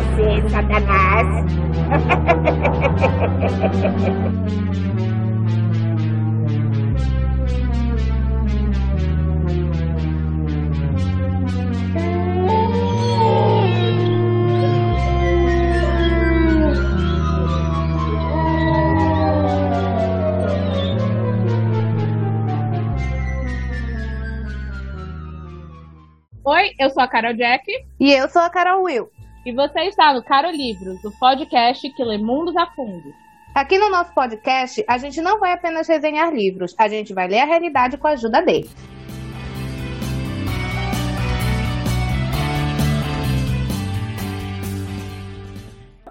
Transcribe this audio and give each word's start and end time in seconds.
você, 0.00 0.48
Satanás. 0.48 1.26
Oi, 26.42 26.74
eu 26.78 26.90
sou 26.90 27.02
a 27.02 27.08
Carol 27.08 27.34
Jack. 27.34 27.70
E 27.98 28.12
eu 28.12 28.28
sou 28.28 28.42
a 28.42 28.50
Carol 28.50 28.82
Will. 28.82 29.19
E 29.44 29.52
você 29.52 29.80
está 29.84 30.12
no 30.12 30.22
Caro 30.22 30.50
Livros, 30.50 31.02
o 31.02 31.10
podcast 31.12 31.88
que 31.88 32.04
lê 32.04 32.18
mundos 32.18 32.54
a 32.58 32.66
fundo. 32.66 33.14
Aqui 33.54 33.78
no 33.78 33.88
nosso 33.88 34.12
podcast, 34.12 34.84
a 34.86 34.98
gente 34.98 35.22
não 35.22 35.40
vai 35.40 35.52
apenas 35.52 35.88
resenhar 35.88 36.30
livros, 36.30 36.74
a 36.76 36.86
gente 36.88 37.14
vai 37.14 37.26
ler 37.26 37.38
a 37.38 37.46
realidade 37.46 37.96
com 37.96 38.06
a 38.06 38.10
ajuda 38.10 38.42
deles. 38.42 38.70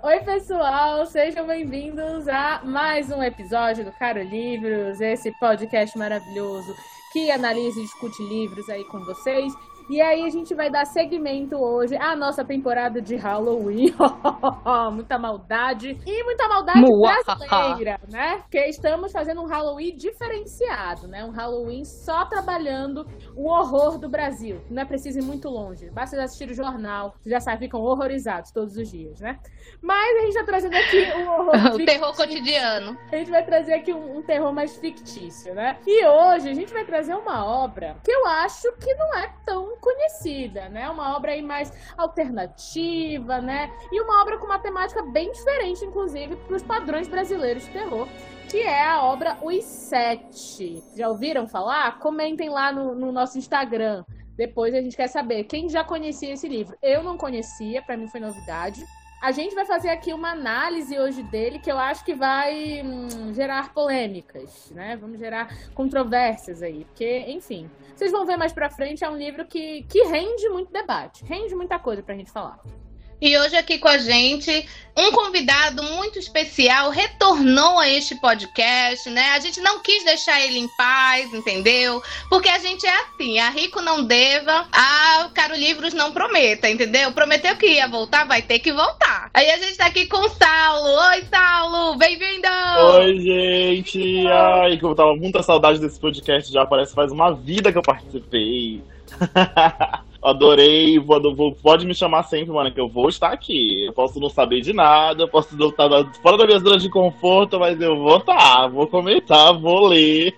Oi, 0.01 0.19
pessoal, 0.21 1.05
sejam 1.05 1.45
bem-vindos 1.45 2.27
a 2.27 2.61
mais 2.63 3.11
um 3.11 3.21
episódio 3.21 3.85
do 3.85 3.91
Caro 3.91 4.23
Livros, 4.23 4.99
esse 4.99 5.31
podcast 5.39 5.95
maravilhoso 5.95 6.75
que 7.13 7.29
analisa 7.29 7.79
e 7.79 7.83
discute 7.83 8.23
livros 8.23 8.67
aí 8.69 8.83
com 8.85 8.99
vocês. 9.05 9.53
E 9.89 9.99
aí 10.01 10.23
a 10.23 10.29
gente 10.29 10.53
vai 10.53 10.69
dar 10.69 10.85
seguimento 10.85 11.57
hoje 11.57 11.97
à 11.97 12.15
nossa 12.15 12.45
temporada 12.45 13.01
de 13.01 13.15
Halloween. 13.15 13.91
muita 14.93 15.17
maldade. 15.17 15.99
E 16.05 16.23
muita 16.23 16.47
maldade 16.47 16.85
brasileira, 16.85 17.99
né? 18.07 18.37
Porque 18.37 18.67
estamos 18.67 19.11
fazendo 19.11 19.41
um 19.41 19.47
Halloween 19.47 19.95
diferenciado, 19.95 21.07
né? 21.07 21.25
Um 21.25 21.31
Halloween 21.31 21.83
só 21.83 22.23
trabalhando 22.25 23.07
o 23.35 23.49
horror 23.49 23.97
do 23.97 24.07
Brasil. 24.07 24.61
Não 24.69 24.83
é 24.83 24.85
preciso 24.85 25.17
ir 25.17 25.23
muito 25.23 25.49
longe. 25.49 25.89
Basta 25.89 26.21
assistir 26.21 26.51
o 26.51 26.53
jornal. 26.53 27.15
Vocês 27.19 27.33
já 27.33 27.39
sabem, 27.39 27.61
ficam 27.61 27.81
horrorizados 27.81 28.51
todos 28.51 28.77
os 28.77 28.91
dias, 28.91 29.19
né? 29.19 29.39
Mas 29.81 30.17
a 30.17 30.21
gente 30.21 30.33
tá 30.35 30.43
trazendo 30.43 30.75
aqui 30.75 31.01
um 31.17 31.29
horror. 31.33 31.73
o 31.73 31.85
terror 31.85 32.15
cotidiano. 32.15 32.95
A 33.11 33.15
gente 33.15 33.31
vai 33.31 33.43
trazer 33.43 33.73
aqui 33.73 33.91
um, 33.91 34.19
um 34.19 34.21
terror 34.21 34.53
mais 34.53 34.77
fictício, 34.77 35.55
né? 35.55 35.79
E 35.87 36.05
hoje 36.05 36.47
a 36.47 36.53
gente 36.53 36.71
vai 36.71 36.85
trazer 36.85 37.15
uma 37.15 37.43
obra 37.43 37.97
que 38.03 38.11
eu 38.11 38.27
acho 38.27 38.71
que 38.73 38.93
não 38.93 39.17
é 39.17 39.33
tão 39.43 39.78
conhecida, 39.79 40.69
né? 40.69 40.89
Uma 40.89 41.15
obra 41.15 41.31
aí 41.31 41.41
mais 41.41 41.71
alternativa, 41.97 43.41
né? 43.41 43.71
E 43.91 44.01
uma 44.01 44.21
obra 44.21 44.37
com 44.37 44.45
uma 44.45 44.59
temática 44.59 45.01
bem 45.01 45.31
diferente, 45.31 45.85
inclusive, 45.85 46.35
para 46.35 46.55
os 46.55 46.63
padrões 46.63 47.07
brasileiros 47.07 47.65
de 47.65 47.71
terror, 47.71 48.07
que 48.49 48.59
é 48.59 48.83
a 48.83 49.03
obra 49.03 49.37
Os 49.41 49.63
Sete. 49.63 50.83
Já 50.95 51.09
ouviram 51.09 51.47
falar? 51.47 51.99
Comentem 51.99 52.49
lá 52.49 52.71
no, 52.71 52.95
no 52.95 53.11
nosso 53.11 53.37
Instagram. 53.37 54.03
Depois 54.35 54.73
a 54.73 54.81
gente 54.81 54.95
quer 54.95 55.07
saber 55.07 55.43
quem 55.43 55.67
já 55.67 55.83
conhecia 55.83 56.33
esse 56.33 56.47
livro. 56.47 56.77
Eu 56.81 57.03
não 57.03 57.17
conhecia, 57.17 57.81
para 57.81 57.97
mim 57.97 58.07
foi 58.07 58.21
novidade. 58.21 58.85
A 59.21 59.33
gente 59.33 59.53
vai 59.53 59.65
fazer 59.65 59.89
aqui 59.89 60.13
uma 60.13 60.31
análise 60.31 60.97
hoje 60.97 61.21
dele 61.23 61.59
que 61.59 61.69
eu 61.69 61.77
acho 61.77 62.05
que 62.05 62.13
vai 62.13 62.81
hum, 62.81 63.33
gerar 63.33 63.73
polêmicas, 63.73 64.71
né? 64.71 64.95
Vamos 64.95 65.19
gerar 65.19 65.53
controvérsias 65.73 66.63
aí, 66.63 66.85
porque, 66.85 67.25
enfim, 67.27 67.69
vocês 67.93 68.13
vão 68.13 68.25
ver 68.25 68.37
mais 68.37 68.53
pra 68.53 68.69
frente, 68.69 69.03
é 69.03 69.09
um 69.09 69.17
livro 69.17 69.45
que, 69.45 69.83
que 69.83 70.03
rende 70.03 70.47
muito 70.47 70.71
debate, 70.71 71.25
rende 71.25 71.53
muita 71.53 71.77
coisa 71.77 72.01
pra 72.01 72.15
gente 72.15 72.31
falar. 72.31 72.59
E 73.21 73.37
hoje 73.37 73.57
aqui 73.57 73.77
com 73.77 73.89
a 73.89 73.97
gente, 73.97 74.65
um 74.95 75.11
convidado 75.11 75.83
muito 75.83 76.17
especial 76.17 76.89
retornou 76.89 77.77
a 77.77 77.89
este 77.89 78.15
podcast, 78.15 79.09
né? 79.09 79.31
A 79.31 79.39
gente 79.39 79.59
não 79.59 79.79
quis 79.79 80.05
deixar 80.05 80.39
ele 80.39 80.57
em 80.57 80.69
paz, 80.77 81.33
entendeu? 81.33 82.01
Porque 82.29 82.47
a 82.47 82.59
gente 82.59 82.85
é 82.85 82.93
assim, 83.01 83.37
a 83.37 83.49
Rico 83.49 83.81
não 83.81 84.05
deva, 84.05 84.65
a 84.71 85.29
Caro 85.33 85.53
Livros 85.55 85.93
não 85.93 86.13
prometa, 86.13 86.69
entendeu? 86.69 87.11
Prometeu 87.11 87.57
que 87.57 87.67
ia 87.67 87.89
voltar, 87.89 88.25
vai 88.25 88.41
ter 88.41 88.59
que 88.59 88.71
voltar. 88.71 89.29
Aí 89.33 89.51
a 89.51 89.57
gente 89.57 89.75
tá 89.75 89.87
aqui 89.87 90.05
com 90.05 90.19
o 90.19 90.29
Saulo. 90.29 90.89
Oi, 91.09 91.23
Saulo, 91.29 91.97
bem-vindo! 91.97 92.47
Oi, 92.95 93.19
gente! 93.19 94.27
Ai, 94.27 94.77
que 94.77 94.85
eu 94.85 94.95
tava 94.95 95.09
com 95.09 95.19
muita 95.19 95.43
saudade 95.43 95.79
desse 95.79 95.99
podcast 95.99 96.51
já, 96.51 96.65
parece 96.65 96.91
que 96.91 96.95
faz 96.95 97.11
uma 97.11 97.33
vida 97.33 97.69
que 97.69 97.77
eu 97.77 97.83
participei. 97.83 98.81
Adorei, 100.21 100.99
vou, 100.99 101.55
pode 101.55 101.85
me 101.85 101.95
chamar 101.95 102.23
sempre, 102.23 102.51
mano, 102.51 102.71
que 102.71 102.79
eu 102.79 102.89
vou 102.89 103.07
estar 103.07 103.31
aqui. 103.31 103.85
Eu 103.85 103.93
posso 103.93 104.19
não 104.19 104.29
saber 104.29 104.59
de 104.59 104.73
nada, 104.73 105.23
eu 105.23 105.27
posso 105.29 105.55
estar 105.55 105.89
fora 106.21 106.37
da 106.37 106.45
minha 106.45 106.59
zona 106.59 106.77
de 106.77 106.89
conforto, 106.89 107.57
mas 107.57 107.79
eu 107.79 107.97
vou 107.97 108.17
estar, 108.17 108.67
vou 108.67 108.85
comentar, 108.85 109.57
vou 109.57 109.87
ler. 109.87 110.35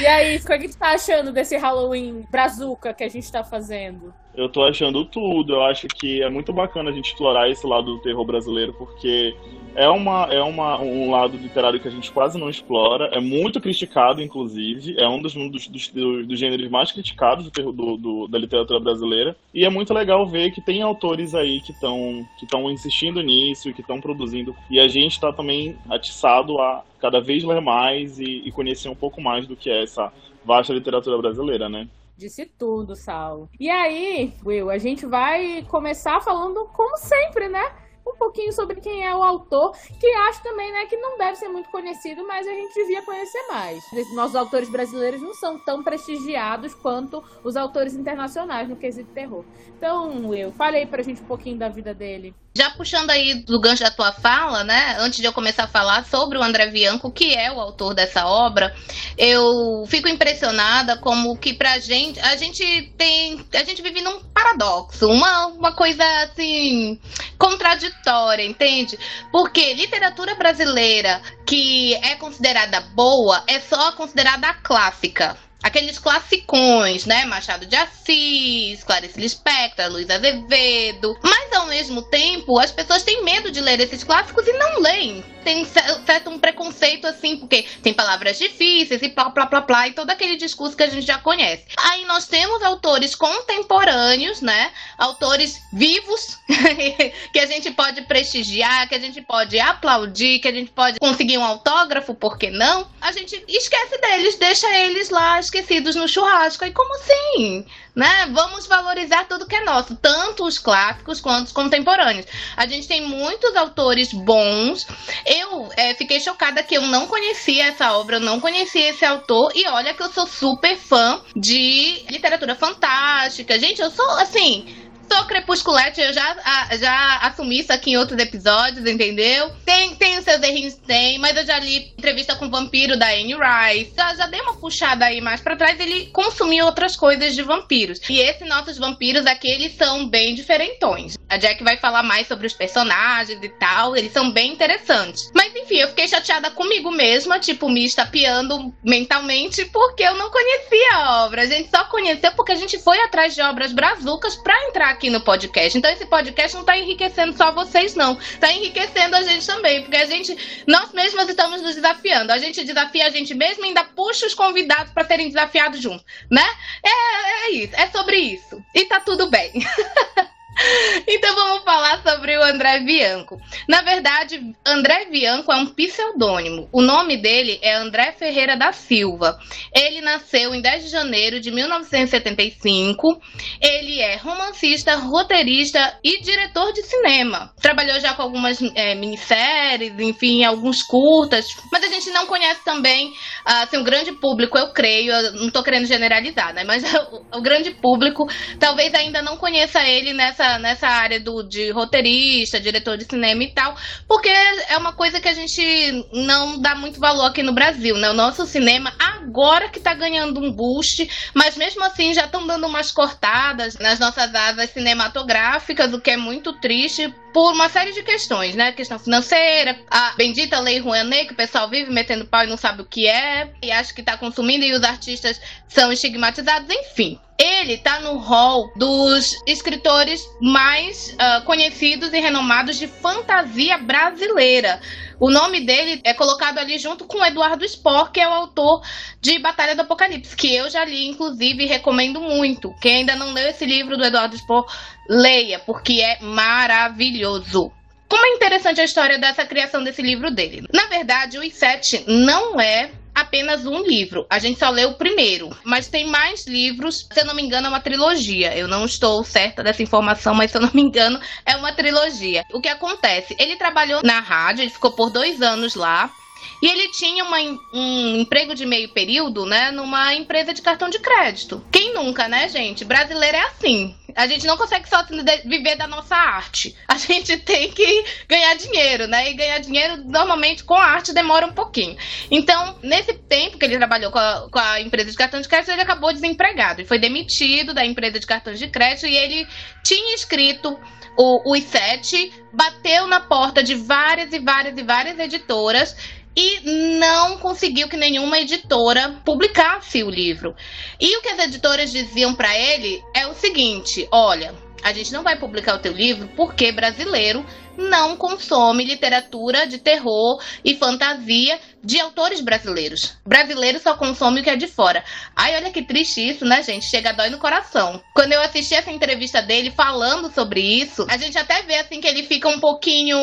E 0.00 0.06
aí, 0.06 0.36
o 0.36 0.44
que 0.44 0.52
a 0.52 0.58
gente 0.58 0.76
tá 0.76 0.94
achando 0.94 1.30
desse 1.30 1.56
Halloween 1.56 2.24
brazuca 2.30 2.94
que 2.94 3.04
a 3.04 3.08
gente 3.08 3.30
tá 3.30 3.44
fazendo? 3.44 4.14
Eu 4.34 4.48
tô 4.48 4.64
achando 4.64 5.04
tudo, 5.04 5.54
eu 5.54 5.62
acho 5.62 5.88
que 5.88 6.22
é 6.22 6.30
muito 6.30 6.52
bacana 6.52 6.90
a 6.90 6.92
gente 6.92 7.10
explorar 7.10 7.50
esse 7.50 7.66
lado 7.66 7.96
do 7.96 8.02
terror 8.02 8.24
brasileiro, 8.24 8.72
porque 8.74 9.36
é, 9.78 9.88
uma, 9.88 10.24
é 10.24 10.42
uma, 10.42 10.80
um 10.80 11.10
lado 11.12 11.36
literário 11.36 11.78
que 11.78 11.86
a 11.86 11.90
gente 11.90 12.10
quase 12.10 12.36
não 12.36 12.50
explora, 12.50 13.06
é 13.12 13.20
muito 13.20 13.60
criticado, 13.60 14.20
inclusive, 14.20 14.98
é 14.98 15.08
um 15.08 15.22
dos, 15.22 15.34
dos, 15.34 15.68
dos, 15.68 15.88
dos 16.26 16.38
gêneros 16.38 16.68
mais 16.68 16.90
criticados 16.90 17.48
do, 17.48 17.72
do, 17.72 17.96
do, 17.96 18.26
da 18.26 18.38
literatura 18.38 18.80
brasileira, 18.80 19.36
e 19.54 19.64
é 19.64 19.70
muito 19.70 19.94
legal 19.94 20.26
ver 20.26 20.50
que 20.50 20.60
tem 20.60 20.82
autores 20.82 21.32
aí 21.32 21.60
que 21.60 21.70
estão 21.70 22.26
que 22.38 22.46
insistindo 22.72 23.22
nisso, 23.22 23.72
que 23.72 23.80
estão 23.80 24.00
produzindo, 24.00 24.54
e 24.68 24.80
a 24.80 24.88
gente 24.88 25.12
está 25.12 25.32
também 25.32 25.76
atiçado 25.88 26.60
a 26.60 26.82
cada 27.00 27.20
vez 27.20 27.44
ler 27.44 27.60
mais 27.60 28.18
e, 28.18 28.42
e 28.44 28.50
conhecer 28.50 28.88
um 28.88 28.96
pouco 28.96 29.20
mais 29.20 29.46
do 29.46 29.54
que 29.54 29.70
é 29.70 29.84
essa 29.84 30.12
vasta 30.44 30.72
literatura 30.72 31.16
brasileira, 31.18 31.68
né? 31.68 31.86
Disse 32.16 32.46
tudo, 32.46 32.96
Saulo. 32.96 33.48
E 33.60 33.70
aí, 33.70 34.32
Will, 34.44 34.70
a 34.70 34.78
gente 34.78 35.06
vai 35.06 35.62
começar 35.68 36.20
falando 36.20 36.66
como 36.74 36.96
sempre, 36.96 37.48
né? 37.48 37.62
Um 38.08 38.16
pouquinho 38.16 38.52
sobre 38.52 38.80
quem 38.80 39.06
é 39.06 39.14
o 39.14 39.22
autor, 39.22 39.76
que 40.00 40.06
acho 40.06 40.42
também, 40.42 40.72
né, 40.72 40.86
que 40.86 40.96
não 40.96 41.18
deve 41.18 41.36
ser 41.36 41.48
muito 41.48 41.68
conhecido, 41.70 42.26
mas 42.26 42.46
a 42.46 42.50
gente 42.50 42.74
devia 42.74 43.02
conhecer 43.02 43.42
mais. 43.48 43.84
Nossos 44.14 44.36
autores 44.36 44.68
brasileiros 44.68 45.20
não 45.20 45.34
são 45.34 45.58
tão 45.58 45.82
prestigiados 45.82 46.74
quanto 46.74 47.22
os 47.44 47.56
autores 47.56 47.94
internacionais 47.94 48.68
no 48.68 48.76
quesito 48.76 49.10
terror. 49.12 49.44
Então, 49.76 50.34
eu 50.34 50.52
falei 50.52 50.86
pra 50.86 51.02
gente 51.02 51.22
um 51.22 51.26
pouquinho 51.26 51.58
da 51.58 51.68
vida 51.68 51.94
dele. 51.94 52.34
Já 52.56 52.70
puxando 52.70 53.10
aí 53.10 53.34
do 53.44 53.60
gancho 53.60 53.84
da 53.84 53.90
tua 53.90 54.10
fala, 54.10 54.64
né? 54.64 54.96
Antes 54.98 55.20
de 55.20 55.26
eu 55.26 55.32
começar 55.32 55.64
a 55.64 55.68
falar 55.68 56.04
sobre 56.04 56.36
o 56.36 56.42
André 56.42 56.66
Bianco, 56.66 57.08
que 57.08 57.32
é 57.32 57.52
o 57.52 57.60
autor 57.60 57.94
dessa 57.94 58.26
obra, 58.26 58.74
eu 59.16 59.84
fico 59.86 60.08
impressionada 60.08 60.96
como 60.96 61.36
que 61.36 61.54
pra 61.54 61.78
gente, 61.78 62.18
a 62.18 62.34
gente 62.34 62.92
tem, 62.98 63.46
a 63.54 63.62
gente 63.62 63.80
vive 63.80 64.00
num 64.00 64.20
paradoxo, 64.34 65.06
uma, 65.06 65.46
uma 65.46 65.72
coisa 65.72 66.02
assim 66.24 66.98
contraditória, 67.38 67.97
entende? 68.40 68.98
Porque 69.30 69.74
literatura 69.74 70.34
brasileira 70.34 71.20
que 71.46 71.94
é 71.96 72.14
considerada 72.16 72.80
boa 72.80 73.42
é 73.46 73.60
só 73.60 73.92
considerada 73.92 74.52
clássica 74.54 75.36
aqueles 75.62 75.98
classicões, 75.98 77.04
né? 77.04 77.24
Machado 77.24 77.66
de 77.66 77.76
Assis, 77.76 78.82
Clarice 78.84 79.20
Lispector, 79.20 79.90
Luiz 79.90 80.08
Azevedo. 80.08 81.18
Mas 81.22 81.52
ao 81.52 81.66
mesmo 81.66 82.02
tempo, 82.02 82.58
as 82.58 82.70
pessoas 82.70 83.02
têm 83.02 83.24
medo 83.24 83.50
de 83.50 83.60
ler 83.60 83.80
esses 83.80 84.04
clássicos 84.04 84.46
e 84.46 84.52
não 84.52 84.80
leem. 84.80 85.24
Tem 85.48 85.64
certo 85.64 86.28
um 86.28 86.38
preconceito 86.38 87.06
assim, 87.06 87.38
porque 87.38 87.64
tem 87.82 87.94
palavras 87.94 88.38
difíceis 88.38 89.00
e 89.00 89.08
plá, 89.08 89.30
plá, 89.30 89.46
plá, 89.46 89.62
plá, 89.62 89.88
e 89.88 89.94
todo 89.94 90.10
aquele 90.10 90.36
discurso 90.36 90.76
que 90.76 90.82
a 90.82 90.90
gente 90.90 91.06
já 91.06 91.16
conhece. 91.16 91.64
Aí 91.78 92.04
nós 92.04 92.26
temos 92.26 92.62
autores 92.62 93.14
contemporâneos, 93.14 94.42
né? 94.42 94.70
Autores 94.98 95.58
vivos 95.72 96.36
que 97.32 97.38
a 97.38 97.46
gente 97.46 97.70
pode 97.70 98.02
prestigiar, 98.02 98.90
que 98.90 98.94
a 98.94 98.98
gente 98.98 99.22
pode 99.22 99.58
aplaudir, 99.58 100.38
que 100.38 100.48
a 100.48 100.52
gente 100.52 100.70
pode 100.70 100.98
conseguir 101.00 101.38
um 101.38 101.44
autógrafo, 101.44 102.14
por 102.14 102.36
que 102.36 102.50
não? 102.50 102.86
A 103.00 103.10
gente 103.10 103.42
esquece 103.48 103.96
deles, 104.02 104.36
deixa 104.36 104.68
eles 104.80 105.08
lá 105.08 105.40
esquecidos 105.40 105.96
no 105.96 106.06
churrasco. 106.06 106.66
E 106.66 106.72
como 106.72 106.94
assim? 106.94 107.64
Né? 107.98 108.28
Vamos 108.30 108.68
valorizar 108.68 109.24
tudo 109.24 109.44
que 109.44 109.56
é 109.56 109.64
nosso, 109.64 109.96
tanto 109.96 110.44
os 110.44 110.56
clássicos 110.56 111.20
quanto 111.20 111.46
os 111.46 111.52
contemporâneos. 111.52 112.26
A 112.56 112.64
gente 112.64 112.86
tem 112.86 113.00
muitos 113.00 113.56
autores 113.56 114.12
bons. 114.12 114.86
Eu 115.26 115.68
é, 115.76 115.94
fiquei 115.94 116.20
chocada 116.20 116.62
que 116.62 116.76
eu 116.76 116.82
não 116.82 117.08
conhecia 117.08 117.66
essa 117.66 117.92
obra, 117.94 118.18
eu 118.18 118.20
não 118.20 118.38
conhecia 118.38 118.90
esse 118.90 119.04
autor. 119.04 119.50
E 119.52 119.66
olha 119.66 119.94
que 119.94 120.02
eu 120.04 120.12
sou 120.12 120.28
super 120.28 120.76
fã 120.76 121.20
de 121.34 122.04
literatura 122.08 122.54
fantástica. 122.54 123.58
Gente, 123.58 123.82
eu 123.82 123.90
sou 123.90 124.08
assim 124.10 124.87
Sou 125.10 125.24
crepusculete, 125.24 126.00
eu 126.00 126.12
já, 126.12 126.36
já 126.78 127.18
assumi 127.18 127.60
isso 127.60 127.72
aqui 127.72 127.92
em 127.92 127.96
outros 127.96 128.18
episódios, 128.18 128.86
entendeu? 128.86 129.50
Tem, 129.64 129.94
tem 129.96 130.18
os 130.18 130.24
seus 130.24 130.42
errinhos, 130.42 130.74
tem, 130.74 131.18
mas 131.18 131.36
eu 131.36 131.46
já 131.46 131.58
li 131.58 131.92
entrevista 131.96 132.36
com 132.36 132.46
o 132.46 132.50
vampiro 132.50 132.98
da 132.98 133.08
Anne 133.08 133.34
Rice. 133.34 133.92
Já, 133.96 134.14
já 134.14 134.26
dei 134.26 134.40
uma 134.40 134.54
puxada 134.54 135.06
aí 135.06 135.20
mais 135.20 135.40
pra 135.40 135.56
trás, 135.56 135.80
ele 135.80 136.06
consumiu 136.06 136.66
outras 136.66 136.96
coisas 136.96 137.34
de 137.34 137.42
vampiros. 137.42 138.00
E 138.08 138.20
esses 138.20 138.46
nossos 138.46 138.76
vampiros 138.76 139.26
aqui, 139.26 139.48
eles 139.48 139.74
são 139.76 140.08
bem 140.08 140.34
diferentões. 140.34 141.16
A 141.28 141.36
Jack 141.36 141.62
vai 141.62 141.76
falar 141.76 142.02
mais 142.02 142.26
sobre 142.26 142.46
os 142.46 142.52
personagens 142.52 143.38
e 143.42 143.48
tal, 143.48 143.96
eles 143.96 144.12
são 144.12 144.30
bem 144.30 144.52
interessantes. 144.52 145.30
Mas 145.34 145.54
enfim, 145.54 145.76
eu 145.76 145.88
fiquei 145.88 146.08
chateada 146.08 146.50
comigo 146.50 146.90
mesma, 146.90 147.38
tipo, 147.38 147.68
me 147.68 147.84
estapeando 147.84 148.74
mentalmente, 148.84 149.64
porque 149.66 150.02
eu 150.02 150.14
não 150.14 150.30
conhecia 150.30 150.94
a 150.94 151.24
obra. 151.24 151.42
A 151.42 151.46
gente 151.46 151.70
só 151.70 151.84
conheceu 151.84 152.32
porque 152.32 152.52
a 152.52 152.56
gente 152.56 152.78
foi 152.78 152.98
atrás 153.00 153.34
de 153.34 153.42
obras 153.42 153.72
brazucas 153.72 154.36
pra 154.36 154.54
entrar 154.68 154.97
aqui 154.98 155.08
no 155.08 155.20
podcast. 155.20 155.78
Então 155.78 155.90
esse 155.90 156.04
podcast 156.04 156.56
não 156.56 156.64
tá 156.64 156.76
enriquecendo 156.76 157.36
só 157.36 157.52
vocês, 157.52 157.94
não. 157.94 158.16
Tá 158.40 158.52
enriquecendo 158.52 159.14
a 159.14 159.22
gente 159.22 159.46
também, 159.46 159.82
porque 159.82 159.96
a 159.96 160.04
gente, 160.04 160.36
nós 160.66 160.92
mesmos 160.92 161.28
estamos 161.28 161.62
nos 161.62 161.76
desafiando. 161.76 162.32
A 162.32 162.38
gente 162.38 162.64
desafia 162.64 163.06
a 163.06 163.10
gente 163.10 163.32
mesmo 163.34 163.64
e 163.64 163.68
ainda 163.68 163.84
puxa 163.84 164.26
os 164.26 164.34
convidados 164.34 164.92
para 164.92 165.06
serem 165.06 165.28
desafiados 165.28 165.80
juntos, 165.80 166.04
né? 166.28 166.44
É, 166.84 167.46
é 167.46 167.50
isso, 167.52 167.74
é 167.76 167.86
sobre 167.86 168.16
isso. 168.16 168.62
E 168.74 168.84
tá 168.86 169.00
tudo 169.00 169.30
bem. 169.30 169.52
Então 171.06 171.34
vamos 171.34 171.64
falar 171.64 172.02
sobre 172.02 172.36
o 172.36 172.42
André 172.42 172.80
Bianco. 172.80 173.40
Na 173.68 173.82
verdade, 173.82 174.54
André 174.64 175.06
Bianco 175.06 175.52
é 175.52 175.56
um 175.56 175.66
pseudônimo. 175.66 176.68
O 176.72 176.80
nome 176.80 177.16
dele 177.16 177.58
é 177.62 177.74
André 177.74 178.12
Ferreira 178.12 178.56
da 178.56 178.72
Silva. 178.72 179.38
Ele 179.74 180.00
nasceu 180.00 180.54
em 180.54 180.60
10 180.60 180.84
de 180.84 180.90
janeiro 180.90 181.40
de 181.40 181.50
1975. 181.50 183.20
Ele 183.60 184.00
é 184.00 184.16
romancista, 184.16 184.96
roteirista 184.96 185.98
e 186.04 186.20
diretor 186.20 186.72
de 186.72 186.82
cinema. 186.82 187.52
Trabalhou 187.60 187.98
já 188.00 188.14
com 188.14 188.22
algumas 188.22 188.60
é, 188.74 188.94
minisséries, 188.94 189.98
enfim, 189.98 190.44
alguns 190.44 190.82
curtas. 190.82 191.46
Mas 191.72 191.84
a 191.84 191.88
gente 191.88 192.10
não 192.10 192.26
conhece 192.26 192.64
também 192.64 193.12
assim, 193.44 193.78
um 193.78 193.84
grande 193.84 194.12
público, 194.12 194.58
eu 194.58 194.72
creio. 194.72 195.12
Eu 195.12 195.32
não 195.32 195.46
estou 195.46 195.62
querendo 195.62 195.86
generalizar, 195.86 196.52
né? 196.52 196.64
Mas 196.64 196.82
o, 197.12 197.38
o 197.38 197.40
grande 197.40 197.70
público 197.70 198.26
talvez 198.58 198.94
ainda 198.94 199.22
não 199.22 199.36
conheça 199.36 199.82
ele 199.88 200.12
nessa 200.12 200.47
nessa, 200.56 200.88
área 200.88 201.20
do, 201.20 201.42
de 201.42 201.70
roteirista, 201.70 202.60
diretor 202.60 202.96
de 202.96 203.04
cinema 203.04 203.42
e 203.42 203.50
tal, 203.50 203.76
porque 204.06 204.28
é 204.28 204.76
uma 204.76 204.92
coisa 204.92 205.20
que 205.20 205.28
a 205.28 205.34
gente 205.34 206.06
não 206.12 206.58
dá 206.60 206.74
muito 206.74 207.00
valor 207.00 207.26
aqui 207.26 207.42
no 207.42 207.52
Brasil, 207.52 207.96
né? 207.96 208.08
O 208.10 208.14
nosso 208.14 208.46
cinema 208.46 208.92
agora 208.98 209.68
que 209.68 209.80
tá 209.80 209.92
ganhando 209.94 210.40
um 210.40 210.52
boost, 210.52 211.08
mas 211.34 211.56
mesmo 211.56 211.84
assim 211.84 212.14
já 212.14 212.24
estão 212.24 212.46
dando 212.46 212.66
umas 212.66 212.92
cortadas 212.92 213.76
nas 213.78 213.98
nossas 213.98 214.34
asas 214.34 214.70
cinematográficas, 214.70 215.92
o 215.92 216.00
que 216.00 216.12
é 216.12 216.16
muito 216.16 216.52
triste 216.54 217.12
por 217.32 217.52
uma 217.52 217.68
série 217.68 217.92
de 217.92 218.02
questões, 218.02 218.54
né? 218.54 218.72
Questão 218.72 218.98
financeira, 218.98 219.78
a 219.90 220.14
bendita 220.16 220.58
lei 220.60 220.78
Rouanet, 220.78 221.26
que 221.26 221.32
o 221.32 221.36
pessoal 221.36 221.68
vive 221.68 221.90
metendo 221.90 222.26
pau 222.26 222.44
e 222.44 222.46
não 222.46 222.56
sabe 222.56 222.82
o 222.82 222.86
que 222.86 223.06
é, 223.06 223.50
e 223.62 223.70
acha 223.70 223.92
que 223.92 224.02
tá 224.02 224.16
consumindo 224.16 224.64
e 224.64 224.72
os 224.72 224.82
artistas 224.82 225.40
são 225.68 225.92
estigmatizados, 225.92 226.68
enfim 226.70 227.18
ele 227.38 227.74
está 227.74 228.00
no 228.00 228.16
hall 228.16 228.72
dos 228.74 229.40
escritores 229.46 230.28
mais 230.42 231.14
uh, 231.14 231.44
conhecidos 231.44 232.12
e 232.12 232.18
renomados 232.18 232.76
de 232.76 232.88
fantasia 232.88 233.78
brasileira. 233.78 234.80
O 235.20 235.30
nome 235.30 235.60
dele 235.60 236.00
é 236.04 236.14
colocado 236.14 236.58
ali 236.58 236.78
junto 236.78 237.04
com 237.04 237.24
Eduardo 237.24 237.66
Spohr, 237.68 238.10
que 238.12 238.20
é 238.20 238.28
o 238.28 238.32
autor 238.32 238.82
de 239.20 239.38
Batalha 239.38 239.74
do 239.74 239.82
Apocalipse, 239.82 240.36
que 240.36 240.54
eu 240.54 240.70
já 240.70 240.84
li, 240.84 241.08
inclusive, 241.08 241.64
e 241.64 241.66
recomendo 241.66 242.20
muito. 242.20 242.72
Quem 242.80 242.98
ainda 242.98 243.16
não 243.16 243.32
leu 243.32 243.48
esse 243.48 243.66
livro 243.66 243.96
do 243.96 244.04
Eduardo 244.04 244.36
Spohr, 244.36 244.64
leia, 245.08 245.58
porque 245.58 246.00
é 246.00 246.18
maravilhoso. 246.20 247.72
Como 248.08 248.24
é 248.24 248.36
interessante 248.36 248.80
a 248.80 248.84
história 248.84 249.18
dessa 249.18 249.44
criação 249.44 249.84
desse 249.84 250.00
livro 250.00 250.30
dele. 250.30 250.66
Na 250.72 250.86
verdade, 250.86 251.38
o 251.38 251.42
I7 251.42 252.04
não 252.06 252.58
é 252.58 252.90
apenas 253.20 253.66
um 253.66 253.82
livro. 253.82 254.26
A 254.30 254.38
gente 254.38 254.58
só 254.58 254.70
leu 254.70 254.90
o 254.90 254.94
primeiro, 254.94 255.50
mas 255.64 255.88
tem 255.88 256.06
mais 256.06 256.46
livros. 256.46 257.06
Se 257.12 257.20
eu 257.20 257.24
não 257.24 257.34
me 257.34 257.42
engano, 257.42 257.66
é 257.66 257.70
uma 257.70 257.80
trilogia. 257.80 258.56
Eu 258.56 258.68
não 258.68 258.84
estou 258.84 259.22
certa 259.24 259.62
dessa 259.62 259.82
informação, 259.82 260.34
mas 260.34 260.50
se 260.50 260.56
eu 260.56 260.62
não 260.62 260.70
me 260.72 260.82
engano, 260.82 261.20
é 261.44 261.56
uma 261.56 261.72
trilogia. 261.72 262.44
O 262.52 262.60
que 262.60 262.68
acontece? 262.68 263.36
Ele 263.38 263.56
trabalhou 263.56 264.02
na 264.02 264.20
rádio, 264.20 264.62
ele 264.62 264.70
ficou 264.70 264.92
por 264.92 265.10
dois 265.10 265.42
anos 265.42 265.74
lá. 265.74 266.10
E 266.60 266.66
ele 266.66 266.88
tinha 266.88 267.24
uma, 267.24 267.38
um 267.72 268.20
emprego 268.20 268.54
de 268.54 268.66
meio 268.66 268.88
período, 268.88 269.46
né, 269.46 269.70
numa 269.70 270.14
empresa 270.14 270.52
de 270.52 270.62
cartão 270.62 270.88
de 270.88 270.98
crédito. 270.98 271.64
Quem 271.70 271.94
nunca, 271.94 272.28
né, 272.28 272.48
gente? 272.48 272.84
Brasileiro 272.84 273.36
é 273.36 273.40
assim. 273.42 273.94
A 274.16 274.26
gente 274.26 274.46
não 274.46 274.56
consegue 274.56 274.88
só 274.88 275.04
viver 275.44 275.76
da 275.76 275.86
nossa 275.86 276.16
arte. 276.16 276.74
A 276.88 276.96
gente 276.98 277.36
tem 277.38 277.70
que 277.70 278.04
ganhar 278.28 278.54
dinheiro, 278.54 279.06
né? 279.06 279.30
E 279.30 279.34
ganhar 279.34 279.58
dinheiro 279.58 280.02
normalmente 280.04 280.64
com 280.64 280.74
arte 280.74 281.12
demora 281.12 281.46
um 281.46 281.52
pouquinho. 281.52 281.96
Então, 282.30 282.76
nesse 282.82 283.14
tempo 283.14 283.58
que 283.58 283.64
ele 283.64 283.78
trabalhou 283.78 284.10
com 284.10 284.18
a, 284.18 284.48
com 284.50 284.58
a 284.58 284.80
empresa 284.80 285.10
de 285.10 285.16
cartão 285.16 285.40
de 285.40 285.48
crédito, 285.48 285.70
ele 285.70 285.82
acabou 285.82 286.12
desempregado. 286.12 286.80
Ele 286.80 286.88
foi 286.88 286.98
demitido 286.98 287.72
da 287.72 287.84
empresa 287.84 288.18
de 288.18 288.26
cartão 288.26 288.52
de 288.52 288.66
crédito 288.68 289.06
e 289.06 289.16
ele 289.16 289.46
tinha 289.84 290.14
escrito 290.14 290.78
o, 291.16 291.52
os 291.52 291.64
sete, 291.64 292.32
bateu 292.52 293.08
na 293.08 293.18
porta 293.18 293.62
de 293.62 293.74
várias 293.74 294.32
e 294.32 294.38
várias 294.38 294.78
e 294.78 294.82
várias 294.82 295.18
editoras 295.18 295.96
e 296.38 296.60
não 297.00 297.36
conseguiu 297.36 297.88
que 297.88 297.96
nenhuma 297.96 298.38
editora 298.38 299.20
publicasse 299.24 300.04
o 300.04 300.08
livro. 300.08 300.54
E 301.00 301.16
o 301.16 301.20
que 301.20 301.30
as 301.30 301.40
editoras 301.40 301.90
diziam 301.90 302.32
para 302.32 302.56
ele 302.56 303.02
é 303.12 303.26
o 303.26 303.34
seguinte: 303.34 304.06
olha, 304.12 304.54
a 304.84 304.92
gente 304.92 305.12
não 305.12 305.24
vai 305.24 305.36
publicar 305.36 305.74
o 305.74 305.80
teu 305.80 305.92
livro 305.92 306.28
porque 306.36 306.70
brasileiro 306.70 307.44
não 307.78 308.16
consome 308.16 308.84
literatura 308.84 309.66
de 309.66 309.78
terror 309.78 310.42
e 310.64 310.74
fantasia 310.74 311.58
de 311.82 312.00
autores 312.00 312.40
brasileiros. 312.40 313.16
Brasileiro 313.24 313.78
só 313.78 313.94
consome 313.94 314.40
o 314.40 314.44
que 314.44 314.50
é 314.50 314.56
de 314.56 314.66
fora. 314.66 315.04
Ai, 315.34 315.54
olha 315.56 315.70
que 315.70 315.82
triste 315.82 316.28
isso, 316.28 316.44
né, 316.44 316.62
gente? 316.62 316.84
Chega 316.84 317.12
dói 317.12 317.30
no 317.30 317.38
coração. 317.38 318.02
Quando 318.12 318.32
eu 318.32 318.40
assisti 318.40 318.74
essa 318.74 318.90
entrevista 318.90 319.40
dele 319.40 319.70
falando 319.70 320.32
sobre 320.32 320.60
isso, 320.60 321.06
a 321.08 321.16
gente 321.16 321.38
até 321.38 321.62
vê 321.62 321.76
assim 321.76 322.00
que 322.00 322.06
ele 322.06 322.24
fica 322.24 322.48
um 322.48 322.58
pouquinho 322.58 323.16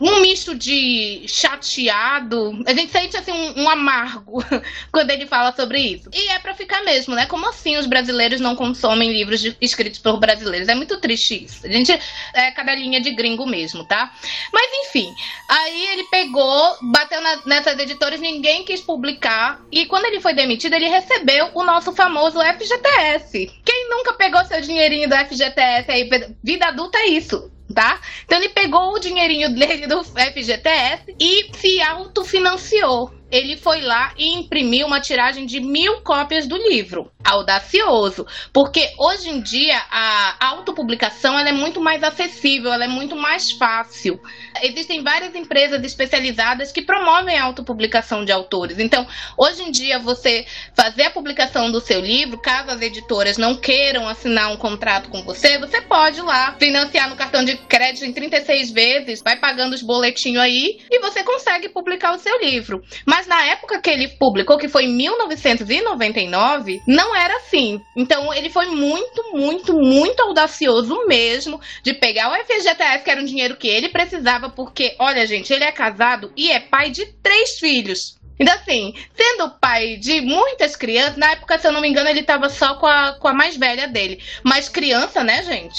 um 0.00 0.20
misto 0.20 0.54
de 0.54 1.24
chateado. 1.26 2.62
A 2.66 2.72
gente 2.72 2.92
sente 2.92 3.16
assim 3.16 3.32
um, 3.32 3.62
um 3.62 3.68
amargo 3.68 4.44
quando 4.92 5.10
ele 5.10 5.26
fala 5.26 5.52
sobre 5.54 5.80
isso. 5.80 6.08
E 6.12 6.28
é 6.28 6.38
para 6.38 6.54
ficar 6.54 6.82
mesmo, 6.84 7.14
né? 7.14 7.26
Como 7.26 7.48
assim 7.48 7.76
os 7.76 7.86
brasileiros 7.86 8.40
não 8.40 8.54
consomem 8.54 9.12
livros 9.12 9.40
de, 9.40 9.56
escritos 9.60 9.98
por 9.98 10.18
brasileiros? 10.18 10.68
É 10.68 10.74
muito 10.74 10.98
triste 11.00 11.44
isso. 11.44 11.66
A 11.66 11.70
gente 11.70 11.92
é 12.34 12.50
cadelinha 12.52 13.00
de 13.00 13.10
gringo 13.10 13.46
mesmo, 13.46 13.79
tá? 13.84 14.12
Mas 14.52 14.70
enfim, 14.86 15.14
aí 15.48 15.86
ele 15.88 16.04
pegou, 16.04 16.76
bateu 16.82 17.20
na, 17.20 17.40
nessas 17.46 17.78
editores, 17.78 18.20
ninguém 18.20 18.64
quis 18.64 18.80
publicar. 18.80 19.60
E 19.70 19.86
quando 19.86 20.06
ele 20.06 20.20
foi 20.20 20.34
demitido, 20.34 20.74
ele 20.74 20.88
recebeu 20.88 21.50
o 21.54 21.64
nosso 21.64 21.92
famoso 21.92 22.40
FGTS. 22.40 23.50
Quem 23.64 23.90
nunca 23.90 24.14
pegou 24.14 24.44
seu 24.44 24.60
dinheirinho 24.60 25.08
do 25.08 25.16
FGTS 25.16 25.90
aí? 25.90 26.08
Vida 26.42 26.66
adulta 26.66 26.98
é 26.98 27.06
isso 27.06 27.50
tá? 27.72 28.00
Então 28.24 28.38
ele 28.38 28.48
pegou 28.48 28.92
o 28.92 28.98
dinheirinho 28.98 29.54
dele 29.54 29.86
do 29.86 30.02
FGTS 30.02 31.14
e 31.20 31.50
se 31.56 31.80
autofinanciou 31.80 33.19
ele 33.30 33.56
foi 33.56 33.80
lá 33.80 34.12
e 34.16 34.34
imprimiu 34.34 34.86
uma 34.86 35.00
tiragem 35.00 35.46
de 35.46 35.60
mil 35.60 36.00
cópias 36.02 36.46
do 36.46 36.56
livro. 36.56 37.10
Audacioso, 37.22 38.26
porque 38.52 38.92
hoje 38.98 39.28
em 39.28 39.40
dia 39.40 39.80
a 39.90 40.36
autopublicação 40.40 41.38
ela 41.38 41.50
é 41.50 41.52
muito 41.52 41.80
mais 41.80 42.02
acessível, 42.02 42.72
ela 42.72 42.84
é 42.84 42.88
muito 42.88 43.14
mais 43.14 43.52
fácil. 43.52 44.20
Existem 44.62 45.02
várias 45.02 45.34
empresas 45.34 45.82
especializadas 45.84 46.72
que 46.72 46.82
promovem 46.82 47.38
a 47.38 47.44
autopublicação 47.44 48.24
de 48.24 48.32
autores. 48.32 48.78
Então, 48.78 49.06
hoje 49.36 49.62
em 49.62 49.70
dia, 49.70 49.98
você 49.98 50.46
fazer 50.74 51.04
a 51.04 51.10
publicação 51.10 51.70
do 51.70 51.80
seu 51.80 52.00
livro, 52.00 52.38
caso 52.38 52.70
as 52.70 52.80
editoras 52.80 53.36
não 53.36 53.56
queiram 53.56 54.08
assinar 54.08 54.50
um 54.50 54.56
contrato 54.56 55.08
com 55.08 55.22
você, 55.22 55.58
você 55.58 55.80
pode 55.80 56.18
ir 56.18 56.22
lá 56.22 56.54
financiar 56.58 57.08
no 57.08 57.16
cartão 57.16 57.44
de 57.44 57.56
crédito 57.56 58.04
em 58.04 58.12
36 58.12 58.70
vezes, 58.70 59.22
vai 59.22 59.36
pagando 59.36 59.74
os 59.74 59.82
boletinhos 59.82 60.42
aí 60.42 60.80
e 60.90 60.98
você 61.00 61.22
consegue 61.22 61.68
publicar 61.68 62.14
o 62.14 62.18
seu 62.18 62.40
livro. 62.40 62.82
Mas 63.06 63.19
mas 63.20 63.26
na 63.26 63.44
época 63.44 63.78
que 63.82 63.90
ele 63.90 64.08
publicou, 64.08 64.56
que 64.56 64.66
foi 64.66 64.84
em 64.84 64.94
1999, 64.94 66.82
não 66.86 67.14
era 67.14 67.36
assim. 67.36 67.78
Então 67.94 68.32
ele 68.32 68.48
foi 68.48 68.66
muito, 68.66 69.36
muito, 69.36 69.74
muito 69.74 70.22
audacioso 70.22 71.06
mesmo 71.06 71.60
de 71.82 71.92
pegar 71.92 72.30
o 72.30 72.44
FGTS, 72.44 73.04
que 73.04 73.10
era 73.10 73.20
um 73.20 73.24
dinheiro 73.26 73.56
que 73.56 73.68
ele 73.68 73.90
precisava, 73.90 74.48
porque, 74.48 74.96
olha, 74.98 75.26
gente, 75.26 75.52
ele 75.52 75.64
é 75.64 75.72
casado 75.72 76.32
e 76.34 76.50
é 76.50 76.60
pai 76.60 76.90
de 76.90 77.04
três 77.22 77.58
filhos. 77.58 78.18
Então, 78.38 78.54
assim, 78.54 78.94
sendo 79.14 79.50
pai 79.60 79.98
de 79.98 80.22
muitas 80.22 80.74
crianças, 80.74 81.18
na 81.18 81.32
época, 81.32 81.58
se 81.58 81.66
eu 81.66 81.72
não 81.72 81.82
me 81.82 81.90
engano, 81.90 82.08
ele 82.08 82.20
estava 82.20 82.48
só 82.48 82.76
com 82.76 82.86
a, 82.86 83.12
com 83.12 83.28
a 83.28 83.34
mais 83.34 83.54
velha 83.54 83.86
dele. 83.86 84.18
Mas 84.42 84.66
criança, 84.66 85.22
né, 85.22 85.42
gente? 85.42 85.78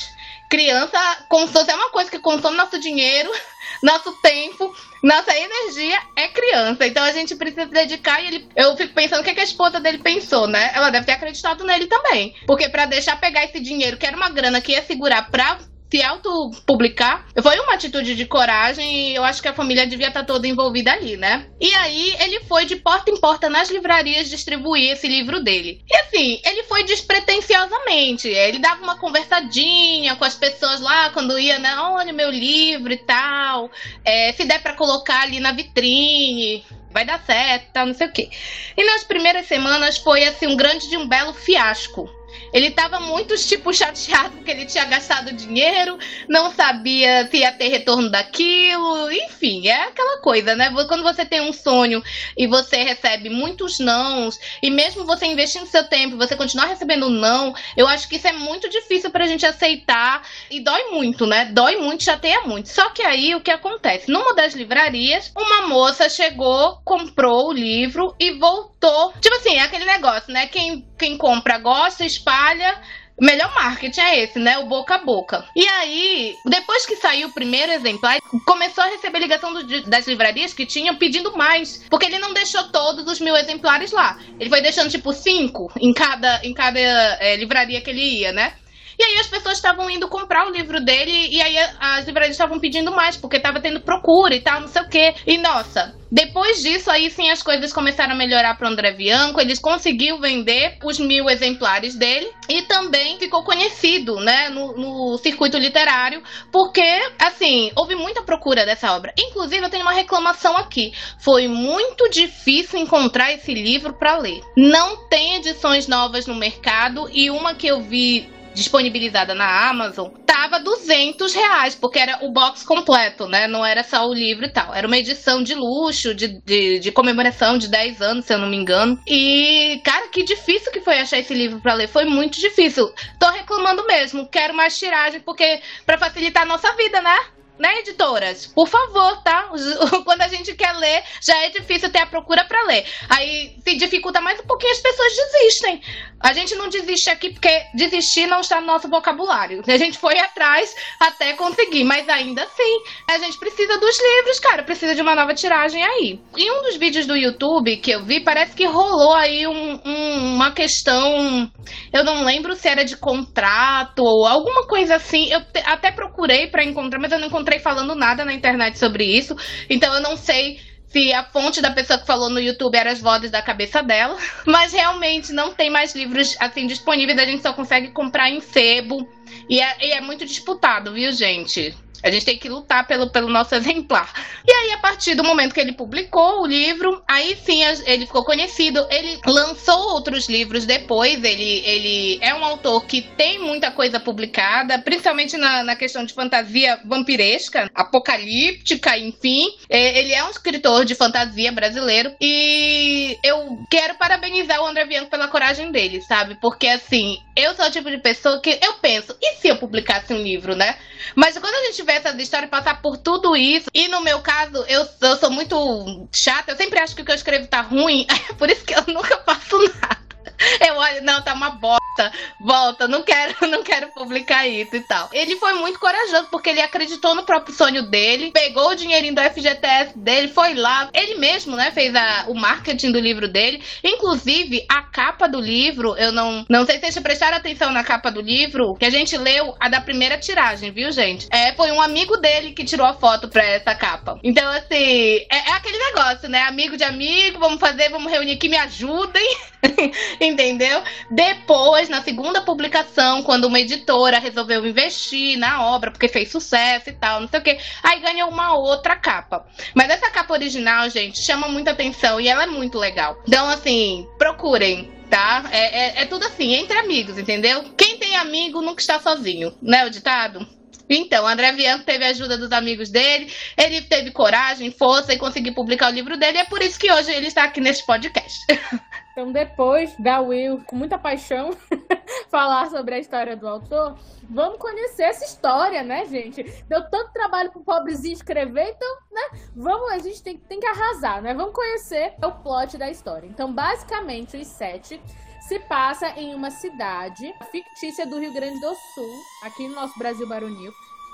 Criança 0.52 1.00
consome, 1.30 1.72
é 1.72 1.76
uma 1.76 1.92
coisa 1.92 2.12
que 2.12 2.20
consome 2.20 2.58
nosso 2.58 2.78
dinheiro, 2.78 3.32
nosso 3.82 4.12
tempo, 4.22 4.76
nossa 5.02 5.34
energia 5.34 5.98
é 6.14 6.28
criança. 6.28 6.86
Então 6.86 7.02
a 7.02 7.14
gente 7.14 7.34
precisa 7.38 7.68
se 7.68 7.72
dedicar 7.72 8.22
e 8.22 8.28
ele, 8.28 8.50
eu 8.54 8.76
fico 8.76 8.94
pensando 8.94 9.22
o 9.22 9.24
que, 9.24 9.30
é 9.30 9.34
que 9.34 9.40
a 9.40 9.46
esposa 9.46 9.80
dele 9.80 10.00
pensou, 10.00 10.48
né? 10.48 10.72
Ela 10.74 10.90
deve 10.90 11.06
ter 11.06 11.14
acreditado 11.14 11.64
nele 11.64 11.88
também. 11.88 12.36
Porque 12.46 12.68
para 12.68 12.86
deixar 12.86 13.18
pegar 13.18 13.46
esse 13.46 13.62
dinheiro, 13.62 13.96
que 13.96 14.06
era 14.06 14.18
uma 14.18 14.30
grana 14.30 14.60
que 14.60 14.74
ia 14.74 14.84
segurar 14.84 15.32
pra 15.32 15.58
se 15.92 16.02
autopublicar 16.02 17.28
foi 17.44 17.60
uma 17.60 17.74
atitude 17.74 18.16
de 18.16 18.26
coragem 18.26 19.10
e 19.10 19.16
eu 19.16 19.26
acho 19.26 19.42
que 19.42 19.48
a 19.50 19.54
família 19.54 19.86
devia 19.86 20.08
estar 20.08 20.24
toda 20.24 20.48
envolvida 20.48 20.94
ali, 20.94 21.18
né? 21.18 21.48
E 21.60 21.74
aí 21.76 22.16
ele 22.22 22.40
foi 22.46 22.66
de 22.66 22.78
porta 22.78 23.12
em 23.12 23.18
porta 23.18 23.50
nas 23.50 23.70
livrarias 23.70 24.30
distribuir 24.30 24.92
esse 24.92 25.08
livro 25.08 25.44
dele. 25.44 25.84
E 25.90 25.96
assim, 25.98 26.42
ele 26.46 26.64
foi 26.64 26.84
despretensiosamente. 26.86 28.30
Ele 28.30 28.60
dava 28.60 28.82
uma 28.82 28.98
conversadinha 28.98 30.16
com 30.16 30.24
as 30.24 30.36
pessoas 30.36 30.80
lá 30.80 31.10
quando 31.10 31.38
ia, 31.38 31.60
né? 31.60 31.76
Olha 31.78 32.14
meu 32.14 32.32
livro 32.32 32.94
e 32.94 32.98
tal. 32.98 33.70
É, 34.06 34.32
se 34.32 34.46
der 34.46 34.62
para 34.62 34.74
colocar 34.74 35.24
ali 35.24 35.42
na 35.42 35.52
vitrine 35.52 36.64
vai 36.90 37.06
dar 37.06 37.24
certo, 37.26 37.72
tal, 37.74 37.88
não 37.88 37.94
sei 37.94 38.08
o 38.08 38.12
quê. 38.12 38.30
E 38.78 38.84
nas 38.84 39.04
primeiras 39.04 39.48
semanas 39.48 39.98
foi 39.98 40.24
assim 40.24 40.48
um 40.48 40.58
grande 40.58 40.90
de 40.90 40.98
um 40.98 41.08
belo 41.08 41.34
fiasco. 41.34 42.10
Ele 42.54 42.68
estava 42.68 43.00
muito, 43.00 43.36
tipo, 43.38 43.74
chateado 43.74 44.36
porque 44.38 44.52
ele 44.52 44.66
tinha 44.66 44.86
gastado 44.86 45.32
dinheiro, 45.32 45.98
não 46.28 46.52
sabia 46.52 47.28
se 47.28 47.38
ia 47.38 47.52
ter 47.52 47.70
retorno 47.70 48.10
daquilo, 48.10 49.12
enfim, 49.12 49.68
é 49.68 49.84
aquela 49.84 50.20
coisa, 50.22 50.56
né? 50.56 50.72
Quando 50.88 51.04
você 51.04 51.26
tem 51.26 51.42
um 51.42 51.54
sonho 51.54 52.04
e 52.38 52.48
você 52.48 52.78
recebe 52.78 53.30
muitos 53.30 53.80
nãos, 53.80 54.40
e 54.62 54.70
mesmo 54.70 55.06
você 55.06 55.26
investindo 55.26 55.66
seu 55.66 55.84
tempo, 55.88 56.18
você 56.18 56.36
continuar 56.36 56.66
recebendo 56.66 57.10
não, 57.10 57.54
eu 57.78 57.88
acho 57.88 58.08
que 58.08 58.16
isso 58.16 58.28
é 58.28 58.34
muito 58.34 58.70
difícil 58.70 59.12
pra 59.12 59.28
gente 59.28 59.46
aceitar 59.46 60.22
e 60.50 60.60
dói 60.60 60.92
muito, 60.92 61.26
né? 61.26 61.46
Dói 61.46 61.78
muito, 61.78 62.04
chateia 62.04 62.42
muito. 62.42 62.70
Só 62.70 62.90
que 62.90 63.02
aí 63.02 63.36
o 63.36 63.42
que 63.42 63.52
acontece? 63.52 64.12
Numa 64.12 64.34
das 64.34 64.54
livrarias, 64.54 65.32
uma 65.36 65.68
moça 65.68 66.10
chegou, 66.10 66.82
comprou 66.84 67.50
o 67.50 67.54
livro 67.54 68.16
e 68.20 68.32
voltou. 68.32 69.14
Tipo 69.20 69.36
assim, 69.36 69.56
é 69.56 69.62
aquele 69.62 69.86
negócio, 69.86 70.34
né? 70.34 70.48
Quem, 70.48 70.86
quem 71.02 71.18
compra 71.18 71.58
gosta, 71.58 72.06
espalha. 72.06 72.80
Melhor 73.20 73.54
marketing 73.54 74.02
é 74.02 74.24
esse, 74.24 74.40
né? 74.40 74.58
O 74.60 74.66
boca 74.68 74.96
a 74.96 74.98
boca. 75.00 75.46
E 75.56 75.68
aí, 75.68 76.36
depois 76.46 76.86
que 76.86 76.96
saiu 76.96 77.28
o 77.28 77.34
primeiro 77.34 77.72
exemplar, 77.72 78.20
começou 78.46 78.84
a 78.84 78.88
receber 78.88 79.20
ligação 79.20 79.54
do, 79.54 79.82
das 79.84 80.08
livrarias 80.08 80.54
que 80.54 80.66
tinham 80.66 80.96
pedindo 80.96 81.36
mais. 81.36 81.84
Porque 81.90 82.06
ele 82.06 82.20
não 82.20 82.34
deixou 82.34 82.64
todos 82.70 83.06
os 83.12 83.20
mil 83.20 83.36
exemplares 83.36 83.92
lá. 83.92 84.18
Ele 84.40 84.50
foi 84.50 84.62
deixando, 84.62 84.90
tipo, 84.90 85.12
cinco 85.12 85.72
em 85.80 85.94
cada, 85.94 86.40
em 86.44 86.54
cada 86.54 86.80
é, 86.80 87.36
livraria 87.36 87.82
que 87.82 87.90
ele 87.90 88.20
ia, 88.20 88.32
né? 88.32 88.54
E 89.02 89.04
aí 89.04 89.18
as 89.18 89.26
pessoas 89.26 89.56
estavam 89.56 89.90
indo 89.90 90.08
comprar 90.08 90.46
o 90.48 90.52
livro 90.52 90.80
dele 90.80 91.30
e 91.32 91.42
aí 91.42 91.58
as 91.80 92.06
livrarias 92.06 92.36
estavam 92.36 92.60
pedindo 92.60 92.92
mais, 92.92 93.18
porque 93.18 93.38
estava 93.38 93.60
tendo 93.60 93.82
procura 93.82 94.36
e 94.36 94.42
tal, 94.42 94.62
não 94.62 94.68
sei 94.68 94.84
o 94.84 94.88
quê. 94.88 95.16
E 95.26 95.40
nossa, 95.40 95.96
depois 96.12 96.62
disso, 96.62 96.92
aí 96.92 97.10
sim 97.10 97.32
as 97.32 97.42
coisas 97.42 97.74
começaram 97.74 98.14
a 98.14 98.16
melhorar 98.16 98.56
para 98.56 98.70
André 98.70 98.92
Bianco. 98.92 99.42
Eles 99.42 99.58
conseguiu 99.58 100.20
vender 100.20 100.78
os 100.84 101.00
mil 101.00 101.28
exemplares 101.32 101.96
dele 101.96 102.30
e 102.48 102.62
também 102.62 103.18
ficou 103.18 103.44
conhecido, 103.44 104.20
né, 104.20 104.50
no, 104.50 104.78
no, 104.78 105.18
circuito 105.18 105.58
literário, 105.58 106.22
porque, 106.52 106.84
assim, 107.18 107.72
houve 107.76 107.96
muita 107.96 108.22
procura 108.22 108.68
dessa 108.68 108.96
obra. 108.96 109.12
Inclusive, 109.18 109.66
eu 109.66 109.70
tenho 109.72 109.82
uma 109.82 109.94
reclamação 109.94 110.56
aqui. 110.56 110.94
Foi 111.18 111.48
muito 111.48 112.08
difícil 112.08 112.80
encontrar 112.80 113.34
esse 113.34 113.52
livro 113.52 113.94
para 113.94 114.20
ler. 114.20 114.42
Não 114.56 115.08
tem 115.08 115.38
edições 115.38 115.88
novas 115.88 116.28
no 116.28 116.36
mercado 116.36 117.10
e 117.12 117.32
uma 117.32 117.56
que 117.56 117.66
eu 117.66 117.82
vi 117.82 118.30
disponibilizada 118.54 119.34
na 119.34 119.70
Amazon, 119.70 120.10
tava 120.26 120.60
200 120.60 121.34
reais, 121.34 121.76
porque 121.76 122.00
era 122.00 122.20
o 122.22 122.32
box 122.32 122.64
completo, 122.64 123.28
né? 123.28 123.48
Não 123.48 123.66
era 123.66 123.84
só 123.84 124.08
o 124.08 124.14
livro 124.14 124.46
e 124.46 124.50
tal. 124.50 124.74
Era 124.74 124.88
uma 124.88 124.98
edição 124.98 125.44
de 125.44 125.54
luxo, 125.54 126.14
de, 126.14 126.42
de, 126.46 126.80
de 126.80 126.92
comemoração 126.92 127.58
de 127.58 127.68
10 127.68 128.02
anos, 128.02 128.26
se 128.26 128.34
eu 128.34 128.38
não 128.38 128.50
me 128.50 128.58
engano. 128.58 129.00
E, 129.08 129.82
cara, 129.84 130.08
que 130.10 130.24
difícil 130.24 130.72
que 130.72 130.82
foi 130.82 131.00
achar 131.00 131.20
esse 131.20 131.34
livro 131.34 131.60
para 131.60 131.74
ler. 131.74 131.88
Foi 131.88 132.06
muito 132.06 132.40
difícil. 132.40 132.92
Tô 133.20 133.30
reclamando 133.30 133.86
mesmo. 133.86 134.28
Quero 134.28 134.54
mais 134.54 134.78
tiragem, 134.78 135.22
porque 135.22 135.62
para 135.86 135.98
facilitar 135.98 136.44
a 136.44 136.48
nossa 136.48 136.74
vida, 136.76 137.02
né? 137.02 137.18
Né, 137.62 137.80
editoras? 137.80 138.48
Por 138.48 138.68
favor, 138.68 139.22
tá? 139.24 139.50
Quando 140.04 140.22
a 140.22 140.28
gente 140.28 140.54
quer 140.56 140.74
ler, 140.74 141.04
já 141.22 141.38
é 141.46 141.50
difícil 141.50 141.92
ter 141.92 142.00
a 142.00 142.08
procura 142.08 142.44
para 142.44 142.64
ler. 142.64 142.86
Aí 143.08 143.56
se 143.64 143.76
dificulta 143.76 144.20
mais 144.20 144.40
um 144.40 144.44
pouquinho, 144.44 144.74
as 144.74 144.80
pessoas 144.80 145.14
desistem. 145.16 145.82
A 146.20 146.34
gente 146.34 146.56
não 146.56 146.70
desiste 146.70 147.10
aqui 147.10 147.32
porque 147.32 147.66
desistir 147.74 148.28
não 148.28 148.42
está 148.42 148.60
no 148.60 148.68
nosso 148.68 148.88
vocabulário. 148.88 149.64
A 149.68 149.78
gente 149.78 149.98
foi 149.98 150.18
atrás 150.20 150.74
até 151.00 151.34
conseguir, 151.34 151.84
mas 151.84 152.08
ainda 152.10 152.44
assim, 152.44 152.84
a 153.10 153.18
gente 153.18 153.38
precisa 153.38 153.78
dos 153.78 153.98
livros, 154.02 154.40
cara, 154.40 154.64
precisa 154.64 154.96
de 154.96 155.02
uma 155.02 155.16
nova 155.16 155.34
tiragem 155.34 155.84
aí. 155.84 156.20
Em 156.38 156.52
um 156.52 156.62
dos 156.64 156.78
vídeos 156.78 157.06
do 157.06 157.16
YouTube 157.16 157.78
que 157.78 157.92
eu 157.92 158.04
vi, 158.04 158.20
parece 158.20 158.56
que 158.56 158.66
rolou 158.66 159.14
aí 159.14 159.48
um, 159.48 159.80
um, 159.86 160.36
uma 160.36 160.52
questão, 160.52 161.52
eu 161.94 162.04
não 162.04 162.24
lembro 162.24 162.56
se 162.56 162.68
era 162.68 162.84
de 162.84 162.98
contrato 162.98 164.04
ou 164.04 164.26
alguma 164.26 164.68
coisa 164.68 164.96
assim. 164.96 165.32
Eu 165.32 165.42
até 165.66 165.92
procurei 165.92 166.48
para 166.48 166.64
encontrar, 166.64 167.00
mas 167.00 167.12
eu 167.12 167.20
não 167.20 167.28
encontrei 167.28 167.51
falando 167.60 167.96
nada 167.96 168.26
na 168.26 168.34
internet 168.34 168.78
sobre 168.78 169.04
isso. 169.04 169.36
Então 169.70 169.94
eu 169.94 170.02
não 170.02 170.16
sei 170.16 170.60
se 170.88 171.14
a 171.14 171.24
fonte 171.24 171.62
da 171.62 171.72
pessoa 171.72 171.98
que 171.98 172.06
falou 172.06 172.30
no 172.30 172.40
YouTube 172.40 172.76
era 172.76 172.92
as 172.92 173.00
vozes 173.00 173.32
da 173.32 173.42
cabeça 173.42 173.82
dela. 173.82 174.18
Mas 174.46 174.74
realmente 174.74 175.32
não 175.32 175.54
tem 175.54 175.70
mais 175.70 175.96
livros 175.96 176.36
assim 176.40 176.68
disponíveis, 176.68 177.18
a 177.18 177.26
gente 177.26 177.42
só 177.42 177.54
consegue 177.54 177.90
comprar 177.90 178.30
em 178.30 178.42
sebo. 178.42 179.08
E 179.50 179.60
é, 179.60 179.78
e 179.80 179.92
é 179.92 180.02
muito 180.02 180.26
disputado, 180.26 180.94
viu, 180.94 181.12
gente? 181.12 181.76
A 182.04 182.10
gente 182.12 182.26
tem 182.26 182.38
que 182.38 182.50
lutar 182.50 182.88
pelo, 182.88 183.10
pelo 183.10 183.30
nosso 183.30 183.54
exemplar. 183.56 184.12
E 184.48 184.52
aí, 184.52 184.72
a 184.74 184.78
partir 184.78 185.16
do 185.16 185.24
momento 185.24 185.54
que 185.54 185.60
ele 185.60 185.74
publicou 185.74 186.42
o 186.42 186.48
livro, 186.48 187.02
aí 187.08 187.36
sim 187.36 187.62
ele 187.86 188.06
ficou 188.06 188.24
conhecido. 188.24 188.86
Ele 188.90 189.20
lançou 189.26 189.94
outros 189.94 190.28
livros 190.28 190.66
depois. 190.66 191.24
Ele, 191.24 191.64
ele 191.66 192.20
é 192.22 192.34
um 192.34 192.44
autor 192.44 192.86
que 192.86 193.02
tem 193.02 193.40
muita 193.40 193.72
coisa 193.72 194.00
publicada, 194.00 194.80
principalmente 194.80 195.38
na, 195.38 195.64
na 195.64 195.76
questão 195.76 196.06
de 196.06 196.14
fantasia 196.14 196.80
vampiresca, 196.86 197.70
apocalíptica, 197.74 198.98
enfim. 198.98 199.48
É, 199.70 200.00
ele 200.00 200.14
é 200.14 200.24
um 200.24 200.30
escritor 200.30 200.86
de 200.86 200.96
fantasia 200.96 201.52
brasileiro. 201.52 202.14
E 202.20 203.18
eu 203.24 203.60
quero 203.70 203.96
parabenizar 203.96 204.62
o 204.62 204.66
André 204.66 204.86
Bianco 204.86 205.10
pela 205.10 205.28
coragem 205.28 205.72
dele, 205.72 206.02
sabe? 206.02 206.36
Porque 206.42 206.68
assim, 206.68 207.18
eu 207.36 207.56
sou 207.56 207.66
o 207.66 207.72
tipo 207.72 207.90
de 207.90 207.98
pessoa 207.98 208.40
que 208.40 208.60
eu 208.62 208.74
penso, 208.76 209.16
e 209.22 209.36
se 209.36 209.48
eu 209.48 209.58
publicasse 209.58 210.14
um 210.14 210.22
livro, 210.22 210.56
né? 210.56 210.78
Mas 211.16 211.38
quando 211.38 211.56
a 211.56 211.66
gente 211.66 211.84
vê 211.92 211.98
essas 211.98 212.18
histórias 212.18 212.50
passar 212.50 212.82
por 212.82 212.98
tudo 212.98 213.36
isso, 213.36 213.70
e 213.74 213.88
no 213.90 214.02
meu 214.02 214.22
caso, 214.22 214.64
eu, 214.68 214.88
eu 215.02 215.18
sou 215.18 215.30
muito 215.30 216.08
chata, 216.14 216.52
eu 216.52 216.58
sempre 216.58 216.80
acho 216.80 216.96
que 216.96 217.02
o 217.02 217.06
que 217.06 217.12
eu 217.12 217.16
escrevo 217.16 217.48
tá 217.48 217.62
ruim, 217.62 218.06
é 218.30 218.34
por 218.34 218.50
isso 218.50 218.64
que 218.64 218.74
eu 218.74 218.84
nunca 218.88 219.18
faço 219.26 219.58
nada. 219.60 220.01
Eu 220.68 220.76
olho, 220.76 221.04
não, 221.04 221.22
tá 221.22 221.34
uma 221.34 221.52
bosta 221.52 221.82
volta, 222.40 222.88
não 222.88 223.04
quero, 223.04 223.36
não 223.48 223.64
quero 223.64 223.90
publicar 223.90 224.48
isso 224.48 224.76
e 224.76 224.82
tal. 224.82 225.10
Ele 225.12 225.36
foi 225.36 225.54
muito 225.54 225.80
corajoso 225.80 226.28
porque 226.32 226.50
ele 226.50 226.62
acreditou 226.62 227.14
no 227.16 227.24
próprio 227.24 227.54
sonho 227.54 227.84
dele, 227.84 228.32
pegou 228.32 228.70
o 228.70 228.76
dinheirinho 228.76 229.16
do 229.16 229.22
FGTS 229.22 229.98
dele, 229.98 230.30
foi 230.30 230.54
lá, 230.54 230.90
ele 230.94 231.16
mesmo, 231.16 231.56
né, 231.56 231.72
fez 231.72 231.94
a, 231.96 232.26
o 232.28 232.34
marketing 232.34 232.92
do 232.92 233.00
livro 233.00 233.28
dele. 233.28 233.62
Inclusive, 233.84 234.66
a 234.70 234.82
capa 234.84 235.28
do 235.28 235.40
livro, 235.40 235.96
eu 235.98 236.12
não, 236.12 236.46
não 236.50 236.66
sei 236.66 236.76
se 236.76 236.82
vocês 236.82 237.04
prestaram 237.04 237.38
atenção 237.38 237.72
na 237.72 237.84
capa 237.84 238.12
do 238.12 238.22
livro, 238.22 238.76
que 238.76 238.86
a 238.86 238.90
gente 238.90 239.18
leu 239.18 239.56
a 239.60 239.68
da 239.68 239.82
primeira 239.82 240.18
tiragem, 240.18 240.72
viu, 240.72 240.92
gente? 240.92 241.28
É, 241.32 241.54
foi 241.54 241.72
um 241.72 241.82
amigo 241.82 242.18
dele 242.18 242.54
que 242.54 242.64
tirou 242.64 242.86
a 242.86 242.94
foto 242.94 243.28
pra 243.28 243.44
essa 243.44 243.76
capa. 243.76 244.20
Então, 244.24 244.50
assim, 244.52 245.26
é, 245.30 245.50
é 245.50 245.52
aquele 245.54 245.78
negócio, 245.78 246.30
né? 246.30 246.42
Amigo 246.44 246.78
de 246.78 246.84
amigo, 246.84 247.40
vamos 247.40 247.60
fazer, 247.60 247.90
vamos 247.90 248.12
reunir 248.12 248.34
aqui, 248.34 248.48
me 248.48 248.58
ajudem. 248.58 249.38
Entendeu? 250.32 250.82
Depois, 251.10 251.90
na 251.90 252.02
segunda 252.02 252.42
publicação, 252.42 253.22
quando 253.24 253.46
uma 253.46 253.60
editora 253.60 254.20
resolveu 254.20 254.66
investir 254.66 255.38
na 255.38 255.66
obra, 255.66 255.92
porque 255.92 256.08
fez 256.08 256.32
sucesso 256.32 256.90
e 256.90 256.94
tal, 256.94 257.22
não 257.22 257.28
sei 257.28 257.40
o 257.40 257.44
quê, 257.44 257.58
aí 257.84 258.00
ganhou 258.00 258.30
uma 258.30 258.54
outra 258.54 258.96
capa. 258.96 259.46
Mas 259.76 259.90
essa 259.90 260.10
capa 260.10 260.34
original, 260.34 260.90
gente, 260.90 261.20
chama 261.22 261.48
muita 261.48 261.72
atenção 261.72 262.20
e 262.20 262.28
ela 262.28 262.44
é 262.44 262.48
muito 262.48 262.78
legal. 262.78 263.22
Então, 263.28 263.50
assim, 263.50 264.08
procurem 264.18 265.02
tá? 265.10 265.44
É, 265.52 265.60
é, 265.60 266.02
é, 266.04 266.06
tudo 266.06 266.26
assim, 266.26 266.54
entre 266.54 266.78
amigos, 266.78 267.18
entendeu? 267.18 267.66
Quem 267.78 267.98
tem 267.98 268.16
amigo 268.16 268.62
nunca 268.62 268.80
está 268.80 268.98
sozinho, 268.98 269.54
né? 269.62 269.86
O 269.86 269.90
ditado? 269.90 270.48
Então, 270.94 271.26
André 271.26 271.54
Bianco 271.54 271.86
teve 271.86 272.04
a 272.04 272.10
ajuda 272.10 272.38
dos 272.38 272.52
amigos 272.52 272.90
dele, 272.90 273.32
ele 273.58 273.82
teve 273.82 274.12
coragem, 274.12 274.72
força 274.72 275.14
e 275.14 275.18
conseguiu 275.18 275.54
publicar 275.54 275.90
o 275.90 275.94
livro 275.94 276.18
dele, 276.18 276.40
é 276.40 276.44
por 276.44 276.62
isso 276.62 276.78
que 276.78 276.92
hoje 276.92 277.10
ele 277.12 277.28
está 277.28 277.46
aqui 277.46 277.62
nesse 277.62 277.86
podcast. 277.86 278.40
Então, 279.12 279.30
depois 279.30 279.94
da 280.00 280.22
Will, 280.22 280.64
com 280.66 280.78
muita 280.78 280.98
paixão, 280.98 281.52
falar 282.32 282.70
sobre 282.70 282.96
a 282.96 282.98
história 282.98 283.36
do 283.36 283.46
autor, 283.46 284.00
vamos 284.30 284.58
conhecer 284.58 285.04
essa 285.04 285.26
história, 285.26 285.84
né, 285.84 286.06
gente? 286.06 286.42
Deu 286.70 286.90
tanto 286.90 287.12
trabalho 287.12 287.52
pro 287.52 287.62
pobrezinho 287.62 288.14
escrever, 288.14 288.70
então, 288.70 288.98
né, 289.12 289.38
vamos, 289.54 289.92
a 289.92 290.00
gente 290.00 290.24
tem, 290.24 290.38
tem 290.38 290.62
que 290.62 290.66
arrasar, 290.66 291.22
né? 291.22 291.34
Vamos 291.34 291.54
conhecer 291.54 292.14
o 292.24 292.32
plot 292.32 292.78
da 292.78 292.90
história. 292.90 293.28
Então, 293.28 293.52
basicamente, 293.52 294.38
os 294.38 294.48
sete 294.48 295.02
se 295.42 295.60
passa 295.60 296.08
em 296.12 296.34
uma 296.36 296.52
cidade 296.52 297.34
fictícia 297.52 298.06
do 298.06 298.20
Rio 298.20 298.32
Grande 298.32 298.60
do 298.60 298.74
Sul, 298.76 299.24
aqui 299.44 299.68
no 299.68 299.76
nosso 299.76 299.98
Brasil 299.98 300.28
Baronil 300.28 300.72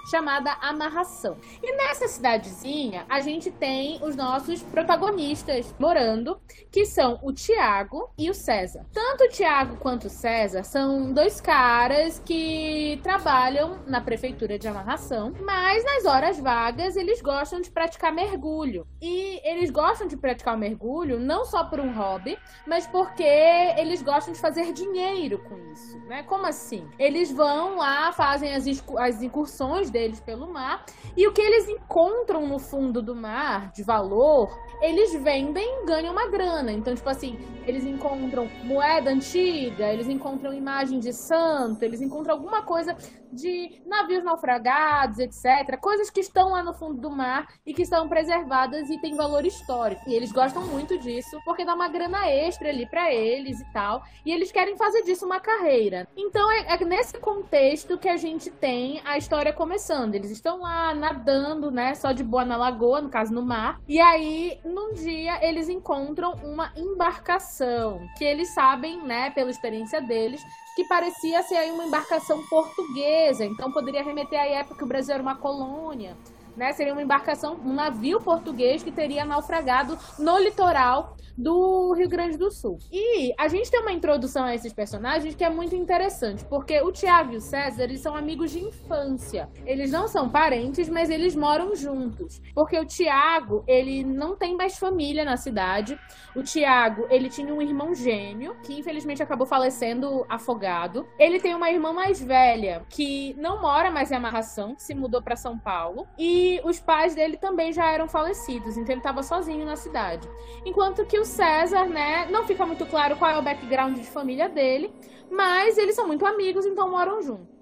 chamada 0.10 0.54
Amarração. 0.62 1.38
E 1.62 1.76
nessa 1.76 2.08
cidadezinha, 2.08 3.06
a 3.10 3.20
gente 3.20 3.52
tem 3.52 4.00
os 4.04 4.16
nossos 4.16 4.62
protagonistas 4.64 5.74
morando, 5.80 6.40
que 6.72 6.86
são 6.86 7.20
o 7.22 7.32
Tiago 7.32 8.10
e 8.18 8.30
o 8.30 8.34
César. 8.34 8.86
Tanto 8.94 9.26
o 9.26 9.30
Tiago 9.30 9.78
quanto 9.78 10.08
o 10.08 10.10
César 10.10 10.64
são 10.64 11.12
dois 11.14 11.42
caras 11.42 12.22
que 12.26 13.00
trabalham 13.04 13.80
na 13.86 14.02
prefeitura 14.02 14.58
de 14.58 14.68
Amarração, 14.68 15.34
mas 15.42 15.84
nas 15.84 16.06
horas 16.06 16.40
vagas 16.40 16.96
eles 16.96 17.22
gostam 17.22 17.62
de 17.62 17.70
praticar 17.70 18.14
mergulho. 18.14 18.88
E 19.02 19.42
eles 19.44 19.70
gostam 19.70 20.08
de 20.08 20.18
praticar 20.18 20.56
o 20.56 20.60
mergulho 20.60 21.20
não 21.20 21.46
só 21.46 21.64
por 21.64 21.80
um 21.80 21.94
hobby, 21.94 22.38
mas 22.66 22.88
porque 22.88 23.24
eles 23.24 24.02
gostam 24.02 24.34
de 24.34 24.40
fazer 24.40 24.72
dinheiro 24.74 25.40
com 25.40 25.58
isso, 25.72 25.98
né? 26.08 26.24
Como 26.24 26.46
assim? 26.46 26.88
Eles 26.98 27.32
vão 27.32 27.78
lá, 27.78 28.12
fazem 28.12 28.54
as, 28.54 28.66
as 28.98 29.22
incursões 29.22 29.90
deles 29.98 30.20
pelo 30.20 30.48
mar. 30.48 30.86
E 31.16 31.28
o 31.28 31.34
que 31.34 31.42
eles 31.42 31.68
encontram 31.68 32.46
no 32.48 32.60
fundo 32.60 33.02
do 33.02 33.16
mar 33.16 33.72
de 33.72 33.82
valor, 33.82 34.56
eles 34.80 35.12
vendem 35.24 35.82
e 35.82 35.86
ganham 35.86 36.14
uma 36.14 36.28
grana. 36.30 36.72
Então, 36.72 36.94
tipo 36.94 37.10
assim, 37.10 37.40
eles 37.66 37.84
encontram 37.84 38.48
moeda 38.64 39.10
antiga, 39.10 39.92
eles 39.92 40.08
encontram 40.08 40.54
imagem 40.54 41.00
de 41.00 41.12
santo, 41.12 41.82
eles 41.82 42.00
encontram 42.00 42.36
alguma 42.36 42.62
coisa 42.62 42.96
de 43.32 43.82
navios 43.86 44.24
naufragados, 44.24 45.20
etc. 45.20 45.78
Coisas 45.80 46.10
que 46.10 46.20
estão 46.20 46.52
lá 46.52 46.64
no 46.64 46.74
fundo 46.74 47.00
do 47.00 47.10
mar 47.10 47.48
e 47.66 47.74
que 47.74 47.86
são 47.86 48.08
preservadas 48.08 48.90
e 48.90 49.00
têm 49.00 49.16
valor 49.16 49.46
histórico. 49.46 50.02
E 50.08 50.14
eles 50.14 50.32
gostam 50.32 50.66
muito 50.68 50.98
disso 50.98 51.40
porque 51.46 51.66
dá 51.66 51.74
uma 51.74 51.88
grana 51.88 52.30
extra 52.30 52.70
ali 52.70 52.86
para 52.86 53.14
eles 53.14 53.60
e 53.60 53.74
tal. 53.74 54.04
E 54.26 54.32
eles 54.32 54.52
querem 54.52 54.78
fazer 54.78 55.04
disso 55.04 55.26
uma 55.26 55.40
carreira. 55.40 56.08
Então 56.16 56.52
é, 56.52 56.74
é 56.74 56.86
nesse 56.86 57.18
contexto 57.20 57.98
que 57.98 58.10
a 58.10 58.18
gente 58.18 58.50
tem 58.50 59.02
a 59.06 59.18
história 59.18 59.54
começando. 59.54 60.16
Eles 60.16 60.32
estão 60.32 60.62
lá 60.62 60.94
nadando, 60.94 61.72
né, 61.72 61.94
só 61.96 62.12
de 62.12 62.24
boa 62.24 62.46
na 62.46 62.58
lagoa, 62.58 63.02
no 63.02 63.10
caso 63.10 63.34
no 63.34 63.42
mar. 63.42 63.80
E 63.88 64.00
aí, 64.00 64.60
num 64.64 64.94
dia, 64.94 65.46
eles 65.46 65.70
encontram 65.70 66.34
uma 66.44 66.72
embarcação 66.76 68.08
que 68.18 68.24
eles 68.24 68.54
sabem, 68.54 69.02
né, 69.04 69.30
pela 69.32 69.50
experiência 69.50 70.02
deles, 70.02 70.42
que 70.78 70.84
parecia 70.84 71.42
ser 71.42 71.56
aí 71.56 71.72
uma 71.72 71.88
embarcação 71.88 72.46
portuguesa, 72.46 73.44
então 73.44 73.72
poderia 73.72 74.04
remeter 74.04 74.40
à 74.40 74.46
época 74.46 74.76
que 74.76 74.84
o 74.84 74.88
Brasil 74.88 75.16
era 75.16 75.24
uma 75.24 75.36
colônia. 75.36 76.16
Né? 76.58 76.74
Seria 76.74 76.92
uma 76.92 77.04
embarcação, 77.04 77.60
um 77.64 77.72
navio 77.72 78.20
português 78.20 78.82
que 78.82 78.92
teria 78.92 79.24
naufragado 79.24 79.98
no 80.18 80.38
litoral 80.40 81.16
do 81.38 81.94
Rio 81.94 82.10
Grande 82.10 82.36
do 82.36 82.50
Sul. 82.50 82.80
E 82.92 83.32
a 83.38 83.48
gente 83.48 83.70
tem 83.70 83.80
uma 83.80 83.92
introdução 83.92 84.44
a 84.44 84.56
esses 84.56 84.74
personagens 84.74 85.36
que 85.36 85.44
é 85.44 85.50
muito 85.50 85.76
interessante, 85.76 86.44
porque 86.46 86.82
o 86.82 86.92
Tiago 86.92 87.34
e 87.34 87.38
o 87.38 87.42
César, 87.42 87.84
eles 87.84 88.02
são 88.02 88.16
amigos 88.16 88.50
de 88.50 88.60
infância. 88.60 89.48
Eles 89.66 89.92
não 89.92 90.08
são 90.08 90.28
parentes, 90.28 90.90
mas 90.90 91.12
eles 91.12 91.36
moram 91.36 91.76
juntos. 91.76 92.42
Porque 92.56 92.78
o 92.80 92.86
Tiago, 92.86 93.64
ele 93.68 94.04
não 94.04 94.36
tem 94.36 94.56
mais 94.56 94.80
família 94.80 95.24
na 95.24 95.38
cidade. 95.38 96.00
O 96.36 96.42
Tiago, 96.42 97.06
ele 97.10 97.30
tinha 97.30 97.54
um 97.54 97.62
irmão 97.62 97.94
gêmeo, 97.94 98.56
que 98.64 98.80
infelizmente 98.80 99.22
acabou 99.22 99.46
falecendo 99.46 100.26
afogado. 100.28 101.08
Ele 101.20 101.40
tem 101.40 101.54
uma 101.54 101.70
irmã 101.70 101.94
mais 101.94 102.20
velha, 102.20 102.84
que 102.90 103.36
não 103.38 103.62
mora 103.62 103.92
mais 103.92 104.12
em 104.12 104.16
Amarração, 104.16 104.76
se 104.78 104.96
mudou 104.96 105.22
para 105.22 105.36
São 105.36 105.58
Paulo. 105.58 106.08
E 106.18 106.47
os 106.64 106.80
pais 106.80 107.16
dele 107.16 107.38
também 107.38 107.72
já 107.74 107.86
eram 107.92 108.08
falecidos, 108.08 108.78
então 108.78 108.94
ele 108.94 109.00
estava 109.00 109.24
sozinho 109.24 109.66
na 109.66 109.76
cidade. 109.76 110.28
Enquanto 110.66 111.06
que 111.06 111.20
o 111.20 111.26
César, 111.26 111.86
né? 111.86 112.28
Não 112.30 112.46
fica 112.46 112.66
muito 112.66 112.86
claro 112.86 113.16
qual 113.18 113.32
é 113.32 113.38
o 113.38 113.42
background 113.42 113.98
de 113.98 114.04
família 114.06 114.48
dele, 114.48 114.94
mas 115.30 115.78
eles 115.78 115.96
são 115.96 116.08
muito 116.08 116.26
amigos, 116.26 116.66
então 116.66 116.90
moram 116.90 117.22
juntos. 117.22 117.57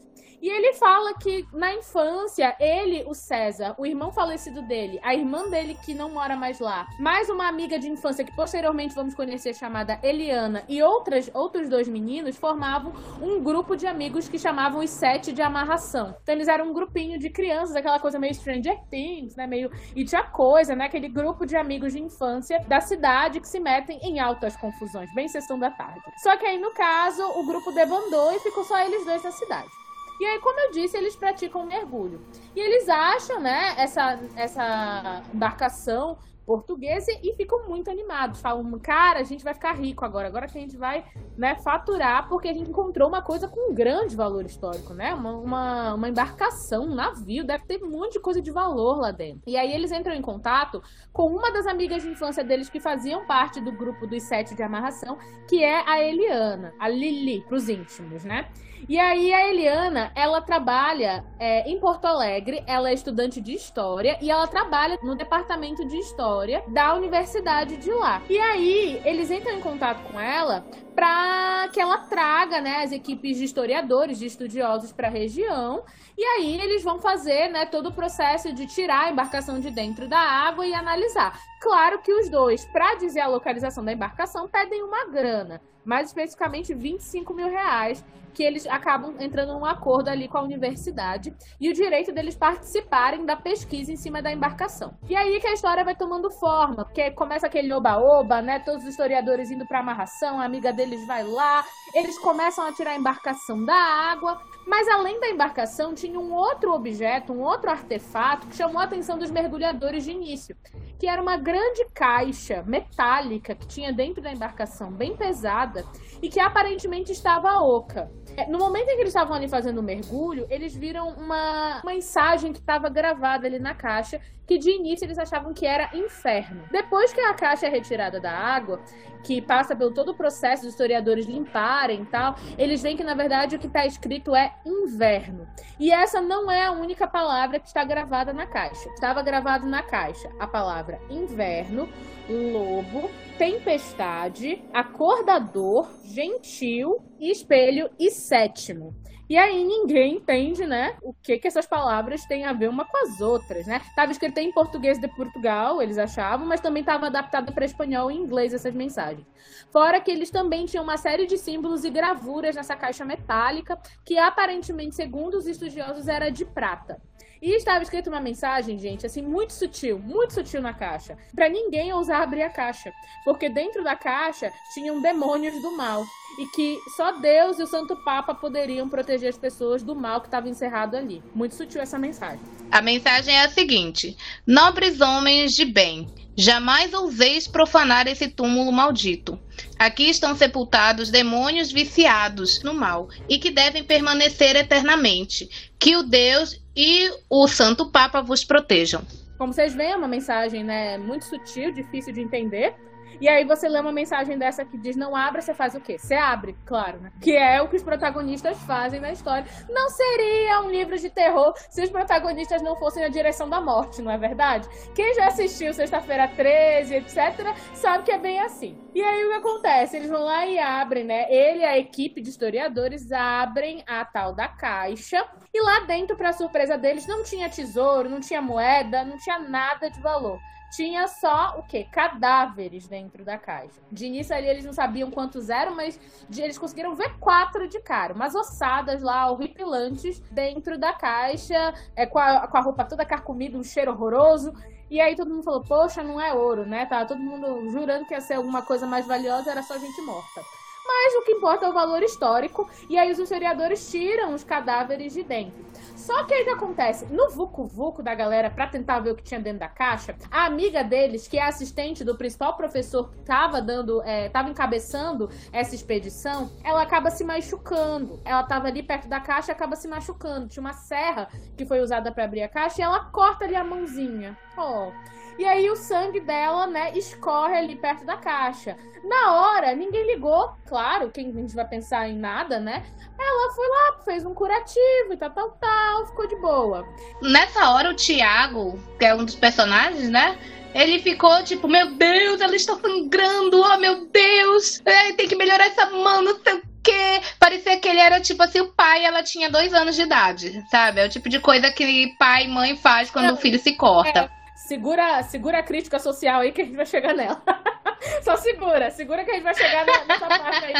E 0.46 0.48
ele 0.48 0.74
fala 0.74 1.12
que 1.16 1.44
na 1.52 1.74
infância, 1.74 2.56
ele, 2.60 3.04
o 3.08 3.16
César, 3.16 3.74
o 3.80 3.84
irmão 3.84 4.12
falecido 4.12 4.62
dele, 4.62 5.00
a 5.02 5.16
irmã 5.16 5.50
dele 5.50 5.76
que 5.84 5.96
não 5.96 6.08
mora 6.08 6.36
mais 6.36 6.60
lá, 6.60 6.86
mais 7.00 7.32
uma 7.32 7.48
amiga 7.48 7.80
de 7.80 7.90
infância 7.90 8.24
que 8.24 8.36
posteriormente 8.36 8.94
vamos 8.94 9.16
conhecer 9.16 9.56
chamada 9.56 10.00
Eliana 10.04 10.64
e 10.70 10.84
outras, 10.84 11.32
outros 11.34 11.68
dois 11.68 11.88
meninos 11.88 12.38
formavam 12.38 12.94
um 13.20 13.42
grupo 13.42 13.76
de 13.76 13.88
amigos 13.88 14.30
que 14.30 14.38
chamavam 14.38 14.82
os 14.82 14.92
Sete 14.92 15.32
de 15.32 15.42
Amarração. 15.42 16.16
Então 16.22 16.36
eles 16.36 16.48
eram 16.48 16.70
um 16.70 16.74
grupinho 16.74 17.18
de 17.18 17.32
crianças, 17.32 17.76
aquela 17.76 18.00
coisa 18.00 18.20
meio 18.20 18.36
Stranger 18.36 18.78
Things, 18.88 19.36
né? 19.36 19.48
Meio. 19.48 19.72
E 19.96 20.06
tinha 20.06 20.26
coisa, 20.26 20.76
né? 20.76 20.86
Aquele 20.86 21.10
grupo 21.10 21.48
de 21.48 21.58
amigos 21.58 21.92
de 21.92 22.00
infância 22.00 22.64
da 22.68 22.80
cidade 22.82 23.40
que 23.40 23.48
se 23.48 23.60
metem 23.60 23.98
em 24.04 24.20
altas 24.20 24.56
confusões, 24.56 25.12
bem 25.16 25.28
sessão 25.28 25.58
da 25.58 25.72
tarde. 25.72 26.02
Só 26.22 26.38
que 26.38 26.46
aí, 26.46 26.60
no 26.60 26.70
caso, 26.70 27.24
o 27.32 27.44
grupo 27.48 27.72
debandou 27.72 28.32
e 28.32 28.40
ficou 28.42 28.64
só 28.64 28.78
eles 28.86 29.04
dois 29.04 29.24
na 29.24 29.32
cidade. 29.32 29.85
E 30.20 30.26
aí, 30.26 30.40
como 30.40 30.60
eu 30.60 30.72
disse, 30.72 30.98
eles 30.98 31.16
praticam 31.16 31.66
mergulho. 31.66 32.22
E 32.56 32.60
eles 32.60 32.88
acham, 32.88 33.40
né, 33.40 33.74
essa, 33.78 34.20
essa 34.36 35.24
embarcação 35.34 36.18
portuguesa 36.46 37.12
e 37.24 37.34
ficam 37.34 37.68
muito 37.68 37.90
animados. 37.90 38.40
Falam, 38.40 38.80
cara, 38.80 39.20
a 39.20 39.24
gente 39.24 39.44
vai 39.44 39.54
ficar 39.54 39.74
rico 39.74 40.06
agora. 40.06 40.28
Agora 40.28 40.48
que 40.48 40.58
a 40.58 40.62
gente 40.62 40.78
vai 40.78 41.04
né, 41.38 41.56
faturar, 41.56 42.30
porque 42.30 42.48
a 42.48 42.54
gente 42.54 42.70
encontrou 42.70 43.10
uma 43.10 43.22
coisa 43.22 43.48
com 43.48 43.72
um 43.72 43.74
grande 43.74 44.16
valor 44.16 44.46
histórico, 44.46 44.94
né? 44.94 45.14
Uma, 45.14 45.32
uma, 45.32 45.94
uma, 45.96 46.10
embarcação, 46.10 46.84
um 46.84 46.96
navio, 46.96 47.44
deve 47.44 47.66
ter 47.66 47.84
um 47.84 47.90
monte 47.90 48.14
de 48.14 48.20
coisa 48.20 48.42
de 48.42 48.52
valor 48.52 49.00
lá 49.00 49.12
dentro. 49.12 49.42
E 49.48 49.58
aí 49.58 49.74
eles 49.74 49.92
entram 49.92 50.14
em 50.14 50.22
contato 50.22 50.82
com 51.12 51.28
uma 51.28 51.52
das 51.52 51.66
amigas 51.66 52.04
de 52.04 52.10
infância 52.10 52.44
deles 52.44 52.70
que 52.70 52.80
faziam 52.80 53.26
parte 53.26 53.60
do 53.60 53.72
grupo 53.72 54.06
dos 54.06 54.24
sete 54.24 54.56
de 54.56 54.62
amarração, 54.62 55.18
que 55.48 55.64
é 55.64 55.88
a 55.90 56.02
Eliana, 56.02 56.74
a 56.80 56.88
Lili, 56.88 57.42
pros 57.48 57.68
íntimos, 57.68 58.24
né? 58.24 58.50
E 58.88 59.00
aí 59.00 59.34
a 59.34 59.48
Eliana, 59.48 60.12
ela 60.14 60.42
trabalha 60.42 61.26
é, 61.40 61.68
em 61.68 61.80
Porto 61.80 62.06
Alegre, 62.06 62.64
ela 62.68 62.92
é 62.92 62.94
estudante 62.94 63.42
de 63.42 63.54
História 63.54 64.16
e 64.22 64.30
ela 64.30 64.46
trabalha 64.46 65.00
no 65.02 65.16
departamento 65.16 65.84
de 65.88 65.98
História 65.98 66.64
da 66.68 66.94
universidade 66.94 67.78
de 67.78 67.92
lá. 67.92 68.22
E 68.30 68.38
aí 68.38 69.02
eles 69.04 69.32
entram 69.32 69.58
em 69.58 69.62
contato 69.62 70.04
com 70.12 70.20
ela 70.20 70.64
para 70.94 71.68
que 71.74 71.80
ela 71.80 71.98
traga 71.98 72.62
né, 72.62 72.84
as 72.84 72.92
equipes 72.92 73.38
de 73.38 73.46
historiadores, 73.46 74.20
de 74.20 74.28
estudiosos 74.28 74.92
para 74.92 75.08
a 75.08 75.12
região. 75.12 75.84
E 76.16 76.24
aí 76.24 76.62
eles 76.62 76.84
vão 76.84 77.00
fazer 77.00 77.50
né, 77.50 77.66
todo 77.66 77.90
o 77.90 77.94
processo 77.94 78.54
de 78.54 78.68
tirar 78.68 79.06
a 79.06 79.10
embarcação 79.10 79.60
de 79.60 79.72
dentro 79.72 80.08
da 80.08 80.20
água 80.20 80.66
e 80.66 80.76
analisar. 80.76 81.40
Claro 81.60 82.00
que 82.04 82.14
os 82.14 82.30
dois, 82.30 82.64
para 82.66 82.94
dizer 82.96 83.22
a 83.22 83.28
localização 83.28 83.84
da 83.84 83.92
embarcação, 83.92 84.48
pedem 84.48 84.84
uma 84.84 85.06
grana, 85.08 85.60
mais 85.84 86.10
especificamente 86.10 86.74
25 86.74 87.34
mil 87.34 87.50
reais, 87.50 88.06
que 88.36 88.44
eles 88.44 88.68
acabam 88.68 89.16
entrando 89.20 89.54
num 89.54 89.66
acordo 89.66 90.10
ali 90.10 90.28
com 90.28 90.38
a 90.38 90.42
universidade 90.42 91.34
e 91.60 91.70
o 91.70 91.74
direito 91.74 92.12
deles 92.12 92.36
participarem 92.36 93.26
da 93.26 93.36
pesquisa 93.36 93.92
em 93.92 93.96
cima 93.96 94.22
da 94.22 94.32
embarcação. 94.32 94.98
E 95.10 95.16
aí 95.16 95.40
que 95.40 95.48
a 95.48 95.54
história 95.54 95.86
vai 95.86 95.96
tomando 95.96 96.30
forma, 96.30 96.84
porque 96.84 97.10
começa 97.12 97.48
aquele 97.48 97.74
oba-oba, 97.74 98.42
né? 98.42 98.60
Todos 98.60 98.84
os 98.84 98.90
historiadores 98.90 99.50
indo 99.50 99.66
para 99.66 99.80
amarração, 99.80 100.40
a 100.40 100.46
amiga 100.46 100.74
deles 100.74 101.08
vai 101.08 101.24
lá, 101.24 101.64
eles 101.94 102.20
começam 102.20 102.68
a 102.68 102.74
tirar 102.74 102.92
a 102.92 102.98
embarcação 102.98 103.64
da 103.64 103.74
água, 103.74 104.42
mas 104.68 104.88
além 104.90 105.20
da 105.20 105.30
embarcação, 105.30 105.94
tinha 105.94 106.20
um 106.20 106.34
outro 106.34 106.74
objeto, 106.74 107.32
um 107.32 107.42
outro 107.42 107.70
artefato 107.70 108.48
que 108.48 108.56
chamou 108.56 108.82
a 108.82 108.84
atenção 108.84 109.18
dos 109.18 109.32
mergulhadores 109.32 110.04
de 110.04 110.12
início, 110.12 110.58
que 111.00 111.08
era 111.08 111.22
uma 111.22 111.38
grande 111.38 111.86
caixa 111.94 112.64
metálica 112.64 113.56
que 113.56 113.68
tinha 113.68 113.94
dentro 113.94 114.22
da 114.22 114.32
embarcação, 114.32 114.92
bem 114.92 115.16
pesada, 115.16 115.86
e 116.22 116.28
que 116.30 116.40
aparentemente 116.40 117.12
estava 117.12 117.60
oca. 117.62 118.12
É, 118.38 118.48
no 118.48 118.60
momento 118.60 118.90
em 118.90 118.96
que 118.96 119.02
eles 119.02 119.10
estavam 119.10 119.36
ali 119.36 119.48
fazendo 119.48 119.80
o 119.80 119.84
mergulho, 119.84 120.46
eles 120.50 120.76
viram 120.76 121.10
uma, 121.10 121.82
uma 121.82 121.92
mensagem 121.94 122.52
que 122.52 122.60
estava 122.60 122.90
gravada 122.90 123.48
ali 123.48 123.60
na 123.60 123.74
caixa, 123.74 124.20
que 124.46 124.58
de 124.58 124.72
início 124.72 125.06
eles 125.06 125.18
achavam 125.18 125.54
que 125.54 125.66
era 125.66 125.90
inferno. 125.94 126.64
Depois 126.72 127.14
que 127.14 127.20
a 127.22 127.34
caixa 127.34 127.68
é 127.68 127.70
retirada 127.70 128.20
da 128.20 128.32
água, 128.32 128.82
que 129.24 129.42
passa 129.42 129.76
pelo 129.76 129.92
todo 129.92 130.10
o 130.10 130.16
processo 130.16 130.64
dos 130.64 130.74
historiadores 130.74 131.26
limparem 131.26 132.04
e 132.04 132.06
tal, 132.06 132.36
eles 132.58 132.82
veem 132.82 132.96
que 132.96 133.04
na 133.04 133.16
verdade 133.16 133.56
o 133.56 133.60
que 133.60 133.68
está 133.68 133.86
escrito 133.86 134.36
é 134.36 134.54
inverno. 134.66 135.48
E 135.80 135.92
essa 135.92 136.22
não 136.22 136.50
é 136.52 136.64
a 136.64 136.72
única 136.72 137.08
palavra 137.08 137.60
que 137.60 137.68
está 137.68 137.84
gravada 137.84 138.32
na 138.32 138.46
caixa. 138.46 138.88
Estava 138.90 139.24
gravado 139.24 139.66
na 139.66 139.82
caixa 139.82 140.30
a 140.40 140.46
palavra 140.46 141.00
inverno, 141.10 141.90
lobo, 142.30 143.10
tempestade, 143.38 144.64
acordador, 144.74 145.90
gentil, 146.04 147.04
espelho 147.20 147.90
e 148.00 148.12
sétimo. 148.12 148.96
E 149.28 149.38
aí 149.38 149.64
ninguém 149.64 150.18
entende, 150.18 150.66
né, 150.66 150.96
o 151.02 151.14
que 151.14 151.40
que 151.40 151.48
essas 151.48 151.66
palavras 151.66 152.26
têm 152.26 152.46
a 152.46 152.54
ver 152.54 152.70
uma 152.70 152.86
com 152.86 152.98
as 152.98 153.22
outras, 153.22 153.66
né? 153.66 153.82
Tava 153.96 154.12
escrito 154.12 154.38
em 154.38 154.52
português 154.52 155.00
de 155.00 155.08
Portugal, 155.08 155.82
eles 155.82 155.98
achavam, 155.98 156.46
mas 156.46 156.62
também 156.62 156.82
estava 156.82 157.08
adaptada 157.08 157.52
para 157.52 157.66
espanhol 157.66 158.12
e 158.12 158.16
inglês 158.16 158.54
essas 158.54 158.74
mensagens. 158.74 159.26
Fora 159.72 160.00
que 160.00 160.12
eles 160.12 160.30
também 160.30 160.66
tinham 160.66 160.84
uma 160.84 160.98
série 160.98 161.26
de 161.26 161.38
símbolos 161.38 161.84
e 161.84 161.90
gravuras 161.90 162.56
nessa 162.56 162.76
caixa 162.76 163.04
metálica, 163.04 163.80
que 164.06 164.18
aparentemente, 164.18 164.96
segundo 164.96 165.36
os 165.36 165.48
estudiosos, 165.48 166.08
era 166.08 166.30
de 166.30 166.46
prata. 166.46 167.02
E 167.42 167.52
estava 167.52 167.84
escrito 167.84 168.10
uma 168.10 168.20
mensagem, 168.20 168.78
gente, 168.80 169.06
assim, 169.06 169.22
muito 169.22 169.54
sutil, 169.54 170.00
muito 170.00 170.34
sutil 170.34 170.62
na 170.62 170.74
caixa. 170.74 171.18
para 171.36 171.50
ninguém 171.50 171.94
ousar 171.94 172.24
abrir 172.24 172.42
a 172.42 172.50
caixa. 172.50 172.92
Porque 173.24 173.50
dentro 173.50 173.84
da 173.84 173.96
caixa 173.96 174.52
tinham 174.74 175.02
demônios 175.02 175.62
do 175.62 175.76
mal. 175.78 176.04
E 176.38 176.46
que 176.48 176.80
só 176.96 177.14
Deus 177.14 177.60
e 177.60 177.64
o 177.64 177.68
Santo 177.68 177.96
Papa 177.96 178.34
poderiam 178.34 178.90
proteger 178.90 179.30
as 179.30 179.38
pessoas 179.38 179.82
do 179.82 179.96
mal 179.96 180.20
que 180.20 180.28
estava 180.28 180.50
encerrado 180.50 180.96
ali. 180.96 181.24
Muito 181.34 181.56
sutil 181.56 181.82
essa 181.82 181.98
mensagem. 181.98 182.40
A 182.72 182.82
mensagem 182.82 183.36
é 183.36 183.46
a 183.46 183.50
seguinte: 183.50 184.18
Nobres 184.46 185.00
homens 185.00 185.54
de 185.54 185.66
bem, 185.66 186.08
jamais 186.36 186.94
ouseis 186.94 187.48
profanar 187.48 188.08
esse 188.08 188.28
túmulo 188.28 188.72
maldito. 188.72 189.40
Aqui 189.80 190.10
estão 190.10 190.36
sepultados 190.36 191.10
demônios 191.10 191.72
viciados 191.72 192.62
no 192.64 192.74
mal 192.74 193.10
e 193.30 193.40
que 193.40 193.52
devem 193.52 193.84
permanecer 193.84 194.56
eternamente. 194.56 195.72
Que 195.80 195.96
o 195.96 196.04
Deus 196.04 196.60
e 196.76 197.10
o 197.30 197.48
Santo 197.48 197.90
Papa 197.90 198.22
vos 198.22 198.44
protejam. 198.44 199.02
Como 199.38 199.54
vocês 199.54 199.76
veem, 199.76 199.92
é 199.92 199.98
uma 199.98 200.08
mensagem 200.08 200.64
né, 200.64 200.98
muito 200.98 201.26
sutil, 201.26 201.72
difícil 201.74 202.14
de 202.14 202.22
entender, 202.22 202.74
e 203.20 203.28
aí 203.28 203.46
você 203.46 203.68
lê 203.68 203.80
uma 203.80 203.92
mensagem 203.92 204.38
dessa 204.38 204.66
que 204.66 204.78
diz 204.78 204.96
não 204.96 205.16
abra, 205.16 205.42
você 205.42 205.54
faz 205.54 205.76
o 205.76 205.80
quê? 205.80 205.98
Você 205.98 206.16
abre, 206.16 206.56
claro, 206.66 207.00
né? 207.00 207.12
Que 207.22 207.36
é 207.36 207.62
o 207.62 207.68
que 207.68 207.76
os 207.76 207.84
protagonistas 207.84 208.58
fazem 208.64 209.00
na 209.00 209.12
história. 209.12 209.46
Não 209.70 209.90
seria 209.90 210.62
um 210.62 210.70
livro 210.70 210.98
de 210.98 211.10
terror 211.10 211.54
se 211.70 211.82
os 211.82 211.90
protagonistas 211.90 212.62
não 212.62 212.76
fossem 212.76 213.04
a 213.04 213.10
direção 213.10 213.50
da 213.50 213.62
morte, 213.62 214.02
não 214.02 214.12
é 214.12 214.18
verdade? 214.18 214.68
Quem 214.94 215.14
já 215.16 215.28
assistiu 215.28 215.74
Sexta-feira 215.74 216.28
13, 216.28 216.96
etc., 216.96 217.56
sabe 217.74 218.04
que 218.04 218.12
é 218.12 218.18
bem 218.18 218.40
assim. 218.40 218.78
E 218.94 219.02
aí 219.02 219.26
o 219.26 219.30
que 219.30 219.36
acontece? 219.36 219.98
Eles 219.98 220.10
vão 220.10 220.24
lá 220.24 220.46
e 220.46 220.58
abrem, 220.58 221.04
né? 221.04 221.26
Ele 221.30 221.60
e 221.60 221.66
a 221.66 221.78
equipe 221.78 222.22
de 222.22 222.30
historiadores 222.30 223.12
abrem 223.12 223.84
a 223.86 224.06
tal 224.06 224.34
da 224.34 224.48
caixa. 224.48 225.26
E 225.54 225.62
lá 225.62 225.82
dentro, 225.82 226.16
para 226.16 226.32
surpresa 226.32 226.78
deles, 226.78 227.06
não 227.06 227.24
tinha 227.24 227.50
tesouro, 227.50 228.10
não 228.10 228.20
tinha 228.20 228.42
moeda, 228.42 229.04
não 229.04 229.18
tinha 229.18 229.40
nada 229.40 229.90
de 229.90 230.00
valor 230.00 230.40
tinha 230.76 231.08
só 231.08 231.56
o 231.58 231.64
quê? 231.64 231.88
Cadáveres 231.92 232.88
dentro 232.88 233.24
da 233.24 233.38
caixa. 233.38 233.82
De 233.92 234.06
início 234.06 234.36
ali 234.36 234.48
eles 234.48 234.66
não 234.66 234.74
sabiam 234.74 235.10
quantos 235.10 235.50
eram, 235.50 235.76
mas 235.76 236.00
de, 236.30 236.42
eles 236.42 236.58
conseguiram 236.58 236.96
ver 236.96 237.18
quatro 237.20 237.68
de 237.68 237.80
cara. 237.80 238.14
Umas 238.14 238.36
ossadas 238.36 239.02
lá, 239.02 239.32
horripilantes, 239.32 240.20
dentro 240.32 240.78
da 240.78 240.94
caixa, 240.94 241.74
é, 241.96 242.06
com, 242.06 242.20
a, 242.20 242.48
com 242.48 242.58
a 242.58 242.62
roupa 242.62 242.84
toda 242.84 243.06
carcomida, 243.06 243.58
um 243.58 243.64
cheiro 243.64 243.92
horroroso. 243.92 244.54
E 244.90 245.02
aí 245.02 245.16
todo 245.16 245.32
mundo 245.32 245.44
falou, 245.44 245.62
poxa, 245.62 246.04
não 246.04 246.22
é 246.22 246.34
ouro, 246.34 246.66
né? 246.66 246.86
Tava 246.86 247.08
todo 247.08 247.20
mundo 247.20 247.70
jurando 247.72 248.06
que 248.06 248.14
ia 248.14 248.22
ser 248.22 248.36
alguma 248.36 248.62
coisa 248.62 248.86
mais 248.86 249.08
valiosa, 249.08 249.52
era 249.52 249.64
só 249.64 249.78
gente 249.78 250.02
morta. 250.02 250.42
Mas 250.88 251.16
o 251.16 251.24
que 251.24 251.32
importa 251.32 251.66
é 251.66 251.70
o 251.70 251.74
valor 251.74 252.04
histórico, 252.04 252.70
e 252.88 252.98
aí 252.98 253.12
os 253.12 253.18
historiadores 253.18 253.90
tiram 253.90 254.34
os 254.34 254.44
cadáveres 254.44 255.14
de 255.14 255.24
dentro. 255.24 255.66
Só 255.96 256.24
que 256.26 256.34
aí 256.34 256.42
o 256.42 256.46
que 256.46 256.52
acontece? 256.52 257.06
No 257.06 257.30
Vucu 257.30 257.66
Vucu 257.66 258.04
da 258.04 258.14
galera, 258.14 258.50
pra 258.50 258.68
tentar 258.68 259.00
ver 259.00 259.12
o 259.12 259.16
que 259.16 259.24
tinha 259.24 259.40
dentro 259.40 259.60
da 259.60 259.70
caixa, 259.70 260.16
a 260.30 260.46
amiga 260.46 260.84
deles, 260.84 261.28
que 261.28 261.38
é 261.38 261.44
assistente 261.44 262.04
do 262.04 262.18
principal 262.18 262.56
professor 262.56 263.10
que 263.10 263.20
tava 263.20 263.62
dando, 263.62 264.02
é, 264.04 264.30
tava 264.30 264.50
encabeçando 264.50 265.30
essa 265.52 265.74
expedição, 265.74 266.52
ela 266.64 266.82
acaba 266.82 267.10
se 267.10 267.24
machucando. 267.24 268.20
Ela 268.26 268.44
tava 268.44 268.68
ali 268.68 268.84
perto 268.84 269.08
da 269.08 269.20
caixa 269.20 269.52
e 269.52 269.54
acaba 269.54 269.76
se 269.76 269.88
machucando. 269.88 270.48
Tinha 270.48 270.62
uma 270.62 270.74
serra 270.74 271.30
que 271.56 271.66
foi 271.66 271.80
usada 271.80 272.12
para 272.12 272.26
abrir 272.26 272.44
a 272.44 272.50
caixa 272.50 272.82
e 272.82 272.84
ela 272.84 273.06
corta 273.06 273.46
ali 273.46 273.56
a 273.56 273.64
mãozinha. 273.64 274.38
Oh. 274.58 274.92
E 275.38 275.44
aí 275.44 275.70
o 275.70 275.76
sangue 275.76 276.22
dela, 276.22 276.66
né, 276.66 276.92
escorre 276.96 277.58
ali 277.58 277.76
perto 277.76 278.06
da 278.06 278.16
caixa. 278.16 278.78
Na 279.04 279.34
hora, 279.34 279.76
ninguém 279.76 280.08
ligou, 280.08 280.54
claro, 280.66 281.12
quem 281.12 281.30
a 281.30 281.34
gente 281.34 281.54
vai 281.54 281.68
pensar 281.68 282.08
em 282.08 282.18
nada, 282.18 282.60
né? 282.60 282.86
Ela 283.20 283.54
foi 283.54 283.68
lá, 283.68 284.04
fez 284.04 284.26
um 284.26 284.34
curativo 284.34 285.14
e 285.14 285.18
tal, 285.18 285.30
tal, 285.32 285.52
tal, 285.52 286.08
ficou 286.08 286.28
de 286.28 286.36
boa. 286.38 286.88
Nessa 287.22 287.70
hora, 287.70 287.90
o 287.90 287.94
Tiago, 287.94 288.80
que 288.98 289.06
é 289.06 289.14
um 289.14 289.26
dos 289.26 289.36
personagens, 289.36 290.10
né? 290.10 290.38
Ele 290.74 291.00
ficou 291.00 291.44
tipo, 291.44 291.68
meu 291.68 291.92
Deus, 291.92 292.42
ela 292.42 292.56
está 292.56 292.76
sangrando, 292.76 293.62
oh 293.62 293.78
meu 293.78 294.08
Deus, 294.08 294.82
tem 295.16 295.28
que 295.28 295.36
melhorar 295.36 295.68
essa 295.68 295.86
mão, 295.90 296.22
não 296.22 296.38
sei 296.42 296.56
o 296.56 296.62
quê. 296.84 297.22
Parecia 297.40 297.78
que 297.78 297.88
ele 297.88 298.00
era 298.00 298.20
tipo 298.20 298.44
assim, 298.44 298.62
o 298.62 298.74
pai 298.74 299.06
ela 299.06 299.24
tinha 299.24 299.50
dois 299.50 299.74
anos 299.74 299.96
de 299.96 300.02
idade, 300.02 300.64
sabe? 300.70 301.02
É 301.02 301.06
o 301.06 301.10
tipo 301.10 301.30
de 301.30 301.40
coisa 301.40 301.72
que 301.72 302.16
pai 302.18 302.46
e 302.46 302.50
mãe 302.50 302.76
faz 302.76 303.10
quando 303.10 303.30
é, 303.30 303.32
o 303.32 303.38
filho 303.38 303.60
se 303.60 303.74
corta. 303.74 304.30
É 304.42 304.45
segura, 304.66 305.24
segura 305.24 305.60
a 305.60 305.64
crítica 305.64 306.00
social 306.00 306.42
aí 306.42 306.52
que 306.52 306.62
a 306.62 306.66
gente 306.66 306.76
vai 306.76 306.86
chegar 306.86 307.14
nela. 307.14 307.42
Só 308.22 308.36
segura, 308.38 308.92
segura 308.92 309.24
que 309.24 309.32
a 309.32 309.34
gente 309.36 309.44
vai 309.44 309.56
chegar 309.56 309.86
nessa 309.86 310.28
parte 310.28 310.66
aí. 310.66 310.74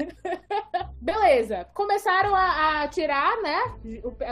Beleza. 1.00 1.66
Começaram 1.74 2.34
a, 2.34 2.82
a, 2.82 2.88
tirar, 2.88 3.36
né, 3.42 3.58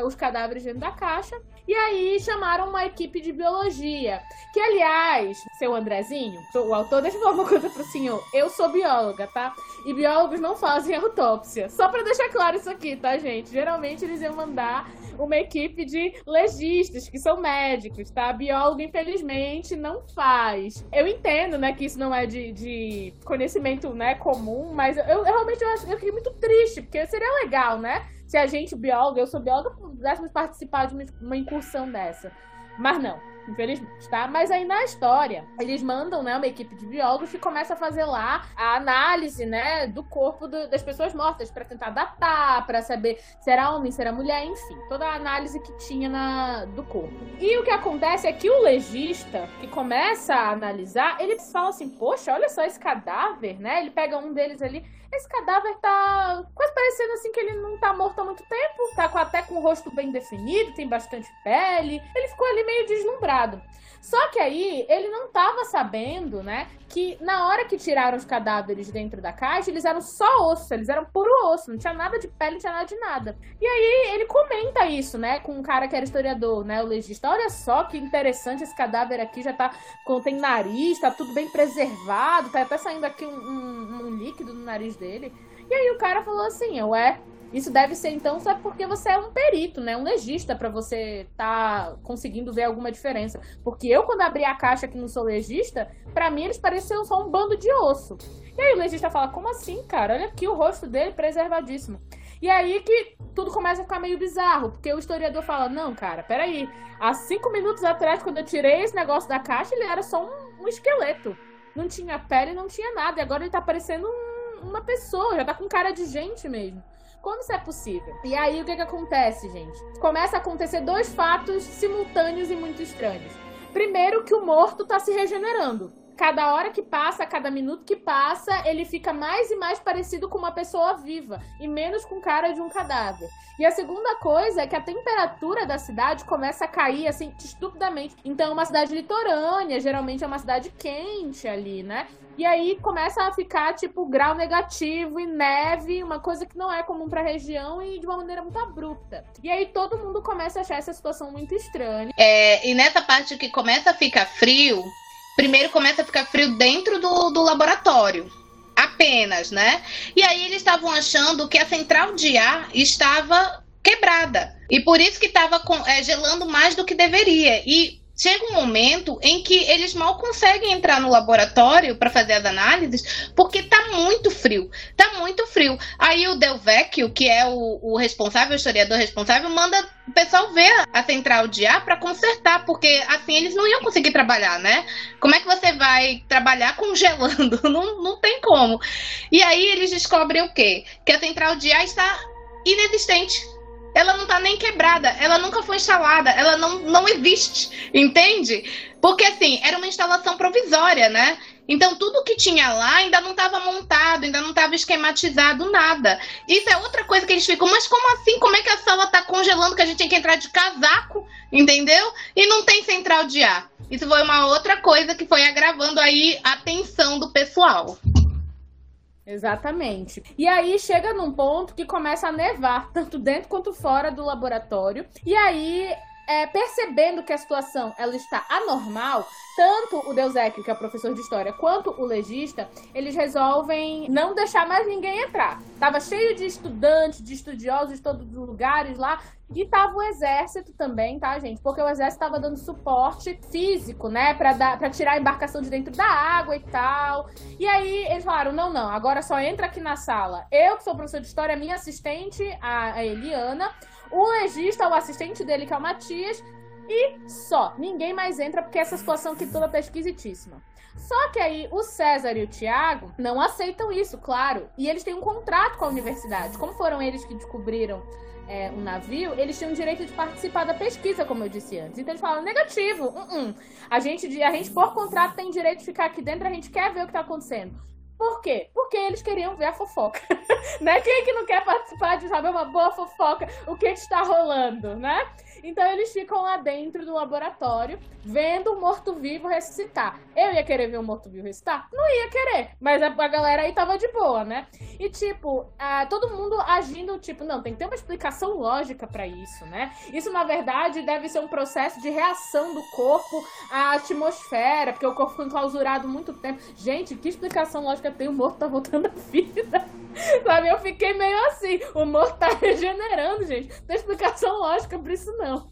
os 0.04 0.14
cadáveres 0.14 0.64
dentro 0.64 0.80
da 0.80 0.90
caixa. 0.90 1.40
E 1.66 1.74
aí 1.74 2.18
chamaram 2.20 2.68
uma 2.68 2.86
equipe 2.86 3.20
de 3.20 3.32
biologia. 3.32 4.22
Que, 4.52 4.60
aliás, 4.60 5.38
seu 5.58 5.74
Andrezinho, 5.74 6.40
o 6.54 6.74
autor, 6.74 7.02
deixa 7.02 7.16
eu 7.16 7.22
falar 7.22 7.34
uma 7.34 7.48
coisa 7.48 7.68
pro 7.68 7.84
senhor. 7.84 8.22
Eu 8.32 8.48
sou 8.48 8.70
bióloga, 8.70 9.26
tá? 9.26 9.54
E 9.84 9.92
biólogos 9.92 10.40
não 10.40 10.56
fazem 10.56 10.96
autópsia. 10.96 11.68
Só 11.68 11.88
pra 11.88 12.02
deixar 12.02 12.28
claro 12.30 12.56
isso 12.56 12.70
aqui, 12.70 12.96
tá, 12.96 13.18
gente? 13.18 13.50
Geralmente 13.50 14.04
eles 14.04 14.22
iam 14.22 14.34
mandar 14.34 14.90
uma 15.18 15.36
equipe 15.36 15.84
de 15.84 16.14
legistas, 16.26 17.08
que 17.08 17.18
são 17.18 17.40
médicos, 17.40 18.10
tá? 18.10 18.32
Biólogo, 18.32 18.80
infelizmente, 18.80 19.76
não 19.76 20.02
faz. 20.14 20.86
Eu 20.92 21.06
entendo, 21.06 21.58
né, 21.58 21.72
que 21.72 21.84
isso 21.84 21.98
não 21.98 22.14
é 22.14 22.26
de, 22.26 22.52
de 22.52 23.14
conhecimento, 23.24 23.94
né, 23.94 24.14
comum, 24.14 24.72
mas 24.72 24.96
eu, 24.96 25.04
eu 25.04 25.22
realmente 25.22 25.62
eu, 25.62 25.68
acho, 25.70 25.86
eu 25.86 25.96
fiquei 25.96 26.12
muito 26.12 26.32
triste, 26.34 26.82
porque 26.82 27.06
seria 27.06 27.44
legal, 27.44 27.78
né? 27.78 28.06
Se 28.26 28.36
a 28.36 28.46
gente, 28.46 28.76
bióloga, 28.76 29.20
eu 29.20 29.26
sou 29.26 29.40
bióloga, 29.40 29.70
pudéssemos 29.70 30.30
participar 30.30 30.86
de 30.86 30.94
uma 31.20 31.36
incursão 31.36 31.90
dessa. 31.90 32.30
Mas 32.78 33.02
não 33.02 33.28
infelizmente, 33.48 34.08
tá? 34.08 34.28
Mas 34.28 34.50
aí 34.50 34.64
na 34.64 34.84
história, 34.84 35.44
eles 35.58 35.82
mandam, 35.82 36.22
né, 36.22 36.36
uma 36.36 36.46
equipe 36.46 36.74
de 36.74 36.86
biólogos 36.86 37.30
que 37.30 37.38
começa 37.38 37.74
a 37.74 37.76
fazer 37.76 38.04
lá 38.04 38.46
a 38.56 38.76
análise, 38.76 39.44
né, 39.46 39.86
do 39.86 40.04
corpo 40.04 40.46
do, 40.46 40.68
das 40.68 40.82
pessoas 40.82 41.14
mortas 41.14 41.50
para 41.50 41.64
tentar 41.64 41.90
datar, 41.90 42.66
para 42.66 42.82
saber 42.82 43.18
se 43.40 43.50
era 43.50 43.70
homem, 43.70 43.90
se 43.90 44.00
era 44.00 44.12
mulher, 44.12 44.44
enfim, 44.44 44.78
toda 44.88 45.06
a 45.06 45.14
análise 45.14 45.58
que 45.60 45.72
tinha 45.78 46.08
na, 46.08 46.64
do 46.66 46.84
corpo. 46.84 47.16
E 47.40 47.56
o 47.58 47.64
que 47.64 47.70
acontece 47.70 48.26
é 48.26 48.32
que 48.32 48.50
o 48.50 48.62
legista 48.62 49.48
que 49.60 49.66
começa 49.66 50.34
a 50.34 50.50
analisar, 50.50 51.20
ele 51.20 51.38
fala 51.38 51.70
assim: 51.70 51.88
"Poxa, 51.88 52.32
olha 52.32 52.48
só 52.48 52.64
esse 52.64 52.78
cadáver", 52.78 53.58
né? 53.58 53.80
Ele 53.80 53.90
pega 53.90 54.18
um 54.18 54.32
deles 54.32 54.60
ali 54.62 54.84
esse 55.12 55.28
cadáver 55.28 55.76
tá 55.76 56.44
quase 56.54 56.74
parecendo 56.74 57.12
assim 57.14 57.32
que 57.32 57.40
ele 57.40 57.54
não 57.54 57.78
tá 57.78 57.92
morto 57.92 58.20
há 58.20 58.24
muito 58.24 58.44
tempo, 58.44 58.94
tá 58.94 59.08
com, 59.08 59.18
até 59.18 59.42
com 59.42 59.54
o 59.54 59.60
rosto 59.60 59.90
bem 59.90 60.10
definido, 60.10 60.74
tem 60.74 60.86
bastante 60.86 61.28
pele. 61.42 62.02
Ele 62.14 62.28
ficou 62.28 62.46
ali 62.46 62.64
meio 62.64 62.86
deslumbrado. 62.86 63.60
Só 64.00 64.28
que 64.28 64.38
aí 64.38 64.86
ele 64.88 65.08
não 65.08 65.26
estava 65.26 65.64
sabendo, 65.64 66.42
né, 66.42 66.68
que 66.88 67.18
na 67.20 67.46
hora 67.46 67.66
que 67.66 67.76
tiraram 67.76 68.16
os 68.16 68.24
cadáveres 68.24 68.90
dentro 68.90 69.20
da 69.20 69.32
caixa, 69.32 69.70
eles 69.70 69.84
eram 69.84 70.00
só 70.00 70.50
osso, 70.50 70.72
eles 70.72 70.88
eram 70.88 71.04
puro 71.04 71.30
osso, 71.52 71.70
não 71.70 71.78
tinha 71.78 71.92
nada 71.92 72.18
de 72.18 72.26
pele, 72.28 72.52
não 72.52 72.58
tinha 72.58 72.72
nada 72.72 72.86
de 72.86 72.96
nada. 72.96 73.38
E 73.60 73.66
aí 73.66 74.14
ele 74.14 74.24
comenta 74.24 74.86
isso, 74.86 75.18
né, 75.18 75.38
com 75.40 75.52
um 75.52 75.62
cara 75.62 75.86
que 75.86 75.94
era 75.94 76.04
historiador, 76.04 76.64
né, 76.64 76.82
o 76.82 76.86
legista. 76.86 77.28
Olha 77.28 77.50
só 77.50 77.84
que 77.84 77.98
interessante 77.98 78.62
esse 78.62 78.74
cadáver 78.74 79.20
aqui, 79.20 79.42
já 79.42 79.52
tá, 79.52 79.70
tem 80.24 80.36
nariz, 80.36 80.98
tá 80.98 81.10
tudo 81.10 81.34
bem 81.34 81.48
preservado, 81.50 82.48
tá 82.48 82.62
até 82.62 82.78
saindo 82.78 83.04
aqui 83.04 83.26
um, 83.26 83.36
um, 83.36 84.06
um 84.06 84.16
líquido 84.16 84.54
no 84.54 84.64
nariz 84.64 84.96
dele. 84.96 85.32
E 85.70 85.74
aí 85.74 85.90
o 85.90 85.98
cara 85.98 86.22
falou 86.22 86.46
assim, 86.46 86.80
ué, 86.80 87.20
isso 87.52 87.72
deve 87.72 87.94
ser 87.94 88.10
então 88.10 88.38
só 88.38 88.54
porque 88.56 88.86
você 88.86 89.10
é 89.10 89.18
um 89.18 89.32
perito, 89.32 89.80
né? 89.80 89.96
Um 89.96 90.02
legista 90.02 90.54
para 90.54 90.68
você 90.68 91.26
tá 91.36 91.96
conseguindo 92.02 92.52
ver 92.52 92.64
alguma 92.64 92.92
diferença. 92.92 93.40
Porque 93.64 93.86
eu 93.88 94.02
quando 94.02 94.20
abri 94.20 94.44
a 94.44 94.54
caixa 94.54 94.86
que 94.86 94.98
não 94.98 95.08
sou 95.08 95.22
legista, 95.22 95.90
para 96.12 96.30
mim 96.30 96.44
eles 96.44 96.58
pareciam 96.58 97.04
só 97.04 97.24
um 97.24 97.30
bando 97.30 97.56
de 97.56 97.72
osso. 97.72 98.18
E 98.56 98.60
aí 98.60 98.74
o 98.74 98.78
legista 98.78 99.10
fala: 99.10 99.28
"Como 99.28 99.48
assim, 99.48 99.82
cara? 99.86 100.14
Olha 100.14 100.26
aqui 100.26 100.46
o 100.46 100.54
rosto 100.54 100.86
dele 100.86 101.12
preservadíssimo". 101.12 102.00
E 102.40 102.48
aí 102.50 102.80
que 102.80 103.16
tudo 103.34 103.50
começa 103.50 103.80
a 103.80 103.84
ficar 103.84 103.98
meio 103.98 104.18
bizarro, 104.18 104.70
porque 104.72 104.92
o 104.92 104.98
historiador 104.98 105.42
fala: 105.42 105.68
"Não, 105.68 105.94
cara, 105.94 106.22
peraí. 106.22 106.68
Há 107.00 107.14
cinco 107.14 107.50
minutos 107.50 107.84
atrás, 107.84 108.22
quando 108.22 108.38
eu 108.38 108.44
tirei 108.44 108.82
esse 108.82 108.94
negócio 108.94 109.28
da 109.28 109.38
caixa, 109.38 109.74
ele 109.74 109.84
era 109.84 110.02
só 110.02 110.24
um, 110.24 110.64
um 110.64 110.68
esqueleto. 110.68 111.36
Não 111.74 111.86
tinha 111.86 112.18
pele, 112.18 112.52
não 112.52 112.66
tinha 112.66 112.92
nada. 112.92 113.20
E 113.20 113.22
agora 113.22 113.44
ele 113.44 113.50
tá 113.50 113.60
parecendo 113.62 114.06
um, 114.08 114.68
uma 114.68 114.82
pessoa, 114.82 115.36
já 115.36 115.44
tá 115.44 115.54
com 115.54 115.68
cara 115.68 115.92
de 115.92 116.06
gente 116.06 116.48
mesmo. 116.48 116.82
Como 117.22 117.40
isso 117.40 117.52
é 117.52 117.58
possível? 117.58 118.16
E 118.24 118.34
aí 118.34 118.60
o 118.60 118.64
que, 118.64 118.76
que 118.76 118.82
acontece, 118.82 119.48
gente? 119.50 119.78
Começa 120.00 120.36
a 120.36 120.40
acontecer 120.40 120.80
dois 120.80 121.12
fatos 121.14 121.62
simultâneos 121.62 122.50
e 122.50 122.56
muito 122.56 122.80
estranhos. 122.82 123.32
Primeiro, 123.72 124.24
que 124.24 124.34
o 124.34 124.44
morto 124.44 124.86
tá 124.86 124.98
se 124.98 125.12
regenerando. 125.12 125.92
cada 126.16 126.52
hora 126.52 126.70
que 126.70 126.82
passa, 126.82 127.24
cada 127.24 127.48
minuto 127.48 127.84
que 127.84 127.94
passa, 127.94 128.66
ele 128.68 128.84
fica 128.84 129.12
mais 129.12 129.52
e 129.52 129.56
mais 129.56 129.78
parecido 129.78 130.28
com 130.28 130.36
uma 130.36 130.50
pessoa 130.50 130.96
viva 130.96 131.40
e 131.60 131.68
menos 131.68 132.04
com 132.04 132.20
cara 132.20 132.50
de 132.50 132.60
um 132.60 132.68
cadáver. 132.68 133.28
E 133.56 133.64
a 133.64 133.70
segunda 133.70 134.16
coisa 134.16 134.62
é 134.62 134.66
que 134.66 134.74
a 134.74 134.80
temperatura 134.80 135.64
da 135.64 135.78
cidade 135.78 136.24
começa 136.24 136.64
a 136.64 136.68
cair 136.68 137.06
assim 137.06 137.32
estupidamente. 137.38 138.16
Então 138.24 138.48
é 138.48 138.52
uma 138.52 138.64
cidade 138.64 138.92
litorânea, 138.92 139.78
geralmente 139.78 140.24
é 140.24 140.26
uma 140.26 140.40
cidade 140.40 140.70
quente 140.70 141.46
ali, 141.46 141.84
né? 141.84 142.08
E 142.38 142.46
aí 142.46 142.78
começa 142.80 143.20
a 143.24 143.32
ficar 143.32 143.74
tipo 143.74 144.06
grau 144.06 144.36
negativo 144.36 145.18
e 145.18 145.26
neve, 145.26 146.04
uma 146.04 146.20
coisa 146.20 146.46
que 146.46 146.56
não 146.56 146.72
é 146.72 146.84
comum 146.84 147.08
para 147.08 147.20
a 147.20 147.24
região 147.24 147.82
e 147.82 147.98
de 147.98 148.06
uma 148.06 148.16
maneira 148.16 148.42
muito 148.42 148.56
abrupta. 148.60 149.24
E 149.42 149.50
aí 149.50 149.66
todo 149.66 149.98
mundo 149.98 150.22
começa 150.22 150.60
a 150.60 150.62
achar 150.62 150.78
essa 150.78 150.92
situação 150.92 151.32
muito 151.32 151.52
estranha. 151.52 152.12
É, 152.16 152.68
e 152.68 152.74
nessa 152.74 153.02
parte 153.02 153.36
que 153.36 153.48
começa 153.48 153.90
a 153.90 153.94
ficar 153.94 154.24
frio, 154.24 154.84
primeiro 155.34 155.68
começa 155.70 156.02
a 156.02 156.04
ficar 156.04 156.26
frio 156.26 156.56
dentro 156.56 157.00
do, 157.00 157.30
do 157.30 157.42
laboratório. 157.42 158.30
Apenas, 158.76 159.50
né? 159.50 159.82
E 160.14 160.22
aí 160.22 160.44
eles 160.44 160.58
estavam 160.58 160.92
achando 160.92 161.48
que 161.48 161.58
a 161.58 161.66
central 161.66 162.14
de 162.14 162.38
ar 162.38 162.68
estava 162.72 163.64
quebrada. 163.82 164.56
E 164.70 164.78
por 164.78 165.00
isso 165.00 165.18
que 165.18 165.26
estava 165.26 165.60
é, 165.86 166.04
gelando 166.04 166.46
mais 166.46 166.76
do 166.76 166.84
que 166.84 166.94
deveria. 166.94 167.64
E 167.66 167.97
chega 168.18 168.46
um 168.46 168.54
momento 168.54 169.16
em 169.22 169.42
que 169.44 169.54
eles 169.70 169.94
mal 169.94 170.18
conseguem 170.18 170.72
entrar 170.72 171.00
no 171.00 171.08
laboratório 171.08 171.94
para 171.94 172.10
fazer 172.10 172.32
as 172.32 172.44
análises, 172.44 173.30
porque 173.36 173.62
tá 173.62 173.90
muito 173.92 174.28
frio. 174.28 174.68
Tá 174.96 175.12
muito 175.18 175.46
frio. 175.46 175.78
Aí 175.96 176.26
o 176.26 176.34
Delvecchio, 176.34 177.10
que 177.10 177.28
é 177.28 177.46
o, 177.46 177.78
o 177.80 177.96
responsável, 177.96 178.54
o 178.54 178.56
historiador 178.56 178.98
responsável, 178.98 179.48
manda 179.48 179.88
o 180.08 180.12
pessoal 180.12 180.52
ver 180.52 180.72
a 180.92 181.02
central 181.04 181.46
de 181.46 181.64
ar 181.64 181.84
para 181.84 181.96
consertar, 181.96 182.64
porque 182.64 183.04
assim 183.08 183.36
eles 183.36 183.54
não 183.54 183.66
iam 183.68 183.82
conseguir 183.82 184.10
trabalhar, 184.10 184.58
né? 184.58 184.84
Como 185.20 185.34
é 185.34 185.38
que 185.40 185.46
você 185.46 185.72
vai 185.74 186.24
trabalhar 186.28 186.74
congelando? 186.76 187.60
Não, 187.68 188.02
não 188.02 188.16
tem 188.16 188.40
como. 188.40 188.80
E 189.30 189.42
aí 189.42 189.66
eles 189.66 189.90
descobrem 189.90 190.42
o 190.42 190.52
quê? 190.52 190.84
Que 191.04 191.12
a 191.12 191.20
central 191.20 191.56
de 191.56 191.70
ar 191.70 191.84
está 191.84 192.18
inexistente 192.64 193.38
ela 193.98 194.16
não 194.16 194.28
tá 194.28 194.38
nem 194.38 194.56
quebrada, 194.56 195.08
ela 195.18 195.38
nunca 195.38 195.60
foi 195.60 195.74
instalada, 195.74 196.30
ela 196.30 196.56
não, 196.56 196.78
não 196.78 197.08
existe, 197.08 197.90
entende? 197.92 198.62
Porque 199.00 199.24
assim, 199.24 199.60
era 199.64 199.76
uma 199.76 199.88
instalação 199.88 200.36
provisória, 200.36 201.08
né? 201.08 201.36
Então 201.66 201.96
tudo 201.96 202.22
que 202.22 202.36
tinha 202.36 202.72
lá 202.72 202.94
ainda 202.94 203.20
não 203.20 203.32
estava 203.32 203.58
montado, 203.58 204.22
ainda 204.22 204.40
não 204.40 204.50
estava 204.50 204.76
esquematizado, 204.76 205.68
nada. 205.72 206.16
Isso 206.46 206.70
é 206.70 206.76
outra 206.76 207.02
coisa 207.02 207.26
que 207.26 207.32
eles 207.32 207.44
ficam, 207.44 207.68
mas 207.68 207.88
como 207.88 208.12
assim? 208.12 208.38
Como 208.38 208.54
é 208.54 208.62
que 208.62 208.70
a 208.70 208.78
sala 208.78 209.08
tá 209.08 209.20
congelando 209.22 209.74
que 209.74 209.82
a 209.82 209.86
gente 209.86 209.98
tem 209.98 210.08
que 210.08 210.14
entrar 210.14 210.36
de 210.36 210.48
casaco, 210.48 211.26
entendeu? 211.52 212.12
E 212.36 212.46
não 212.46 212.62
tem 212.62 212.84
central 212.84 213.24
de 213.24 213.42
ar. 213.42 213.68
Isso 213.90 214.06
foi 214.06 214.22
uma 214.22 214.46
outra 214.46 214.76
coisa 214.76 215.12
que 215.16 215.26
foi 215.26 215.44
agravando 215.44 215.98
aí 215.98 216.38
a 216.44 216.56
tensão 216.58 217.18
do 217.18 217.30
pessoal. 217.30 217.98
Exatamente. 219.28 220.22
E 220.38 220.48
aí 220.48 220.78
chega 220.78 221.12
num 221.12 221.30
ponto 221.30 221.74
que 221.74 221.84
começa 221.84 222.28
a 222.28 222.32
nevar, 222.32 222.90
tanto 222.94 223.18
dentro 223.18 223.48
quanto 223.48 223.74
fora 223.74 224.10
do 224.10 224.24
laboratório. 224.24 225.06
E 225.24 225.34
aí 225.34 225.94
é, 226.28 226.46
percebendo 226.46 227.22
que 227.22 227.32
a 227.32 227.38
situação 227.38 227.94
ela 227.96 228.14
está 228.14 228.44
anormal, 228.50 229.26
tanto 229.56 230.10
o 230.10 230.12
Deusek, 230.12 230.62
que 230.62 230.70
é 230.70 230.74
professor 230.74 231.14
de 231.14 231.20
história, 231.22 231.54
quanto 231.54 231.90
o 231.90 232.04
legista, 232.04 232.68
eles 232.94 233.16
resolvem 233.16 234.08
não 234.10 234.34
deixar 234.34 234.68
mais 234.68 234.86
ninguém 234.86 235.22
entrar. 235.22 235.58
Tava 235.80 235.98
cheio 235.98 236.36
de 236.36 236.44
estudantes, 236.44 237.22
de 237.24 237.32
estudiosos 237.32 237.96
de 237.96 238.02
todos 238.02 238.28
os 238.28 238.46
lugares 238.46 238.98
lá, 238.98 239.18
e 239.54 239.64
tava 239.64 239.96
o 239.96 240.02
exército 240.02 240.74
também, 240.74 241.18
tá, 241.18 241.38
gente? 241.38 241.62
Porque 241.62 241.80
o 241.80 241.88
exército 241.88 242.20
tava 242.20 242.38
dando 242.38 242.58
suporte 242.58 243.40
físico, 243.50 244.10
né, 244.10 244.34
para 244.34 244.52
dar 244.52 244.78
para 244.78 244.90
tirar 244.90 245.12
a 245.12 245.18
embarcação 245.18 245.62
de 245.62 245.70
dentro 245.70 245.96
da 245.96 246.04
água 246.04 246.54
e 246.54 246.60
tal. 246.60 247.30
E 247.58 247.66
aí 247.66 248.06
eles 248.10 248.24
falaram: 248.24 248.52
"Não, 248.52 248.70
não, 248.70 248.90
agora 248.90 249.22
só 249.22 249.40
entra 249.40 249.64
aqui 249.64 249.80
na 249.80 249.96
sala. 249.96 250.46
Eu 250.52 250.76
que 250.76 250.84
sou 250.84 250.94
professor 250.94 251.20
de 251.20 251.26
história, 251.26 251.56
minha 251.56 251.76
assistente, 251.76 252.44
a 252.60 253.02
Eliana, 253.02 253.72
o 254.10 254.30
legista, 254.40 254.88
o 254.88 254.94
assistente 254.94 255.44
dele, 255.44 255.66
que 255.66 255.72
é 255.72 255.76
o 255.76 255.80
Matias, 255.80 256.42
e 256.88 257.28
só. 257.28 257.74
Ninguém 257.78 258.12
mais 258.12 258.38
entra 258.38 258.62
porque 258.62 258.78
essa 258.78 258.96
situação 258.96 259.32
aqui 259.32 259.46
toda 259.46 259.68
tá 259.68 259.78
esquisitíssima. 259.78 260.62
Só 260.96 261.28
que 261.28 261.38
aí 261.38 261.68
o 261.70 261.82
César 261.82 262.36
e 262.36 262.42
o 262.42 262.46
Tiago 262.46 263.12
não 263.16 263.40
aceitam 263.40 263.92
isso, 263.92 264.18
claro. 264.18 264.68
E 264.76 264.88
eles 264.88 265.04
têm 265.04 265.14
um 265.14 265.20
contrato 265.20 265.78
com 265.78 265.84
a 265.84 265.88
universidade. 265.88 266.58
Como 266.58 266.72
foram 266.72 267.00
eles 267.00 267.24
que 267.24 267.34
descobriram 267.34 268.02
é, 268.48 268.70
um 268.70 268.80
navio, 268.80 269.34
eles 269.38 269.56
tinham 269.56 269.72
o 269.72 269.76
direito 269.76 270.04
de 270.04 270.12
participar 270.12 270.64
da 270.64 270.74
pesquisa, 270.74 271.24
como 271.24 271.44
eu 271.44 271.48
disse 271.48 271.78
antes. 271.78 271.98
Então 271.98 272.12
eles 272.12 272.20
falam, 272.20 272.42
negativo, 272.42 273.06
uh 273.06 273.28
-uh. 273.28 273.54
A, 273.88 274.00
gente, 274.00 274.42
a 274.42 274.50
gente, 274.50 274.70
por 274.70 274.92
contrato, 274.94 275.36
tem 275.36 275.50
direito 275.50 275.80
de 275.80 275.84
ficar 275.84 276.06
aqui 276.06 276.22
dentro, 276.22 276.48
a 276.48 276.50
gente 276.50 276.70
quer 276.70 276.92
ver 276.92 277.04
o 277.04 277.06
que 277.06 277.12
tá 277.12 277.20
acontecendo. 277.20 277.87
Por 278.18 278.40
quê? 278.40 278.68
Porque 278.74 278.96
eles 278.96 279.22
queriam 279.22 279.54
ver 279.54 279.66
a 279.66 279.72
fofoca. 279.72 280.20
né? 280.80 281.00
Quem 281.00 281.20
é 281.20 281.24
que 281.24 281.32
não 281.32 281.46
quer 281.46 281.64
participar 281.64 282.16
de 282.16 282.28
saber 282.28 282.48
uma 282.48 282.64
boa 282.64 282.90
fofoca, 282.90 283.46
o 283.66 283.76
que 283.76 283.86
está 283.86 284.22
rolando, 284.22 284.96
né? 284.96 285.24
Então 285.62 285.84
eles 285.86 286.12
ficam 286.12 286.42
lá 286.42 286.56
dentro 286.56 287.04
do 287.04 287.12
laboratório, 287.12 287.98
vendo 288.24 288.72
o 288.72 288.80
morto-vivo 288.80 289.48
ressuscitar. 289.48 290.18
Eu 290.36 290.52
ia 290.52 290.62
querer 290.62 290.88
ver 290.88 290.98
o 290.98 291.02
morto-vivo 291.02 291.44
ressuscitar? 291.44 291.88
Não 291.92 292.08
ia 292.08 292.28
querer. 292.28 292.70
Mas 292.80 293.02
a, 293.02 293.08
galera 293.08 293.62
aí 293.62 293.72
tava 293.72 293.98
de 293.98 294.08
boa, 294.08 294.44
né? 294.44 294.66
E 294.98 295.08
tipo, 295.08 295.66
todo 296.08 296.30
mundo 296.30 296.60
agindo, 296.60 297.18
tipo, 297.18 297.44
não, 297.44 297.62
tem 297.62 297.72
que 297.72 297.78
ter 297.78 297.86
uma 297.86 297.94
explicação 297.94 298.56
lógica 298.58 299.06
para 299.06 299.26
isso, 299.26 299.64
né? 299.66 299.92
Isso, 300.12 300.30
na 300.32 300.44
verdade, 300.44 301.02
deve 301.02 301.28
ser 301.28 301.40
um 301.40 301.48
processo 301.48 302.00
de 302.00 302.08
reação 302.08 302.74
do 302.74 302.82
corpo 302.90 303.44
à 303.70 303.92
atmosfera, 303.92 304.92
porque 304.92 305.06
o 305.06 305.14
corpo 305.14 305.32
ficou 305.32 305.46
enclausurado 305.46 306.08
muito 306.08 306.32
tempo. 306.32 306.60
Gente, 306.76 307.14
que 307.14 307.28
explicação 307.28 307.84
lógica 307.84 308.10
tem? 308.10 308.28
O 308.28 308.32
morto 308.32 308.58
tá 308.58 308.66
voltando 308.66 309.06
à 309.06 309.10
vida. 309.30 309.86
Sabe? 310.44 310.68
Eu 310.68 310.78
fiquei 310.78 311.14
meio 311.14 311.38
assim. 311.46 311.80
O 311.94 312.04
morto 312.04 312.38
tá 312.38 312.48
regenerando, 312.60 313.44
gente. 313.46 313.68
Não 313.68 313.86
tem 313.86 313.96
explicação 313.96 314.58
lógica 314.58 314.98
pra 314.98 315.12
isso, 315.12 315.30
não. 315.36 315.70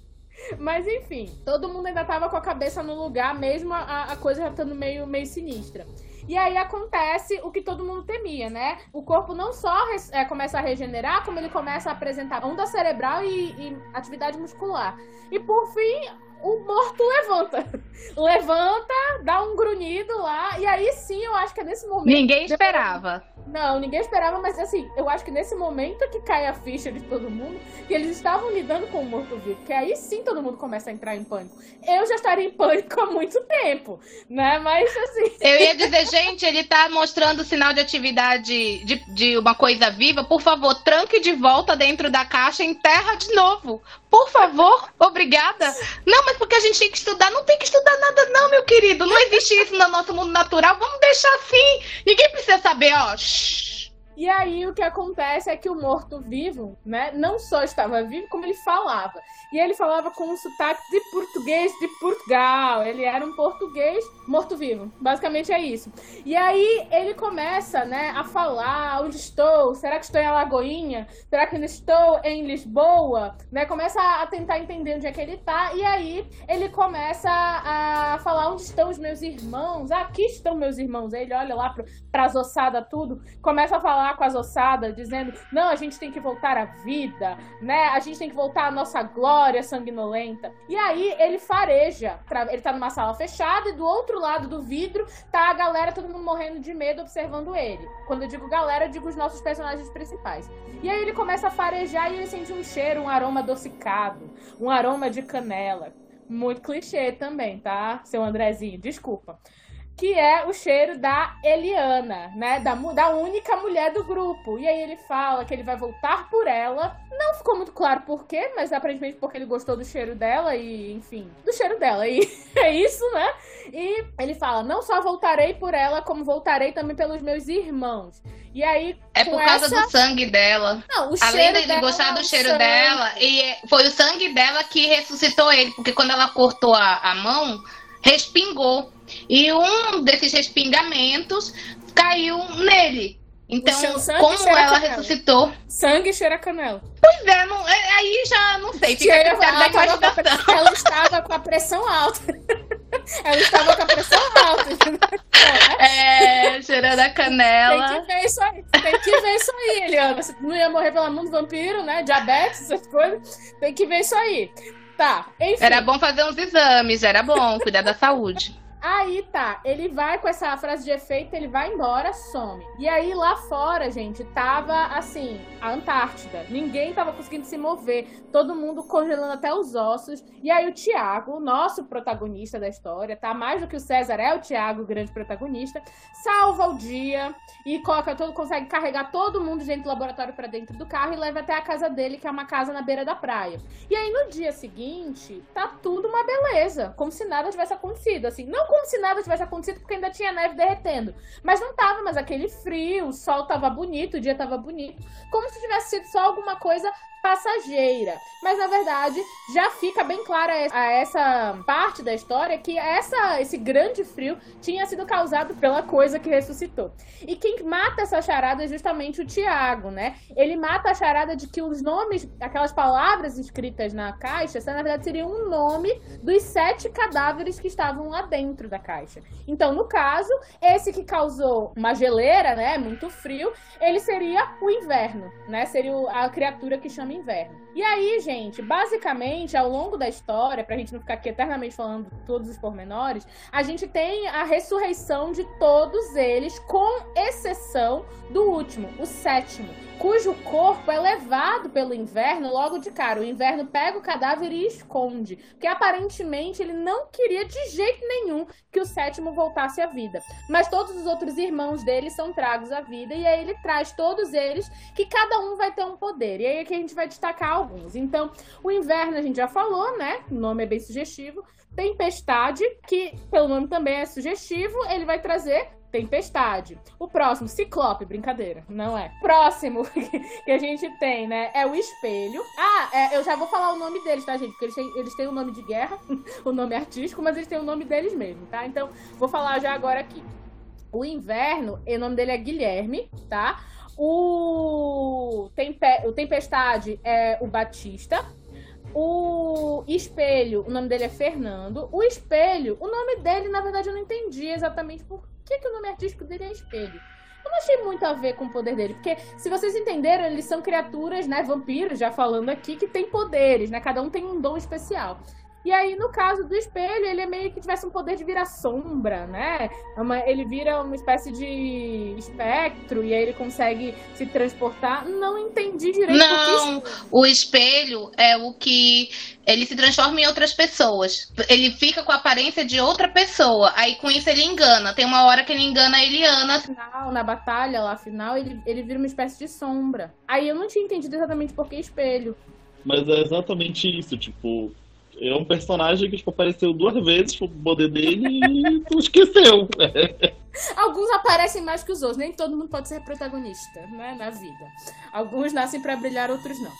Mas 0.58 0.86
enfim, 0.86 1.30
todo 1.44 1.68
mundo 1.68 1.86
ainda 1.86 2.04
tava 2.04 2.28
com 2.28 2.36
a 2.36 2.40
cabeça 2.40 2.82
no 2.82 2.94
lugar, 2.94 3.34
mesmo 3.34 3.72
a, 3.72 4.04
a 4.04 4.16
coisa 4.16 4.42
já 4.42 4.48
estando 4.48 4.74
meio, 4.74 5.06
meio 5.06 5.26
sinistra. 5.26 5.86
E 6.28 6.36
aí 6.36 6.56
acontece 6.56 7.40
o 7.42 7.50
que 7.50 7.62
todo 7.62 7.84
mundo 7.84 8.02
temia, 8.02 8.50
né? 8.50 8.78
O 8.92 9.02
corpo 9.02 9.32
não 9.32 9.52
só 9.52 9.74
é, 10.12 10.24
começa 10.24 10.58
a 10.58 10.60
regenerar, 10.60 11.24
como 11.24 11.38
ele 11.38 11.48
começa 11.48 11.88
a 11.88 11.92
apresentar 11.92 12.44
onda 12.44 12.66
cerebral 12.66 13.24
e, 13.24 13.50
e 13.52 13.78
atividade 13.94 14.36
muscular. 14.36 14.98
E 15.30 15.38
por 15.38 15.72
fim, 15.72 16.08
o 16.42 16.58
morto 16.64 17.02
levanta. 17.02 17.64
levanta, 18.16 18.94
dá 19.22 19.42
um 19.42 19.54
grunhido 19.54 20.18
lá, 20.18 20.58
e 20.58 20.66
aí 20.66 20.92
sim 20.92 21.22
eu 21.22 21.34
acho 21.36 21.54
que 21.54 21.60
é 21.60 21.64
nesse 21.64 21.86
momento. 21.86 22.06
Ninguém 22.06 22.44
esperava. 22.44 23.18
Depois... 23.18 23.35
Não, 23.46 23.78
ninguém 23.78 24.00
esperava, 24.00 24.40
mas 24.40 24.58
assim, 24.58 24.90
eu 24.96 25.08
acho 25.08 25.24
que 25.24 25.30
nesse 25.30 25.54
momento 25.54 26.08
que 26.10 26.20
cai 26.20 26.46
a 26.46 26.54
ficha 26.54 26.90
de 26.90 27.00
todo 27.00 27.30
mundo, 27.30 27.60
que 27.86 27.94
eles 27.94 28.16
estavam 28.16 28.50
lidando 28.50 28.88
com 28.88 29.00
o 29.00 29.04
morto-vivo, 29.04 29.62
que 29.64 29.72
aí 29.72 29.94
sim 29.96 30.22
todo 30.24 30.42
mundo 30.42 30.56
começa 30.56 30.90
a 30.90 30.92
entrar 30.92 31.14
em 31.14 31.22
pânico. 31.22 31.56
Eu 31.86 32.06
já 32.06 32.16
estaria 32.16 32.46
em 32.46 32.50
pânico 32.50 32.98
há 33.00 33.06
muito 33.06 33.40
tempo, 33.42 34.00
né? 34.28 34.58
Mas 34.58 34.94
assim. 34.96 35.32
Eu 35.40 35.60
ia 35.60 35.76
dizer, 35.76 36.06
gente, 36.06 36.44
ele 36.44 36.64
tá 36.64 36.88
mostrando 36.88 37.44
sinal 37.44 37.72
de 37.72 37.80
atividade 37.80 38.84
de, 38.84 38.96
de 39.14 39.38
uma 39.38 39.54
coisa 39.54 39.90
viva. 39.90 40.24
Por 40.24 40.40
favor, 40.40 40.74
tranque 40.82 41.20
de 41.20 41.32
volta 41.32 41.76
dentro 41.76 42.10
da 42.10 42.24
caixa 42.24 42.64
e 42.64 42.66
enterra 42.66 43.14
de 43.14 43.32
novo. 43.34 43.80
Por 44.16 44.30
favor, 44.30 44.88
obrigada. 44.98 45.76
Não, 46.06 46.24
mas 46.24 46.38
porque 46.38 46.54
a 46.54 46.60
gente 46.60 46.78
tem 46.78 46.90
que 46.90 46.96
estudar. 46.96 47.30
Não 47.30 47.44
tem 47.44 47.58
que 47.58 47.66
estudar 47.66 47.94
nada, 47.98 48.24
não, 48.30 48.48
meu 48.48 48.64
querido. 48.64 49.04
Não 49.04 49.18
existe 49.18 49.52
isso 49.52 49.74
no 49.74 49.88
nosso 49.88 50.14
mundo 50.14 50.32
natural. 50.32 50.78
Vamos 50.78 50.98
deixar 51.00 51.28
assim. 51.34 51.82
Ninguém 52.06 52.30
precisa 52.30 52.58
saber, 52.58 52.94
ó. 52.94 53.14
Shh. 53.14 53.75
E 54.16 54.28
aí 54.28 54.66
o 54.66 54.72
que 54.72 54.82
acontece 54.82 55.50
é 55.50 55.56
que 55.56 55.68
o 55.68 55.74
morto-vivo, 55.74 56.78
né, 56.84 57.12
não 57.12 57.38
só 57.38 57.62
estava 57.62 58.02
vivo, 58.02 58.28
como 58.28 58.44
ele 58.44 58.54
falava. 58.54 59.20
E 59.52 59.58
ele 59.58 59.74
falava 59.74 60.10
com 60.10 60.24
um 60.24 60.36
sotaque 60.36 60.80
de 60.90 61.00
português 61.10 61.72
de 61.78 61.88
Portugal. 62.00 62.82
Ele 62.82 63.04
era 63.04 63.24
um 63.24 63.34
português 63.36 64.04
morto-vivo. 64.26 64.90
Basicamente 65.00 65.52
é 65.52 65.60
isso. 65.60 65.92
E 66.24 66.34
aí 66.34 66.88
ele 66.90 67.14
começa, 67.14 67.84
né, 67.84 68.10
a 68.16 68.24
falar 68.24 69.02
onde 69.02 69.16
estou, 69.16 69.74
será 69.74 69.98
que 69.98 70.06
estou 70.06 70.20
em 70.20 70.26
Alagoinha? 70.26 71.06
Será 71.28 71.46
que 71.46 71.56
estou 71.56 72.20
em 72.24 72.46
Lisboa? 72.46 73.36
Né, 73.52 73.66
começa 73.66 74.00
a 74.00 74.26
tentar 74.26 74.58
entender 74.58 74.96
onde 74.96 75.06
é 75.06 75.12
que 75.12 75.20
ele 75.20 75.36
tá. 75.38 75.74
E 75.74 75.84
aí 75.84 76.26
ele 76.48 76.68
começa 76.70 77.30
a 77.30 78.18
falar 78.22 78.50
onde 78.50 78.62
estão 78.62 78.88
os 78.88 78.98
meus 78.98 79.20
irmãos. 79.20 79.90
Aqui 79.90 80.22
estão 80.22 80.56
meus 80.56 80.78
irmãos. 80.78 81.12
Aí 81.12 81.22
ele 81.22 81.34
olha 81.34 81.54
lá 81.54 81.74
para 82.10 82.24
as 82.24 82.34
ossadas 82.34 82.86
tudo, 82.88 83.20
começa 83.42 83.76
a 83.76 83.80
falar 83.80 84.05
com 84.14 84.24
as 84.24 84.34
ossadas, 84.34 84.94
dizendo: 84.94 85.32
não, 85.50 85.68
a 85.68 85.76
gente 85.76 85.98
tem 85.98 86.12
que 86.12 86.20
voltar 86.20 86.56
à 86.56 86.64
vida, 86.64 87.36
né? 87.60 87.88
A 87.88 87.98
gente 88.00 88.18
tem 88.18 88.28
que 88.28 88.36
voltar 88.36 88.66
à 88.66 88.70
nossa 88.70 89.02
glória 89.02 89.62
sanguinolenta. 89.62 90.52
E 90.68 90.76
aí 90.76 91.14
ele 91.18 91.38
fareja. 91.38 92.18
Ele 92.50 92.62
tá 92.62 92.72
numa 92.72 92.90
sala 92.90 93.14
fechada 93.14 93.68
e 93.70 93.72
do 93.72 93.84
outro 93.84 94.20
lado 94.20 94.48
do 94.48 94.62
vidro 94.62 95.06
tá 95.30 95.50
a 95.50 95.54
galera, 95.54 95.92
todo 95.92 96.08
mundo 96.08 96.24
morrendo 96.24 96.60
de 96.60 96.74
medo, 96.74 97.02
observando 97.02 97.56
ele. 97.56 97.86
Quando 98.06 98.22
eu 98.22 98.28
digo 98.28 98.48
galera, 98.48 98.86
eu 98.86 98.90
digo 98.90 99.08
os 99.08 99.16
nossos 99.16 99.40
personagens 99.40 99.88
principais. 99.90 100.48
E 100.82 100.90
aí 100.90 101.00
ele 101.00 101.12
começa 101.12 101.48
a 101.48 101.50
farejar 101.50 102.12
e 102.12 102.16
ele 102.16 102.26
sente 102.26 102.52
um 102.52 102.62
cheiro, 102.62 103.02
um 103.02 103.08
aroma 103.08 103.40
adocicado, 103.40 104.30
um 104.60 104.70
aroma 104.70 105.08
de 105.08 105.22
canela. 105.22 105.92
Muito 106.28 106.60
clichê 106.60 107.12
também, 107.12 107.60
tá? 107.60 108.00
Seu 108.04 108.22
Andrezinho, 108.22 108.80
desculpa. 108.80 109.38
Que 109.96 110.12
é 110.12 110.44
o 110.44 110.52
cheiro 110.52 110.98
da 110.98 111.36
Eliana, 111.42 112.30
né? 112.36 112.60
Da, 112.60 112.74
da 112.74 113.08
única 113.10 113.56
mulher 113.56 113.92
do 113.92 114.04
grupo. 114.04 114.58
E 114.58 114.68
aí 114.68 114.82
ele 114.82 114.96
fala 114.96 115.44
que 115.44 115.54
ele 115.54 115.62
vai 115.62 115.76
voltar 115.76 116.28
por 116.28 116.46
ela. 116.46 116.96
Não 117.10 117.34
ficou 117.34 117.56
muito 117.56 117.72
claro 117.72 118.02
por 118.02 118.26
quê, 118.26 118.52
mas 118.54 118.72
aparentemente 118.72 119.16
porque 119.16 119.38
ele 119.38 119.46
gostou 119.46 119.74
do 119.74 119.84
cheiro 119.84 120.14
dela 120.14 120.54
e, 120.54 120.92
enfim, 120.92 121.30
do 121.44 121.52
cheiro 121.52 121.78
dela. 121.78 122.06
E 122.06 122.20
é 122.56 122.74
isso, 122.74 123.10
né? 123.12 123.32
E 123.72 124.04
ele 124.18 124.34
fala: 124.34 124.62
não 124.62 124.82
só 124.82 125.00
voltarei 125.00 125.54
por 125.54 125.72
ela, 125.72 126.02
como 126.02 126.24
voltarei 126.24 126.72
também 126.72 126.94
pelos 126.94 127.22
meus 127.22 127.48
irmãos. 127.48 128.22
E 128.56 128.62
aí. 128.62 128.98
É 129.14 129.24
por 129.24 129.38
causa 129.42 129.66
essa... 129.66 129.82
do 129.82 129.90
sangue 129.90 130.26
dela. 130.26 130.82
Não, 130.90 131.10
o 131.12 131.16
Além 131.20 131.54
cheiro 131.54 131.68
de 131.68 131.80
gostar 131.80 132.12
do 132.12 132.24
cheiro 132.24 132.48
sangue. 132.48 132.58
dela, 132.58 133.12
e 133.18 133.54
foi 133.68 133.86
o 133.86 133.90
sangue 133.90 134.34
dela 134.34 134.62
que 134.64 134.86
ressuscitou 134.86 135.50
ele, 135.50 135.72
porque 135.72 135.92
quando 135.92 136.10
ela 136.10 136.28
cortou 136.28 136.74
a, 136.74 136.96
a 136.98 137.14
mão, 137.16 137.62
respingou. 138.10 138.92
E 139.28 139.52
um 139.52 140.02
desses 140.02 140.32
respingamentos 140.32 141.52
caiu 141.94 142.38
nele. 142.56 143.20
Então, 143.48 143.80
como 144.18 144.48
ela 144.48 144.76
ressuscitou. 144.78 145.52
Sangue 145.68 146.12
cheira 146.12 146.36
canela. 146.36 146.82
Pois 147.00 147.24
é, 147.26 147.46
não- 147.46 147.68
é, 147.68 147.90
aí 147.92 148.24
já 148.26 148.58
não 148.58 148.72
sei, 148.72 148.96
fica 148.96 149.14
Cheira- 149.14 149.28
ela, 149.28 149.38
tava 149.38 149.64
a, 150.06 150.10
pre- 150.10 150.24
ela 150.52 150.72
estava 150.72 151.22
com 151.22 151.32
a 151.32 151.38
pressão 151.38 151.88
alta. 151.88 152.20
ela 153.24 153.36
estava 153.36 153.76
com 153.76 153.82
a 153.82 153.86
pressão 153.86 154.20
alta. 154.34 154.70
É, 155.78 156.60
cheirando 156.60 156.98
a 156.98 157.04
Tem 157.04 157.14
canela. 157.14 158.00
que 158.00 158.06
ver 158.12 158.24
isso 158.24 158.42
aí. 158.42 158.64
Tem 158.82 159.00
que 159.00 159.20
ver 159.20 159.34
isso 159.36 159.52
aí, 159.52 159.82
Eliana. 159.84 160.20
Você 160.20 160.34
não 160.40 160.56
ia 160.56 160.68
morrer 160.68 160.90
pela 160.90 161.08
mão 161.10 161.24
do 161.24 161.30
vampiro, 161.30 161.84
né? 161.84 162.02
Diabetes, 162.02 162.62
essas 162.62 162.84
coisas. 162.88 163.54
Tem 163.60 163.72
que 163.72 163.86
ver 163.86 164.00
isso 164.00 164.14
aí. 164.16 164.50
Tá, 164.96 165.26
enfim. 165.38 165.64
Era 165.64 165.80
bom 165.80 165.98
fazer 165.98 166.24
uns 166.24 166.38
exames, 166.38 167.02
era 167.02 167.22
bom 167.22 167.58
cuidar 167.60 167.82
da 167.82 167.94
saúde. 167.94 168.58
Aí 168.88 169.24
tá, 169.32 169.60
ele 169.64 169.88
vai 169.88 170.16
com 170.20 170.28
essa 170.28 170.56
frase 170.56 170.84
de 170.84 170.92
efeito, 170.92 171.34
ele 171.34 171.48
vai 171.48 171.72
embora, 171.72 172.12
some. 172.12 172.64
E 172.78 172.88
aí 172.88 173.12
lá 173.14 173.34
fora, 173.34 173.90
gente, 173.90 174.22
tava 174.26 174.96
assim, 174.96 175.40
a 175.60 175.72
Antártida. 175.72 176.44
Ninguém 176.48 176.94
tava 176.94 177.12
conseguindo 177.12 177.44
se 177.44 177.58
mover, 177.58 178.06
todo 178.30 178.54
mundo 178.54 178.84
congelando 178.84 179.32
até 179.32 179.52
os 179.52 179.74
ossos. 179.74 180.24
E 180.40 180.52
aí 180.52 180.68
o 180.68 180.72
Tiago, 180.72 181.40
nosso 181.40 181.86
protagonista 181.86 182.60
da 182.60 182.68
história, 182.68 183.16
tá? 183.16 183.34
Mais 183.34 183.60
do 183.60 183.66
que 183.66 183.74
o 183.74 183.80
César, 183.80 184.20
é 184.20 184.32
o 184.36 184.40
Tiago, 184.40 184.82
o 184.82 184.86
grande 184.86 185.10
protagonista, 185.10 185.82
salva 186.22 186.68
o 186.68 186.78
dia 186.78 187.34
e 187.66 187.80
coloca 187.80 188.14
todo, 188.14 188.32
consegue 188.32 188.66
carregar 188.66 189.10
todo 189.10 189.42
mundo 189.42 189.64
dentro 189.64 189.82
do 189.82 189.88
laboratório 189.88 190.32
pra 190.32 190.46
dentro 190.46 190.78
do 190.78 190.86
carro 190.86 191.12
e 191.12 191.16
leva 191.16 191.40
até 191.40 191.54
a 191.54 191.60
casa 191.60 191.90
dele, 191.90 192.18
que 192.18 192.28
é 192.28 192.30
uma 192.30 192.44
casa 192.44 192.72
na 192.72 192.82
beira 192.82 193.04
da 193.04 193.16
praia. 193.16 193.60
E 193.90 193.96
aí 193.96 194.12
no 194.12 194.30
dia 194.30 194.52
seguinte, 194.52 195.42
tá 195.52 195.66
tudo 195.82 196.06
uma 196.06 196.22
beleza, 196.22 196.94
como 196.96 197.10
se 197.10 197.24
nada 197.24 197.50
tivesse 197.50 197.72
acontecido, 197.72 198.26
assim, 198.26 198.44
não 198.44 198.75
como 198.76 198.84
se 198.84 198.98
nada 198.98 199.22
tivesse 199.22 199.42
acontecido 199.42 199.80
porque 199.80 199.94
ainda 199.94 200.10
tinha 200.10 200.32
neve 200.32 200.54
derretendo, 200.54 201.14
mas 201.42 201.60
não 201.60 201.74
tava 201.74 202.02
mais 202.02 202.16
aquele 202.16 202.46
frio, 202.46 203.08
o 203.08 203.12
sol 203.12 203.46
tava 203.46 203.70
bonito, 203.70 204.18
o 204.18 204.20
dia 204.20 204.34
tava 204.34 204.58
bonito, 204.58 205.02
como 205.30 205.48
se 205.48 205.60
tivesse 205.60 205.90
sido 205.90 206.04
só 206.08 206.26
alguma 206.26 206.56
coisa 206.56 206.92
passageira. 207.26 208.20
Mas 208.40 208.56
na 208.56 208.68
verdade, 208.68 209.20
já 209.52 209.68
fica 209.70 210.04
bem 210.04 210.22
clara 210.22 210.52
a 210.72 210.92
essa 210.92 211.58
parte 211.66 212.00
da 212.00 212.14
história 212.14 212.56
que 212.56 212.78
essa, 212.78 213.40
esse 213.40 213.58
grande 213.58 214.04
frio 214.04 214.38
tinha 214.60 214.86
sido 214.86 215.04
causado 215.04 215.52
pela 215.56 215.82
coisa 215.82 216.20
que 216.20 216.28
ressuscitou. 216.28 216.92
E 217.26 217.34
quem 217.34 217.64
mata 217.64 218.02
essa 218.02 218.22
charada 218.22 218.62
é 218.62 218.68
justamente 218.68 219.20
o 219.20 219.26
Tiago, 219.26 219.90
né? 219.90 220.14
Ele 220.36 220.54
mata 220.56 220.90
a 220.90 220.94
charada 220.94 221.34
de 221.34 221.48
que 221.48 221.60
os 221.60 221.82
nomes, 221.82 222.28
aquelas 222.40 222.72
palavras 222.72 223.38
escritas 223.38 223.92
na 223.92 224.12
caixa, 224.12 224.60
na 224.66 224.82
verdade 224.82 225.02
seriam 225.02 225.28
um 225.28 225.48
nome 225.48 226.00
dos 226.22 226.42
sete 226.44 226.88
cadáveres 226.88 227.58
que 227.58 227.66
estavam 227.66 228.10
lá 228.10 228.22
dentro 228.22 228.68
da 228.68 228.78
caixa. 228.78 229.20
Então, 229.48 229.74
no 229.74 229.86
caso, 229.88 230.32
esse 230.62 230.92
que 230.92 231.02
causou 231.02 231.72
uma 231.76 231.92
geleira, 231.92 232.54
né, 232.54 232.78
muito 232.78 233.10
frio, 233.10 233.52
ele 233.80 233.98
seria 233.98 234.56
o 234.60 234.70
inverno, 234.70 235.32
né? 235.48 235.66
Seria 235.66 235.92
a 236.10 236.28
criatura 236.28 236.78
que 236.78 236.88
chama 236.88 237.15
inverno. 237.16 237.56
E 237.74 237.82
aí, 237.82 238.20
gente, 238.20 238.62
basicamente, 238.62 239.56
ao 239.56 239.68
longo 239.68 239.96
da 239.96 240.08
história, 240.08 240.64
pra 240.64 240.76
gente 240.76 240.92
não 240.92 241.00
ficar 241.00 241.14
aqui 241.14 241.28
eternamente 241.28 241.74
falando 241.74 242.10
todos 242.24 242.48
os 242.48 242.56
pormenores, 242.56 243.26
a 243.52 243.62
gente 243.62 243.86
tem 243.86 244.28
a 244.28 244.44
ressurreição 244.44 245.32
de 245.32 245.44
todos 245.58 246.16
eles, 246.16 246.58
com 246.60 247.04
exceção 247.14 248.06
do 248.30 248.42
último, 248.44 248.88
o 248.98 249.04
sétimo, 249.04 249.68
cujo 249.98 250.34
corpo 250.44 250.90
é 250.90 250.98
levado 250.98 251.70
pelo 251.70 251.94
inverno 251.94 252.52
logo 252.52 252.78
de 252.78 252.90
cara. 252.90 253.20
O 253.20 253.24
inverno 253.24 253.66
pega 253.66 253.98
o 253.98 254.02
cadáver 254.02 254.52
e 254.52 254.66
esconde, 254.66 255.36
porque 255.36 255.66
aparentemente 255.66 256.62
ele 256.62 256.72
não 256.72 257.06
queria 257.08 257.44
de 257.44 257.68
jeito 257.70 258.06
nenhum 258.06 258.46
que 258.70 258.80
o 258.80 258.86
sétimo 258.86 259.32
voltasse 259.32 259.80
à 259.80 259.86
vida. 259.86 260.22
Mas 260.48 260.68
todos 260.68 260.96
os 260.96 261.06
outros 261.06 261.36
irmãos 261.36 261.82
dele 261.84 262.10
são 262.10 262.32
tragos 262.32 262.70
à 262.70 262.80
vida, 262.80 263.14
e 263.14 263.26
aí 263.26 263.40
ele 263.40 263.54
traz 263.62 263.92
todos 263.92 264.32
eles, 264.32 264.68
que 264.94 265.06
cada 265.06 265.40
um 265.40 265.56
vai 265.56 265.72
ter 265.72 265.84
um 265.84 265.96
poder. 265.96 266.40
E 266.40 266.46
aí 266.46 266.56
é 266.58 266.64
que 266.64 266.74
a 266.74 266.78
gente 266.78 266.94
vai 266.94 267.08
destacar 267.08 267.52
alguns. 267.52 267.96
Então, 267.96 268.30
o 268.62 268.70
inverno 268.70 269.16
a 269.16 269.22
gente 269.22 269.36
já 269.36 269.48
falou, 269.48 269.96
né? 269.96 270.20
O 270.30 270.34
nome 270.34 270.64
é 270.64 270.66
bem 270.66 270.80
sugestivo. 270.80 271.44
Tempestade, 271.74 272.64
que 272.86 273.14
pelo 273.30 273.48
nome 273.48 273.68
também 273.68 273.96
é 273.96 274.06
sugestivo, 274.06 274.78
ele 274.86 275.04
vai 275.04 275.20
trazer 275.20 275.68
tempestade. 275.96 276.78
O 276.98 277.08
próximo, 277.08 277.48
Ciclope, 277.48 278.04
brincadeira, 278.04 278.64
não 278.68 278.96
é. 278.96 279.12
Próximo 279.20 279.84
que 280.44 280.50
a 280.50 280.58
gente 280.58 280.88
tem, 280.98 281.26
né, 281.26 281.50
é 281.54 281.66
o 281.66 281.74
espelho. 281.74 282.42
Ah, 282.58 282.90
é, 282.92 283.16
eu 283.16 283.24
já 283.24 283.34
vou 283.34 283.48
falar 283.48 283.72
o 283.72 283.78
nome 283.78 284.02
deles, 284.04 284.24
tá, 284.24 284.36
gente? 284.36 284.50
Porque 284.50 284.66
eles 284.66 284.74
têm, 284.74 284.98
eles 284.98 285.14
têm 285.14 285.26
o 285.26 285.32
nome 285.32 285.52
de 285.52 285.62
guerra, 285.62 285.98
o 286.44 286.52
nome 286.52 286.74
artístico, 286.74 287.22
mas 287.22 287.36
eles 287.36 287.48
têm 287.48 287.58
o 287.58 287.62
nome 287.62 287.84
deles 287.84 288.14
mesmo, 288.14 288.44
tá? 288.46 288.66
Então, 288.66 288.90
vou 289.14 289.28
falar 289.28 289.58
já 289.58 289.72
agora 289.72 290.00
aqui. 290.00 290.22
O 290.92 291.04
inverno, 291.04 291.80
o 291.86 291.98
nome 291.98 292.14
dele 292.14 292.32
é 292.32 292.36
Guilherme, 292.36 293.10
tá? 293.28 293.64
O, 293.96 295.50
Tempe... 295.54 296.06
o 296.06 296.12
Tempestade 296.12 297.00
é 297.02 297.38
o 297.40 297.46
Batista. 297.46 298.24
O 298.94 299.84
espelho, 299.86 300.64
o 300.66 300.70
nome 300.70 300.88
dele 300.88 301.04
é 301.04 301.08
Fernando. 301.08 301.88
O 301.92 302.02
espelho, 302.02 302.76
o 302.80 302.86
nome 302.86 303.16
dele, 303.16 303.48
na 303.48 303.60
verdade, 303.60 303.88
eu 303.88 303.94
não 303.94 304.00
entendi 304.00 304.46
exatamente 304.46 305.04
por 305.04 305.22
que, 305.46 305.58
que 305.58 305.68
o 305.68 305.72
nome 305.72 305.88
artístico 305.88 306.24
dele 306.24 306.44
é 306.44 306.52
espelho. 306.52 307.00
Eu 307.44 307.50
não 307.50 307.58
achei 307.58 307.76
muito 307.84 308.04
a 308.04 308.12
ver 308.12 308.34
com 308.34 308.46
o 308.46 308.50
poder 308.50 308.74
dele, 308.74 308.94
porque 308.94 309.16
se 309.38 309.48
vocês 309.48 309.76
entenderam, 309.76 310.24
eles 310.24 310.44
são 310.44 310.60
criaturas, 310.60 311.28
né, 311.28 311.44
vampiros, 311.44 311.98
já 311.98 312.10
falando 312.10 312.48
aqui, 312.48 312.74
que 312.74 312.88
têm 312.88 313.08
poderes, 313.08 313.70
né? 313.70 313.80
Cada 313.80 314.02
um 314.02 314.10
tem 314.10 314.24
um 314.24 314.40
dom 314.40 314.56
especial. 314.56 315.20
E 315.66 315.72
aí, 315.72 315.96
no 315.96 316.08
caso 316.10 316.44
do 316.44 316.54
espelho, 316.54 317.04
ele 317.04 317.20
é 317.20 317.26
meio 317.26 317.50
que 317.50 317.60
tivesse 317.60 317.84
um 317.84 317.90
poder 317.90 318.14
de 318.14 318.22
virar 318.22 318.44
sombra, 318.44 319.26
né? 319.26 319.68
É 319.96 320.00
uma- 320.00 320.20
ele 320.20 320.44
vira 320.44 320.80
uma 320.80 320.94
espécie 320.94 321.32
de 321.32 322.14
espectro 322.16 323.02
e 323.02 323.12
aí 323.12 323.20
ele 323.20 323.32
consegue 323.32 323.92
se 324.14 324.26
transportar. 324.26 325.04
Não 325.08 325.36
entendi 325.36 325.90
direito 325.90 326.12
por 326.12 326.44
que 326.44 326.52
Não, 326.52 326.82
o 327.10 327.26
espelho 327.26 328.12
é 328.16 328.36
o 328.36 328.52
que 328.52 329.10
ele 329.44 329.66
se 329.66 329.74
transforma 329.74 330.20
em 330.20 330.26
outras 330.28 330.52
pessoas. 330.54 331.32
Ele 331.48 331.72
fica 331.72 332.04
com 332.04 332.12
a 332.12 332.14
aparência 332.16 332.64
de 332.64 332.80
outra 332.80 333.08
pessoa. 333.08 333.72
Aí 333.74 333.96
com 333.96 334.08
isso 334.08 334.30
ele 334.30 334.44
engana. 334.44 334.94
Tem 334.94 335.04
uma 335.04 335.24
hora 335.26 335.42
que 335.42 335.52
ele 335.52 335.64
engana 335.64 335.96
a 335.96 336.04
Eliana. 336.04 336.60
final, 336.60 337.10
na 337.10 337.24
batalha 337.24 337.80
lá 337.80 337.96
final, 337.96 338.38
ele, 338.38 338.60
ele 338.64 338.84
vira 338.84 338.98
uma 339.00 339.06
espécie 339.06 339.36
de 339.40 339.48
sombra. 339.48 340.14
Aí 340.28 340.48
eu 340.48 340.54
não 340.54 340.68
tinha 340.68 340.84
entendido 340.84 341.16
exatamente 341.16 341.52
por 341.52 341.68
que 341.68 341.74
espelho. 341.74 342.36
Mas 342.84 343.08
é 343.08 343.20
exatamente 343.20 343.88
isso, 343.88 344.16
tipo. 344.16 344.70
É 345.18 345.34
um 345.34 345.44
personagem 345.44 346.10
que 346.10 346.18
tipo, 346.18 346.30
apareceu 346.30 346.72
duas 346.72 346.94
vezes 347.04 347.36
pro 347.36 347.48
poder 347.48 347.88
dele 347.88 348.40
e 348.44 348.80
tu 348.80 348.98
esqueceu. 348.98 349.68
Alguns 350.76 351.10
aparecem 351.10 351.62
mais 351.62 351.82
que 351.82 351.92
os 351.92 352.02
outros, 352.02 352.18
nem 352.18 352.32
todo 352.32 352.56
mundo 352.56 352.68
pode 352.68 352.88
ser 352.88 353.02
protagonista, 353.02 353.86
né, 353.88 354.14
na 354.18 354.30
vida. 354.30 354.66
Alguns 355.12 355.52
nascem 355.52 355.80
pra 355.80 355.96
brilhar, 355.96 356.30
outros 356.30 356.58
não. 356.60 356.72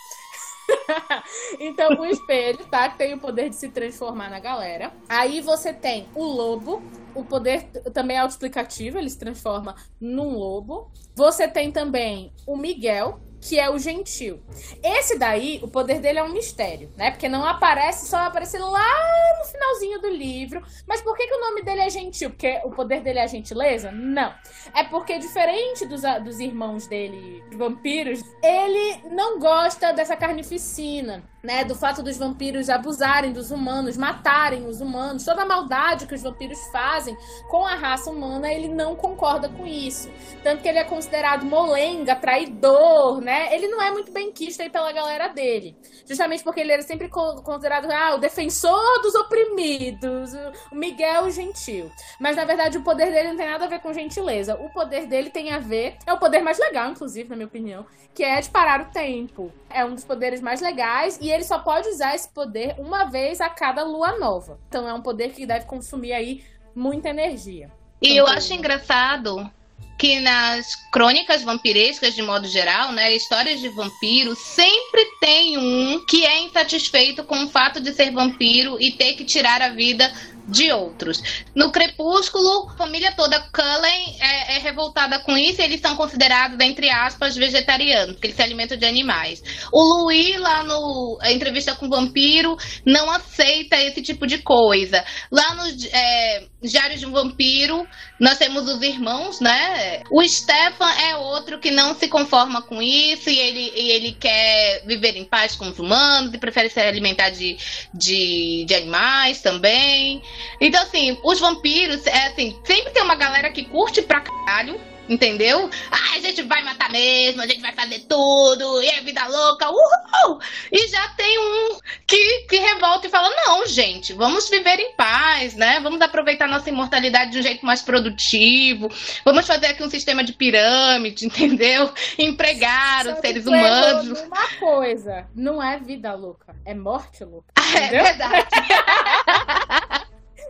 então, 1.61 2.01
o 2.01 2.07
espelho, 2.07 2.65
tá? 2.67 2.89
Tem 2.89 3.15
o 3.15 3.19
poder 3.19 3.51
de 3.51 3.57
se 3.57 3.69
transformar 3.69 4.31
na 4.31 4.41
galera. 4.41 4.93
Aí 5.09 5.41
você 5.41 5.73
tem 5.73 6.09
o 6.15 6.25
lobo. 6.25 6.83
O 7.15 7.25
poder 7.25 7.65
também 7.95 8.17
é 8.17 8.21
autoexplicativo, 8.21 8.99
ele 8.99 9.11
se 9.11 9.19
transforma 9.19 9.75
num 10.01 10.37
lobo. 10.37 10.91
Você 11.15 11.49
tem 11.49 11.73
também 11.73 12.33
o 12.47 12.57
Miguel, 12.57 13.21
que 13.47 13.61
é 13.61 13.71
o 13.71 13.79
gentil. 13.79 14.41
Esse 14.83 15.17
daí, 15.17 15.61
o 15.63 15.69
poder 15.69 16.01
dele 16.01 16.19
é 16.19 16.23
um 16.23 16.33
mistério, 16.33 16.91
né? 16.97 17.13
Porque 17.13 17.29
não 17.29 17.45
aparece, 17.45 18.09
só 18.09 18.19
vai 18.19 18.27
aparecer 18.27 18.59
lá 18.59 19.39
no 19.39 19.45
finalzinho 19.45 20.01
do 20.01 20.09
livro. 20.09 20.61
Mas 20.87 21.01
por 21.01 21.17
que, 21.17 21.29
que 21.29 21.35
o 21.35 21.41
nome 21.41 21.63
dele 21.63 21.83
é 21.83 21.89
gentil? 21.89 22.31
Porque 22.31 22.61
o 22.65 22.71
poder 22.71 23.03
dele 23.03 23.21
é 23.21 23.23
a 23.23 23.29
gentileza? 23.29 23.93
Não. 23.93 24.35
É 24.75 24.83
porque, 24.83 25.17
diferente 25.19 25.87
dos, 25.87 26.03
dos 26.25 26.41
irmãos 26.41 26.89
dele, 26.89 27.45
vampiros, 27.57 28.21
ele 28.43 29.01
não 29.13 29.39
gosta 29.39 29.93
dessa 29.93 30.17
carnificina, 30.17 31.23
né? 31.41 31.65
Do 31.65 31.77
fato 31.77 32.03
dos 32.03 32.17
vampiros 32.17 32.69
abusarem 32.69 33.33
dos 33.33 33.53
humanos, 33.53 33.97
matarem 33.97 34.67
os 34.67 34.81
humanos, 34.81 35.25
toda 35.25 35.43
a 35.43 35.47
maldade 35.47 36.07
que 36.07 36.15
os 36.15 36.23
vampiros 36.23 36.59
fazem 36.73 37.17
com 37.49 37.65
a 37.65 37.77
raça 37.77 38.11
humana, 38.11 38.53
ele 38.53 38.69
não 38.69 38.97
concorda 38.97 39.49
com 39.49 39.65
isso. 39.65 40.11
Tanto 40.43 40.63
que 40.63 40.69
ele 40.69 40.79
é 40.79 40.85
considerado 40.85 41.45
molenga, 41.45 42.17
traidor, 42.17 43.21
né? 43.21 43.36
Né? 43.39 43.55
Ele 43.55 43.69
não 43.69 43.81
é 43.81 43.91
muito 43.91 44.11
bem 44.11 44.33
quisto 44.33 44.61
aí 44.63 44.71
pela 44.71 44.91
galera 44.93 45.29
dele. 45.29 45.77
Justamente 46.07 46.43
porque 46.43 46.61
ele 46.61 46.73
era 46.73 46.83
sempre 46.83 47.09
considerado 47.09 47.91
ah, 47.91 48.15
o 48.15 48.19
defensor 48.19 49.03
dos 49.03 49.15
oprimidos, 49.15 50.33
o 50.71 50.75
Miguel 50.75 51.31
gentil. 51.31 51.91
Mas 52.19 52.37
na 52.37 52.45
verdade 52.45 52.79
o 52.79 52.83
poder 52.83 53.11
dele 53.13 53.29
não 53.29 53.37
tem 53.37 53.49
nada 53.49 53.65
a 53.65 53.69
ver 53.69 53.81
com 53.81 53.93
gentileza. 53.93 54.57
O 54.57 54.71
poder 54.71 55.07
dele 55.07 55.31
tem 55.31 55.53
a 55.53 55.59
ver, 55.59 55.97
é 56.07 56.13
o 56.13 56.19
poder 56.19 56.41
mais 56.41 56.59
legal, 56.59 56.91
inclusive, 56.91 57.29
na 57.29 57.37
minha 57.37 57.47
opinião, 57.47 57.87
que 58.15 58.23
é 58.23 58.41
de 58.41 58.49
parar 58.49 58.81
o 58.81 58.93
tempo. 58.93 59.53
É 59.71 59.85
um 59.85 59.95
dos 59.95 60.05
poderes 60.05 60.41
mais 60.41 60.61
legais 60.61 61.19
e 61.21 61.31
ele 61.31 61.45
só 61.45 61.59
pode 61.59 61.89
usar 61.89 62.15
esse 62.15 62.29
poder 62.29 62.75
uma 62.79 63.05
vez 63.05 63.41
a 63.41 63.49
cada 63.49 63.85
lua 63.85 64.19
nova. 64.19 64.59
Então 64.69 64.89
é 64.89 64.95
um 64.95 65.03
poder 65.03 65.33
que 65.33 65.47
deve 65.47 65.67
consumir 65.67 66.13
aí 66.13 66.45
muita 66.75 67.09
energia. 67.09 67.71
E 68.01 68.15
eu 68.15 68.27
acho 68.27 68.53
engraçado 68.53 69.51
que 69.99 70.21
nas 70.21 70.75
crônicas 70.91 71.43
vampirescas, 71.43 72.15
de 72.15 72.23
modo 72.23 72.47
geral, 72.47 72.93
né, 72.93 73.15
histórias 73.15 73.61
de 73.61 73.69
vampiro, 73.69 74.35
sempre 74.35 75.05
tem 75.21 75.57
um 75.57 76.05
que 76.07 76.25
é 76.25 76.41
insatisfeito 76.43 77.25
com 77.25 77.45
o 77.45 77.49
fato 77.49 77.81
de 77.81 77.93
ser 77.93 78.11
vampiro 78.11 78.77
e 78.81 78.93
ter 78.93 79.15
que 79.15 79.25
tirar 79.25 79.63
a 79.63 79.71
vida 79.71 80.13
de 80.49 80.73
outros. 80.73 81.23
No 81.55 81.73
Crepúsculo, 81.73 82.71
a 82.71 82.77
família 82.77 83.13
toda 83.13 83.41
Cullen 83.53 84.17
é, 84.21 84.57
é, 84.57 84.59
revoltada 84.59 85.19
com 85.19 85.37
isso 85.37 85.61
e 85.61 85.65
eles 85.65 85.81
são 85.81 85.97
considerados, 85.97 86.59
entre 86.61 86.89
aspas, 86.89 87.37
vegetarianos, 87.37 88.13
porque 88.13 88.29
eles 88.29 88.37
se 88.37 88.43
alimentam 88.43 88.77
de 88.77 88.87
animais. 88.87 89.43
O 89.73 89.83
Louis, 89.83 90.39
lá 90.39 90.63
no 90.63 91.19
entrevista 91.25 91.75
com 91.75 91.87
o 91.87 91.91
vampiro, 91.91 92.57
não 92.85 93.11
aceita 93.11 93.77
esse 93.77 94.03
tipo 94.03 94.27
de 94.27 94.39
coisa. 94.39 95.05
Lá 95.31 95.55
nos 95.55 95.85
é, 95.93 96.45
Diários 96.63 97.01
de 97.01 97.07
um 97.07 97.13
Vampiro, 97.13 97.87
nós 98.19 98.39
temos 98.39 98.69
os 98.69 98.83
irmãos, 98.83 99.41
né? 99.41 100.03
O 100.11 100.23
Stefan 100.27 100.91
é 100.91 101.17
outro 101.17 101.59
que 101.59 101.71
não 101.71 101.95
se 101.95 102.09
conforma 102.09 102.63
com 102.63 102.83
isso 102.83 103.31
e 103.31 103.39
ele, 103.39 103.73
e 103.75 103.91
ele 103.91 104.13
quer 104.13 104.83
viver 104.87 105.17
em 105.17 105.25
paz 105.25 105.55
com 105.55 105.69
os 105.69 105.79
humanos 105.79 106.33
e 106.35 106.39
prefere 106.39 106.69
se 106.69 106.81
alimentar 106.81 107.31
de, 107.31 107.57
de, 107.95 108.65
de 108.67 108.75
animais 108.75 109.41
também. 109.41 110.23
Então, 110.61 110.83
assim, 110.83 111.19
os 111.23 111.41
vampiros, 111.41 112.07
é 112.07 112.27
assim, 112.29 112.59
sempre 112.65 112.93
tem 112.93 113.03
uma 113.03 113.17
galera 113.17 113.51
que 113.51 113.65
curte 113.65 114.03
pra 114.03 114.21
caralho 114.21 114.81
entendeu? 115.09 115.71
Ah, 115.91 116.17
a 116.17 116.21
gente 116.21 116.43
vai 116.43 116.63
matar 116.63 116.91
mesmo, 116.91 117.41
a 117.43 117.47
gente 117.47 117.61
vai 117.61 117.73
fazer 117.73 118.01
tudo, 118.01 118.83
e 118.83 118.89
é 118.89 119.01
vida 119.01 119.27
louca, 119.27 119.69
uhul! 119.71 120.41
E 120.71 120.89
já 120.89 121.09
tem 121.11 121.39
um 121.39 121.79
que, 122.07 122.47
que 122.49 122.57
revolta 122.57 123.07
e 123.07 123.11
fala: 123.11 123.29
não, 123.47 123.67
gente, 123.67 124.13
vamos 124.13 124.49
viver 124.49 124.79
em 124.79 124.93
paz, 124.95 125.55
né? 125.55 125.81
Vamos 125.81 126.01
aproveitar 126.01 126.49
nossa 126.49 126.69
imortalidade 126.69 127.33
de 127.33 127.39
um 127.39 127.43
jeito 127.43 127.65
mais 127.65 127.83
produtivo, 127.83 128.91
vamos 129.25 129.47
fazer 129.47 129.67
aqui 129.67 129.83
um 129.83 129.91
sistema 129.91 130.25
de 130.25 130.33
pirâmide, 130.33 131.27
entendeu? 131.27 131.91
Empregar 132.19 133.05
Só 133.05 133.13
os 133.13 133.19
seres 133.21 133.47
humanos. 133.47 134.21
Uma 134.23 134.49
coisa, 134.59 135.27
não 135.35 135.63
é 135.63 135.79
vida 135.79 136.15
louca, 136.15 136.55
é 136.65 136.75
morte 136.75 137.25
louca. 137.25 137.55
É 137.77 137.89
verdade. 137.89 138.47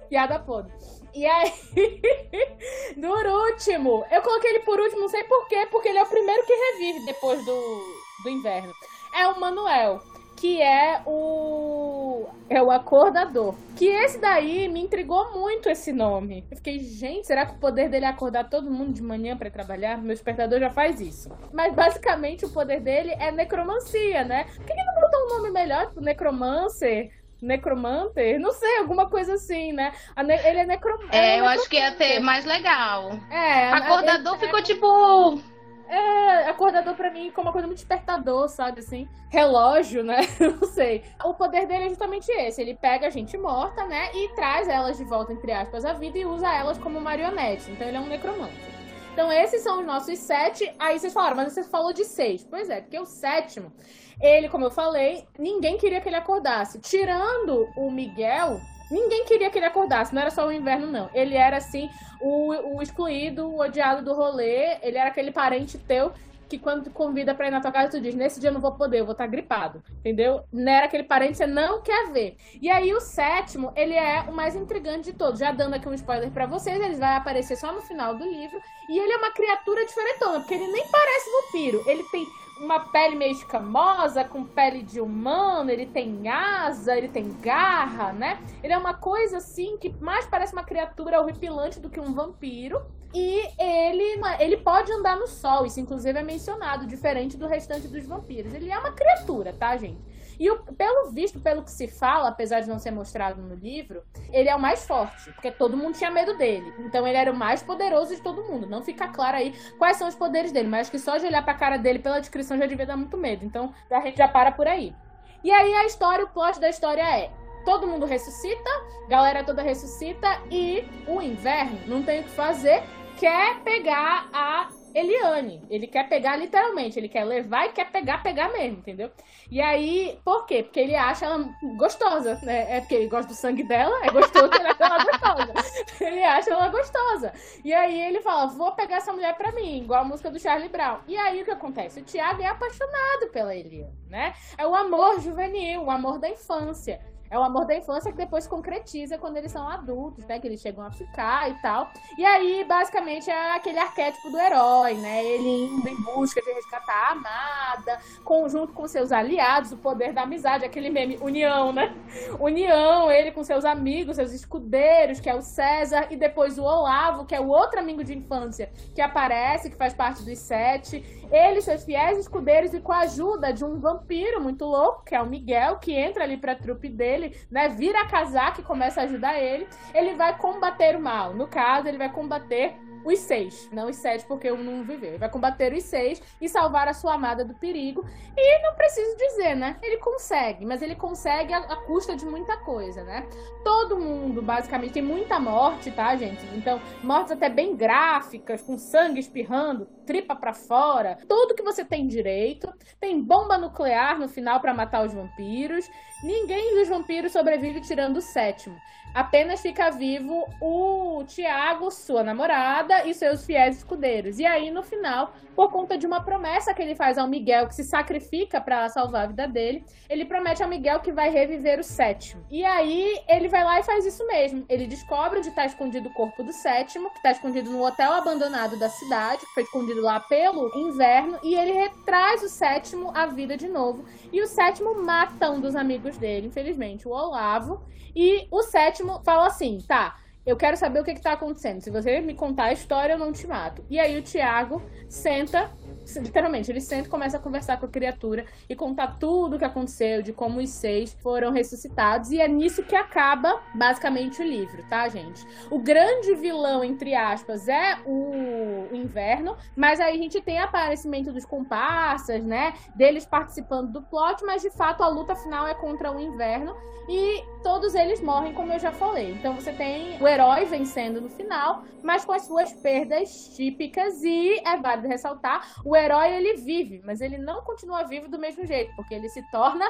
Piada 0.09 0.39
podre. 0.39 0.73
E 1.15 1.25
aí, 1.25 1.51
por 3.01 3.27
último, 3.27 4.05
eu 4.11 4.21
coloquei 4.21 4.51
ele 4.51 4.61
por 4.61 4.79
último, 4.79 5.01
não 5.01 5.09
sei 5.09 5.25
porquê, 5.25 5.67
porque 5.71 5.89
ele 5.89 5.99
é 5.99 6.03
o 6.03 6.07
primeiro 6.07 6.45
que 6.45 6.53
revive 6.53 7.07
depois 7.07 7.43
do, 7.45 7.83
do 8.23 8.29
inverno. 8.29 8.73
É 9.15 9.27
o 9.29 9.41
Manuel, 9.41 10.03
que 10.37 10.61
é 10.61 11.01
o. 11.07 12.27
É 12.49 12.63
o 12.63 12.71
acordador. 12.71 13.55
Que 13.75 13.87
esse 13.87 14.19
daí 14.19 14.69
me 14.69 14.83
intrigou 14.83 15.33
muito 15.33 15.71
esse 15.71 15.91
nome. 15.93 16.47
Eu 16.51 16.57
fiquei, 16.59 16.79
gente, 16.79 17.27
será 17.27 17.47
que 17.47 17.55
o 17.55 17.59
poder 17.59 17.89
dele 17.89 18.05
é 18.05 18.09
acordar 18.09 18.51
todo 18.51 18.71
mundo 18.71 18.93
de 18.93 19.03
manhã 19.03 19.37
para 19.37 19.51
trabalhar? 19.51 19.97
Meu 19.97 20.15
despertador 20.15 20.61
já 20.61 20.71
faz 20.71 21.01
isso. 21.01 21.31
Mas 21.53 21.75
basicamente 21.75 22.45
o 22.45 22.51
poder 22.51 22.81
dele 22.81 23.13
é 23.19 23.33
necromancia, 23.33 24.23
né? 24.23 24.45
Por 24.55 24.67
que, 24.67 24.75
que 24.75 24.85
não 24.85 24.95
botou 25.01 25.25
um 25.25 25.29
nome 25.39 25.51
melhor 25.51 25.91
pro 25.93 26.03
necromancer? 26.03 27.11
Necromanter, 27.41 28.39
não 28.39 28.53
sei, 28.53 28.79
alguma 28.79 29.09
coisa 29.09 29.35
assim, 29.35 29.73
né? 29.73 29.93
Ele 30.17 30.61
é 30.61 30.67
necromante. 30.67 31.17
É, 31.17 31.41
eu 31.41 31.47
acho 31.47 31.69
que 31.69 31.77
ia 31.77 31.93
ser 31.97 32.21
mais 32.21 32.45
legal. 32.45 33.11
É. 33.31 33.71
Acordador 33.71 34.35
ele, 34.35 34.47
ficou 34.47 34.59
é... 34.59 34.63
tipo. 34.63 35.41
É, 35.89 36.49
acordador 36.49 36.97
pra 36.97 37.13
mim 37.13 37.31
como 37.31 37.47
uma 37.47 37.53
coisa 37.53 37.67
muito 37.67 37.79
despertador, 37.79 38.49
sabe 38.49 38.81
assim? 38.81 39.09
Relógio, 39.31 40.03
né? 40.03 40.19
Não 40.41 40.67
sei. 40.67 41.05
O 41.25 41.33
poder 41.33 41.67
dele 41.67 41.85
é 41.85 41.89
justamente 41.89 42.29
esse. 42.33 42.61
Ele 42.61 42.75
pega 42.75 43.07
a 43.07 43.11
gente 43.11 43.39
morta, 43.39 43.87
né? 43.87 44.11
E 44.13 44.35
traz 44.35 44.69
elas 44.69 44.97
de 44.97 45.05
volta, 45.05 45.33
entre 45.33 45.53
aspas, 45.53 45.85
à 45.85 45.93
vida 45.93 46.19
e 46.19 46.27
usa 46.27 46.53
elas 46.53 46.77
como 46.79 47.01
marionete. 47.01 47.71
Então 47.71 47.87
ele 47.87 47.97
é 47.97 48.01
um 48.01 48.09
necromante. 48.09 48.86
Então 49.17 49.33
esses 49.33 49.63
são 49.63 49.81
os 49.81 49.87
nossos 49.87 50.19
sete. 50.19 50.71
Aí 50.79 50.99
vocês 50.99 51.15
falaram, 51.15 51.37
mas 51.37 51.51
você 51.51 51.65
falou 51.65 51.91
de 51.91 52.05
seis. 52.05 52.45
Pois 52.45 52.69
é, 52.69 52.83
porque 52.83 53.01
o 53.01 53.07
sétimo 53.07 53.73
ele, 54.21 54.51
como 54.51 54.67
eu 54.67 54.71
falei, 54.71 55.27
ninguém 55.39 55.79
queria 55.79 56.03
que 56.03 56.09
ele 56.11 56.17
acordasse. 56.17 56.79
Tirando 56.81 57.67
o 57.79 57.91
Miguel, 57.91 58.61
ninguém 58.91 59.25
queria 59.25 59.49
que 59.49 59.59
ele 59.59 59.65
acordasse. 59.65 60.15
Não 60.15 60.21
era 60.21 60.31
só 60.31 60.47
o 60.47 60.53
inverno, 60.53 60.87
não. 60.87 61.09
Ele 61.15 61.35
era, 61.35 61.57
assim, 61.57 61.89
o, 62.21 62.77
o 62.77 62.83
excluído, 62.83 63.47
o 63.47 63.59
odiado 63.59 64.05
do 64.05 64.13
rolê. 64.13 64.77
Ele 64.83 64.99
era 64.99 65.09
aquele 65.09 65.31
parente 65.31 65.79
teu 65.79 66.13
que 66.49 66.59
quando 66.59 66.85
tu 66.85 66.91
convida 66.91 67.35
pra 67.35 67.49
ir 67.49 67.51
na 67.51 67.61
tua 67.61 67.73
casa, 67.73 67.91
tu 67.91 68.01
diz, 68.01 68.15
nesse 68.15 68.41
dia 68.41 68.51
eu 68.51 68.55
não 68.55 68.61
vou 68.61 68.73
poder, 68.73 69.01
eu 69.01 69.05
vou 69.05 69.13
estar 69.13 69.25
tá 69.25 69.31
gripado, 69.31 69.83
entendeu? 70.01 70.45
Não 70.53 70.71
era 70.71 70.87
aquele 70.87 71.05
parente 71.05 71.39
você 71.39 71.47
não 71.47 71.83
quer 71.83 72.11
ver. 72.13 72.37
E 72.61 72.71
aí 72.71 72.93
o 72.93 73.01
sétimo, 73.01 73.73
ele 73.77 73.95
é 73.95 74.23
o 74.23 74.33
mais 74.33 74.55
intrigante 74.55 75.11
de 75.11 75.19
todos. 75.19 75.41
Já 75.41 75.53
dando 75.53 75.75
aqui 75.75 75.89
um 75.89 75.95
spoiler 75.95 76.31
para 76.31 76.47
vocês, 76.47 76.81
ele 76.81 76.97
vai 76.97 77.17
aparecer 77.17 77.57
só 77.57 77.73
no 77.73 77.81
final 77.83 78.17
do 78.17 78.25
livro. 78.25 78.61
E 78.89 78.99
ele 78.99 79.13
é 79.13 79.17
uma 79.17 79.33
criatura 79.33 79.85
diferentona, 79.85 80.41
porque 80.41 80.55
ele 80.55 80.69
nem 80.69 80.87
parece 80.89 81.31
vampiro. 81.31 81.83
Ele 81.87 82.05
tem 82.05 82.27
uma 82.61 82.81
pele 82.81 83.17
meio 83.17 83.33
escamosa, 83.33 84.25
com 84.25 84.45
pele 84.45 84.83
de 84.83 85.01
humano, 85.01 85.71
ele 85.71 85.87
tem 85.87 86.29
asa, 86.29 86.97
ele 86.97 87.09
tem 87.09 87.33
garra, 87.41 88.13
né? 88.13 88.41
Ele 88.63 88.73
é 88.73 88.79
uma 88.79 88.95
coisa 88.95 89.39
assim 89.39 89.77
que 89.77 89.95
mais 90.01 90.27
parece 90.27 90.53
uma 90.53 90.65
criatura 90.65 91.21
horripilante 91.21 91.81
do 91.81 91.91
que 91.91 92.01
um 92.01 92.15
vampiro. 92.15 92.81
E 93.19 93.49
ele, 93.59 94.21
ele 94.39 94.59
pode 94.59 94.93
andar 94.93 95.17
no 95.17 95.27
sol, 95.27 95.65
isso 95.65 95.81
inclusive 95.81 96.19
é 96.19 96.23
mencionado, 96.23 96.87
diferente 96.87 97.35
do 97.35 97.47
restante 97.47 97.89
dos 97.89 98.05
vampiros. 98.05 98.53
Ele 98.53 98.71
é 98.71 98.79
uma 98.79 98.93
criatura, 98.93 99.55
tá, 99.55 99.75
gente? 99.75 99.99
E 100.39 100.51
o, 100.51 100.59
pelo 100.75 101.11
visto, 101.11 101.41
pelo 101.41 101.63
que 101.63 101.71
se 101.71 101.89
fala, 101.89 102.29
apesar 102.29 102.61
de 102.61 102.69
não 102.69 102.79
ser 102.79 102.91
mostrado 102.91 103.41
no 103.41 103.55
livro, 103.55 104.03
ele 104.31 104.51
é 104.51 104.55
o 104.55 104.61
mais 104.61 104.87
forte, 104.87 105.33
porque 105.33 105.51
todo 105.51 105.79
mundo 105.79 105.97
tinha 105.97 106.11
medo 106.11 106.37
dele. 106.37 106.71
Então 106.81 107.07
ele 107.07 107.17
era 107.17 107.33
o 107.33 107.35
mais 107.35 107.63
poderoso 107.63 108.15
de 108.15 108.21
todo 108.21 108.45
mundo. 108.45 108.67
Não 108.67 108.83
fica 108.83 109.09
claro 109.09 109.39
aí 109.39 109.55
quais 109.79 109.97
são 109.97 110.09
os 110.09 110.15
poderes 110.15 110.53
dele, 110.53 110.69
mas 110.69 110.83
acho 110.83 110.91
que 110.91 110.99
só 110.99 111.17
de 111.17 111.25
olhar 111.25 111.43
pra 111.43 111.55
cara 111.55 111.79
dele 111.79 112.01
pela 112.01 112.21
descrição 112.21 112.59
já 112.59 112.67
devia 112.67 112.85
dar 112.85 112.99
muito 112.99 113.17
medo. 113.17 113.47
Então 113.47 113.73
a 113.91 114.01
gente 114.03 114.19
já 114.19 114.29
para 114.29 114.53
por 114.53 114.69
aí. 114.69 114.95
E 115.43 115.51
aí 115.51 115.73
a 115.73 115.87
história, 115.87 116.27
o 116.27 116.29
plot 116.29 116.61
da 116.61 116.69
história 116.69 117.01
é: 117.01 117.31
todo 117.65 117.87
mundo 117.87 118.07
ressuscita, 118.07 118.71
galera 119.09 119.43
toda 119.43 119.61
ressuscita 119.61 120.29
e 120.51 120.85
o 121.09 121.21
inverno 121.21 121.81
não 121.87 122.03
tem 122.03 122.21
o 122.21 122.25
que 122.25 122.31
fazer, 122.31 122.83
quer 123.17 123.61
pegar 123.63 124.29
a 124.33 124.69
Eliane. 124.95 125.63
Ele 125.69 125.87
quer 125.87 126.09
pegar 126.09 126.37
literalmente, 126.37 126.99
ele 126.99 127.09
quer 127.09 127.25
levar 127.25 127.67
e 127.67 127.73
quer 127.73 127.91
pegar, 127.91 128.23
pegar 128.23 128.51
mesmo, 128.51 128.79
entendeu? 128.79 129.11
E 129.51 129.61
aí, 129.61 130.19
por 130.25 130.47
quê? 130.47 130.63
Porque 130.63 130.81
ele 130.81 130.97
acha 130.97 131.27
ela 131.27 131.47
gostosa, 131.77 132.39
né? 132.43 132.77
É 132.77 132.81
porque 132.81 132.95
ele 132.95 133.09
gosta 133.09 133.29
do 133.33 133.37
sangue 133.37 133.63
dela, 133.63 133.95
é 134.07 134.11
gostoso, 134.11 134.51
ele 134.55 134.69
acha 134.69 134.85
ela 134.85 135.05
gostosa. 135.05 135.53
Ele 136.01 136.25
acha 136.25 136.51
ela 136.51 136.69
gostosa. 136.69 137.33
E 137.65 137.73
aí 137.73 138.01
ele 138.01 138.21
fala, 138.21 138.47
vou 138.47 138.73
pegar 138.73 138.97
essa 138.97 139.13
mulher 139.13 139.37
pra 139.37 139.53
mim, 139.53 139.83
igual 139.83 140.03
a 140.03 140.05
música 140.05 140.31
do 140.31 140.39
Charlie 140.39 140.69
Brown. 140.69 140.99
E 141.07 141.17
aí 141.17 141.43
o 141.43 141.45
que 141.45 141.51
acontece? 141.51 142.01
O 142.01 142.05
Thiago 142.05 142.43
é 142.43 142.47
apaixonado 142.47 143.29
pela 143.33 143.55
Eliane, 143.55 143.93
né? 144.09 144.35
É 144.57 144.67
o 144.67 144.75
amor 144.75 145.21
juvenil, 145.21 145.83
o 145.83 145.91
amor 145.91 146.19
da 146.19 146.29
infância. 146.29 147.01
É 147.31 147.39
o 147.39 147.43
amor 147.43 147.67
da 147.67 147.75
infância 147.75 148.11
que 148.11 148.17
depois 148.19 148.47
concretiza 148.47 149.19
quando 149.19 149.37
eles 149.37 149.53
são 149.53 149.69
adultos, 149.69 150.25
né? 150.27 150.39
Que 150.39 150.47
eles 150.47 150.61
chegam 150.61 150.85
a 150.85 150.91
ficar 150.91 151.51
e 151.51 151.55
tal. 151.61 151.91
E 152.17 152.25
aí, 152.25 152.65
basicamente, 152.65 153.31
é 153.31 153.55
aquele 153.55 153.79
arquétipo 153.79 154.31
do 154.31 154.39
herói, 154.39 154.95
né? 154.95 155.25
Ele 155.25 155.67
indo 155.67 155.89
em 155.89 156.03
busca 156.03 156.41
de 156.41 156.53
resgatar 156.53 157.09
a 157.09 157.13
amada, 157.13 157.99
conjunto 158.25 158.73
com 158.73 158.87
seus 158.87 159.13
aliados, 159.13 159.73
o 159.73 159.77
poder 159.77 160.13
da 160.13 160.23
amizade, 160.23 160.65
aquele 160.65 160.91
meme, 160.91 161.19
união, 161.21 161.73
né? 161.73 161.95
União, 162.39 163.11
ele 163.11 163.33
com 163.33 163.43
seus 163.43 163.65
amigos, 163.65 164.17
seus 164.17 164.33
escudeiros, 164.33 165.21
que 165.21 165.29
é 165.29 165.35
o 165.35 165.43
César, 165.43 166.07
e 166.11 166.17
depois 166.17 166.59
o 166.59 166.63
Olavo, 166.63 167.25
que 167.25 167.35
é 167.35 167.41
o 167.41 167.49
outro 167.49 167.81
amigo 167.81 168.05
de 168.05 168.17
infância 168.17 168.71
que 168.95 169.01
aparece, 169.01 169.71
que 169.71 169.77
faz 169.77 169.93
parte 169.95 170.23
dos 170.23 170.39
sete. 170.39 171.26
Ele, 171.31 171.61
seus 171.61 171.85
fiéis 171.85 172.19
escudeiros, 172.19 172.73
e 172.75 172.81
com 172.81 172.93
a 172.93 173.01
ajuda 173.01 173.53
de 173.53 173.65
um 173.65 173.79
vampiro 173.79 174.41
muito 174.41 174.65
louco, 174.65 175.05
que 175.05 175.15
é 175.15 175.21
o 175.21 175.27
Miguel, 175.27 175.77
que 175.77 175.93
entra 175.93 176.25
ali 176.25 176.37
pra 176.37 176.55
trupe 176.55 176.89
dele, 176.89 177.37
né? 177.51 177.69
Vira 177.69 178.07
casaca 178.07 178.61
e 178.61 178.65
começa 178.65 179.01
a 179.01 179.05
ajudar 179.05 179.39
ele. 179.39 179.67
Ele 179.95 180.15
vai 180.15 180.37
combater 180.39 180.97
o 180.97 181.01
mal. 181.01 181.35
No 181.35 181.47
caso, 181.47 181.89
ele 181.89 181.99
vai 181.99 182.11
combater 182.11 182.77
os 183.07 183.21
seis, 183.21 183.69
não 183.73 183.89
os 183.89 183.97
sete, 183.97 184.27
porque 184.27 184.51
um 184.51 184.63
não 184.63 184.83
viveu. 184.83 185.11
Ele 185.11 185.19
vai 185.19 185.31
combater 185.31 185.73
os 185.73 185.85
seis 185.85 186.21
e 186.41 186.49
salvar 186.49 186.89
a 186.89 186.93
sua 186.93 187.15
amada 187.15 187.45
do 187.45 187.55
perigo. 187.55 188.05
E 188.37 188.63
não 188.63 188.75
preciso 188.75 189.17
dizer, 189.17 189.55
né? 189.55 189.77
Ele 189.83 189.99
consegue, 189.99 190.67
mas 190.67 190.83
ele 190.83 190.97
consegue 190.97 191.55
a 191.55 191.77
custa 191.77 192.17
de 192.17 192.27
muita 192.27 192.57
coisa, 192.59 193.05
né? 193.05 193.27
Todo 193.63 193.97
mundo, 193.97 194.43
basicamente, 194.43 194.95
tem 194.95 195.03
muita 195.03 195.39
morte, 195.39 195.91
tá, 195.91 196.17
gente? 196.17 196.45
Então, 196.57 196.81
mortes 197.03 197.33
até 197.33 197.49
bem 197.49 197.77
gráficas, 197.77 198.61
com 198.63 198.77
sangue 198.77 199.21
espirrando, 199.21 199.87
tripa 200.05 200.35
para 200.35 200.53
fora, 200.53 201.17
tudo 201.29 201.55
que 201.55 201.63
você 201.63 201.85
tem 201.85 202.07
direito. 202.07 202.73
Tem 203.01 203.23
bomba 203.23 203.57
nuclear 203.57 204.19
no 204.19 204.29
final 204.29 204.61
para 204.61 204.75
matar 204.75 205.05
os 205.05 205.13
vampiros. 205.13 205.89
Ninguém 206.23 206.75
dos 206.75 206.89
vampiros 206.89 207.33
sobrevive 207.33 207.81
tirando 207.81 208.17
o 208.17 208.23
sétimo. 208.23 208.81
Apenas 209.17 209.63
fica 209.63 209.91
vivo 209.91 210.47
o 210.61 211.25
Tiago, 211.25 211.91
sua 211.91 212.23
namorada 212.23 213.07
e 213.07 213.15
seus 213.15 213.47
fiéis 213.47 213.79
escudeiros. 213.79 214.39
E 214.39 214.45
aí, 214.45 214.71
no 214.71 214.83
final, 214.83 215.33
por 215.55 215.71
conta 215.71 215.97
de 215.97 216.07
uma 216.07 216.23
promessa 216.23 216.75
que 216.75 216.83
ele 216.83 216.95
faz 216.95 217.17
ao 217.17 217.27
Miguel, 217.27 217.67
que 217.67 217.75
se 217.75 217.83
sacrifica 217.83 218.61
para 218.61 218.87
salvar 218.91 219.25
a 219.25 219.27
vida 219.29 219.49
dele, 219.49 219.83
ele 220.07 220.27
promete 220.27 220.63
ao 220.63 220.69
Miguel 220.69 221.01
que 221.01 221.13
vai 221.13 221.31
reviver 221.31 221.81
o 221.81 221.83
sétimo. 221.83 222.45
E 222.51 222.63
aí, 222.63 223.19
ele 223.27 223.49
vai 223.49 223.65
lá 223.65 223.81
e 223.81 223.85
faz 223.85 224.05
isso 224.05 224.27
mesmo. 224.27 224.67
Ele 224.69 224.87
descobre 224.87 225.39
onde 225.39 225.49
está 225.49 225.65
escondido 225.65 226.11
o 226.11 226.13
corpo 226.13 226.43
do 226.43 226.53
sétimo, 226.53 227.09
que 227.09 227.17
está 227.17 227.31
escondido 227.31 227.71
no 227.71 227.83
hotel 227.83 228.13
abandonado 228.13 228.79
da 228.79 228.91
cidade, 228.91 229.41
que 229.47 229.55
foi 229.55 229.63
escondido 229.63 230.03
lá 230.03 230.21
pelo 230.21 230.71
inverno, 230.77 231.39
e 231.43 231.55
ele 231.55 231.73
retraz 231.73 232.43
o 232.43 232.51
sétimo 232.51 233.13
à 233.15 233.25
vida 233.25 233.57
de 233.57 233.67
novo. 233.67 234.05
E 234.31 234.43
o 234.43 234.47
sétimo 234.47 235.03
mata 235.03 235.51
um 235.51 235.59
dos 235.59 235.75
amigos 235.75 236.06
dele, 236.17 236.47
infelizmente, 236.47 237.09
o 237.09 237.11
Olavo. 237.11 237.83
E 238.15 238.47
o 238.51 238.63
sétimo 238.63 239.21
fala 239.25 239.47
assim: 239.47 239.79
tá, 239.87 240.17
eu 240.45 240.57
quero 240.57 240.77
saber 240.77 241.01
o 241.01 241.05
que, 241.05 241.11
está 241.11 241.33
acontecendo. 241.33 241.81
Se 241.81 241.91
você 241.91 242.21
me 242.21 242.35
contar 242.35 242.67
a 242.67 242.73
história, 242.73 243.15
eu 243.15 243.19
não 243.19 243.33
te 243.33 243.47
mato. 243.47 243.85
E 243.91 243.99
aí 243.99 244.17
o 244.17 244.23
Tiago 244.23 244.81
senta 245.09 245.71
literalmente, 246.15 246.71
ele 246.71 246.81
sempre 246.81 247.11
começa 247.11 247.37
a 247.37 247.41
conversar 247.41 247.79
com 247.79 247.87
a 247.87 247.89
criatura 247.89 248.45
e 248.69 248.77
contar 248.77 249.19
tudo 249.19 249.57
o 249.57 249.59
que 249.59 249.65
aconteceu, 249.65 250.23
de 250.23 250.33
como 250.33 250.61
os 250.61 250.71
seis 250.71 251.17
foram 251.21 251.53
ressuscitados, 251.53 252.31
e 252.31 252.41
é 252.41 252.47
nisso 252.47 252.83
que 252.83 252.95
acaba 252.95 253.61
basicamente 253.75 254.41
o 254.41 254.45
livro, 254.45 254.83
tá, 254.89 255.09
gente? 255.09 255.47
O 255.71 255.79
grande 255.79 256.35
vilão, 256.35 256.85
entre 256.85 257.15
aspas, 257.15 257.69
é 257.69 257.99
o 258.07 258.89
inverno, 258.93 259.57
mas 259.75 260.01
aí 260.01 260.15
a 260.15 260.23
gente 260.23 260.41
tem 260.41 260.59
aparecimento 260.59 261.33
dos 261.33 261.45
comparsas, 261.45 262.43
né? 262.45 262.75
Deles 262.95 263.27
participando 263.27 263.91
do 263.93 264.03
plot, 264.03 264.45
mas 264.45 264.63
de 264.63 264.71
fato 264.71 265.03
a 265.03 265.09
luta 265.09 265.35
final 265.35 265.67
é 265.67 265.75
contra 265.75 266.13
o 266.13 266.21
inverno 266.21 266.77
e 267.09 267.43
todos 267.67 267.97
eles 267.97 268.21
morrem, 268.21 268.53
como 268.53 268.73
eu 268.73 268.79
já 268.79 268.93
falei. 268.93 269.33
Então 269.33 269.53
você 269.53 269.73
tem 269.73 270.23
o 270.23 270.29
herói 270.29 270.67
vencendo 270.67 271.21
no 271.21 271.29
final, 271.29 271.83
mas 272.01 272.25
com 272.25 272.31
as 272.31 272.43
suas 272.43 272.73
perdas 272.75 273.57
típicas, 273.57 274.23
e 274.23 274.63
é 274.65 274.77
válido 274.77 275.09
ressaltar, 275.09 275.69
o 275.85 275.97
herói 275.97 276.33
ele 276.33 276.59
vive, 276.59 277.03
mas 277.05 277.21
ele 277.21 277.37
não 277.37 277.63
continua 277.63 278.05
vivo 278.05 278.29
do 278.29 278.39
mesmo 278.39 278.65
jeito, 278.65 278.95
porque 278.95 279.13
ele 279.13 279.29
se 279.29 279.43
torna 279.51 279.85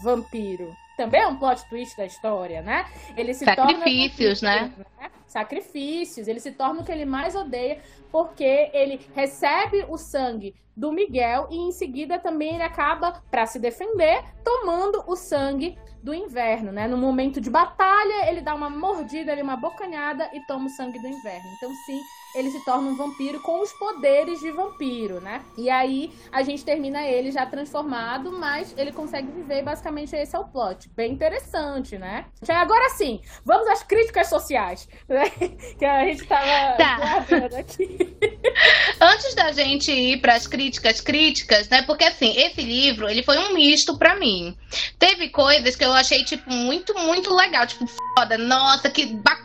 vampiro. 0.00 0.72
Também 0.96 1.20
é 1.20 1.26
um 1.26 1.36
plot 1.36 1.68
twist 1.68 1.96
da 1.96 2.06
história, 2.06 2.62
né? 2.62 2.86
Ele 3.16 3.34
se 3.34 3.44
Sacrifícios, 3.44 4.40
torna 4.40 4.60
vampiro, 4.60 4.78
né? 4.78 4.86
né? 5.00 5.10
Sacrifícios. 5.26 6.28
Ele 6.28 6.38
se 6.38 6.52
torna 6.52 6.80
o 6.80 6.84
que 6.84 6.92
ele 6.92 7.04
mais 7.04 7.34
odeia, 7.34 7.80
porque 8.12 8.70
ele 8.72 9.00
recebe 9.16 9.84
o 9.88 9.98
sangue 9.98 10.54
do 10.76 10.92
Miguel 10.92 11.48
e 11.50 11.56
em 11.56 11.72
seguida 11.72 12.18
também 12.18 12.54
ele 12.54 12.62
acaba, 12.62 13.22
para 13.30 13.46
se 13.46 13.58
defender, 13.58 14.22
tomando 14.44 15.02
o 15.06 15.16
sangue 15.16 15.78
do 16.02 16.14
inverno, 16.14 16.70
né? 16.70 16.86
No 16.86 16.96
momento 16.96 17.40
de 17.40 17.50
batalha, 17.50 18.30
ele 18.30 18.40
dá 18.40 18.54
uma 18.54 18.70
mordida 18.70 19.32
ali, 19.32 19.42
uma 19.42 19.56
bocanhada 19.56 20.30
e 20.32 20.40
toma 20.46 20.66
o 20.66 20.70
sangue 20.70 21.00
do 21.00 21.08
inverno. 21.08 21.50
Então, 21.56 21.68
sim, 21.84 22.00
ele 22.36 22.48
se 22.50 22.64
torna 22.64 22.88
um 22.90 22.96
vampiro 22.96 23.40
com 23.40 23.60
os 23.60 23.72
poderes 23.72 24.38
de 24.38 24.52
vampiro, 24.52 25.20
né? 25.20 25.42
E 25.58 25.68
aí 25.68 26.12
a 26.30 26.42
gente 26.42 26.64
termina 26.64 27.02
ele 27.02 27.32
já 27.32 27.44
transformado, 27.44 28.30
mas 28.30 28.72
ele 28.78 28.92
consegue 28.92 29.32
viver. 29.32 29.62
Basicamente, 29.62 30.14
esse 30.14 30.36
é 30.36 30.38
o 30.38 30.44
plot. 30.44 30.88
Bem 30.90 31.12
interessante, 31.12 31.98
né? 31.98 32.26
Agora 32.50 32.88
sim, 32.90 33.20
vamos 33.44 33.66
às 33.66 33.82
críticas 33.82 34.28
sociais, 34.28 34.88
né? 35.08 35.24
Que 35.76 35.84
a 35.84 36.04
gente 36.04 36.24
tava 36.26 36.76
tá. 36.76 36.98
aqui. 37.58 38.16
Da 39.36 39.52
gente 39.52 39.92
ir 39.92 40.20
para 40.22 40.34
as 40.34 40.46
críticas 40.46 41.00
críticas, 41.00 41.68
né? 41.68 41.82
Porque 41.82 42.04
assim, 42.04 42.34
esse 42.38 42.62
livro, 42.62 43.06
ele 43.06 43.22
foi 43.22 43.36
um 43.38 43.52
misto 43.52 43.98
para 43.98 44.16
mim. 44.16 44.56
Teve 44.98 45.28
coisas 45.28 45.76
que 45.76 45.84
eu 45.84 45.92
achei, 45.92 46.24
tipo, 46.24 46.50
muito, 46.50 46.94
muito 46.94 47.34
legal. 47.34 47.66
Tipo, 47.66 47.86
foda, 47.86 48.38
nossa, 48.38 48.88
que 48.88 49.04
bacana 49.04 49.35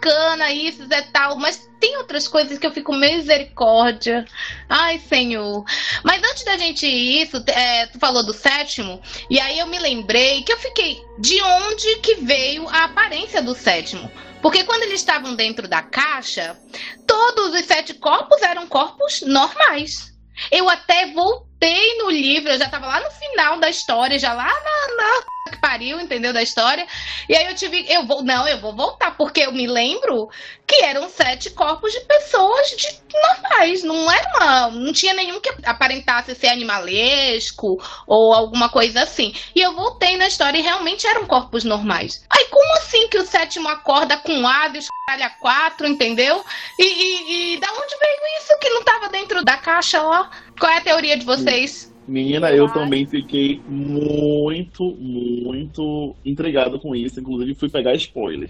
isso 0.53 0.83
e 0.83 1.01
tal. 1.11 1.37
Mas 1.37 1.69
tem 1.79 1.97
outras 1.97 2.27
coisas 2.27 2.57
que 2.57 2.65
eu 2.65 2.71
fico 2.71 2.93
misericórdia. 2.93 4.25
Ai, 4.69 4.99
Senhor. 4.99 5.63
Mas 6.03 6.23
antes 6.23 6.43
da 6.43 6.57
gente 6.57 6.85
ir 6.85 7.23
isso, 7.23 7.43
é, 7.47 7.87
tu 7.87 7.99
falou 7.99 8.23
do 8.23 8.33
sétimo, 8.33 9.01
e 9.29 9.39
aí 9.39 9.59
eu 9.59 9.67
me 9.67 9.79
lembrei 9.79 10.43
que 10.43 10.53
eu 10.53 10.59
fiquei. 10.59 11.01
De 11.19 11.41
onde 11.41 11.97
que 11.97 12.15
veio 12.15 12.67
a 12.69 12.85
aparência 12.85 13.41
do 13.41 13.55
sétimo? 13.55 14.11
Porque 14.41 14.63
quando 14.63 14.83
eles 14.83 15.01
estavam 15.01 15.35
dentro 15.35 15.67
da 15.67 15.83
caixa, 15.83 16.57
todos 17.05 17.53
os 17.53 17.65
sete 17.65 17.93
corpos 17.93 18.41
eram 18.41 18.67
corpos 18.67 19.21
normais. 19.21 20.11
Eu 20.51 20.67
até 20.67 21.11
voltei 21.13 21.50
no 21.97 22.09
livro, 22.09 22.51
eu 22.51 22.57
já 22.57 22.65
estava 22.65 22.87
lá 22.87 22.99
no 22.99 23.11
final 23.11 23.59
da 23.59 23.69
história, 23.69 24.17
já 24.17 24.33
lá 24.33 24.45
na, 24.45 24.95
na 24.95 25.21
que 25.51 25.57
pariu, 25.57 25.99
entendeu? 25.99 26.33
Da 26.33 26.41
história. 26.41 26.87
E 27.27 27.35
aí 27.35 27.45
eu 27.45 27.55
tive. 27.55 27.85
Eu 27.89 28.05
vou. 28.05 28.23
Não, 28.23 28.47
eu 28.47 28.59
vou 28.59 28.75
voltar, 28.75 29.15
porque 29.17 29.41
eu 29.41 29.51
me 29.51 29.67
lembro 29.67 30.29
que 30.65 30.83
eram 30.83 31.09
sete 31.09 31.49
corpos 31.49 31.91
de 31.91 31.99
pessoas 32.01 32.69
de 32.69 33.01
normais. 33.13 33.83
Não 33.83 34.11
era 34.11 34.29
uma. 34.37 34.71
Não 34.71 34.93
tinha 34.93 35.13
nenhum 35.13 35.39
que 35.39 35.51
aparentasse 35.63 36.33
ser 36.35 36.47
animalesco 36.47 37.81
ou 38.07 38.33
alguma 38.33 38.69
coisa 38.69 39.03
assim. 39.03 39.33
E 39.55 39.61
eu 39.61 39.73
voltei 39.73 40.15
na 40.17 40.27
história 40.27 40.57
e 40.57 40.61
realmente 40.61 41.05
eram 41.05 41.25
corpos 41.25 41.63
normais. 41.63 42.23
Aí, 42.29 42.45
como 42.45 42.73
assim 42.77 43.07
que 43.09 43.17
o 43.17 43.25
sétimo 43.25 43.67
acorda 43.67 44.17
com 44.17 44.47
Hades, 44.47 44.87
caralho, 45.05 45.25
a 45.25 45.29
quatro, 45.29 45.87
entendeu? 45.87 46.43
E, 46.79 46.83
e, 46.83 47.53
e 47.55 47.59
da 47.59 47.71
onde 47.71 47.97
veio 47.97 48.19
isso 48.39 48.57
que 48.59 48.69
não 48.69 48.83
tava 48.83 49.09
dentro 49.09 49.43
da 49.43 49.57
caixa 49.57 50.01
lá? 50.01 50.29
Qual 50.61 50.71
é 50.71 50.77
a 50.77 50.81
teoria 50.81 51.17
de 51.17 51.25
vocês? 51.25 51.91
Menina, 52.07 52.51
eu 52.51 52.71
também 52.71 53.03
fiquei 53.03 53.59
muito, 53.67 54.95
muito 54.95 56.15
intrigado 56.23 56.79
com 56.79 56.95
isso. 56.95 57.19
Inclusive, 57.19 57.55
fui 57.55 57.67
pegar 57.67 57.95
spoiler. 57.95 58.47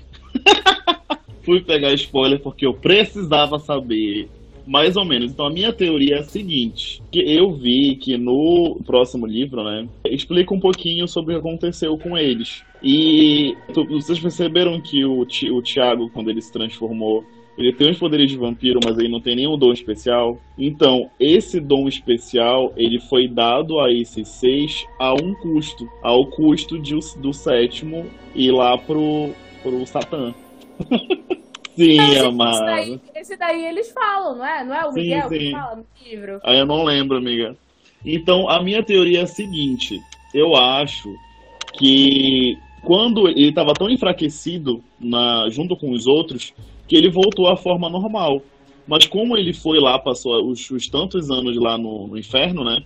fui 1.41 1.61
pegar 1.61 1.93
spoiler 1.93 2.37
porque 2.41 2.65
eu 2.65 2.73
precisava 2.73 3.57
saber 3.59 4.27
mais 4.67 4.97
ou 4.97 5.05
menos. 5.05 5.31
Então 5.31 5.45
a 5.45 5.49
minha 5.49 5.71
teoria 5.71 6.17
é 6.17 6.19
a 6.19 6.23
seguinte, 6.23 7.01
que 7.09 7.19
eu 7.19 7.53
vi 7.53 7.95
que 7.95 8.17
no 8.17 8.81
próximo 8.85 9.25
livro, 9.25 9.63
né, 9.63 9.87
explica 10.05 10.53
um 10.53 10.59
pouquinho 10.59 11.07
sobre 11.07 11.33
o 11.33 11.41
que 11.41 11.47
aconteceu 11.47 11.97
com 11.97 12.17
eles. 12.17 12.61
E 12.83 13.55
vocês 13.89 14.19
perceberam 14.19 14.81
que 14.81 15.05
o, 15.05 15.21
o 15.21 15.61
Tiago, 15.61 16.09
quando 16.09 16.29
ele 16.29 16.41
se 16.41 16.51
transformou 16.51 17.23
ele 17.61 17.73
tem 17.73 17.91
os 17.91 17.99
poderes 17.99 18.31
de 18.31 18.37
vampiro, 18.37 18.79
mas 18.83 18.97
ele 18.97 19.07
não 19.07 19.21
tem 19.21 19.35
nenhum 19.35 19.57
dom 19.57 19.71
especial. 19.71 20.39
Então, 20.57 21.09
esse 21.19 21.59
dom 21.59 21.87
especial, 21.87 22.73
ele 22.75 22.99
foi 22.99 23.27
dado 23.27 23.79
a 23.79 23.91
esses 23.91 24.27
seis 24.27 24.83
a 24.99 25.13
um 25.13 25.35
custo. 25.35 25.87
Ao 26.01 26.25
custo 26.25 26.79
de, 26.79 26.97
do 27.17 27.31
sétimo 27.31 28.05
ir 28.33 28.51
lá 28.51 28.77
pro, 28.77 29.29
pro 29.61 29.85
Satã. 29.85 30.33
sim, 31.75 31.99
esse, 31.99 32.25
amado. 32.25 32.55
Esse 32.55 32.65
daí, 32.65 33.01
esse 33.15 33.37
daí, 33.37 33.65
eles 33.65 33.91
falam, 33.91 34.37
não 34.37 34.45
é? 34.45 34.63
Não 34.63 34.75
é 34.75 34.85
o 34.87 34.91
sim, 34.91 35.01
Miguel 35.01 35.29
sim. 35.29 35.37
que 35.37 35.51
fala 35.51 35.75
no 35.75 35.85
livro? 36.03 36.39
Aí 36.43 36.57
eu 36.57 36.65
não 36.65 36.83
lembro, 36.83 37.17
amiga. 37.17 37.55
Então, 38.03 38.49
a 38.49 38.63
minha 38.63 38.83
teoria 38.83 39.19
é 39.19 39.23
a 39.23 39.27
seguinte. 39.27 39.99
Eu 40.33 40.55
acho 40.55 41.13
que 41.77 42.57
quando 42.83 43.27
ele 43.27 43.49
estava 43.49 43.73
tão 43.73 43.89
enfraquecido 43.89 44.83
na, 44.99 45.47
junto 45.49 45.75
com 45.75 45.91
os 45.91 46.07
outros, 46.07 46.53
que 46.91 46.97
ele 46.97 47.09
voltou 47.09 47.47
à 47.47 47.55
forma 47.55 47.89
normal. 47.89 48.41
Mas 48.85 49.07
como 49.07 49.37
ele 49.37 49.53
foi 49.53 49.79
lá, 49.79 49.97
passou 49.97 50.45
os, 50.45 50.69
os 50.69 50.89
tantos 50.89 51.31
anos 51.31 51.55
lá 51.55 51.77
no, 51.77 52.05
no, 52.05 52.17
inferno, 52.17 52.65
né? 52.65 52.83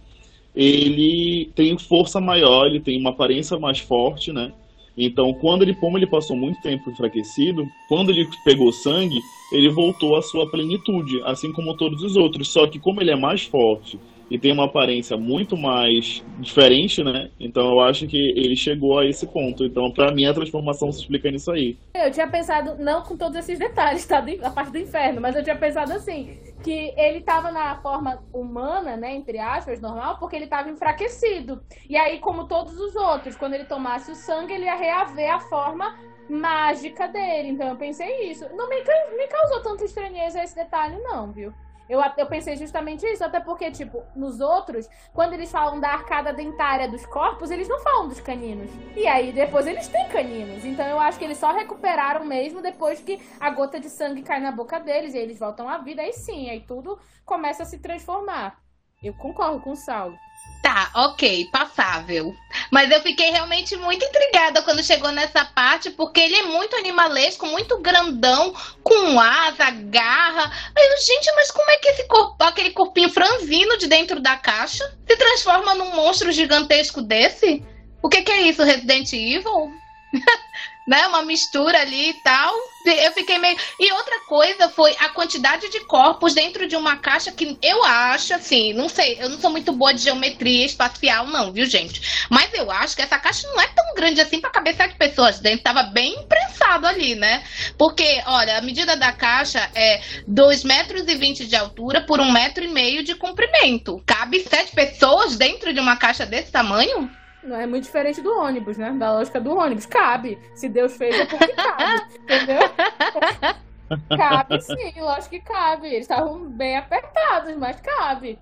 Ele 0.55 1.49
tem 1.55 1.75
força 1.75 2.21
maior, 2.21 2.67
ele 2.67 2.79
tem 2.79 2.99
uma 2.99 3.09
aparência 3.09 3.57
mais 3.57 3.79
forte, 3.79 4.31
né? 4.31 4.53
Então, 4.95 5.33
quando 5.33 5.63
ele, 5.63 5.73
como 5.73 5.97
ele 5.97 6.05
passou 6.05 6.37
muito 6.37 6.61
tempo 6.61 6.91
enfraquecido, 6.91 7.67
quando 7.89 8.11
ele 8.11 8.29
pegou 8.43 8.71
sangue, 8.71 9.19
ele 9.51 9.69
voltou 9.69 10.15
à 10.15 10.21
sua 10.21 10.47
plenitude, 10.51 11.19
assim 11.23 11.51
como 11.51 11.75
todos 11.75 12.03
os 12.03 12.15
outros. 12.15 12.47
Só 12.49 12.67
que 12.67 12.77
como 12.77 13.01
ele 13.01 13.09
é 13.09 13.15
mais 13.15 13.41
forte 13.41 13.99
e 14.29 14.39
tem 14.39 14.51
uma 14.51 14.65
aparência 14.65 15.15
muito 15.17 15.55
mais 15.55 16.23
diferente, 16.39 17.03
né? 17.03 17.29
Então 17.39 17.71
eu 17.71 17.79
acho 17.81 18.07
que 18.07 18.17
ele 18.17 18.55
chegou 18.55 18.97
a 18.97 19.05
esse 19.05 19.27
ponto. 19.27 19.63
Então, 19.63 19.91
para 19.91 20.11
mim, 20.11 20.25
a 20.25 20.33
transformação 20.33 20.91
se 20.91 21.01
explica 21.01 21.29
nisso 21.29 21.51
aí. 21.51 21.77
Eu 21.93 22.11
tinha 22.11 22.27
pensado, 22.27 22.75
não 22.83 23.03
com 23.03 23.15
todos 23.15 23.37
esses 23.37 23.59
detalhes, 23.59 24.05
tá? 24.05 24.23
A 24.43 24.49
parte 24.49 24.71
do 24.71 24.79
inferno, 24.79 25.21
mas 25.21 25.35
eu 25.35 25.43
tinha 25.43 25.55
pensado 25.55 25.93
assim, 25.93 26.37
que 26.63 26.93
ele 26.97 27.21
tava 27.21 27.51
na 27.51 27.75
forma 27.81 28.19
humana, 28.33 28.97
né? 28.97 29.15
Entre 29.15 29.37
aspas, 29.37 29.79
normal, 29.79 30.17
porque 30.17 30.35
ele 30.35 30.47
tava 30.47 30.69
enfraquecido. 30.69 31.61
E 31.87 31.95
aí, 31.95 32.19
como 32.19 32.47
todos 32.47 32.79
os 32.79 32.95
outros, 32.95 33.35
quando 33.35 33.53
ele 33.53 33.65
tomasse 33.65 34.11
o 34.11 34.15
sangue, 34.15 34.53
ele 34.53 34.65
ia 34.65 34.75
reaver 34.75 35.33
a 35.33 35.39
forma 35.39 35.95
mágica 36.29 37.07
dele. 37.07 37.49
Então 37.49 37.67
eu 37.67 37.75
pensei 37.75 38.31
isso. 38.31 38.45
Não 38.55 38.67
me, 38.67 38.77
me 38.77 39.27
causou 39.27 39.61
tanta 39.61 39.85
estranheza 39.85 40.43
esse 40.43 40.55
detalhe, 40.55 40.97
não, 41.03 41.31
viu? 41.31 41.53
Eu, 41.87 42.01
eu 42.17 42.25
pensei 42.25 42.55
justamente 42.55 43.05
isso, 43.05 43.23
até 43.23 43.39
porque, 43.39 43.69
tipo, 43.71 44.03
nos 44.15 44.39
outros, 44.39 44.89
quando 45.13 45.33
eles 45.33 45.51
falam 45.51 45.79
da 45.79 45.89
arcada 45.89 46.33
dentária 46.33 46.87
dos 46.87 47.05
corpos, 47.05 47.51
eles 47.51 47.67
não 47.67 47.79
falam 47.79 48.07
dos 48.07 48.19
caninos. 48.19 48.69
E 48.95 49.05
aí 49.05 49.31
depois 49.31 49.67
eles 49.67 49.87
têm 49.87 50.07
caninos. 50.09 50.65
Então 50.65 50.85
eu 50.87 50.99
acho 50.99 51.19
que 51.19 51.25
eles 51.25 51.37
só 51.37 51.51
recuperaram 51.51 52.25
mesmo 52.25 52.61
depois 52.61 52.99
que 52.99 53.21
a 53.39 53.49
gota 53.51 53.79
de 53.79 53.89
sangue 53.89 54.23
cai 54.23 54.39
na 54.39 54.51
boca 54.51 54.79
deles 54.79 55.13
e 55.13 55.17
eles 55.17 55.37
voltam 55.37 55.69
à 55.69 55.77
vida. 55.77 56.01
Aí 56.01 56.13
sim, 56.13 56.49
aí 56.49 56.61
tudo 56.61 56.97
começa 57.23 57.63
a 57.63 57.65
se 57.65 57.77
transformar. 57.79 58.59
Eu 59.03 59.13
concordo 59.13 59.61
com 59.61 59.71
o 59.71 59.75
Saulo. 59.75 60.17
Tá, 60.65 60.89
ok, 60.95 61.47
passável. 61.51 62.35
Mas 62.71 62.89
eu 62.89 62.99
fiquei 63.01 63.29
realmente 63.29 63.75
muito 63.77 64.03
intrigada 64.03 64.63
quando 64.63 64.83
chegou 64.83 65.11
nessa 65.11 65.45
parte, 65.45 65.91
porque 65.91 66.19
ele 66.19 66.35
é 66.35 66.43
muito 66.43 66.75
animalesco, 66.75 67.45
muito 67.45 67.77
grandão, 67.77 68.51
com 68.83 69.19
asa, 69.19 69.69
garra. 69.69 70.51
Aí, 70.75 70.97
gente, 71.05 71.31
mas 71.35 71.51
como 71.51 71.69
é 71.69 71.77
que 71.77 71.89
esse 71.89 72.07
corpo, 72.07 72.43
aquele 72.43 72.71
corpinho 72.71 73.09
franzino 73.09 73.77
de 73.77 73.85
dentro 73.85 74.19
da 74.19 74.37
caixa 74.37 74.91
se 75.07 75.15
transforma 75.15 75.75
num 75.75 75.95
monstro 75.95 76.31
gigantesco 76.31 76.99
desse? 76.99 77.63
O 78.01 78.09
que, 78.09 78.23
que 78.23 78.31
é 78.31 78.41
isso, 78.41 78.63
Resident 78.63 79.13
Evil? 79.13 79.71
né? 80.87 81.07
Uma 81.07 81.23
mistura 81.23 81.81
ali 81.81 82.09
e 82.09 82.13
tal. 82.13 82.53
Eu 82.85 83.11
fiquei 83.13 83.39
meio. 83.39 83.57
E 83.79 83.91
outra 83.91 84.19
coisa 84.27 84.69
foi 84.69 84.95
a 84.99 85.09
quantidade 85.09 85.69
de 85.69 85.79
corpos 85.81 86.33
dentro 86.33 86.67
de 86.67 86.75
uma 86.75 86.97
caixa 86.97 87.31
que 87.31 87.57
eu 87.61 87.83
acho, 87.83 88.33
assim, 88.33 88.73
não 88.73 88.87
sei, 88.87 89.17
eu 89.19 89.29
não 89.29 89.39
sou 89.39 89.49
muito 89.49 89.71
boa 89.73 89.93
de 89.93 90.01
geometria 90.01 90.65
espacial, 90.65 91.25
não, 91.25 91.51
viu, 91.51 91.65
gente? 91.65 92.27
Mas 92.29 92.53
eu 92.53 92.69
acho 92.69 92.95
que 92.95 93.01
essa 93.01 93.17
caixa 93.17 93.47
não 93.47 93.59
é 93.59 93.67
tão 93.67 93.95
grande 93.95 94.21
assim 94.21 94.39
para 94.39 94.51
caber 94.51 94.75
sete 94.75 94.95
pessoas 94.95 95.39
dentro. 95.39 95.63
Tava 95.63 95.83
bem 95.83 96.13
imprensado 96.13 96.85
ali, 96.85 97.15
né? 97.15 97.43
Porque, 97.77 98.21
olha, 98.27 98.57
a 98.57 98.61
medida 98.61 98.95
da 98.95 99.11
caixa 99.11 99.69
é 99.73 99.99
2,20 100.29 100.65
metros 100.65 101.07
e 101.07 101.15
20 101.15 101.47
de 101.47 101.55
altura 101.55 102.01
por 102.01 102.19
um 102.19 102.31
metro 102.31 102.63
e 102.63 102.67
meio 102.67 103.03
de 103.03 103.15
comprimento. 103.15 104.01
Cabe 104.05 104.41
sete 104.41 104.73
pessoas 104.73 105.35
dentro 105.35 105.73
de 105.73 105.79
uma 105.79 105.95
caixa 105.97 106.25
desse 106.25 106.51
tamanho? 106.51 107.09
Não 107.45 107.55
é 107.55 107.67
muito 107.67 107.83
diferente 107.83 108.21
do 108.21 108.37
ônibus, 108.37 108.77
né? 108.77 108.91
Da 108.91 109.13
lógica 109.13 109.39
do 109.39 109.55
ônibus. 109.55 109.85
Cabe. 109.85 110.39
Se 110.55 110.67
Deus 110.67 110.97
fez, 110.97 111.17
é 111.17 111.25
porque 111.25 111.53
cabe. 111.53 112.15
entendeu? 112.19 112.59
cabe 114.17 114.61
sim, 114.61 114.99
lógico 114.99 115.29
que 115.29 115.39
cabe. 115.41 115.87
Eles 115.87 116.01
estavam 116.01 116.49
bem 116.49 116.75
apertados, 116.77 117.55
mas 117.57 117.79
cabe. 117.81 118.39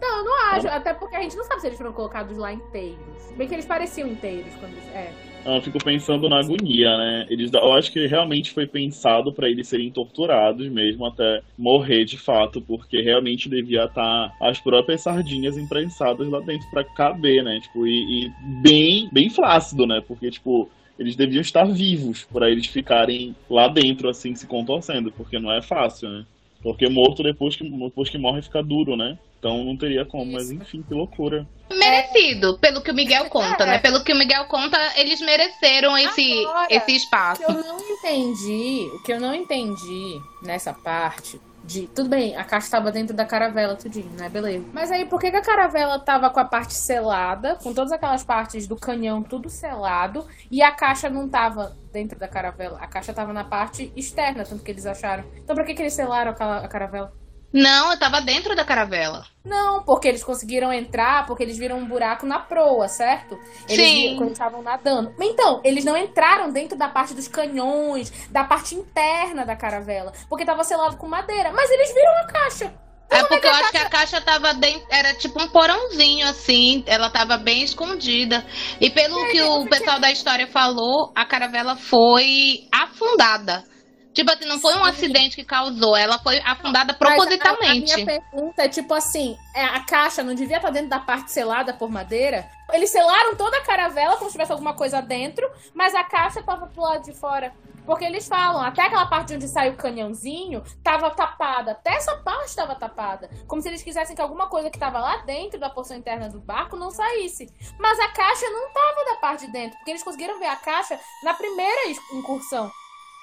Não, 0.00 0.18
eu 0.18 0.24
não 0.24 0.52
acho. 0.52 0.68
Até 0.68 0.94
porque 0.94 1.16
a 1.16 1.22
gente 1.22 1.36
não 1.36 1.44
sabe 1.44 1.60
se 1.60 1.66
eles 1.66 1.78
foram 1.78 1.92
colocados 1.92 2.36
lá 2.36 2.52
inteiros. 2.52 3.32
Bem 3.36 3.48
que 3.48 3.54
eles 3.54 3.66
pareciam 3.66 4.08
inteiros 4.08 4.54
quando 4.56 4.72
eles. 4.72 4.88
É. 4.94 5.29
Eu 5.44 5.62
fico 5.62 5.78
pensando 5.82 6.28
na 6.28 6.38
agonia, 6.38 6.96
né? 6.98 7.26
Eles, 7.30 7.52
eu 7.52 7.72
acho 7.72 7.90
que 7.90 8.06
realmente 8.06 8.50
foi 8.50 8.66
pensado 8.66 9.32
para 9.32 9.48
eles 9.48 9.68
serem 9.68 9.90
torturados 9.90 10.68
mesmo 10.68 11.06
até 11.06 11.40
morrer 11.56 12.04
de 12.04 12.18
fato, 12.18 12.60
porque 12.60 13.00
realmente 13.00 13.48
devia 13.48 13.84
estar 13.84 14.34
as 14.40 14.60
próprias 14.60 15.00
sardinhas 15.00 15.56
imprensadas 15.56 16.28
lá 16.28 16.40
dentro 16.40 16.68
para 16.70 16.84
caber, 16.84 17.42
né? 17.42 17.58
Tipo, 17.60 17.86
e, 17.86 18.26
e, 18.26 18.32
bem, 18.62 19.08
bem 19.10 19.30
flácido, 19.30 19.86
né? 19.86 20.02
Porque, 20.06 20.30
tipo, 20.30 20.70
eles 20.98 21.16
deviam 21.16 21.40
estar 21.40 21.64
vivos 21.64 22.24
para 22.24 22.50
eles 22.50 22.66
ficarem 22.66 23.34
lá 23.48 23.66
dentro, 23.68 24.10
assim, 24.10 24.34
se 24.34 24.46
contorcendo, 24.46 25.10
porque 25.10 25.38
não 25.38 25.50
é 25.50 25.62
fácil, 25.62 26.10
né? 26.10 26.26
Porque 26.62 26.86
morto 26.90 27.22
depois 27.22 27.56
que, 27.56 27.68
depois 27.68 28.10
que 28.10 28.18
morre 28.18 28.42
fica 28.42 28.62
duro, 28.62 28.94
né? 28.94 29.18
Então 29.40 29.64
não 29.64 29.74
teria 29.74 30.04
como, 30.04 30.32
mas 30.32 30.50
enfim, 30.50 30.84
que 30.86 30.92
loucura. 30.92 31.48
Merecido, 31.72 32.58
pelo 32.58 32.82
que 32.82 32.90
o 32.90 32.94
Miguel 32.94 33.24
conta, 33.30 33.64
né? 33.64 33.78
Pelo 33.78 34.04
que 34.04 34.12
o 34.12 34.16
Miguel 34.16 34.44
conta, 34.44 34.76
eles 34.96 35.18
mereceram 35.22 35.96
esse, 35.96 36.44
Agora, 36.44 36.66
esse 36.68 36.92
espaço. 36.96 37.42
O 37.42 37.46
que 37.46 37.50
eu 37.50 37.64
não 37.64 37.80
entendi, 37.80 38.90
o 38.92 39.02
que 39.02 39.12
eu 39.12 39.20
não 39.20 39.34
entendi 39.34 40.20
nessa 40.42 40.74
parte 40.74 41.40
de. 41.64 41.86
Tudo 41.86 42.10
bem, 42.10 42.36
a 42.36 42.44
caixa 42.44 42.66
estava 42.66 42.92
dentro 42.92 43.16
da 43.16 43.24
caravela, 43.24 43.76
tudinho, 43.76 44.10
né? 44.18 44.28
Beleza. 44.28 44.64
Mas 44.74 44.90
aí, 44.90 45.06
por 45.06 45.18
que, 45.18 45.30
que 45.30 45.36
a 45.38 45.42
caravela 45.42 45.98
tava 45.98 46.28
com 46.28 46.40
a 46.40 46.44
parte 46.44 46.74
selada, 46.74 47.56
com 47.62 47.72
todas 47.72 47.92
aquelas 47.92 48.22
partes 48.22 48.66
do 48.66 48.76
canhão 48.76 49.22
tudo 49.22 49.48
selado, 49.48 50.26
e 50.50 50.60
a 50.62 50.72
caixa 50.72 51.08
não 51.08 51.26
tava 51.26 51.74
dentro 51.90 52.18
da 52.18 52.28
caravela? 52.28 52.78
A 52.78 52.86
caixa 52.86 53.14
tava 53.14 53.32
na 53.32 53.44
parte 53.44 53.90
externa, 53.96 54.44
tanto 54.44 54.62
que 54.62 54.70
eles 54.70 54.84
acharam. 54.84 55.24
Então, 55.36 55.56
por 55.56 55.64
que, 55.64 55.72
que 55.72 55.80
eles 55.80 55.94
selaram 55.94 56.32
a 56.32 56.68
caravela? 56.68 57.12
Não, 57.52 57.90
eu 57.90 57.98
tava 57.98 58.20
dentro 58.20 58.54
da 58.54 58.64
caravela. 58.64 59.24
Não, 59.44 59.82
porque 59.82 60.06
eles 60.06 60.22
conseguiram 60.22 60.72
entrar, 60.72 61.26
porque 61.26 61.42
eles 61.42 61.58
viram 61.58 61.78
um 61.78 61.86
buraco 61.86 62.24
na 62.24 62.38
proa, 62.38 62.86
certo? 62.86 63.36
Eles 63.68 63.86
Sim. 63.86 64.02
Viram, 64.02 64.16
quando 64.18 64.32
estavam 64.32 64.62
nadando. 64.62 65.12
Então, 65.20 65.60
eles 65.64 65.84
não 65.84 65.96
entraram 65.96 66.52
dentro 66.52 66.78
da 66.78 66.88
parte 66.88 67.14
dos 67.14 67.26
canhões, 67.26 68.10
da 68.30 68.44
parte 68.44 68.74
interna 68.74 69.44
da 69.44 69.56
caravela, 69.56 70.12
porque 70.28 70.44
tava 70.44 70.62
selado 70.62 70.96
com 70.96 71.08
madeira. 71.08 71.52
Mas 71.52 71.70
eles 71.70 71.92
viram 71.92 72.16
a 72.18 72.26
caixa. 72.26 72.72
É 73.10 73.24
porque 73.24 73.44
eu 73.44 73.50
acho 73.50 73.72
que 73.72 73.76
a 73.76 73.90
caixa 73.90 74.20
tava 74.20 74.54
dentro, 74.54 74.86
era 74.88 75.12
tipo 75.14 75.42
um 75.42 75.48
porãozinho 75.48 76.28
assim, 76.28 76.84
ela 76.86 77.10
tava 77.10 77.36
bem 77.36 77.64
escondida. 77.64 78.46
E 78.80 78.88
pelo 78.88 79.26
é, 79.26 79.30
que 79.30 79.42
o 79.42 79.68
pessoal 79.68 79.98
da 79.98 80.12
história 80.12 80.46
falou, 80.46 81.12
a 81.16 81.24
caravela 81.24 81.74
foi 81.74 82.68
afundada. 82.72 83.64
Tipo 84.20 84.32
assim, 84.32 84.44
não 84.44 84.60
foi 84.60 84.74
um 84.76 84.84
acidente 84.84 85.34
que 85.36 85.44
causou, 85.44 85.96
ela 85.96 86.18
foi 86.18 86.38
afundada 86.40 86.92
propositalmente. 86.92 87.92
A, 87.92 87.94
a, 87.94 87.96
minha 87.96 88.20
pergunta 88.20 88.62
é 88.62 88.68
tipo 88.68 88.92
assim, 88.92 89.36
é, 89.54 89.64
a 89.64 89.80
caixa 89.80 90.22
não 90.22 90.34
devia 90.34 90.56
estar 90.56 90.70
dentro 90.70 90.90
da 90.90 90.98
parte 90.98 91.32
selada 91.32 91.72
por 91.72 91.90
madeira? 91.90 92.46
Eles 92.70 92.90
selaram 92.90 93.34
toda 93.34 93.56
a 93.56 93.62
caravela 93.62 94.16
como 94.16 94.26
se 94.26 94.32
tivesse 94.32 94.52
alguma 94.52 94.74
coisa 94.74 95.00
dentro, 95.00 95.50
mas 95.74 95.94
a 95.94 96.04
caixa 96.04 96.40
estava 96.40 96.66
pro 96.66 96.82
lado 96.82 97.04
de 97.04 97.14
fora. 97.14 97.52
Porque 97.86 98.04
eles 98.04 98.28
falam, 98.28 98.60
até 98.60 98.82
aquela 98.82 99.06
parte 99.06 99.34
onde 99.34 99.48
sai 99.48 99.70
o 99.70 99.76
canhãozinho 99.76 100.62
estava 100.64 101.10
tapada. 101.10 101.72
Até 101.72 101.94
essa 101.94 102.14
parte 102.18 102.50
estava 102.50 102.74
tapada. 102.74 103.30
Como 103.46 103.60
se 103.60 103.68
eles 103.68 103.82
quisessem 103.82 104.14
que 104.14 104.22
alguma 104.22 104.48
coisa 104.48 104.70
que 104.70 104.76
estava 104.76 105.00
lá 105.00 105.16
dentro 105.18 105.58
da 105.58 105.70
porção 105.70 105.96
interna 105.96 106.28
do 106.28 106.38
barco 106.38 106.76
não 106.76 106.90
saísse. 106.90 107.52
Mas 107.78 107.98
a 107.98 108.08
caixa 108.08 108.48
não 108.50 108.68
estava 108.68 109.04
da 109.06 109.16
parte 109.16 109.46
de 109.46 109.52
dentro. 109.52 109.76
Porque 109.78 109.90
eles 109.90 110.02
conseguiram 110.02 110.38
ver 110.38 110.46
a 110.46 110.56
caixa 110.56 111.00
na 111.24 111.34
primeira 111.34 111.90
incursão. 112.12 112.70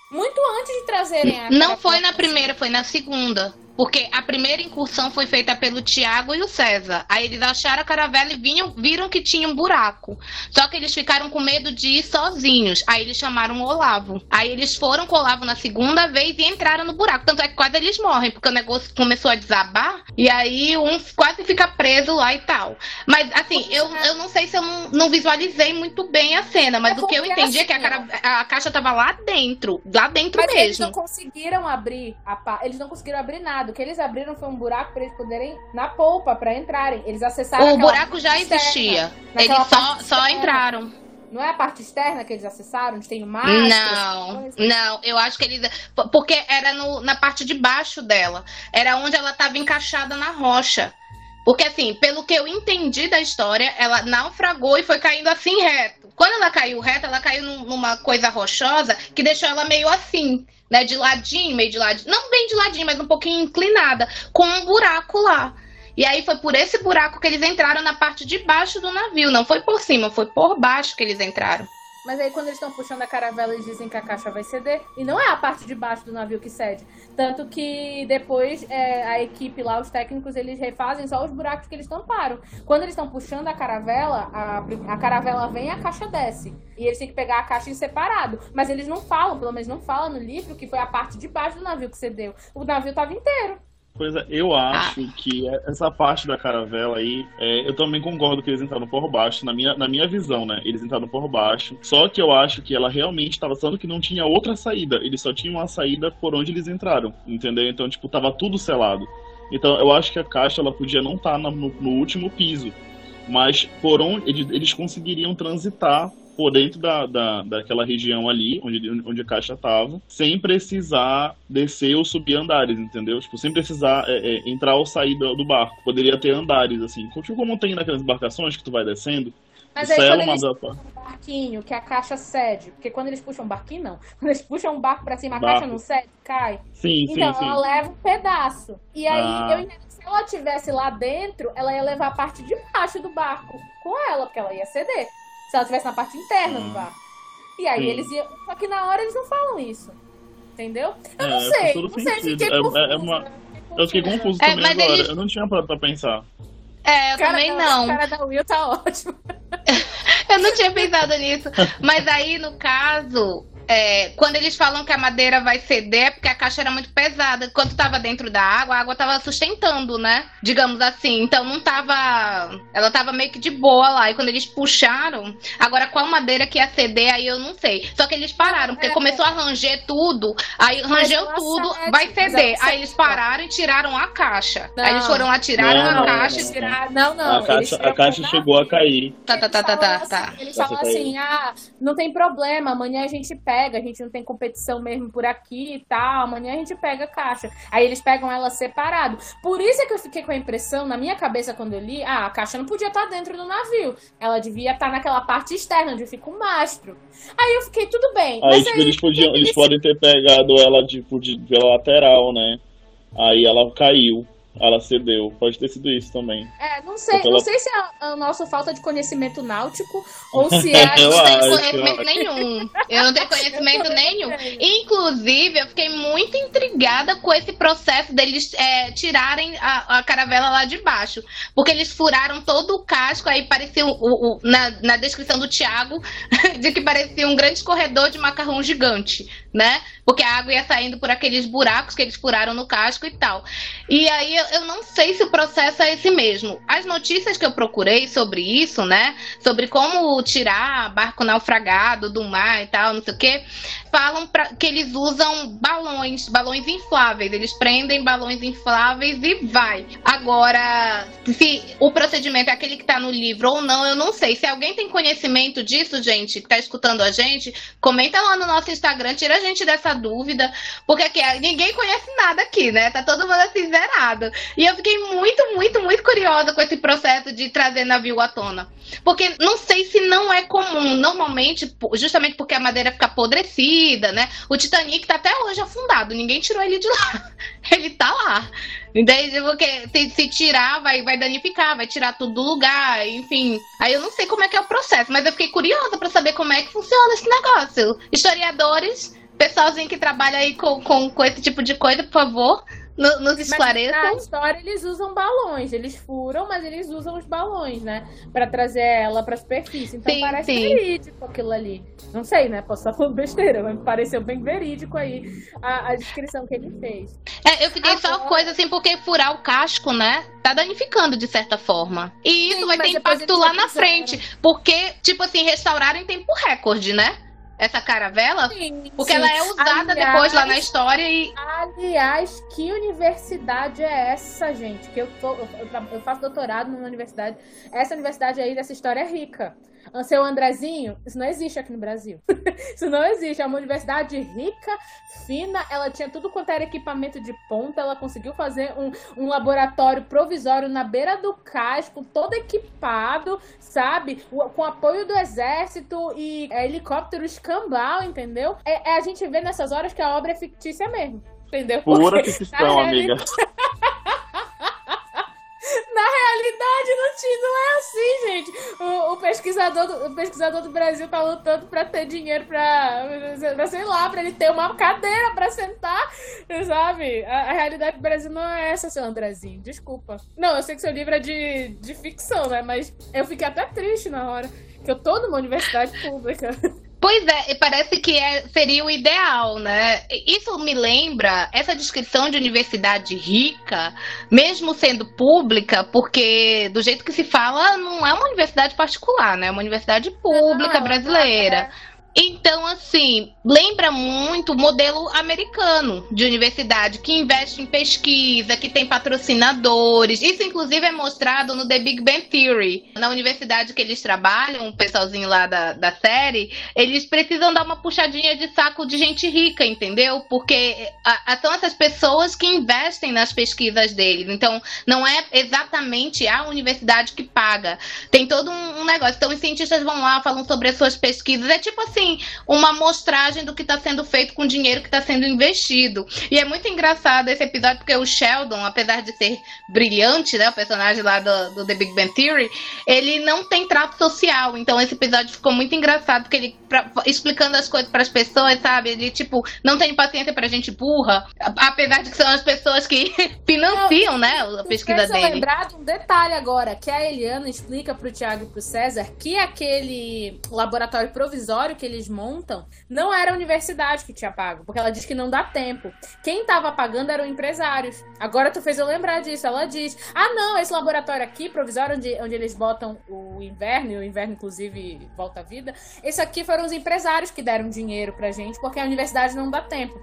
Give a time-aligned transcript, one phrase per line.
[0.09, 1.49] Muito antes de trazerem a.
[1.49, 3.53] Não foi na primeira, foi na segunda.
[3.77, 7.05] Porque a primeira incursão foi feita pelo Tiago e o César.
[7.07, 10.17] Aí eles acharam a caravela e vinham, viram que tinha um buraco.
[10.49, 12.83] Só que eles ficaram com medo de ir sozinhos.
[12.87, 14.19] Aí eles chamaram o Olavo.
[14.31, 17.25] Aí eles foram com o Olavo na segunda vez e entraram no buraco.
[17.25, 20.03] Tanto é que quase eles morrem, porque o negócio começou a desabar.
[20.17, 22.75] E aí um quase fica preso lá e tal.
[23.05, 26.79] Mas assim, eu, eu não sei se eu não, não visualizei muito bem a cena.
[26.79, 29.11] Mas é o que eu entendi assim, é que a, cara, a, caixa tava lá
[29.23, 29.79] dentro.
[29.93, 30.65] Lá dentro mas mesmo.
[30.65, 34.47] Eles não conseguiram abrir a Eles não conseguiram abrir nada o que eles abriram foi
[34.47, 37.03] um buraco para eles poderem na polpa para entrarem.
[37.05, 37.73] Eles acessaram.
[37.73, 39.11] O buraco já existia.
[39.35, 40.91] Eles só, só entraram.
[41.31, 43.45] Não é a parte externa que eles acessaram, tem o mar?
[43.45, 44.99] Não, não.
[45.03, 45.69] Eu acho que eles.
[46.11, 48.45] Porque era no, na parte de baixo dela.
[48.71, 50.93] Era onde ela estava encaixada na rocha.
[51.43, 56.09] Porque, assim, pelo que eu entendi da história, ela naufragou e foi caindo assim reto.
[56.13, 60.83] Quando ela caiu reto, ela caiu numa coisa rochosa que deixou ela meio assim né?
[60.83, 62.09] De ladinho, meio de ladinho.
[62.09, 65.53] Não bem de ladinho, mas um pouquinho inclinada, com um buraco lá.
[65.95, 69.31] E aí foi por esse buraco que eles entraram na parte de baixo do navio.
[69.31, 71.67] Não foi por cima, foi por baixo que eles entraram.
[72.07, 74.81] Mas aí quando eles estão puxando a caravela, eles dizem que a caixa vai ceder.
[74.95, 76.87] E não é a parte de baixo do navio que cede.
[77.17, 81.75] Tanto que depois é, a equipe lá, os técnicos, eles refazem só os buracos que
[81.75, 82.39] eles tamparam.
[82.65, 86.55] Quando eles estão puxando a caravela, a, a caravela vem e a caixa desce.
[86.77, 88.39] E eles têm que pegar a caixa em separado.
[88.53, 91.27] Mas eles não falam, pelo menos não falam no livro, que foi a parte de
[91.27, 92.33] baixo do navio que cedeu.
[92.55, 93.66] O navio estava inteiro.
[93.97, 95.13] Coisa, eu acho ah.
[95.17, 99.45] que essa parte da caravela aí, é, eu também concordo que eles entraram por baixo,
[99.45, 100.61] na minha, na minha visão, né?
[100.63, 101.75] Eles entraram por baixo.
[101.81, 104.97] Só que eu acho que ela realmente estava sendo que não tinha outra saída.
[104.97, 107.67] Eles só tinham uma saída por onde eles entraram, entendeu?
[107.67, 109.07] Então, tipo, tava tudo selado.
[109.51, 112.71] Então eu acho que a caixa ela podia não estar no, no último piso,
[113.27, 118.89] mas por onde eles, eles conseguiriam transitar por dentro da, da, daquela região ali, onde,
[119.03, 123.19] onde a caixa estava, sem precisar descer ou subir andares, entendeu?
[123.19, 125.81] Tipo, sem precisar é, é, entrar ou sair do, do, barco.
[125.83, 127.09] Poderia ter andares, assim.
[127.09, 129.33] Tipo como tem naquelas embarcações que tu vai descendo.
[129.73, 133.45] Mas aí quando eles puxam um barquinho, que a caixa cede, porque quando eles puxam
[133.45, 133.99] um barquinho, não.
[134.19, 135.59] Quando eles puxam um barco pra cima, a barco.
[135.59, 136.59] caixa não cede, cai.
[136.73, 137.61] Sim, então, sim, ela sim.
[137.61, 138.79] leva um pedaço.
[138.93, 139.59] E aí, ah.
[139.59, 143.59] eu se ela tivesse lá dentro, ela ia levar a parte de baixo do barco
[143.83, 145.07] com ela, porque ela ia ceder
[145.49, 146.99] se ela estivesse na parte interna do barco.
[147.59, 147.87] E aí Sim.
[147.87, 148.27] eles iam.
[148.45, 149.91] Só que na hora eles não falam isso.
[150.53, 150.93] Entendeu?
[151.19, 151.73] Eu é, não sei.
[151.75, 153.25] Não sei, fiquei é, confusa, é uma...
[153.77, 154.91] Eu fiquei confuso é, também agora.
[154.91, 155.09] Eles...
[155.09, 156.23] Eu não tinha pra, pra pensar.
[156.83, 157.83] É, eu também da, não.
[157.83, 159.15] O cara da Will tá ótimo.
[160.29, 161.51] eu não tinha pensado nisso.
[161.81, 166.27] Mas aí, no caso, é, quando eles falam que a madeira vai ceder, é porque
[166.27, 167.51] a caixa era muito pesada.
[167.53, 170.25] Quando estava dentro da água, a água estava sustentando, né?
[170.41, 171.21] Digamos assim.
[171.21, 171.93] Então não tava.
[172.73, 174.09] Ela estava meio que de boa lá.
[174.09, 177.89] E quando eles puxaram, agora qual madeira que ia ceder, aí eu não sei.
[177.95, 180.33] Só que eles pararam, porque é, começou a ranger tudo.
[180.57, 182.55] Aí rangeu tudo, cede, vai ceder.
[182.61, 184.69] Aí eles pararam e tiraram a caixa.
[184.77, 184.83] Não.
[184.83, 186.41] Aí eles foram lá, tiraram não, a caixa.
[186.41, 186.91] Não, tirar...
[186.91, 187.39] não, não.
[187.39, 189.13] A caixa, a caixa chegou a cair.
[189.25, 189.99] Tá, tá, tá, tá, tá.
[189.99, 190.33] tá.
[190.39, 194.09] Eles falam assim: ah, não tem problema, amanhã a gente pega pega, a gente não
[194.09, 197.49] tem competição mesmo por aqui e tal, amanhã a gente pega a caixa.
[197.71, 199.17] Aí eles pegam ela separado.
[199.41, 202.03] Por isso é que eu fiquei com a impressão, na minha cabeça, quando eu li,
[202.03, 203.95] ah, a caixa não podia estar dentro do navio.
[204.19, 206.95] Ela devia estar naquela parte externa, onde fica o mastro.
[207.35, 208.39] Aí eu fiquei, tudo bem.
[208.43, 212.59] Aí, tipo, aí eles, podiam, eles podem ter pegado ela tipo, de, pela lateral, né?
[213.17, 214.25] Aí ela caiu
[214.61, 215.33] ela cedeu.
[215.39, 216.47] Pode ter sido isso também.
[216.59, 220.73] É, não sei, não sei se é a nossa falta de conhecimento náutico ou se
[220.75, 220.95] é.
[220.97, 222.69] eu não tenho conhecimento nenhum.
[222.89, 224.29] Eu não tenho conhecimento nenhum.
[224.59, 230.65] Inclusive, eu fiquei muito intrigada com esse processo deles é, tirarem a, a, caravela lá
[230.65, 231.21] de baixo.
[231.53, 236.01] Porque eles furaram todo o casco, aí parecia o, o, na, na descrição do Thiago
[236.59, 239.27] de que parecia um grande corredor de macarrão gigante,
[239.57, 239.81] né?
[240.05, 243.43] Porque a água ia saindo por aqueles buracos que eles furaram no casco e tal.
[243.89, 246.61] E aí eu não sei se o processo é esse mesmo.
[246.67, 249.15] As notícias que eu procurei sobre isso, né?
[249.39, 253.43] Sobre como tirar barco naufragado do mar e tal, não sei o quê,
[253.97, 257.33] falam pra, que eles usam balões, balões infláveis.
[257.33, 259.87] Eles prendem balões infláveis e vai.
[260.05, 264.35] Agora, se o procedimento é aquele que tá no livro ou não, eu não sei.
[264.35, 268.69] Se alguém tem conhecimento disso, gente, que tá escutando a gente, comenta lá no nosso
[268.69, 270.53] Instagram, tira a gente dessa dúvida,
[270.85, 272.91] porque aqui ninguém conhece nada aqui, né?
[272.91, 274.29] Tá todo mundo assim zerado.
[274.55, 278.69] E eu fiquei muito, muito, muito curiosa com esse processo de trazer navio à tona.
[279.03, 280.95] Porque não sei se não é comum.
[280.95, 284.29] Normalmente, justamente porque a madeira fica apodrecida, né?
[284.49, 287.31] O Titanic tá até hoje afundado, ninguém tirou ele de lá.
[287.69, 288.49] Ele tá lá.
[288.95, 289.41] Entende?
[289.41, 293.59] Porque se, se tirar, vai, vai danificar, vai tirar tudo do lugar, enfim.
[293.81, 296.09] Aí eu não sei como é que é o processo, mas eu fiquei curiosa para
[296.09, 297.99] saber como é que funciona esse negócio.
[298.11, 302.63] Historiadores, pessoalzinho que trabalha aí com, com, com esse tipo de coisa, por favor,
[302.97, 304.01] no, nos esclareçam.
[304.01, 308.07] na história eles usam balões, eles furam, mas eles usam os balões, né?
[308.33, 309.97] Pra trazer ela pra superfície.
[309.97, 310.67] Então sim, parece sim.
[310.67, 311.83] verídico aquilo ali.
[312.13, 312.61] Não sei, né?
[312.61, 316.71] Posso estar falando besteira, mas me pareceu bem verídico aí a, a descrição que ele
[316.79, 317.19] fez.
[317.45, 318.15] É, eu fiquei Agora...
[318.15, 320.25] só coisa assim, porque furar o casco, né?
[320.41, 322.11] Tá danificando de certa forma.
[322.23, 324.37] E isso sim, vai ter impacto lá na frente.
[324.41, 327.26] Porque, tipo assim, restauraram em tempo recorde, né?
[327.57, 329.17] Essa caravela, sim, porque sim.
[329.17, 331.33] ela é usada aliás, depois lá na história e.
[331.35, 334.87] Aliás, que universidade é essa, gente?
[334.89, 335.47] Que eu, tô, eu,
[335.91, 337.37] eu faço doutorado numa universidade.
[337.71, 339.55] Essa universidade aí dessa história é rica.
[340.03, 342.19] Seu Andrezinho, isso não existe aqui no Brasil.
[342.75, 343.41] isso não existe.
[343.41, 344.77] É uma universidade rica,
[345.25, 350.03] fina, ela tinha tudo quanto era equipamento de ponta, ela conseguiu fazer um, um laboratório
[350.03, 354.23] provisório na beira do cais, com todo equipado, sabe?
[354.55, 358.55] Com apoio do exército e é, helicóptero escambau, entendeu?
[358.65, 361.21] É, é, a gente vê nessas horas que a obra é fictícia mesmo.
[361.47, 361.81] Entendeu?
[361.81, 363.15] Pura ficção, amiga.
[365.93, 368.51] Na realidade, não, não é assim, gente.
[368.79, 373.05] O, o, pesquisador do, o pesquisador do Brasil tá lutando pra ter dinheiro pra,
[373.55, 376.11] pra sei lá, pra ele ter uma cadeira pra sentar,
[376.65, 377.25] sabe?
[377.25, 379.61] A, a realidade do Brasil não é essa, seu Andrezinho.
[379.61, 380.17] Desculpa.
[380.37, 382.61] Não, eu sei que seu livro é de, de ficção, né?
[382.61, 384.49] Mas eu fiquei até triste na hora.
[384.83, 386.51] Que eu tô numa universidade pública.
[386.99, 390.01] Pois é, parece que é, seria o ideal, né?
[390.25, 393.93] Isso me lembra essa descrição de universidade rica,
[394.31, 399.47] mesmo sendo pública, porque do jeito que se fala, não é uma universidade particular, né?
[399.47, 401.69] É uma universidade pública não, brasileira.
[402.19, 408.87] Então, assim, lembra muito o modelo americano de universidade, que investe em pesquisa, que tem
[408.87, 410.23] patrocinadores.
[410.23, 412.91] Isso, inclusive, é mostrado no The Big Bang Theory.
[412.95, 417.75] Na universidade que eles trabalham, o pessoalzinho lá da, da série, eles precisam dar uma
[417.75, 420.21] puxadinha de saco de gente rica, entendeu?
[420.21, 424.27] Porque a, a, são essas pessoas que investem nas pesquisas deles.
[424.27, 427.77] Então, não é exatamente a universidade que paga.
[428.09, 429.17] Tem todo um, um negócio.
[429.17, 431.47] Então, os cientistas vão lá, falam sobre as suas pesquisas.
[431.47, 432.06] É tipo assim
[432.47, 436.05] Uma amostragem do que está sendo feito com o dinheiro que está sendo investido.
[436.29, 439.39] E é muito engraçado esse episódio, porque o Sheldon, apesar de ser
[439.69, 442.49] brilhante, né, o personagem lá do, do The Big Bang Theory,
[442.85, 444.57] ele não tem trato social.
[444.57, 448.59] Então esse episódio ficou muito engraçado, porque ele pra, explicando as coisas para as pessoas,
[448.59, 448.89] sabe?
[448.89, 453.13] Ele, tipo, não tem paciência pra gente burra, apesar de que são as pessoas que
[453.45, 455.35] financiam, né, a pesquisa dele.
[455.35, 459.37] lembrar de um detalhe agora, que a Eliana explica pro Tiago e pro César que
[459.37, 464.89] aquele laboratório provisório que eles montam não era a universidade que tinha pago, porque ela
[464.89, 465.91] diz que não dá tempo.
[466.23, 468.03] Quem tava pagando eram empresários.
[468.19, 469.47] Agora tu fez eu lembrar disso.
[469.47, 473.97] Ela diz: ah, não, esse laboratório aqui, provisório, onde, onde eles botam o inverno, e
[473.97, 475.73] o inverno, inclusive, volta à vida,
[476.03, 479.61] esse aqui foram os empresários que deram dinheiro pra gente, porque a universidade não dá
[479.61, 479.99] tempo.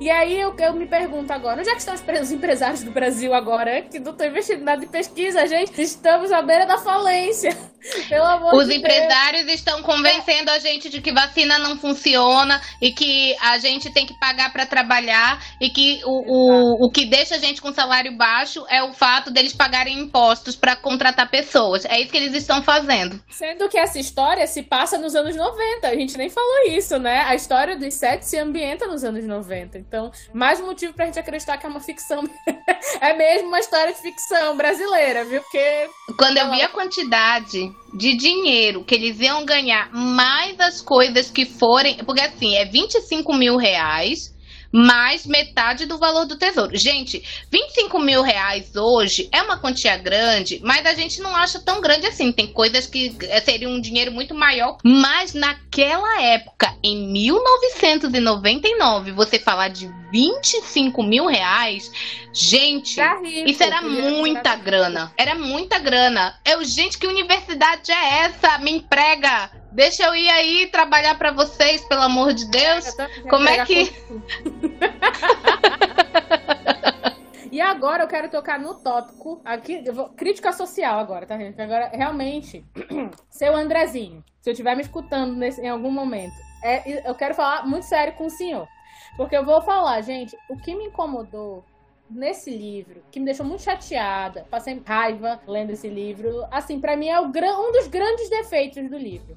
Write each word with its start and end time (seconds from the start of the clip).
E 0.00 0.10
aí 0.10 0.38
eu, 0.38 0.54
eu 0.58 0.72
me 0.72 0.86
pergunto 0.86 1.32
agora: 1.32 1.60
onde 1.60 1.68
é 1.70 1.72
que 1.72 1.78
estão 1.78 1.94
os 1.94 2.32
empresários 2.32 2.82
do 2.82 2.90
Brasil 2.90 3.32
agora, 3.34 3.82
que 3.82 3.98
não 3.98 4.12
estão 4.12 4.26
investindo 4.26 4.62
nada 4.64 4.84
em 4.84 4.88
pesquisa, 4.88 5.46
gente? 5.46 5.80
Estamos 5.80 6.32
à 6.32 6.42
beira 6.42 6.66
da 6.66 6.78
falência. 6.78 7.56
Pelo 8.08 8.24
amor 8.24 8.54
Os 8.54 8.68
de 8.68 8.74
empresários 8.74 9.46
Deus. 9.46 9.58
estão 9.58 9.82
convencendo 9.82 10.50
a 10.50 10.58
gente 10.58 10.88
de 10.88 11.00
que 11.00 11.12
vacina 11.28 11.58
não 11.58 11.76
funciona 11.78 12.60
e 12.80 12.90
que 12.90 13.36
a 13.40 13.58
gente 13.58 13.90
tem 13.90 14.06
que 14.06 14.18
pagar 14.18 14.52
para 14.52 14.64
trabalhar 14.64 15.40
e 15.60 15.68
que 15.70 16.00
o, 16.04 16.10
o, 16.10 16.86
o 16.86 16.90
que 16.90 17.04
deixa 17.04 17.34
a 17.34 17.38
gente 17.38 17.60
com 17.60 17.72
salário 17.72 18.16
baixo 18.16 18.64
é 18.68 18.82
o 18.82 18.92
fato 18.92 19.30
deles 19.30 19.52
pagarem 19.52 19.98
impostos 19.98 20.56
para 20.56 20.74
contratar 20.74 21.30
pessoas. 21.30 21.84
É 21.84 22.00
isso 22.00 22.10
que 22.10 22.16
eles 22.16 22.34
estão 22.34 22.62
fazendo. 22.62 23.22
Sendo 23.30 23.68
que 23.68 23.78
essa 23.78 23.98
história 23.98 24.46
se 24.46 24.62
passa 24.62 24.96
nos 24.96 25.14
anos 25.14 25.36
90. 25.36 25.86
A 25.86 25.94
gente 25.94 26.16
nem 26.16 26.30
falou 26.30 26.66
isso, 26.68 26.98
né? 26.98 27.20
A 27.26 27.34
história 27.34 27.76
dos 27.76 27.94
sete 27.94 28.26
se 28.26 28.38
ambienta 28.38 28.86
nos 28.86 29.04
anos 29.04 29.24
90. 29.24 29.78
Então, 29.78 30.10
mais 30.32 30.60
motivo 30.60 30.94
pra 30.94 31.06
gente 31.06 31.18
acreditar 31.18 31.58
que 31.58 31.66
é 31.66 31.68
uma 31.68 31.80
ficção. 31.80 32.28
é 33.00 33.12
mesmo 33.14 33.48
uma 33.48 33.60
história 33.60 33.92
de 33.92 34.00
ficção 34.00 34.56
brasileira, 34.56 35.24
viu? 35.24 35.42
Porque. 35.42 35.90
Quando 36.16 36.38
eu 36.38 36.50
vi 36.50 36.62
a 36.62 36.68
quantidade 36.68 37.70
de 37.94 38.14
dinheiro 38.14 38.84
que 38.84 38.94
eles 38.94 39.20
iam 39.20 39.44
ganhar, 39.44 39.90
mais 39.92 40.58
as 40.60 40.80
coisas 40.80 41.30
que 41.30 41.44
forem. 41.44 41.96
Porque 42.04 42.20
assim, 42.20 42.54
é 42.54 42.64
25 42.64 43.34
mil 43.34 43.56
reais 43.56 44.34
mais 44.72 45.26
metade 45.26 45.86
do 45.86 45.98
valor 45.98 46.26
do 46.26 46.36
tesouro. 46.36 46.76
Gente, 46.76 47.22
25 47.50 47.98
mil 47.98 48.22
reais 48.22 48.76
hoje 48.76 49.28
é 49.32 49.42
uma 49.42 49.58
quantia 49.58 49.96
grande, 49.96 50.60
mas 50.62 50.86
a 50.86 50.94
gente 50.94 51.20
não 51.20 51.34
acha 51.34 51.58
tão 51.58 51.80
grande 51.80 52.06
assim. 52.06 52.30
Tem 52.32 52.46
coisas 52.46 52.86
que 52.86 53.16
eh, 53.22 53.40
seriam 53.40 53.72
um 53.72 53.80
dinheiro 53.80 54.12
muito 54.12 54.34
maior, 54.34 54.78
mas 54.84 55.34
naquela 55.34 56.22
época, 56.22 56.76
em 56.82 57.10
1999, 57.12 59.12
você 59.12 59.38
falar 59.38 59.68
de 59.68 59.90
25 60.10 61.02
mil 61.02 61.26
reais, 61.26 61.90
gente, 62.32 63.00
rico, 63.00 63.24
isso 63.24 63.62
era 63.62 63.82
muita 63.82 64.54
grana. 64.56 65.12
Era 65.16 65.34
muita 65.34 65.78
grana. 65.78 66.38
Eu, 66.44 66.64
gente, 66.64 66.98
que 66.98 67.06
universidade 67.06 67.90
é 67.90 68.24
essa? 68.24 68.58
Me 68.58 68.72
emprega 68.72 69.50
Deixa 69.72 70.04
eu 70.04 70.14
ir 70.14 70.28
aí 70.30 70.66
trabalhar 70.68 71.16
para 71.16 71.30
vocês, 71.30 71.84
pelo 71.84 72.02
amor 72.02 72.32
de 72.32 72.50
Deus. 72.50 72.96
Como 73.28 73.48
é 73.48 73.64
que. 73.64 73.90
E 77.50 77.60
agora 77.60 78.04
eu 78.04 78.08
quero 78.08 78.28
tocar 78.28 78.60
no 78.60 78.74
tópico 78.74 79.40
aqui, 79.44 79.82
vou, 79.90 80.10
crítica 80.10 80.52
social 80.52 80.98
agora, 80.98 81.26
tá 81.26 81.36
gente? 81.36 81.60
Agora, 81.60 81.88
realmente, 81.88 82.64
seu 83.30 83.56
Andrezinho, 83.56 84.22
se 84.40 84.50
eu 84.50 84.52
estiver 84.52 84.76
me 84.76 84.82
escutando 84.82 85.34
nesse, 85.34 85.60
em 85.60 85.68
algum 85.68 85.90
momento, 85.90 86.34
é, 86.62 87.08
eu 87.08 87.14
quero 87.14 87.34
falar 87.34 87.66
muito 87.66 87.84
sério 87.84 88.14
com 88.14 88.26
o 88.26 88.30
senhor. 88.30 88.68
Porque 89.16 89.36
eu 89.36 89.44
vou 89.44 89.60
falar, 89.62 90.00
gente, 90.02 90.36
o 90.48 90.56
que 90.56 90.74
me 90.74 90.84
incomodou 90.84 91.64
nesse 92.08 92.50
livro, 92.50 93.02
que 93.10 93.18
me 93.18 93.26
deixou 93.26 93.44
muito 93.44 93.62
chateada, 93.62 94.46
passei 94.50 94.80
raiva 94.86 95.40
lendo 95.46 95.70
esse 95.70 95.88
livro, 95.88 96.46
assim, 96.50 96.80
para 96.80 96.96
mim 96.96 97.08
é 97.08 97.18
o, 97.18 97.24
um 97.24 97.72
dos 97.72 97.88
grandes 97.88 98.30
defeitos 98.30 98.88
do 98.88 98.96
livro 98.96 99.36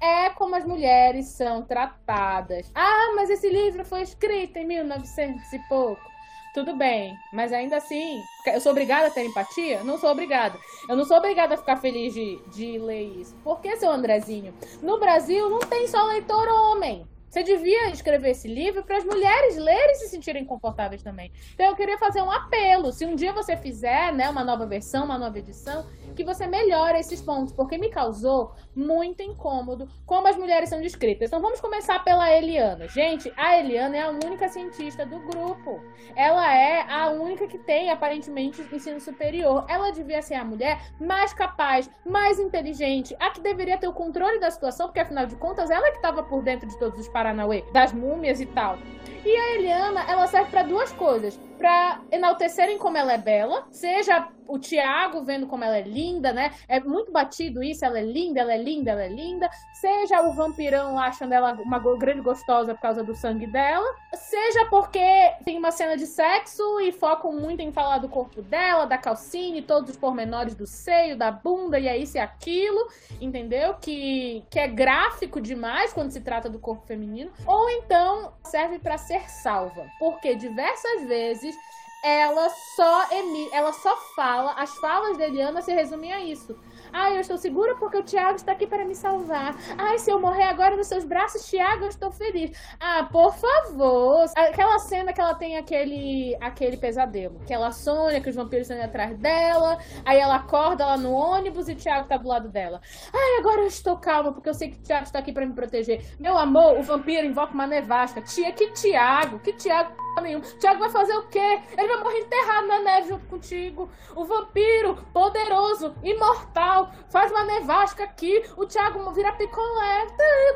é 0.00 0.30
como 0.30 0.56
as 0.56 0.64
mulheres 0.64 1.26
são 1.26 1.62
tratadas. 1.62 2.70
Ah, 2.74 3.12
mas 3.14 3.30
esse 3.30 3.48
livro 3.48 3.84
foi 3.84 4.02
escrito 4.02 4.56
em 4.56 4.66
1900 4.66 5.52
e 5.52 5.58
pouco. 5.68 6.10
Tudo 6.52 6.74
bem, 6.74 7.16
mas 7.32 7.52
ainda 7.52 7.76
assim, 7.76 8.20
eu 8.46 8.60
sou 8.60 8.72
obrigada 8.72 9.06
a 9.06 9.10
ter 9.10 9.24
empatia? 9.24 9.84
Não 9.84 9.96
sou 9.98 10.10
obrigada. 10.10 10.58
Eu 10.88 10.96
não 10.96 11.04
sou 11.04 11.16
obrigada 11.16 11.54
a 11.54 11.58
ficar 11.58 11.76
feliz 11.76 12.12
de, 12.12 12.42
de 12.48 12.76
ler 12.76 13.04
isso. 13.20 13.36
Por 13.44 13.60
que, 13.60 13.76
seu 13.76 13.88
Andrezinho? 13.88 14.52
No 14.82 14.98
Brasil 14.98 15.48
não 15.48 15.60
tem 15.60 15.86
só 15.86 16.02
leitor 16.06 16.48
homem. 16.48 17.06
Você 17.30 17.44
devia 17.44 17.90
escrever 17.90 18.30
esse 18.30 18.48
livro 18.48 18.82
para 18.82 18.96
as 18.96 19.04
mulheres 19.04 19.56
lerem 19.56 19.92
e 19.92 19.94
se 19.94 20.08
sentirem 20.08 20.44
confortáveis 20.44 21.00
também. 21.00 21.30
Então 21.54 21.66
eu 21.66 21.76
queria 21.76 21.96
fazer 21.96 22.20
um 22.22 22.30
apelo. 22.30 22.90
Se 22.90 23.06
um 23.06 23.14
dia 23.14 23.32
você 23.32 23.56
fizer 23.56 24.12
né, 24.12 24.28
uma 24.28 24.42
nova 24.42 24.66
versão, 24.66 25.04
uma 25.04 25.16
nova 25.16 25.38
edição, 25.38 25.86
que 26.16 26.24
você 26.24 26.48
melhore 26.48 26.98
esses 26.98 27.22
pontos, 27.22 27.52
porque 27.52 27.78
me 27.78 27.88
causou 27.88 28.52
muito 28.74 29.22
incômodo 29.22 29.88
como 30.04 30.26
as 30.26 30.36
mulheres 30.36 30.68
são 30.68 30.80
descritas. 30.80 31.28
Então 31.28 31.40
vamos 31.40 31.60
começar 31.60 32.02
pela 32.02 32.28
Eliana. 32.32 32.88
Gente, 32.88 33.32
a 33.36 33.56
Eliana 33.56 33.96
é 33.96 34.02
a 34.02 34.10
única 34.10 34.48
cientista 34.48 35.06
do 35.06 35.20
grupo. 35.20 35.80
Ela 36.16 36.52
é 36.52 36.84
a 36.90 37.10
única 37.10 37.46
que 37.46 37.58
tem, 37.58 37.90
aparentemente, 37.90 38.60
ensino 38.72 39.00
superior. 39.00 39.64
Ela 39.68 39.92
devia 39.92 40.20
ser 40.20 40.34
a 40.34 40.44
mulher 40.44 40.80
mais 41.00 41.32
capaz, 41.32 41.88
mais 42.04 42.40
inteligente, 42.40 43.14
a 43.20 43.30
que 43.30 43.40
deveria 43.40 43.78
ter 43.78 43.86
o 43.86 43.92
controle 43.92 44.40
da 44.40 44.50
situação, 44.50 44.88
porque 44.88 44.98
afinal 44.98 45.26
de 45.26 45.36
contas 45.36 45.70
ela 45.70 45.86
é 45.86 45.90
que 45.92 45.98
estava 45.98 46.24
por 46.24 46.42
dentro 46.42 46.68
de 46.68 46.76
todos 46.76 46.98
os 46.98 47.08
Paranauê, 47.20 47.64
das 47.70 47.92
múmias 47.92 48.40
e 48.40 48.46
tal. 48.46 48.78
E 49.24 49.36
a 49.36 49.54
Eliana, 49.56 50.04
ela 50.08 50.26
serve 50.26 50.50
para 50.50 50.62
duas 50.62 50.92
coisas: 50.92 51.38
para 51.58 52.00
enaltecerem 52.10 52.78
como 52.78 52.96
ela 52.96 53.12
é 53.12 53.18
bela, 53.18 53.66
seja 53.70 54.28
o 54.50 54.58
Tiago 54.58 55.22
vendo 55.22 55.46
como 55.46 55.62
ela 55.62 55.78
é 55.78 55.82
linda, 55.82 56.32
né? 56.32 56.52
É 56.68 56.80
muito 56.80 57.12
batido 57.12 57.62
isso, 57.62 57.84
ela 57.84 58.00
é 58.00 58.02
linda, 58.02 58.40
ela 58.40 58.52
é 58.52 58.58
linda, 58.58 58.90
ela 58.90 59.04
é 59.04 59.08
linda. 59.08 59.48
Seja 59.74 60.20
o 60.22 60.32
vampirão 60.32 60.98
achando 60.98 61.32
ela 61.32 61.52
uma 61.52 61.78
grande 61.96 62.20
gostosa 62.20 62.74
por 62.74 62.80
causa 62.80 63.04
do 63.04 63.14
sangue 63.14 63.46
dela, 63.46 63.86
seja 64.14 64.66
porque 64.66 65.00
tem 65.44 65.56
uma 65.56 65.70
cena 65.70 65.96
de 65.96 66.06
sexo 66.06 66.80
e 66.80 66.90
focam 66.90 67.32
muito 67.32 67.60
em 67.60 67.70
falar 67.70 67.98
do 67.98 68.08
corpo 68.08 68.42
dela, 68.42 68.86
da 68.86 68.98
calcinha 68.98 69.58
e 69.58 69.62
todos 69.62 69.90
os 69.90 69.96
pormenores 69.96 70.54
do 70.54 70.66
seio, 70.66 71.16
da 71.16 71.30
bunda 71.30 71.78
e 71.78 71.86
é 71.86 71.96
isso 71.96 72.16
e 72.16 72.20
aquilo, 72.20 72.88
entendeu? 73.20 73.74
Que, 73.80 74.44
que 74.50 74.58
é 74.58 74.66
gráfico 74.66 75.40
demais 75.40 75.92
quando 75.92 76.10
se 76.10 76.20
trata 76.20 76.50
do 76.50 76.58
corpo 76.58 76.84
feminino. 76.86 77.30
Ou 77.46 77.70
então 77.70 78.32
serve 78.42 78.80
para 78.80 78.98
ser 79.10 79.28
salva, 79.28 79.90
porque 79.98 80.36
diversas 80.36 81.02
vezes 81.02 81.58
ela 82.02 82.48
só 82.48 83.10
emi 83.10 83.48
ela 83.52 83.72
só 83.72 83.96
fala, 84.14 84.52
as 84.52 84.72
falas 84.76 85.16
de 85.16 85.24
Eliana 85.24 85.60
se 85.60 85.72
resumem 85.72 86.12
a 86.12 86.20
isso. 86.20 86.56
Ai, 86.92 87.16
eu 87.16 87.20
estou 87.20 87.36
segura 87.36 87.74
porque 87.76 87.96
o 87.96 88.02
Tiago 88.02 88.36
está 88.36 88.52
aqui 88.52 88.66
para 88.66 88.84
me 88.84 88.94
salvar. 88.94 89.54
Ai, 89.78 89.98
se 89.98 90.10
eu 90.10 90.20
morrer 90.20 90.44
agora 90.44 90.76
nos 90.76 90.86
seus 90.86 91.04
braços, 91.04 91.48
Tiago, 91.48 91.84
eu 91.84 91.88
estou 91.88 92.10
feliz. 92.10 92.56
Ah, 92.78 93.08
por 93.10 93.34
favor. 93.34 94.26
Aquela 94.36 94.78
cena 94.78 95.12
que 95.12 95.20
ela 95.20 95.34
tem 95.34 95.56
aquele, 95.56 96.36
aquele 96.40 96.76
pesadelo. 96.76 97.40
Que 97.46 97.54
ela 97.54 97.72
sonha 97.72 98.20
que 98.20 98.28
os 98.28 98.36
vampiros 98.36 98.68
estão 98.68 98.84
atrás 98.84 99.16
dela. 99.18 99.78
Aí 100.04 100.18
ela 100.18 100.36
acorda 100.36 100.86
lá 100.86 100.96
no 100.96 101.12
ônibus 101.12 101.68
e 101.68 101.72
o 101.72 101.76
Tiago 101.76 102.02
está 102.02 102.16
do 102.16 102.28
lado 102.28 102.48
dela. 102.48 102.80
Ai, 103.12 103.38
agora 103.38 103.60
eu 103.60 103.66
estou 103.66 103.96
calma 103.96 104.32
porque 104.32 104.48
eu 104.48 104.54
sei 104.54 104.70
que 104.70 104.78
o 104.78 104.82
Tiago 104.82 105.04
está 105.04 105.18
aqui 105.18 105.32
para 105.32 105.46
me 105.46 105.54
proteger. 105.54 106.04
Meu 106.18 106.36
amor, 106.36 106.78
o 106.78 106.82
vampiro 106.82 107.26
invoca 107.26 107.52
uma 107.52 107.66
nevasca. 107.66 108.20
Tia, 108.20 108.52
que 108.52 108.72
Tiago? 108.72 109.38
Que 109.40 109.52
Tiago? 109.52 109.92
Nenhuma. 110.20 110.44
O 110.44 110.58
Thiago 110.58 110.80
vai 110.80 110.90
fazer 110.90 111.14
o 111.16 111.28
quê? 111.28 111.60
Ele 111.76 111.88
vai 111.88 112.02
morrer 112.02 112.20
enterrado 112.20 112.66
na 112.66 112.80
neve 112.80 113.08
junto 113.08 113.26
contigo. 113.26 113.88
O 114.14 114.24
vampiro, 114.24 114.96
poderoso, 115.12 115.94
imortal, 116.02 116.90
faz 117.10 117.30
uma 117.30 117.44
nevasca 117.44 118.04
aqui. 118.04 118.42
O 118.56 118.66
Thiago 118.66 119.10
vira 119.12 119.32
picolé. 119.32 120.06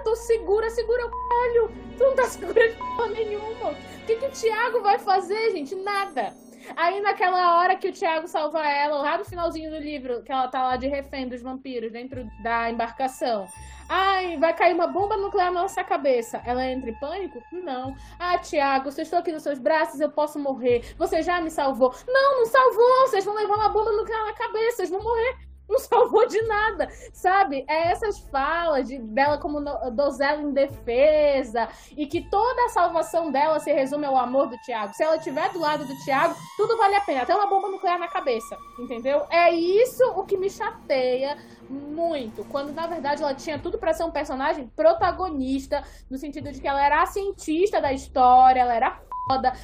Tô 0.02 0.16
segura, 0.16 0.68
segura 0.70 1.06
o 1.06 1.10
caralho. 1.10 1.72
Tu 1.96 2.04
não 2.04 2.14
tá 2.14 2.24
segura 2.24 2.68
de 2.68 2.74
porra 2.96 3.08
nenhuma. 3.08 3.70
O 3.70 4.06
que, 4.06 4.16
que 4.16 4.26
o 4.26 4.30
Thiago 4.30 4.82
vai 4.82 4.98
fazer, 4.98 5.52
gente? 5.52 5.74
Nada. 5.76 6.34
Aí 6.76 7.00
naquela 7.00 7.58
hora 7.58 7.76
que 7.76 7.88
o 7.88 7.92
Thiago 7.92 8.26
salva 8.26 8.66
ela, 8.66 8.96
lá 8.96 9.18
no 9.18 9.24
finalzinho 9.24 9.70
do 9.70 9.78
livro, 9.78 10.22
que 10.22 10.32
ela 10.32 10.48
tá 10.48 10.62
lá 10.62 10.76
de 10.76 10.86
refém 10.86 11.28
dos 11.28 11.42
vampiros 11.42 11.92
dentro 11.92 12.26
da 12.42 12.70
embarcação. 12.70 13.46
Ai, 13.88 14.36
vai 14.38 14.54
cair 14.54 14.74
uma 14.74 14.86
bomba 14.86 15.16
nuclear 15.16 15.52
na 15.52 15.62
nossa 15.62 15.84
cabeça. 15.84 16.40
Ela 16.44 16.66
entra 16.66 16.90
em 16.90 16.94
pânico? 16.94 17.42
Não. 17.52 17.94
Ah, 18.18 18.38
Tiago, 18.38 18.88
eu 18.88 19.02
estou 19.02 19.18
aqui 19.18 19.32
nos 19.32 19.42
seus 19.42 19.58
braços, 19.58 20.00
eu 20.00 20.10
posso 20.10 20.38
morrer. 20.38 20.94
Você 20.96 21.22
já 21.22 21.40
me 21.40 21.50
salvou. 21.50 21.94
Não, 22.06 22.38
não 22.38 22.46
salvou. 22.46 23.08
Vocês 23.08 23.24
vão 23.24 23.34
levar 23.34 23.54
uma 23.54 23.68
bomba 23.68 23.92
nuclear 23.92 24.24
na 24.24 24.32
cabeça, 24.32 24.76
vocês 24.76 24.90
vão 24.90 25.02
morrer 25.02 25.53
não 25.68 25.78
salvou 25.78 26.26
de 26.26 26.40
nada, 26.42 26.88
sabe? 27.12 27.64
É 27.68 27.90
essas 27.90 28.18
falas 28.18 28.88
de, 28.88 28.98
dela 28.98 29.38
como 29.38 29.60
dozela 29.92 30.42
em 30.42 30.52
defesa 30.52 31.68
e 31.96 32.06
que 32.06 32.28
toda 32.28 32.66
a 32.66 32.68
salvação 32.70 33.30
dela 33.30 33.58
se 33.60 33.72
resume 33.72 34.06
ao 34.06 34.16
amor 34.16 34.48
do 34.48 34.58
Tiago. 34.58 34.94
Se 34.94 35.02
ela 35.02 35.16
estiver 35.16 35.52
do 35.52 35.60
lado 35.60 35.84
do 35.84 35.96
Tiago, 36.04 36.34
tudo 36.56 36.76
vale 36.76 36.96
a 36.96 37.00
pena, 37.00 37.22
até 37.22 37.34
uma 37.34 37.46
bomba 37.46 37.68
nuclear 37.68 37.98
na 37.98 38.08
cabeça, 38.08 38.56
entendeu? 38.78 39.24
É 39.30 39.50
isso 39.50 40.04
o 40.16 40.24
que 40.24 40.36
me 40.36 40.50
chateia 40.50 41.36
muito, 41.68 42.44
quando 42.44 42.72
na 42.72 42.86
verdade 42.86 43.22
ela 43.22 43.34
tinha 43.34 43.58
tudo 43.58 43.78
para 43.78 43.92
ser 43.92 44.04
um 44.04 44.10
personagem 44.10 44.68
protagonista, 44.76 45.82
no 46.10 46.18
sentido 46.18 46.52
de 46.52 46.60
que 46.60 46.68
ela 46.68 46.84
era 46.84 47.02
a 47.02 47.06
cientista 47.06 47.80
da 47.80 47.92
história, 47.92 48.60
ela 48.60 48.74
era 48.74 49.00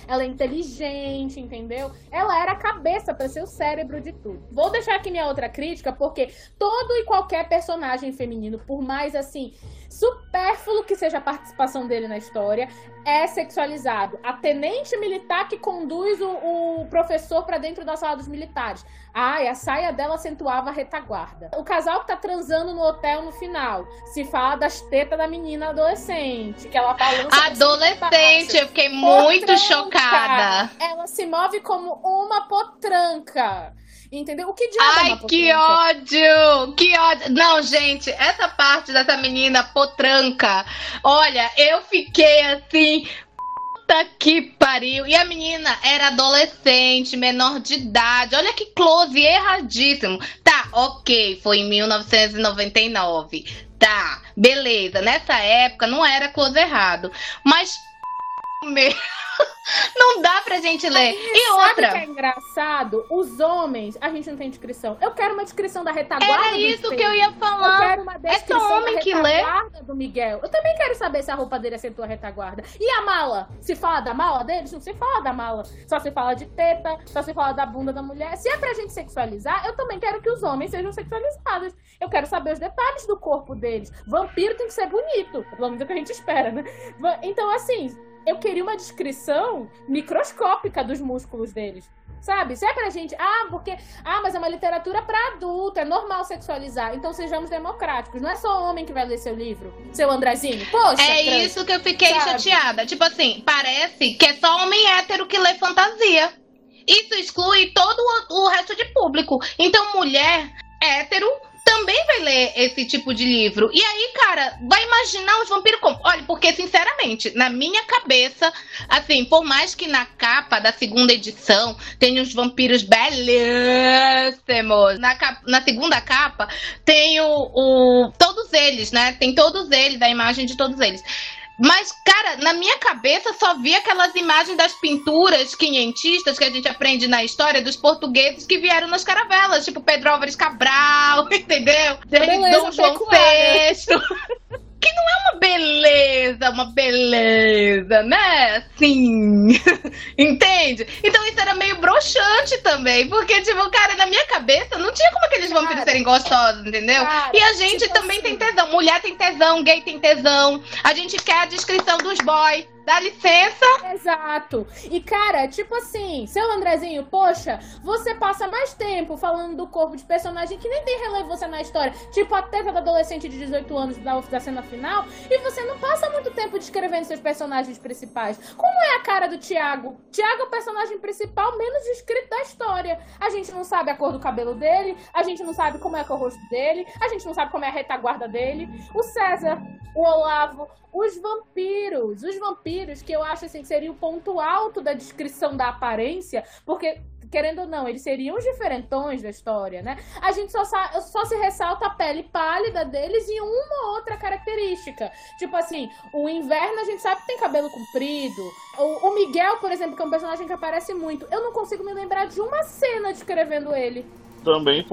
ela 0.06 0.22
é 0.22 0.26
inteligente, 0.26 1.38
entendeu? 1.38 1.90
Ela 2.10 2.40
era 2.40 2.52
a 2.52 2.56
cabeça 2.56 3.14
para 3.14 3.28
ser 3.28 3.42
o 3.42 3.46
cérebro 3.46 4.00
de 4.00 4.12
tudo. 4.12 4.42
Vou 4.50 4.70
deixar 4.70 4.96
aqui 4.96 5.10
minha 5.10 5.26
outra 5.26 5.48
crítica, 5.48 5.92
porque 5.92 6.32
todo 6.58 6.92
e 6.96 7.04
qualquer 7.04 7.48
personagem 7.48 8.12
feminino, 8.12 8.58
por 8.58 8.80
mais 8.80 9.14
assim 9.14 9.52
supérfluo 9.90 10.84
que 10.84 10.94
seja 10.94 11.18
a 11.18 11.20
participação 11.20 11.86
dele 11.86 12.06
na 12.06 12.16
história, 12.16 12.68
é 13.04 13.26
sexualizado. 13.26 14.18
A 14.22 14.34
tenente 14.34 14.96
militar 14.98 15.48
que 15.48 15.58
conduz 15.58 16.20
o, 16.20 16.30
o 16.30 16.86
professor 16.88 17.44
para 17.44 17.58
dentro 17.58 17.84
da 17.84 17.96
sala 17.96 18.16
dos 18.16 18.28
militares. 18.28 18.86
Ai, 19.12 19.48
a 19.48 19.54
saia 19.54 19.92
dela 19.92 20.14
acentuava 20.14 20.70
a 20.70 20.72
retaguarda. 20.72 21.50
O 21.56 21.64
casal 21.64 22.00
que 22.00 22.06
tá 22.06 22.16
transando 22.16 22.72
no 22.72 22.80
hotel 22.80 23.22
no 23.22 23.32
final. 23.32 23.86
Se 24.12 24.24
fala 24.24 24.56
das 24.56 24.80
tetas 24.82 25.18
da 25.18 25.26
menina 25.26 25.70
adolescente, 25.70 26.68
que 26.68 26.78
ela 26.78 26.94
balança. 26.94 27.46
Adolescente, 27.46 28.56
eu 28.56 28.68
fiquei 28.68 28.88
muito 28.88 29.40
potranca. 29.40 29.58
chocada. 29.58 30.70
Ela 30.78 31.06
se 31.08 31.26
move 31.26 31.60
como 31.60 31.94
uma 31.94 32.42
potranca. 32.46 33.74
Entendeu? 34.12 34.48
O 34.48 34.54
que 34.54 34.68
diabo 34.68 34.98
é 34.98 35.02
Ai, 35.02 35.12
é 35.12 35.16
que 35.28 35.52
ódio! 35.52 36.74
Que 36.76 36.98
ódio! 36.98 37.30
Não, 37.30 37.62
gente, 37.62 38.10
essa 38.10 38.48
parte 38.48 38.92
dessa 38.92 39.16
menina 39.16 39.62
potranca, 39.62 40.66
olha, 41.04 41.48
eu 41.56 41.80
fiquei 41.82 42.40
assim, 42.42 43.06
Puta 43.90 44.04
que 44.20 44.42
pariu. 44.42 45.04
E 45.04 45.16
a 45.16 45.24
menina 45.24 45.76
era 45.82 46.06
adolescente, 46.08 47.16
menor 47.16 47.58
de 47.58 47.74
idade. 47.74 48.36
Olha 48.36 48.52
que 48.52 48.66
close 48.66 49.20
erradíssimo. 49.20 50.16
Tá, 50.44 50.68
ok, 50.72 51.40
foi 51.42 51.58
em 51.58 51.68
1999. 51.68 53.44
Tá, 53.76 54.22
beleza. 54.36 55.02
Nessa 55.02 55.34
época 55.38 55.88
não 55.88 56.06
era 56.06 56.28
close 56.28 56.56
errado. 56.56 57.10
Mas. 57.44 57.74
Meu. 58.62 58.92
Não 59.96 60.20
dá 60.20 60.42
pra 60.42 60.60
gente 60.60 60.88
ler. 60.88 61.10
Aí, 61.10 61.32
e 61.34 61.50
outra. 61.52 61.92
que 61.92 61.98
é 61.98 62.04
engraçado? 62.04 63.06
Os 63.10 63.40
homens, 63.40 63.96
a 64.00 64.10
gente 64.10 64.28
não 64.28 64.36
tem 64.36 64.50
descrição. 64.50 64.98
Eu 65.00 65.12
quero 65.12 65.34
uma 65.34 65.44
descrição 65.44 65.84
da 65.84 65.92
retaguarda. 65.92 66.48
Era 66.48 66.56
isso 66.56 66.90
que 66.90 67.02
eu 67.02 67.14
ia 67.14 67.32
falar. 67.32 67.74
Eu 67.74 67.88
quero 67.88 68.02
uma 68.02 68.18
descrição 68.18 68.70
é 68.70 68.74
homem 68.76 68.94
da 68.96 69.00
que 69.00 69.14
lê. 69.14 69.42
do 69.82 69.94
Miguel. 69.94 70.40
Eu 70.42 70.48
também 70.48 70.74
quero 70.76 70.94
saber 70.94 71.22
se 71.22 71.30
a 71.30 71.34
roupa 71.34 71.58
dele 71.58 71.76
acentua 71.76 72.04
a 72.04 72.08
retaguarda. 72.08 72.64
E 72.78 72.90
a 72.90 73.02
mala? 73.02 73.48
Se 73.60 73.76
fala 73.76 74.00
da 74.00 74.12
mala 74.12 74.42
deles? 74.42 74.72
Não 74.72 74.80
se 74.80 74.92
fala 74.94 75.20
da 75.22 75.32
mala. 75.32 75.62
Só 75.86 75.98
se 76.00 76.10
fala 76.10 76.34
de 76.34 76.46
teta, 76.46 76.98
só 77.06 77.22
se 77.22 77.32
fala 77.32 77.52
da 77.52 77.64
bunda 77.64 77.92
da 77.92 78.02
mulher. 78.02 78.36
Se 78.36 78.48
é 78.48 78.56
pra 78.56 78.74
gente 78.74 78.92
sexualizar, 78.92 79.64
eu 79.66 79.74
também 79.74 80.00
quero 80.00 80.20
que 80.20 80.30
os 80.30 80.42
homens 80.42 80.72
sejam 80.72 80.92
sexualizados. 80.92 81.74
Eu 82.00 82.08
quero 82.08 82.26
saber 82.26 82.52
os 82.52 82.58
detalhes 82.58 83.06
do 83.06 83.16
corpo 83.16 83.54
deles. 83.54 83.92
Vampiro 84.06 84.56
tem 84.56 84.66
que 84.66 84.74
ser 84.74 84.86
bonito. 84.86 85.44
Pelo 85.56 85.68
menos 85.68 85.80
é 85.80 85.84
o 85.84 85.86
que 85.86 85.92
a 85.92 85.96
gente 85.96 86.12
espera, 86.12 86.50
né? 86.50 86.64
Então, 87.22 87.50
assim, 87.54 87.96
eu 88.26 88.38
queria 88.38 88.62
uma 88.62 88.76
descrição 88.76 89.70
microscópica 89.88 90.84
dos 90.84 91.00
músculos 91.00 91.52
deles. 91.52 91.88
Sabe? 92.20 92.54
Se 92.54 92.66
é 92.66 92.74
pra 92.74 92.90
gente, 92.90 93.14
ah, 93.18 93.46
porque. 93.48 93.74
Ah, 94.04 94.20
mas 94.22 94.34
é 94.34 94.38
uma 94.38 94.48
literatura 94.48 95.00
pra 95.00 95.18
adulto, 95.28 95.80
é 95.80 95.86
normal 95.86 96.22
sexualizar. 96.24 96.94
Então 96.94 97.14
sejamos 97.14 97.48
democráticos. 97.48 98.20
Não 98.20 98.28
é 98.28 98.36
só 98.36 98.62
homem 98.64 98.84
que 98.84 98.92
vai 98.92 99.06
ler 99.06 99.16
seu 99.16 99.34
livro, 99.34 99.72
seu 99.92 100.10
Andrezinho. 100.10 100.66
Poxa. 100.70 101.02
É 101.02 101.24
trans, 101.24 101.44
isso 101.44 101.64
que 101.64 101.72
eu 101.72 101.80
fiquei 101.80 102.08
sabe? 102.08 102.24
chateada. 102.24 102.84
Tipo 102.84 103.04
assim, 103.04 103.42
parece 103.44 104.14
que 104.14 104.26
é 104.26 104.34
só 104.34 104.62
homem 104.62 104.86
hétero 104.98 105.26
que 105.26 105.38
lê 105.38 105.54
fantasia. 105.54 106.30
Isso 106.86 107.14
exclui 107.14 107.72
todo 107.72 107.98
o, 107.98 108.42
o 108.42 108.48
resto 108.48 108.76
de 108.76 108.84
público. 108.86 109.38
Então, 109.58 109.94
mulher 109.94 110.50
hétero 110.82 111.26
também 111.64 112.04
vai 112.06 112.20
ler 112.20 112.52
esse 112.56 112.84
tipo 112.84 113.14
de 113.14 113.24
livro. 113.24 113.70
E 113.72 113.82
aí, 113.82 114.12
cara, 114.14 114.58
vai 114.62 114.84
imaginar 114.84 115.40
os 115.42 115.48
vampiros 115.48 115.80
como. 115.80 115.98
Olha, 116.04 116.22
porque, 116.24 116.52
sinceramente, 116.52 117.30
na 117.34 117.48
minha 117.50 117.82
cabeça, 117.84 118.52
assim, 118.88 119.24
por 119.24 119.44
mais 119.44 119.74
que 119.74 119.86
na 119.86 120.04
capa 120.04 120.58
da 120.58 120.72
segunda 120.72 121.12
edição 121.12 121.76
tenha 121.98 122.22
os 122.22 122.32
vampiros 122.32 122.82
belíssimos, 122.82 123.38
na, 124.98 125.16
na 125.46 125.62
segunda 125.62 126.00
capa 126.00 126.48
tem 126.84 127.20
o, 127.20 127.50
o. 127.54 128.12
Todos 128.18 128.52
eles, 128.52 128.92
né? 128.92 129.12
Tem 129.12 129.34
todos 129.34 129.70
eles, 129.70 130.00
a 130.02 130.08
imagem 130.08 130.46
de 130.46 130.56
todos 130.56 130.80
eles. 130.80 131.02
Mas, 131.60 131.92
cara, 132.04 132.36
na 132.38 132.54
minha 132.54 132.78
cabeça 132.78 133.34
só 133.34 133.54
vi 133.58 133.74
aquelas 133.74 134.14
imagens 134.14 134.56
das 134.56 134.72
pinturas 134.80 135.54
quinhentistas 135.54 136.38
que 136.38 136.44
a 136.44 136.50
gente 136.50 136.66
aprende 136.66 137.06
na 137.06 137.22
história 137.22 137.60
dos 137.60 137.76
portugueses 137.76 138.46
que 138.46 138.58
vieram 138.58 138.88
nas 138.88 139.04
caravelas, 139.04 139.66
tipo 139.66 139.82
Pedro 139.82 140.10
Álvares 140.10 140.34
Cabral, 140.34 141.28
entendeu? 141.30 141.98
Dom 142.50 142.72
João 142.72 142.94
VI. 142.94 144.60
Que 144.80 144.92
não 144.94 145.02
é 145.02 145.30
uma 145.30 145.38
beleza, 145.38 146.50
uma 146.50 146.64
beleza, 146.66 148.02
né? 148.02 148.56
Assim. 148.56 149.48
Entende? 150.16 150.86
Então 151.04 151.24
isso 151.26 151.40
era 151.40 151.54
meio 151.54 151.76
broxante 151.76 152.58
também. 152.62 153.08
Porque, 153.08 153.40
tipo, 153.42 153.70
cara, 153.70 153.94
na 153.96 154.06
minha 154.06 154.24
cabeça 154.26 154.78
não 154.78 154.92
tinha 154.92 155.10
como 155.12 155.24
aqueles 155.26 155.50
vampiros 155.50 155.74
cara, 155.74 155.84
serem 155.84 156.02
gostosos, 156.02 156.66
entendeu? 156.66 157.04
Cara, 157.04 157.30
e 157.34 157.40
a 157.40 157.52
gente 157.54 157.78
tipo 157.78 157.94
também 157.94 158.18
assim... 158.18 158.36
tem 158.36 158.36
tesão. 158.36 158.70
Mulher 158.70 159.00
tem 159.02 159.14
tesão, 159.14 159.62
gay 159.62 159.82
tem 159.82 159.98
tesão. 159.98 160.62
A 160.82 160.94
gente 160.94 161.16
quer 161.18 161.42
a 161.42 161.46
descrição 161.46 161.98
dos 161.98 162.18
boys. 162.20 162.66
Dá 162.84 163.00
licença? 163.00 163.66
Exato. 163.92 164.66
E, 164.90 165.00
cara, 165.00 165.48
tipo 165.48 165.74
assim, 165.74 166.26
seu 166.26 166.50
Andrezinho, 166.52 167.04
poxa, 167.06 167.58
você 167.82 168.14
passa 168.14 168.48
mais 168.48 168.74
tempo 168.74 169.16
falando 169.16 169.56
do 169.56 169.66
corpo 169.66 169.96
de 169.96 170.04
personagem 170.04 170.58
que 170.58 170.68
nem 170.68 170.84
tem 170.84 170.98
relevância 170.98 171.46
na 171.46 171.60
história, 171.60 171.92
tipo 172.12 172.34
a 172.34 172.42
teta 172.42 172.72
da 172.72 172.80
adolescente 172.80 173.28
de 173.28 173.38
18 173.38 173.76
anos 173.76 173.98
da, 173.98 174.18
da 174.20 174.40
cena 174.40 174.62
final, 174.62 175.04
e 175.30 175.38
você 175.38 175.62
não 175.64 175.78
passa 175.78 176.10
muito 176.10 176.30
tempo 176.30 176.58
descrevendo 176.58 177.04
seus 177.04 177.20
personagens 177.20 177.78
principais. 177.78 178.38
Como 178.54 178.82
é 178.84 178.96
a 178.96 179.00
cara 179.00 179.26
do 179.26 179.38
Tiago? 179.38 180.00
Tiago 180.10 180.42
é 180.42 180.44
o 180.44 180.50
personagem 180.50 180.98
principal 180.98 181.56
menos 181.56 181.82
descrito 181.84 182.30
da 182.30 182.42
história. 182.42 183.00
A 183.18 183.30
gente 183.30 183.52
não 183.52 183.64
sabe 183.64 183.90
a 183.90 183.96
cor 183.96 184.12
do 184.12 184.20
cabelo 184.20 184.54
dele, 184.54 184.96
a 185.12 185.22
gente 185.22 185.42
não 185.42 185.52
sabe 185.52 185.78
como 185.78 185.96
é, 185.96 186.00
é 186.00 186.12
o 186.12 186.16
rosto 186.16 186.40
dele, 186.48 186.86
a 187.00 187.08
gente 187.08 187.26
não 187.26 187.34
sabe 187.34 187.50
como 187.50 187.64
é 187.64 187.68
a 187.68 187.72
retaguarda 187.72 188.26
dele. 188.26 188.68
O 188.94 189.02
César, 189.02 189.60
o 189.94 190.02
Olavo, 190.02 190.68
os 190.92 191.16
vampiros. 191.18 192.22
Os 192.22 192.38
vampiros, 192.38 192.69
que 193.04 193.12
eu 193.12 193.22
acho 193.22 193.44
assim, 193.44 193.62
que 193.62 193.68
seria 193.68 193.90
o 193.90 193.94
ponto 193.94 194.40
alto 194.40 194.80
da 194.80 194.92
descrição 194.92 195.56
da 195.56 195.68
aparência, 195.68 196.44
porque 196.64 197.00
querendo 197.30 197.60
ou 197.60 197.66
não, 197.66 197.88
eles 197.88 198.02
seriam 198.02 198.36
os 198.36 198.44
diferentões 198.44 199.22
da 199.22 199.30
história, 199.30 199.82
né? 199.82 199.96
A 200.20 200.32
gente 200.32 200.50
só, 200.50 200.64
só 200.64 201.24
se 201.24 201.36
ressalta 201.36 201.86
a 201.86 201.90
pele 201.90 202.24
pálida 202.24 202.84
deles 202.84 203.28
e 203.28 203.40
uma 203.40 203.92
outra 203.92 204.16
característica. 204.16 205.10
Tipo 205.38 205.56
assim, 205.56 205.88
o 206.12 206.28
inverno 206.28 206.80
a 206.80 206.84
gente 206.84 207.00
sabe 207.00 207.20
que 207.20 207.28
tem 207.28 207.38
cabelo 207.38 207.70
comprido. 207.70 208.42
O, 208.78 209.08
o 209.08 209.14
Miguel, 209.14 209.58
por 209.58 209.70
exemplo, 209.70 209.96
que 209.96 210.02
é 210.02 210.04
um 210.04 210.10
personagem 210.10 210.46
que 210.46 210.52
aparece 210.52 210.92
muito, 210.92 211.26
eu 211.30 211.42
não 211.42 211.52
consigo 211.52 211.84
me 211.84 211.92
lembrar 211.92 212.26
de 212.26 212.40
uma 212.40 212.62
cena 212.64 213.12
descrevendo 213.12 213.74
ele. 213.74 214.04
Também 214.40 214.84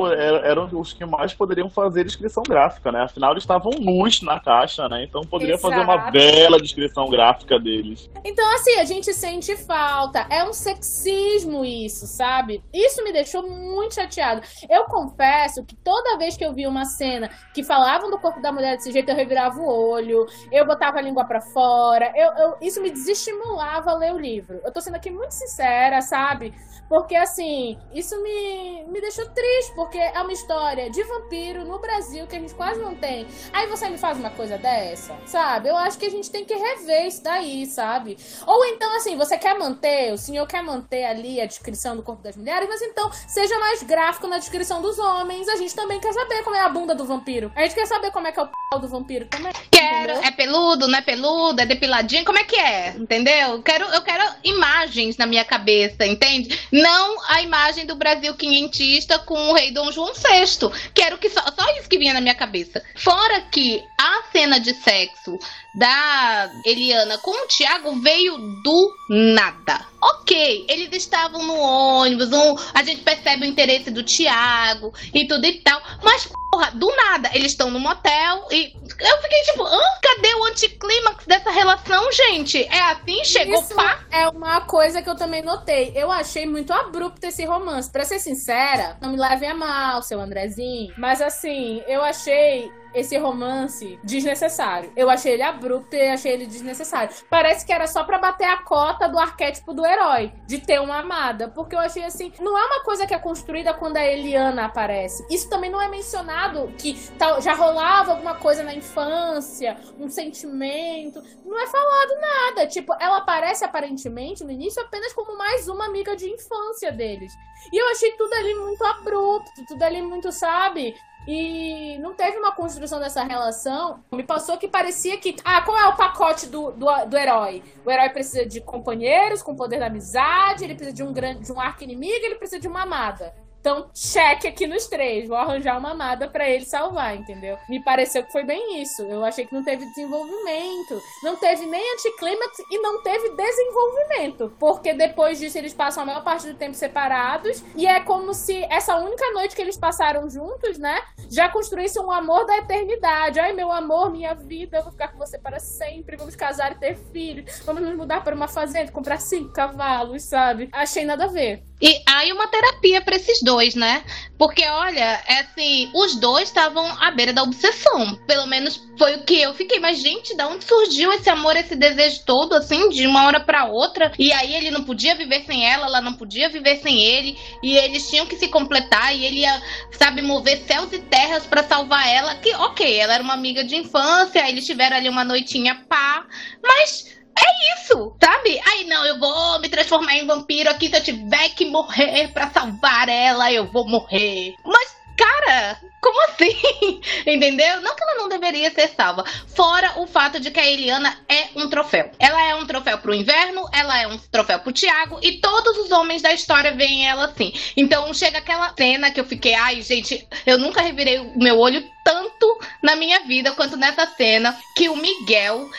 eram 0.44 0.70
os 0.74 0.94
que 0.94 1.06
mais 1.06 1.34
poderiam 1.34 1.70
fazer 1.70 2.04
descrição 2.04 2.44
gráfica, 2.44 2.92
né? 2.92 3.04
Afinal, 3.04 3.32
eles 3.32 3.44
estavam 3.44 3.72
nus 3.80 4.22
na 4.22 4.40
caixa, 4.40 4.88
né? 4.88 5.04
Então 5.04 5.22
poderia 5.22 5.56
Exato. 5.56 5.74
fazer 5.74 5.84
uma 5.84 6.12
bela 6.12 6.60
descrição 6.60 7.10
gráfica 7.10 7.60
deles. 7.60 8.10
Então, 8.24 8.46
assim, 8.56 8.76
a 8.80 8.86
gente 8.86 9.14
sente 9.14 9.56
falta. 9.56 10.26
É 10.30 10.44
um 10.44 10.54
sexismo 10.54 11.64
isso, 11.64 12.06
sabe? 12.06 12.64
Isso 12.74 13.04
me 13.04 13.12
deixou 13.12 13.48
muito 13.48 13.96
chateado. 13.96 14.42
Eu 14.70 14.86
confesso 14.86 15.64
que 15.66 15.76
toda 15.76 16.18
vez 16.18 16.36
que 16.36 16.46
eu 16.46 16.54
vi 16.54 16.68
uma 16.68 16.86
cena 16.86 17.30
que 17.54 17.64
falavam 17.64 18.10
do 18.10 18.20
corpo 18.20 18.42
da 18.42 18.52
mulher 18.52 18.76
desse 18.76 18.92
jeito, 18.92 19.10
eu 19.10 19.16
revirava 19.16 19.60
o 19.60 19.68
olho, 19.68 20.26
eu 20.52 20.66
botava 20.66 21.00
a 21.00 21.02
língua 21.02 21.26
para 21.26 21.42
fora. 21.42 22.12
Eu, 22.16 22.32
eu, 22.34 22.58
isso 22.62 22.82
me 22.82 22.90
desestimulava 22.90 23.92
a 23.92 23.98
ler 23.98 24.14
o 24.14 24.20
livro. 24.20 24.62
Eu 24.64 24.72
tô 24.72 24.82
sendo 24.82 24.96
aqui 24.96 25.10
muito 25.10 25.32
sincera, 25.32 26.02
sabe? 26.02 26.54
Porque, 26.90 27.16
assim, 27.16 27.78
isso 27.94 28.22
me, 28.24 28.86
me 28.88 29.02
deixou 29.02 29.26
triste, 29.38 29.72
porque 29.76 30.00
é 30.00 30.20
uma 30.20 30.34
história 30.34 30.90
de 30.90 31.04
vampiro 31.04 31.64
no 31.64 31.78
Brasil 31.78 32.26
que 32.26 32.36
a 32.36 32.40
gente 32.40 32.56
quase 32.56 32.82
não 32.82 32.96
tem. 32.96 33.28
Aí 33.54 33.68
você 33.68 33.88
me 33.88 33.98
faz 33.98 34.18
uma 34.18 34.32
coisa 34.32 34.58
dessa, 34.58 35.16
sabe? 35.28 35.70
Eu 35.70 35.78
acho 35.78 36.00
que 36.00 36.08
a 36.08 36.10
gente 36.10 36.32
tem 36.32 36.44
que 36.44 36.56
rever 36.56 37.06
isso 37.06 37.22
daí, 37.22 37.68
sabe? 37.68 38.18
Ou 38.48 38.66
então, 38.66 38.96
assim, 38.96 39.16
você 39.16 39.38
quer 39.38 39.56
manter, 39.56 40.12
o 40.12 40.18
senhor 40.18 40.48
quer 40.48 40.64
manter 40.64 41.06
ali 41.06 41.40
a 41.40 41.46
descrição 41.46 41.96
do 41.96 42.02
corpo 42.02 42.24
das 42.24 42.36
mulheres, 42.36 42.68
mas 42.68 42.82
então 42.82 43.12
seja 43.28 43.60
mais 43.60 43.84
gráfico 43.84 44.26
na 44.26 44.40
descrição 44.40 44.82
dos 44.82 44.98
homens. 44.98 45.48
A 45.50 45.56
gente 45.56 45.76
também 45.76 46.00
quer 46.00 46.14
saber 46.14 46.42
como 46.44 46.56
é 46.56 46.62
a 46.62 46.70
bunda 46.70 46.96
do 46.96 47.06
vampiro. 47.06 47.52
A 47.56 47.62
gente 47.62 47.76
quer 47.76 47.86
saber 47.86 48.10
como 48.10 48.26
é 48.26 48.32
que 48.32 48.40
é 48.40 48.44
o 48.44 48.48
p 48.48 48.80
do 48.82 48.88
vampiro 48.88 49.28
também. 49.28 49.54
Quero, 49.72 50.14
entendeu? 50.14 50.24
é 50.24 50.32
peludo, 50.32 50.88
não 50.88 50.98
é 50.98 51.02
peludo, 51.02 51.62
é 51.62 51.66
depiladinho, 51.66 52.26
como 52.26 52.40
é 52.40 52.44
que 52.44 52.56
é? 52.56 52.90
Entendeu? 52.98 53.50
Eu 53.50 53.62
quero, 53.62 53.86
eu 53.86 54.02
quero 54.02 54.24
imagens 54.44 55.16
na 55.16 55.28
minha 55.28 55.46
cabeça, 55.46 56.08
entende? 56.08 56.60
Não 56.72 57.18
a 57.30 57.42
imagem 57.44 57.86
do 57.86 57.96
Brasil 57.96 58.34
quinhentista 58.34 59.20
com 59.28 59.50
o 59.50 59.54
rei 59.54 59.72
Dom 59.72 59.92
João 59.92 60.14
VI, 60.14 60.72
que 60.94 61.02
era 61.02 61.14
o 61.14 61.18
que 61.18 61.30
só, 61.30 61.42
só 61.42 61.70
isso 61.78 61.90
que 61.90 61.98
vinha 61.98 62.14
na 62.14 62.22
minha 62.22 62.34
cabeça. 62.34 62.82
Fora 62.96 63.42
que 63.42 63.84
a 63.98 64.24
cena 64.32 64.58
de 64.58 64.74
sexo 64.74 65.38
da 65.78 66.50
Eliana 66.66 67.20
com 67.20 67.32
o 67.32 67.48
Thiago 67.48 67.94
veio 68.02 68.38
do 68.64 68.96
nada. 69.10 69.86
Ok, 70.02 70.66
eles 70.68 70.90
estavam 70.92 71.44
no 71.44 71.56
ônibus, 71.56 72.32
um, 72.32 72.56
a 72.74 72.84
gente 72.84 73.02
percebe 73.02 73.44
o 73.44 73.50
interesse 73.50 73.92
do 73.92 74.04
Thiago 74.04 74.94
e 75.14 75.28
tudo 75.28 75.46
e 75.46 75.54
tal, 75.62 75.82
mas 76.04 76.30
porra, 76.52 76.72
do 76.72 76.88
nada, 76.96 77.30
eles 77.34 77.52
estão 77.52 77.70
no 77.70 77.80
motel 77.80 78.48
e 78.52 78.74
eu 79.00 79.22
fiquei 79.22 79.42
tipo, 79.44 79.64
ah, 79.64 80.00
cadê 80.02 80.34
o 80.36 80.46
anticlímax 80.46 81.26
dessa 81.26 81.52
relação, 81.52 82.12
gente? 82.12 82.64
É 82.64 82.80
assim, 82.80 83.24
chegou 83.24 83.62
Isso 83.62 83.76
pá? 83.76 84.00
É 84.12 84.28
uma 84.30 84.62
coisa 84.62 85.02
que 85.02 85.10
eu 85.10 85.16
também 85.16 85.44
notei. 85.44 85.92
Eu 85.96 86.12
achei 86.12 86.46
muito 86.46 86.74
abrupto 86.74 87.26
esse 87.26 87.46
romance. 87.46 87.92
Pra 87.92 88.06
ser 88.06 88.20
sincera, 88.20 88.98
não 89.02 89.12
me 89.12 89.18
levem 89.18 89.50
a 89.50 89.54
mal, 89.54 90.02
seu 90.02 90.20
Andrezinho, 90.20 90.94
mas 90.98 91.22
assim, 91.22 91.84
eu 91.88 92.04
achei 92.04 92.72
esse 92.94 93.18
romance 93.18 94.00
desnecessário. 94.04 94.92
Eu 94.96 95.10
achei 95.10 95.34
ele 95.34 95.44
abrupto 95.44 95.96
e 95.96 96.10
achei 96.10 96.32
ele 96.32 96.46
desnecessário. 96.46 97.14
Parece 97.30 97.66
que 97.66 97.74
era 97.74 97.88
só 97.88 98.04
para 98.04 98.18
bater 98.18 98.46
a 98.46 98.58
cota 98.58 99.08
do 99.08 99.20
arquétipo 99.20 99.74
do 99.74 99.86
herói, 99.86 100.34
de 100.46 100.60
ter 100.60 100.80
uma 100.80 101.00
amada. 101.00 101.50
Porque 101.50 101.76
eu 101.76 101.80
achei 101.80 102.04
assim, 102.04 102.32
não 102.40 102.58
é 102.58 102.66
uma 102.66 102.84
coisa 102.84 103.06
que 103.06 103.14
é 103.14 103.20
construída 103.20 103.74
quando 103.74 103.98
a 103.98 104.06
Eliana 104.06 104.66
aparece. 104.66 105.26
Isso 105.30 105.50
também 105.50 105.70
não 105.70 105.82
é 105.82 105.88
mencionado 105.88 106.72
que 106.78 106.98
já 107.42 107.54
rolava 107.54 108.12
alguma 108.12 108.36
coisa 108.36 108.64
na 108.64 108.74
infância, 108.74 109.78
um 110.00 110.10
sentimento. 110.10 111.22
Não 111.46 111.60
é 111.60 111.68
falado 111.68 112.20
nada. 112.20 112.68
Tipo, 112.68 112.94
ela 113.00 113.18
aparece 113.18 113.64
aparentemente 113.64 114.44
no 114.44 114.52
início 114.52 114.82
apenas 114.82 115.14
como 115.14 115.38
mais 115.38 115.68
uma 115.68 115.86
amiga 115.86 116.16
de 116.16 116.30
infância 116.30 116.92
deles. 116.92 117.34
E 117.72 117.82
eu 117.82 117.90
achei 117.90 118.12
tudo 118.12 118.34
ali 118.34 118.56
muito 118.56 118.84
abrupto, 118.84 119.66
tudo 119.68 119.84
ali 119.84 120.02
muito, 120.02 120.32
sabe? 120.32 120.96
E 121.28 121.98
não 121.98 122.14
teve 122.14 122.38
uma 122.38 122.54
construção 122.54 123.02
dessa 123.02 123.22
relação. 123.24 124.02
Me 124.14 124.24
passou 124.24 124.58
que 124.58 124.68
parecia 124.68 125.18
que. 125.18 125.36
Ah, 125.44 125.62
qual 125.62 125.78
é 125.78 125.88
o 125.88 125.96
pacote 125.98 126.48
do, 126.48 126.72
do, 126.72 126.88
do 127.06 127.18
herói? 127.18 127.62
O 127.86 127.92
herói 127.92 128.10
precisa 128.10 128.46
de 128.46 128.62
companheiros 128.62 129.44
com 129.44 129.54
poder 129.54 129.80
da 129.80 129.88
amizade, 129.88 130.64
ele 130.64 130.74
precisa 130.74 130.96
de 130.96 131.04
um 131.04 131.12
grande 131.12 131.44
de 131.44 131.52
um 131.52 131.60
arco 131.60 131.84
inimigo, 131.84 132.26
ele 132.26 132.36
precisa 132.36 132.62
de 132.62 132.68
uma 132.68 132.84
amada. 132.84 133.34
Então, 133.60 133.90
cheque 133.94 134.48
aqui 134.48 134.66
nos 134.68 134.88
três. 134.88 135.28
Vou 135.28 135.38
arranjar 135.38 135.78
uma 135.78 135.92
amada 135.92 136.28
para 136.28 136.50
ele 136.50 136.66
salvar, 136.66 137.16
entendeu? 137.16 137.58
Me 137.68 137.84
pareceu 137.84 138.24
que 138.24 138.32
foi 138.32 138.44
bem 138.44 138.82
isso. 138.82 139.02
Eu 139.04 139.26
achei 139.26 139.46
que 139.46 139.54
não 139.54 139.64
teve 139.64 139.86
desenvolvimento. 139.86 141.02
Não 141.24 141.36
teve 141.36 141.66
nem 141.66 141.94
anticlímax 141.94 142.60
e 142.72 142.80
não 142.80 143.02
teve 143.04 143.30
desenvolvimento. 143.30 144.54
Porque 144.60 144.94
depois 144.94 145.40
disso 145.40 145.58
eles 145.58 145.74
passam 145.74 146.04
a 146.04 146.06
maior 146.06 146.24
parte 146.24 146.48
do 146.48 146.54
tempo 146.54 146.76
separados. 146.76 147.64
E 147.76 147.86
é 147.86 148.00
como 148.00 148.34
se 148.34 148.64
essa 148.70 148.96
única 148.96 149.32
noite 149.32 149.56
que 149.56 149.62
eles 149.62 149.78
passaram 149.78 150.30
juntos, 150.30 150.78
né? 150.78 151.02
Já 151.30 151.50
construísse 151.50 152.00
um 152.00 152.12
amor 152.12 152.46
da 152.46 152.58
eternidade. 152.58 153.40
Ai, 153.40 153.54
meu 153.54 153.72
amor, 153.72 154.12
minha 154.12 154.34
vida, 154.34 154.78
eu 154.78 154.84
vou 154.84 154.92
ficar 154.92 155.10
com 155.10 155.18
você 155.18 155.38
para 155.38 155.60
sempre. 155.60 156.16
Vamos 156.16 156.36
casar 156.36 156.72
e 156.72 156.76
ter 156.76 156.96
filhos. 157.12 157.60
Vamos 157.66 157.82
nos 157.82 157.96
mudar 157.96 158.24
para 158.24 158.36
uma 158.36 158.48
fazenda, 158.48 158.92
comprar 158.92 159.20
cinco 159.20 159.52
cavalos, 159.52 160.24
sabe? 160.24 160.70
Achei 160.72 161.04
nada 161.04 161.26
a 161.26 161.28
ver. 161.28 161.64
E 161.80 162.02
aí 162.08 162.32
uma 162.32 162.48
terapia 162.48 163.02
para 163.02 163.16
esses 163.16 163.42
dois, 163.48 163.76
né? 163.76 164.04
Porque 164.38 164.64
olha, 164.68 165.24
é 165.26 165.40
assim, 165.40 165.90
os 165.96 166.18
dois 166.18 166.50
estavam 166.50 166.86
à 167.02 167.10
beira 167.12 167.32
da 167.32 167.44
obsessão. 167.44 168.14
Pelo 168.28 168.46
menos 168.46 168.84
foi 168.98 169.16
o 169.16 169.24
que 169.24 169.42
eu 169.42 169.54
fiquei. 169.54 169.80
Mas 169.80 170.00
gente, 170.00 170.36
da 170.36 170.48
onde 170.48 170.66
surgiu 170.66 171.14
esse 171.14 171.30
amor, 171.30 171.56
esse 171.56 171.76
desejo 171.76 172.24
todo, 172.26 172.54
assim, 172.54 172.90
de 172.90 173.08
uma 173.08 173.26
hora 173.26 173.40
para 173.40 173.66
outra? 173.66 174.12
E 174.20 174.34
aí 174.34 174.54
ele 174.54 174.70
não 174.70 174.84
podia 174.84 175.16
viver 175.16 175.46
sem 175.46 175.66
ela, 175.66 175.86
ela 175.86 176.02
não 176.02 176.14
podia 176.14 176.50
viver 176.50 176.76
sem 176.82 177.02
ele. 177.02 177.38
E 177.64 177.78
eles 177.78 178.10
tinham 178.10 178.26
que 178.26 178.36
se 178.36 178.50
completar. 178.50 179.16
E 179.16 179.26
ele 179.26 179.40
ia, 179.40 179.62
sabe, 179.92 180.22
mover 180.22 180.58
céus 180.68 180.92
e 180.92 181.00
terras 181.00 181.46
para 181.46 181.64
salvar 181.64 182.06
ela. 182.08 182.36
Que 182.36 182.54
ok, 182.56 183.00
ela 183.00 183.14
era 183.14 183.24
uma 183.24 183.34
amiga 183.34 183.64
de 183.64 183.78
infância. 183.78 184.48
Eles 184.48 184.66
tiveram 184.66 184.98
ali 184.98 185.08
uma 185.08 185.24
noitinha 185.24 185.86
pá. 185.88 186.28
Mas 186.62 187.17
é 187.38 187.76
isso, 187.76 188.16
sabe? 188.22 188.60
Aí 188.66 188.86
não, 188.86 189.06
eu 189.06 189.20
vou 189.20 189.60
me 189.60 189.70
transformar 189.70 190.16
em 190.16 190.26
vampiro 190.26 190.70
aqui. 190.70 190.90
Se 190.90 190.98
eu 190.98 191.04
tiver 191.04 191.50
que 191.50 191.66
morrer 191.66 192.30
para 192.30 192.50
salvar 192.50 193.08
ela, 193.10 193.52
eu 193.52 193.66
vou 193.66 193.88
morrer. 193.88 194.56
Mas, 194.66 194.97
cara, 195.18 195.80
como 196.00 196.24
assim? 196.26 197.02
Entendeu? 197.26 197.82
Não 197.82 197.96
que 197.96 198.04
ela 198.04 198.16
não 198.16 198.30
deveria 198.30 198.72
ser 198.72 198.90
salva. 198.90 199.24
Fora 199.56 200.00
o 200.00 200.08
fato 200.08 200.40
de 200.40 200.52
que 200.52 200.60
a 200.60 200.66
Eliana 200.66 201.18
é 201.28 201.50
um 201.56 201.70
troféu. 201.70 202.12
Ela 202.20 202.42
é 202.50 202.56
um 202.56 202.66
troféu 202.66 202.98
pro 203.00 203.14
inverno, 203.14 203.68
ela 203.74 204.00
é 204.00 204.08
um 204.08 204.18
troféu 204.18 204.60
pro 204.60 204.72
Tiago, 204.72 205.20
e 205.22 205.40
todos 205.40 205.78
os 205.78 205.92
homens 205.92 206.22
da 206.22 206.32
história 206.32 206.72
veem 206.72 207.08
ela 207.08 207.26
assim. 207.26 207.52
Então 207.76 208.14
chega 208.14 208.38
aquela 208.38 208.74
cena 208.78 209.12
que 209.12 209.20
eu 209.20 209.26
fiquei, 209.26 209.54
ai, 209.54 209.82
gente, 209.82 210.26
eu 210.46 210.58
nunca 210.58 210.82
revirei 210.82 211.20
o 211.20 211.38
meu 211.38 211.58
olho 211.60 211.84
tanto 212.04 212.60
na 212.82 212.96
minha 212.96 213.22
vida 213.26 213.52
quanto 213.52 213.76
nessa 213.76 214.06
cena 214.06 214.58
que 214.76 214.88
o 214.88 214.96
Miguel 214.96 215.70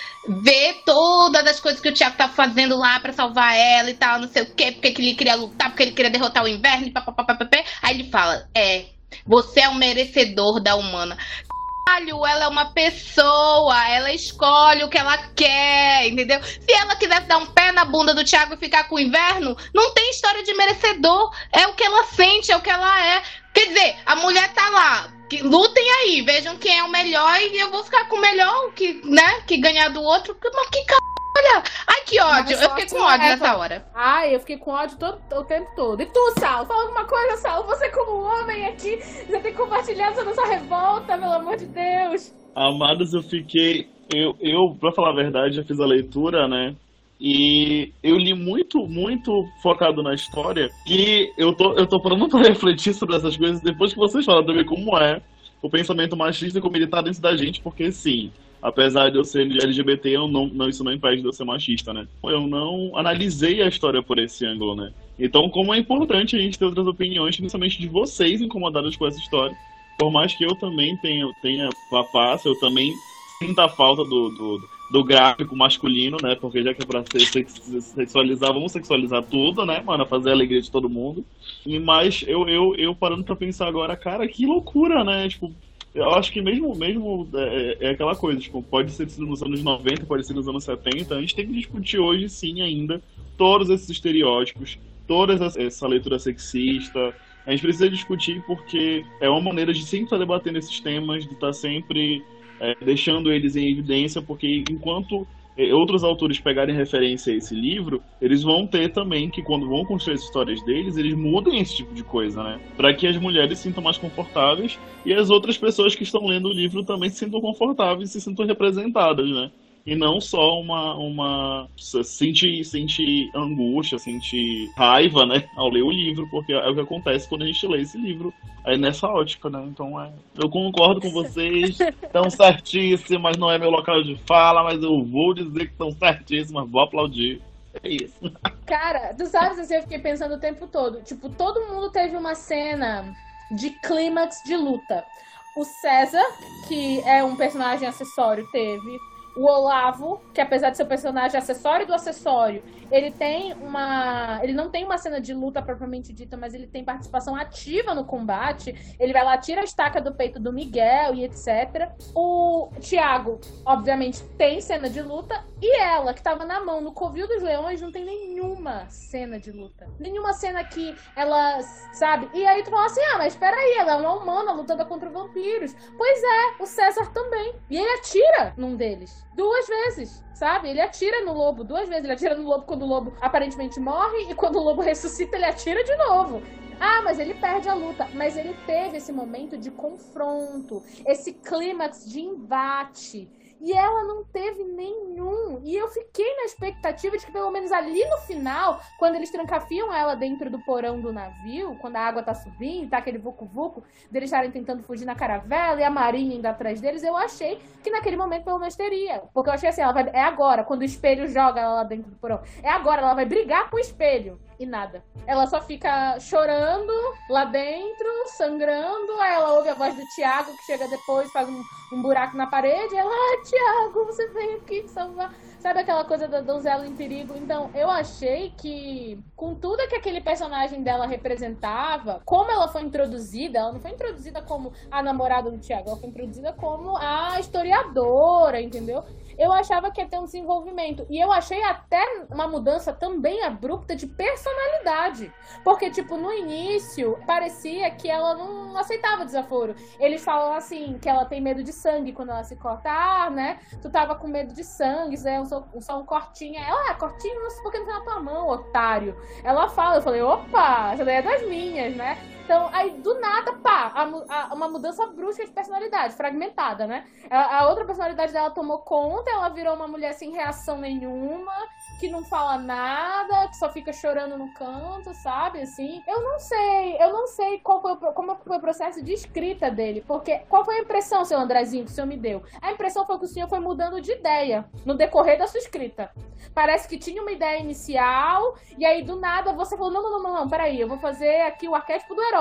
vê 0.43 0.75
todas 0.85 1.47
as 1.47 1.59
coisas 1.59 1.81
que 1.81 1.89
o 1.89 1.95
Tiago 1.95 2.17
tá 2.17 2.29
fazendo 2.29 2.77
lá 2.77 3.01
para 3.01 3.15
salvar 3.15 3.57
ela 3.57 3.91
e 3.91 3.95
tal, 3.95 4.21
não 4.21 4.29
sei 4.29 4.43
o 4.43 4.55
quê, 4.55 4.73
porque 4.73 4.89
ele 4.89 5.15
queria 5.15 5.37
lutar, 5.37 5.71
porque 5.71 5.85
ele 5.85 5.93
queria 5.93 6.11
derrotar 6.11 6.45
o 6.45 6.49
inverno, 6.49 6.91
papapá. 6.91 7.39
Aí 7.83 7.95
ele 7.95 8.11
fala: 8.11 8.49
É, 8.55 8.87
você 9.27 9.61
é 9.61 9.69
um 9.69 9.75
merecedor 9.75 10.61
da 10.61 10.75
humana. 10.77 11.17
Caralho, 11.87 12.27
ela 12.27 12.45
é 12.45 12.49
uma 12.49 12.67
pessoa, 12.67 13.89
ela 13.89 14.13
escolhe 14.13 14.85
o 14.85 14.89
que 14.89 14.99
ela 14.99 15.17
quer, 15.35 16.07
entendeu? 16.07 16.43
Se 16.43 16.73
ela 16.73 16.95
quisesse 16.97 17.27
dar 17.27 17.39
um 17.39 17.47
pé 17.47 17.73
na 17.73 17.85
bunda 17.85 18.15
do 18.15 18.25
Thiago 18.25 18.55
e 18.55 18.59
ficar 18.59 18.85
com 18.85 18.97
o 18.97 19.01
inverno, 19.01 19.57
não 19.75 19.95
tem 19.95 20.11
história 20.11 20.43
de 20.43 20.55
merecedor. 20.55 21.35
É 21.51 21.67
o 21.67 21.73
que 21.73 21.83
ela 21.83 22.05
sente, 22.05 22.53
é 22.53 22.57
o 22.57 22.61
que 22.61 22.71
ela 22.71 23.07
é. 23.07 23.23
Quer 23.55 23.69
dizer, 23.69 23.97
a 24.05 24.17
mulher 24.17 24.53
tá 24.53 24.69
lá, 24.69 25.18
que 25.29 25.43
lutem 25.43 25.85
aí, 26.01 26.23
vejam 26.23 26.57
quem 26.57 26.79
é 26.79 26.83
o 26.83 26.91
melhor 26.91 27.39
e 27.41 27.59
eu 27.59 27.71
vou 27.71 27.85
ficar 27.85 28.09
com 28.09 28.17
o 28.17 28.21
melhor 28.21 28.73
que, 28.73 29.01
né, 29.05 29.41
que 29.47 29.59
ganhar 29.59 29.89
do 29.91 30.03
outro. 30.03 30.37
Mas 30.55 30.69
que 30.71 30.85
Olha, 31.39 31.63
ai 31.87 32.01
que 32.05 32.21
ódio. 32.21 32.57
Eu 32.57 32.71
fiquei 32.71 32.87
com 32.87 33.05
ódio 33.05 33.27
nessa 33.27 33.57
hora. 33.57 33.87
Ai, 33.95 34.35
eu 34.35 34.41
fiquei 34.41 34.57
com 34.57 34.73
ódio 34.73 34.99
todo, 34.99 35.21
o 35.33 35.45
tempo 35.45 35.71
todo. 35.77 36.03
E 36.03 36.07
tu, 36.07 36.33
Sal, 36.41 36.67
fala 36.67 36.83
alguma 36.83 37.05
coisa, 37.05 37.37
Sal. 37.37 37.65
Você 37.65 37.89
como 37.91 38.23
homem 38.23 38.67
aqui, 38.67 38.97
você 38.97 39.39
tem 39.39 39.53
que 39.53 39.59
compartilhar 39.59 40.09
essa 40.09 40.25
nossa 40.25 40.45
revolta, 40.47 41.17
pelo 41.17 41.33
amor 41.33 41.57
de 41.57 41.67
Deus. 41.67 42.35
Amados, 42.57 43.15
eu 43.15 43.23
fiquei... 43.23 43.89
Eu, 44.13 44.35
eu, 44.41 44.75
pra 44.81 44.91
falar 44.91 45.11
a 45.11 45.15
verdade, 45.15 45.57
já 45.57 45.63
fiz 45.63 45.79
a 45.79 45.87
leitura, 45.87 46.49
né? 46.49 46.75
E 47.21 47.93
eu 48.03 48.17
li 48.17 48.33
muito, 48.33 48.87
muito 48.87 49.49
focado 49.61 50.03
na 50.03 50.15
história. 50.15 50.71
E 50.87 51.33
eu 51.37 51.53
tô, 51.53 51.73
eu 51.73 51.87
tô 51.87 52.01
parando 52.01 52.29
pra 52.29 52.43
refletir 52.47 52.95
sobre 52.95 53.17
essas 53.17 53.37
coisas 53.37 53.61
depois 53.61 53.93
que 53.93 53.99
vocês 53.99 54.25
falaram 54.25 54.47
também 54.47 54.65
como 54.65 54.97
é 54.97 55.21
o 55.61 55.69
pensamento 55.69 56.17
machista 56.17 56.61
como 56.61 56.77
ele 56.77 56.87
tá 56.87 57.03
dentro 57.03 57.21
da 57.21 57.37
gente, 57.37 57.61
porque 57.61 57.91
sim, 57.91 58.31
apesar 58.63 59.11
de 59.11 59.19
eu 59.19 59.25
ser 59.25 59.51
LGBT, 59.51 60.11
eu 60.11 60.29
não, 60.29 60.47
não, 60.47 60.69
isso 60.69 60.85
não 60.85 60.93
impede 60.93 61.21
de 61.21 61.27
eu 61.27 61.33
ser 61.33 61.45
machista, 61.45 61.93
né? 61.93 62.07
Eu 62.23 62.47
não 62.47 62.97
analisei 62.97 63.63
a 63.63 63.69
história 63.69 64.03
por 64.03 64.19
esse 64.19 64.47
ângulo, 64.47 64.77
né? 64.77 64.93
Então, 65.19 65.49
como 65.51 65.75
é 65.75 65.79
importante 65.79 66.37
a 66.37 66.39
gente 66.39 66.59
ter 66.59 66.65
outras 66.65 66.87
opiniões, 66.87 67.37
principalmente 67.37 67.81
de 67.81 67.89
vocês 67.89 68.41
incomodados 68.41 68.97
com 68.97 69.07
essa 69.07 69.19
história. 69.19 69.57
Por 69.99 70.13
mais 70.13 70.33
que 70.33 70.45
eu 70.45 70.55
também 70.55 70.97
tenha, 70.97 71.29
tenha 71.43 71.69
papaça, 71.91 72.49
eu 72.49 72.55
também 72.55 72.95
sinta 73.41 73.65
a 73.65 73.69
falta 73.69 74.05
do, 74.05 74.29
do, 74.29 74.69
do 74.91 75.05
gráfico 75.05 75.55
masculino, 75.55 76.17
né? 76.23 76.35
Porque 76.35 76.63
já 76.63 76.73
que 76.73 76.83
é 76.83 76.87
pra 76.87 77.05
ser 77.05 77.47
sexualizar, 77.81 78.53
vamos 78.53 78.73
sexualizar 78.73 79.23
tudo, 79.23 79.67
né, 79.67 79.83
mano? 79.85 80.07
Fazer 80.07 80.31
a 80.31 80.33
alegria 80.33 80.63
de 80.63 80.71
todo 80.71 80.89
mundo. 80.89 81.25
E, 81.67 81.79
mas 81.79 82.25
eu, 82.27 82.49
eu, 82.49 82.75
eu 82.77 82.95
parando 82.95 83.25
pra 83.25 83.37
pensar 83.37 83.69
agora, 83.69 83.97
cara, 83.97 84.27
que 84.27 84.47
loucura, 84.47 85.05
né? 85.05 85.29
Tipo, 85.29 85.53
eu 85.95 86.11
acho 86.15 86.33
que 86.33 86.41
mesmo, 86.41 86.75
mesmo 86.75 87.29
é, 87.35 87.77
é, 87.81 87.91
aquela 87.91 88.15
coisa, 88.15 88.41
tipo, 88.41 88.63
pode 88.63 88.93
ser 88.93 89.09
nos 89.19 89.43
anos 89.43 89.63
90, 89.63 90.07
pode 90.07 90.27
ser 90.27 90.35
nos 90.35 90.49
anos 90.49 90.65
70, 90.65 91.15
a 91.15 91.21
gente 91.21 91.35
tem 91.35 91.47
que 91.47 91.53
discutir 91.53 91.99
hoje 91.99 92.29
sim 92.29 92.63
ainda 92.63 93.03
todos 93.37 93.69
esses 93.71 93.89
estereótipos, 93.89 94.79
toda 95.07 95.35
essa 95.57 95.87
leitura 95.87 96.19
sexista. 96.19 97.15
A 97.47 97.51
gente 97.51 97.63
precisa 97.63 97.89
discutir 97.89 98.43
porque 98.47 99.05
é 99.21 99.29
uma 99.29 99.41
maneira 99.41 99.73
de 99.73 99.83
sempre 99.85 100.05
estar 100.05 100.19
debatendo 100.19 100.59
esses 100.59 100.81
temas, 100.81 101.25
de 101.25 101.33
estar 101.33 101.53
sempre 101.53 102.23
é, 102.61 102.75
deixando 102.85 103.33
eles 103.33 103.57
em 103.57 103.71
evidência, 103.71 104.23
porque 104.23 104.65
enquanto 104.71 105.27
é, 105.57 105.75
outros 105.75 106.05
autores 106.05 106.39
pegarem 106.39 106.75
referência 106.75 107.33
a 107.33 107.37
esse 107.37 107.55
livro, 107.55 108.01
eles 108.21 108.43
vão 108.43 108.67
ter 108.67 108.93
também 108.93 109.29
que, 109.29 109.43
quando 109.43 109.69
vão 109.69 109.85
construir 109.85 110.15
as 110.15 110.23
histórias 110.23 110.63
deles, 110.65 110.97
eles 110.97 111.15
mudem 111.15 111.61
esse 111.61 111.77
tipo 111.77 111.93
de 111.93 112.05
coisa, 112.05 112.43
né? 112.43 112.61
Para 112.77 112.95
que 112.95 113.07
as 113.09 113.17
mulheres 113.17 113.59
se 113.59 113.65
sintam 113.65 113.83
mais 113.83 113.99
confortáveis 113.99 114.79
e 115.05 115.13
as 115.13 115.31
outras 115.31 115.59
pessoas 115.59 115.97
que 115.97 116.05
estão 116.05 116.25
lendo 116.27 116.49
o 116.49 116.53
livro 116.53 116.85
também 116.85 117.11
se 117.11 117.17
sintam 117.17 117.41
confortáveis 117.41 118.11
e 118.11 118.13
se 118.13 118.21
sintam 118.21 118.47
representadas, 118.47 119.29
né? 119.29 119.51
E 119.89 119.97
não 119.97 120.21
só 120.21 120.61
uma, 120.61 120.95
uma 120.97 121.67
sentir, 121.79 122.63
sentir 122.63 123.31
angústia, 123.35 123.99
sentir 123.99 124.71
raiva, 124.77 125.25
né, 125.25 125.49
ao 125.57 125.71
ler 125.71 125.83
o 125.83 125.91
livro, 125.91 126.29
porque 126.31 126.53
é 126.53 126.69
o 126.69 126.75
que 126.75 126.81
acontece 126.83 127.27
quando 127.27 127.45
a 127.45 127.47
gente 127.47 127.67
lê 127.67 127.81
esse 127.81 127.97
livro 127.97 128.33
é 128.67 128.77
nessa 128.77 129.09
ótica, 129.09 129.49
né? 129.49 129.65
Então 129.67 129.99
é, 129.99 130.13
eu 130.37 130.51
concordo 130.51 131.01
com 131.01 131.11
vocês, 131.11 131.81
estão 131.81 132.29
certíssimas, 132.29 133.39
não 133.39 133.51
é 133.51 133.59
meu 133.59 133.71
local 133.71 134.03
de 134.03 134.15
fala, 134.27 134.63
mas 134.63 134.83
eu 134.83 135.03
vou 135.03 135.33
dizer 135.33 135.69
que 135.69 135.73
estão 135.73 135.91
certíssimas, 135.91 136.69
vou 136.69 136.83
aplaudir. 136.83 137.41
É 137.83 137.89
isso. 137.89 138.31
Cara, 138.67 139.15
tu 139.15 139.25
sabes 139.25 139.59
assim, 139.59 139.75
eu 139.75 139.83
fiquei 139.83 140.01
pensando 140.01 140.35
o 140.35 140.41
tempo 140.41 140.67
todo. 140.67 141.01
Tipo, 141.01 141.31
todo 141.31 141.67
mundo 141.73 141.91
teve 141.91 142.15
uma 142.15 142.35
cena 142.35 143.11
de 143.53 143.71
clímax 143.71 144.43
de 144.45 144.55
luta. 144.55 145.03
O 145.57 145.65
César, 145.65 146.25
que 146.67 147.01
é 147.07 147.25
um 147.25 147.37
personagem 147.37 147.89
acessório, 147.89 148.47
teve 148.53 148.99
o 149.39 149.45
Olavo, 149.45 150.21
que 150.35 150.41
apesar 150.41 150.71
de 150.71 150.77
ser 150.77 150.83
o 150.83 150.87
personagem 150.87 151.39
acessório 151.39 151.87
do 151.87 151.95
acessório, 151.95 152.63
ele 152.91 153.13
tem 153.13 153.53
uma. 153.55 154.41
Ele 154.43 154.53
não 154.53 154.69
tem 154.69 154.85
uma 154.85 154.99
cena 154.99 155.21
de 155.21 155.33
luta 155.33 155.63
propriamente 155.63 156.13
dita, 156.13 156.37
mas 156.37 156.55
ele 156.55 156.67
tem 156.67 156.83
participação 156.85 157.37
ativa 157.37 157.95
no 157.95 158.05
combate. 158.05 158.97
Ele 158.99 159.13
vai 159.13 159.25
lá, 159.25 159.39
tira 159.39 159.61
a 159.61 159.65
estaca 159.65 160.01
do 160.01 160.13
peito 160.15 160.41
do 160.41 160.53
Miguel 160.53 161.15
e 161.15 161.25
etc. 161.25 161.93
O 162.15 162.71
Thiago, 162.81 163.39
obviamente, 163.65 164.25
tem 164.37 164.61
cena 164.61 164.91
de 164.91 165.03
luta. 165.03 165.45
E 165.61 165.77
ela, 165.81 166.15
que 166.15 166.23
tava 166.23 166.45
na 166.45 166.65
mão 166.65 166.81
no 166.81 166.93
Covil 166.93 167.29
dos 167.29 167.43
Leões, 167.43 167.81
não 167.81 167.93
tem 167.93 168.05
nenhuma 168.05 168.89
cena 168.89 169.39
de 169.39 169.53
luta. 169.53 169.87
Nenhuma 170.01 170.33
cena 170.33 170.65
que 170.65 170.97
ela, 171.15 171.61
sabe? 171.93 172.29
E 172.35 172.45
aí 172.45 172.63
tu 172.65 172.71
fala 172.71 172.87
assim: 172.87 173.03
ah, 173.13 173.19
mas 173.19 173.37
peraí, 173.37 173.77
ela 173.79 173.93
é 173.93 173.97
uma 173.97 174.15
humana 174.15 174.53
lutando 174.53 174.85
contra 174.87 175.11
vampiros. 175.11 175.75
Pois 175.97 176.23
é, 176.23 176.63
o 176.63 176.67
César 176.67 177.13
também. 177.13 177.55
E 177.71 177.77
ele 177.77 177.91
atira 177.99 178.55
num 178.57 178.75
deles. 178.75 179.28
Duas 179.39 179.67
vezes 179.69 180.25
sabe? 180.39 180.69
Ele 180.69 180.81
atira 180.81 181.25
no 181.25 181.33
lobo 181.33 181.65
duas 181.65 181.89
vezes. 181.89 182.05
Ele 182.05 182.13
atira 182.13 182.35
no 182.37 182.45
lobo 182.45 182.65
quando 182.65 182.83
o 182.83 182.87
lobo 182.87 183.13
aparentemente 183.21 183.81
morre 183.81 184.31
e 184.31 184.35
quando 184.35 184.57
o 184.57 184.63
lobo 184.63 184.81
ressuscita, 184.83 185.37
ele 185.37 185.45
atira 185.45 185.83
de 185.83 185.97
novo. 186.09 186.43
Ah, 186.81 187.03
mas 187.05 187.19
ele 187.19 187.35
perde 187.35 187.69
a 187.69 187.75
luta. 187.75 188.09
Mas 188.15 188.37
ele 188.37 188.55
teve 188.55 188.99
esse 188.99 189.13
momento 189.13 189.59
de 189.59 189.71
confronto, 189.71 190.81
esse 191.07 191.33
clímax 191.33 192.05
de 192.05 192.21
embate. 192.21 193.33
E 193.61 193.73
ela 193.73 194.05
não 194.05 194.25
teve 194.25 194.63
nenhum. 194.65 195.61
E 195.65 195.75
eu 195.75 195.89
fiquei 195.89 196.37
na 196.37 196.45
expectativa 196.45 197.17
de 197.17 197.27
que, 197.27 197.33
pelo 197.33 197.51
menos 197.51 197.73
ali 197.73 198.05
no 198.09 198.19
final, 198.19 198.81
quando 198.99 199.17
eles 199.17 199.31
trancafiam 199.31 199.93
ela 199.93 200.15
dentro 200.15 200.49
do 200.51 200.59
porão 200.61 201.01
do 201.01 201.13
navio, 201.13 201.77
quando 201.81 201.97
a 201.97 202.01
água 202.01 202.23
tá 202.23 202.35
subindo, 202.35 202.91
tá 202.91 202.99
aquele 202.99 203.19
vucu-vucu, 203.19 203.83
deles 204.11 204.29
estarem 204.29 204.51
tentando 204.51 204.83
fugir 204.83 205.05
na 205.05 205.15
caravela 205.15 205.81
e 205.81 205.85
a 205.85 205.91
marinha 205.91 206.37
indo 206.37 206.47
atrás 206.47 206.81
deles, 206.81 207.03
eu 207.03 207.17
achei 207.17 207.61
que 207.83 207.91
naquele 207.91 208.17
momento 208.17 208.45
pelo 208.45 208.59
menos 208.59 208.77
teria. 208.77 209.23
Porque 209.35 209.51
eu 209.51 209.55
achei 209.55 209.69
assim, 209.69 209.83
ela 209.83 209.93
vai, 209.93 210.09
é 210.13 210.23
agora, 210.23 210.65
quando 210.65 210.83
o 210.83 210.85
espelho 210.85 211.29
joga 211.29 211.61
ela 211.61 211.75
lá 211.75 211.85
dentro 211.85 212.11
do 212.11 212.17
porão. 212.17 212.41
É 212.63 212.71
agora, 212.71 213.03
ela 213.03 213.15
vai 213.15 213.25
brigar 213.25 213.71
com 213.71 213.77
o 213.77 213.81
espelho 213.81 214.39
e 214.59 214.67
nada. 214.67 215.05
Ela 215.27 215.47
só 215.47 215.61
fica 215.61 216.19
chorando 216.21 216.93
lá 217.31 217.45
dentro, 217.45 218.09
sangrando. 218.37 219.13
Aí 219.21 219.35
ela 219.35 219.53
ouve 219.55 219.69
a 219.69 219.75
voz 219.75 219.95
do 219.95 220.05
Tiago, 220.15 220.57
que 220.57 220.65
chega 220.65 220.89
depois, 220.89 221.31
faz 221.31 221.49
um, 221.49 221.63
um 221.93 222.03
buraco 222.03 222.37
na 222.37 222.47
parede. 222.47 222.97
ela, 222.97 223.11
ah, 223.11 223.43
Tiago, 223.45 224.07
você 224.07 224.27
veio 224.29 224.57
aqui 224.57 224.89
salvar. 224.89 225.33
Sabe 225.61 225.81
aquela 225.81 226.05
coisa 226.05 226.29
da 226.29 226.41
donzela 226.41 226.87
em 226.87 226.95
perigo? 226.95 227.35
Então, 227.37 227.71
eu 227.75 227.91
achei 227.91 228.53
que, 228.57 229.23
com 229.35 229.55
tudo 229.55 229.89
que 229.89 229.97
aquele 229.97 230.21
personagem 230.21 230.83
dela 230.83 231.07
representava, 231.07 232.23
como 232.25 232.51
ela 232.51 232.69
foi 232.69 232.83
introduzida, 232.83 233.59
ela 233.59 233.73
não 233.73 233.81
foi 233.81 233.91
introduzida 233.91 234.41
como 234.41 234.73
a 234.91 235.03
namorada 235.03 235.51
do 235.51 235.59
Tiago, 235.59 235.89
ela 235.91 235.99
foi 235.99 236.09
introduzida 236.09 236.53
como 236.53 236.97
a 236.97 237.41
historiadora, 237.41 238.61
entendeu? 238.61 239.05
Eu 239.39 239.53
achava 239.53 239.91
que 239.91 240.01
ia 240.01 240.09
ter 240.09 240.19
um 240.19 240.25
desenvolvimento. 240.25 241.07
E 241.09 241.19
eu 241.19 241.31
achei 241.33 241.63
até 241.63 242.03
uma 242.29 242.49
mudança 242.49 242.93
também 242.93 243.43
abrupta 243.45 243.95
de 243.95 244.07
personalidade. 244.07 245.33
Porque, 245.63 245.91
tipo, 245.91 246.17
no 246.17 246.33
início, 246.33 247.19
parecia 247.27 247.91
que 247.93 248.11
ela 248.11 248.35
não 248.35 248.77
aceitava 248.77 249.25
desaforo. 249.25 249.75
Eles 250.01 250.25
falam 250.25 250.53
assim, 250.55 250.99
que 251.01 251.09
ela 251.09 251.25
tem 251.25 251.41
medo 251.41 251.63
de 251.63 251.73
sangue 251.73 252.13
quando 252.13 252.31
ela 252.31 252.43
se 252.43 252.57
corta. 252.57 252.91
Ah, 252.91 253.31
né? 253.31 253.61
Tu 253.81 253.89
tava 253.89 254.15
com 254.17 254.27
medo 254.27 254.53
de 254.53 254.65
sangue, 254.65 255.15
isso 255.15 255.29
é 255.29 255.45
só, 255.45 255.65
só 255.81 256.01
um 256.01 256.05
cortinho. 256.05 256.59
Ela, 256.59 256.91
ah, 256.91 256.95
cortinho, 256.95 257.41
não 257.41 257.51
sei 257.51 257.63
por 257.63 257.71
que 257.71 257.79
não 257.79 257.87
tá 257.87 257.93
na 257.93 258.01
tua 258.01 258.21
mão, 258.21 258.49
otário. 258.49 259.17
Ela 259.45 259.69
fala, 259.69 259.97
eu 259.97 260.03
falei, 260.03 260.23
opa, 260.23 260.91
essa 260.93 261.05
daí 261.05 261.17
é 261.17 261.23
das 261.23 261.47
minhas, 261.47 261.95
né? 261.95 262.19
Então, 262.49 262.71
aí 262.73 262.93
do 262.93 263.21
nada, 263.21 263.53
pá, 263.59 263.93
a, 263.95 264.05
a, 264.05 264.55
uma 264.55 264.71
mudança 264.71 265.07
brusca 265.07 265.45
de 265.45 265.53
personalidade, 265.53 266.15
fragmentada, 266.15 266.87
né? 266.87 267.05
A, 267.29 267.59
a, 267.59 267.69
outra 267.69 267.85
personalidade 267.85 268.33
dela 268.33 268.51
tomou 268.51 268.79
conta, 268.79 269.31
ela 269.31 269.51
virou 269.51 269.75
uma 269.75 269.87
mulher 269.87 270.15
sem 270.15 270.31
reação 270.31 270.79
nenhuma, 270.79 271.53
que 272.01 272.09
não 272.09 272.25
fala 272.25 272.57
nada, 272.57 273.49
que 273.49 273.57
só 273.59 273.69
fica 273.69 273.93
chorando 273.93 274.39
no 274.39 274.51
canto, 274.55 275.13
sabe? 275.13 275.61
Assim. 275.61 276.03
Eu 276.09 276.23
não 276.23 276.39
sei, 276.39 276.97
eu 276.99 277.13
não 277.13 277.27
sei 277.27 277.59
qual 277.59 277.83
foi 277.83 277.97
como 278.15 278.35
foi 278.37 278.57
o 278.57 278.61
processo 278.61 279.05
de 279.05 279.13
escrita 279.13 279.71
dele, 279.71 280.03
porque 280.09 280.39
qual 280.49 280.65
foi 280.65 280.77
a 280.77 280.81
impressão, 280.81 281.27
seu 281.27 281.39
Andrezinho, 281.39 281.85
que 281.85 281.91
o 281.91 281.95
senhor 281.95 282.07
me 282.07 282.17
deu? 282.17 282.43
A 282.63 282.73
impressão 282.73 283.05
foi 283.05 283.19
que 283.19 283.27
o 283.27 283.29
senhor 283.29 283.51
foi 283.51 283.61
mudando 283.61 284.01
de 284.01 284.13
ideia 284.13 284.65
no 284.87 284.95
decorrer 284.95 285.37
da 285.37 285.47
sua 285.47 285.59
escrita. 285.59 286.11
Parece 286.55 286.89
que 286.89 286.97
tinha 286.97 287.21
uma 287.21 287.33
ideia 287.33 287.59
inicial, 287.59 288.57
e 288.79 288.87
aí 288.87 289.03
do 289.03 289.17
nada 289.17 289.53
você 289.53 289.77
falou: 289.77 289.93
não, 289.93 290.03
não, 290.03 290.23
não, 290.23 290.33
não, 290.33 290.49
peraí, 290.49 290.81
eu 290.81 290.89
vou 290.89 290.99
fazer 290.99 291.43
aqui 291.43 291.69
o 291.69 291.75
arquétipo 291.75 292.15
do 292.15 292.23
herói. 292.23 292.38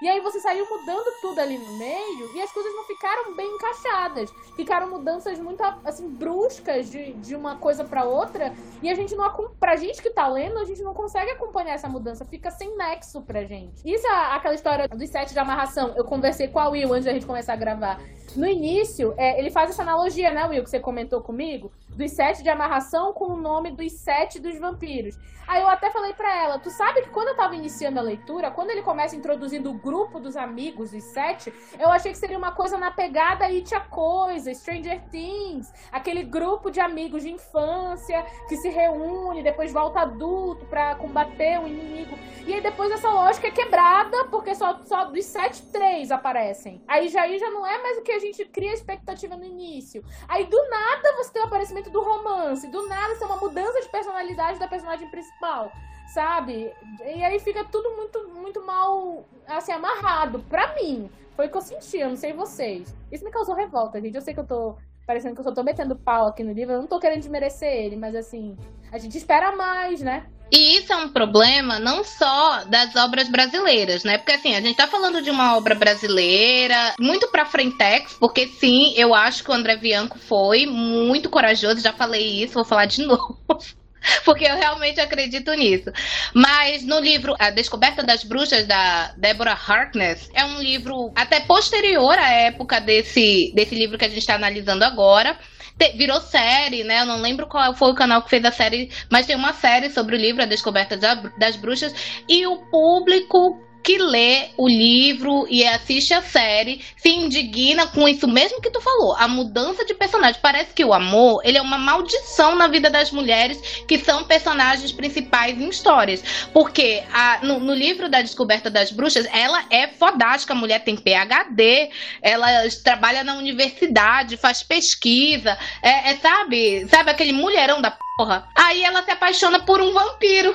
E 0.00 0.08
aí 0.08 0.20
você 0.20 0.38
saiu 0.40 0.66
mudando 0.68 1.20
tudo 1.20 1.38
ali 1.40 1.58
no 1.58 1.78
meio, 1.78 2.30
e 2.34 2.40
as 2.40 2.52
coisas 2.52 2.72
não 2.74 2.84
ficaram 2.84 3.34
bem 3.34 3.54
encaixadas. 3.54 4.30
Ficaram 4.56 4.88
mudanças 4.88 5.38
muito, 5.38 5.62
assim, 5.84 6.08
bruscas 6.08 6.90
de, 6.90 7.12
de 7.14 7.34
uma 7.34 7.56
coisa 7.56 7.84
para 7.84 8.04
outra, 8.04 8.54
e 8.82 8.88
a 8.88 8.94
gente 8.94 9.14
não 9.14 9.30
pra 9.58 9.76
gente 9.76 10.00
que 10.02 10.10
tá 10.10 10.26
lendo, 10.28 10.58
a 10.58 10.64
gente 10.64 10.82
não 10.82 10.94
consegue 10.94 11.30
acompanhar 11.30 11.74
essa 11.74 11.88
mudança, 11.88 12.24
fica 12.24 12.50
sem 12.50 12.76
nexo 12.76 13.22
pra 13.22 13.44
gente. 13.44 13.82
Isso 13.84 14.06
é 14.06 14.34
aquela 14.34 14.54
história 14.54 14.88
dos 14.88 15.08
sete 15.08 15.32
de 15.32 15.38
amarração. 15.38 15.92
Eu 15.96 16.04
conversei 16.04 16.48
com 16.48 16.58
a 16.58 16.68
Will 16.68 16.92
antes 16.92 17.04
da 17.04 17.12
gente 17.12 17.26
começar 17.26 17.54
a 17.54 17.56
gravar. 17.56 18.00
No 18.36 18.46
início, 18.46 19.12
é, 19.16 19.38
ele 19.38 19.50
faz 19.50 19.70
essa 19.70 19.82
analogia, 19.82 20.30
né, 20.30 20.46
Will, 20.46 20.62
que 20.62 20.70
você 20.70 20.78
comentou 20.78 21.20
comigo, 21.20 21.72
dos 21.96 22.12
sete 22.12 22.42
de 22.42 22.48
amarração 22.48 23.12
com 23.12 23.26
o 23.26 23.36
nome 23.36 23.70
dos 23.70 23.92
sete 23.92 24.38
dos 24.38 24.58
vampiros. 24.58 25.18
Aí 25.50 25.62
eu 25.62 25.68
até 25.68 25.90
falei 25.90 26.12
para 26.12 26.44
ela, 26.44 26.58
tu 26.60 26.70
sabe 26.70 27.02
que 27.02 27.10
quando 27.10 27.28
eu 27.28 27.36
tava 27.36 27.56
iniciando 27.56 27.98
a 27.98 28.02
leitura, 28.02 28.52
quando 28.52 28.70
ele 28.70 28.82
começa 28.82 29.16
introduzindo 29.16 29.68
o 29.68 29.74
grupo 29.74 30.20
dos 30.20 30.36
amigos, 30.36 30.92
dos 30.92 31.02
sete, 31.02 31.52
eu 31.76 31.90
achei 31.90 32.12
que 32.12 32.18
seria 32.18 32.38
uma 32.38 32.52
coisa 32.52 32.78
na 32.78 32.92
pegada 32.92 33.46
It 33.46 33.74
a 33.74 33.80
Coisa, 33.80 34.54
Stranger 34.54 35.02
Things, 35.10 35.72
aquele 35.90 36.22
grupo 36.22 36.70
de 36.70 36.78
amigos 36.78 37.24
de 37.24 37.30
infância 37.30 38.24
que 38.48 38.56
se 38.56 38.68
reúne, 38.68 39.42
depois 39.42 39.72
volta 39.72 40.00
adulto 40.00 40.66
para 40.66 40.94
combater 40.94 41.58
o 41.58 41.66
inimigo. 41.66 42.16
E 42.46 42.54
aí 42.54 42.60
depois 42.60 42.90
essa 42.92 43.10
lógica 43.10 43.48
é 43.48 43.50
quebrada, 43.50 44.26
porque 44.26 44.54
só, 44.54 44.78
só 44.84 45.06
dos 45.06 45.24
sete, 45.24 45.62
três 45.72 46.10
aparecem. 46.10 46.82
Aí 46.86 47.08
já, 47.08 47.22
aí 47.22 47.38
já 47.38 47.50
não 47.50 47.66
é 47.66 47.82
mais 47.82 47.98
o 47.98 48.02
que 48.02 48.12
a 48.12 48.18
gente 48.18 48.44
cria 48.44 48.72
expectativa 48.72 49.36
no 49.36 49.44
início. 49.44 50.04
Aí 50.28 50.46
do 50.46 50.68
nada 50.68 51.16
você 51.16 51.32
tem 51.32 51.42
o 51.42 51.46
aparecimento 51.46 51.79
do 51.88 52.02
romance, 52.02 52.66
do 52.66 52.86
nada 52.88 53.14
você 53.14 53.24
é 53.24 53.26
uma 53.26 53.36
mudança 53.36 53.80
de 53.80 53.88
personalidade 53.88 54.58
da 54.58 54.68
personagem 54.68 55.08
principal 55.08 55.72
sabe? 56.10 56.74
E 57.04 57.22
aí 57.22 57.38
fica 57.38 57.64
tudo 57.64 57.96
muito, 57.96 58.28
muito 58.30 58.64
mal, 58.64 59.24
assim, 59.46 59.72
amarrado. 59.72 60.40
Pra 60.40 60.74
mim, 60.74 61.08
foi 61.36 61.46
o 61.46 61.50
que 61.50 61.56
eu 61.56 61.62
senti, 61.62 61.98
eu 61.98 62.08
não 62.08 62.16
sei 62.16 62.32
vocês. 62.32 62.94
Isso 63.10 63.24
me 63.24 63.30
causou 63.30 63.54
revolta, 63.54 64.00
gente. 64.00 64.14
Eu 64.14 64.20
sei 64.20 64.34
que 64.34 64.40
eu 64.40 64.46
tô 64.46 64.76
parecendo 65.10 65.34
que 65.34 65.40
eu 65.40 65.44
só 65.44 65.50
tô 65.50 65.64
metendo 65.64 65.96
pau 65.96 66.28
aqui 66.28 66.44
no 66.44 66.52
livro. 66.52 66.74
Eu 66.74 66.80
não 66.82 66.86
tô 66.86 67.00
querendo 67.00 67.18
desmerecer 67.18 67.68
ele, 67.68 67.96
mas 67.96 68.14
assim, 68.14 68.56
a 68.92 68.98
gente 68.98 69.18
espera 69.18 69.56
mais, 69.56 70.00
né? 70.00 70.24
E 70.52 70.76
isso 70.78 70.92
é 70.92 70.96
um 70.96 71.08
problema 71.08 71.80
não 71.80 72.04
só 72.04 72.62
das 72.64 72.94
obras 72.94 73.28
brasileiras, 73.28 74.04
né? 74.04 74.18
Porque 74.18 74.32
assim, 74.32 74.54
a 74.54 74.60
gente 74.60 74.76
tá 74.76 74.86
falando 74.86 75.20
de 75.20 75.28
uma 75.28 75.56
obra 75.56 75.74
brasileira, 75.74 76.94
muito 77.00 77.26
pra 77.26 77.44
frentex, 77.44 78.14
porque 78.20 78.46
sim, 78.46 78.94
eu 78.96 79.12
acho 79.12 79.42
que 79.42 79.50
o 79.50 79.54
André 79.54 79.76
Bianco 79.76 80.16
foi 80.16 80.64
muito 80.64 81.28
corajoso, 81.28 81.80
já 81.80 81.92
falei 81.92 82.44
isso, 82.44 82.54
vou 82.54 82.64
falar 82.64 82.86
de 82.86 83.02
novo. 83.04 83.36
Porque 84.24 84.44
eu 84.44 84.56
realmente 84.56 85.00
acredito 85.00 85.52
nisso. 85.54 85.90
Mas 86.34 86.84
no 86.84 86.98
livro 87.00 87.34
A 87.38 87.50
Descoberta 87.50 88.02
das 88.02 88.24
Bruxas, 88.24 88.66
da 88.66 89.12
Deborah 89.16 89.58
Harkness, 89.66 90.30
é 90.34 90.44
um 90.44 90.60
livro 90.60 91.12
até 91.14 91.40
posterior 91.40 92.18
à 92.18 92.30
época 92.30 92.80
desse, 92.80 93.52
desse 93.54 93.74
livro 93.74 93.98
que 93.98 94.04
a 94.04 94.08
gente 94.08 94.18
está 94.18 94.34
analisando 94.34 94.84
agora 94.84 95.38
virou 95.96 96.20
série, 96.20 96.84
né? 96.84 97.00
Eu 97.00 97.06
não 97.06 97.22
lembro 97.22 97.46
qual 97.46 97.74
foi 97.74 97.90
o 97.90 97.94
canal 97.94 98.22
que 98.22 98.28
fez 98.28 98.44
a 98.44 98.52
série, 98.52 98.90
mas 99.08 99.26
tem 99.26 99.34
uma 99.34 99.54
série 99.54 99.88
sobre 99.88 100.14
o 100.14 100.18
livro 100.18 100.42
A 100.42 100.46
Descoberta 100.46 100.94
das 101.38 101.56
Bruxas 101.56 101.94
e 102.28 102.46
o 102.46 102.58
público 102.70 103.58
que 103.82 103.98
lê 103.98 104.48
o 104.56 104.68
livro 104.68 105.46
e 105.48 105.66
assiste 105.66 106.12
a 106.14 106.22
série 106.22 106.80
se 106.96 107.08
indigna 107.08 107.86
com 107.86 108.08
isso 108.08 108.28
mesmo 108.28 108.60
que 108.60 108.70
tu 108.70 108.80
falou, 108.80 109.14
a 109.16 109.26
mudança 109.26 109.84
de 109.84 109.94
personagem. 109.94 110.40
Parece 110.40 110.72
que 110.74 110.84
o 110.84 110.92
amor, 110.92 111.40
ele 111.44 111.58
é 111.58 111.62
uma 111.62 111.78
maldição 111.78 112.54
na 112.54 112.68
vida 112.68 112.90
das 112.90 113.10
mulheres 113.10 113.58
que 113.86 113.98
são 113.98 114.24
personagens 114.24 114.92
principais 114.92 115.58
em 115.58 115.68
histórias. 115.68 116.22
Porque 116.52 117.02
a, 117.12 117.40
no, 117.42 117.60
no, 117.60 117.74
livro 117.74 118.08
da 118.08 118.20
Descoberta 118.20 118.70
das 118.70 118.90
Bruxas, 118.90 119.26
ela 119.32 119.64
é 119.70 119.88
fodástica, 119.88 120.52
a 120.52 120.56
mulher 120.56 120.84
tem 120.84 120.96
PhD, 120.96 121.90
ela 122.20 122.46
trabalha 122.84 123.24
na 123.24 123.36
universidade, 123.36 124.36
faz 124.36 124.62
pesquisa, 124.62 125.56
é, 125.82 126.10
é 126.10 126.16
sabe, 126.16 126.86
sabe 126.88 127.10
aquele 127.10 127.32
mulherão 127.32 127.80
da 127.80 127.96
porra. 128.20 128.46
Aí 128.54 128.84
ela 128.84 129.02
se 129.02 129.10
apaixona 129.10 129.60
por 129.60 129.80
um 129.80 129.94
vampiro. 129.94 130.54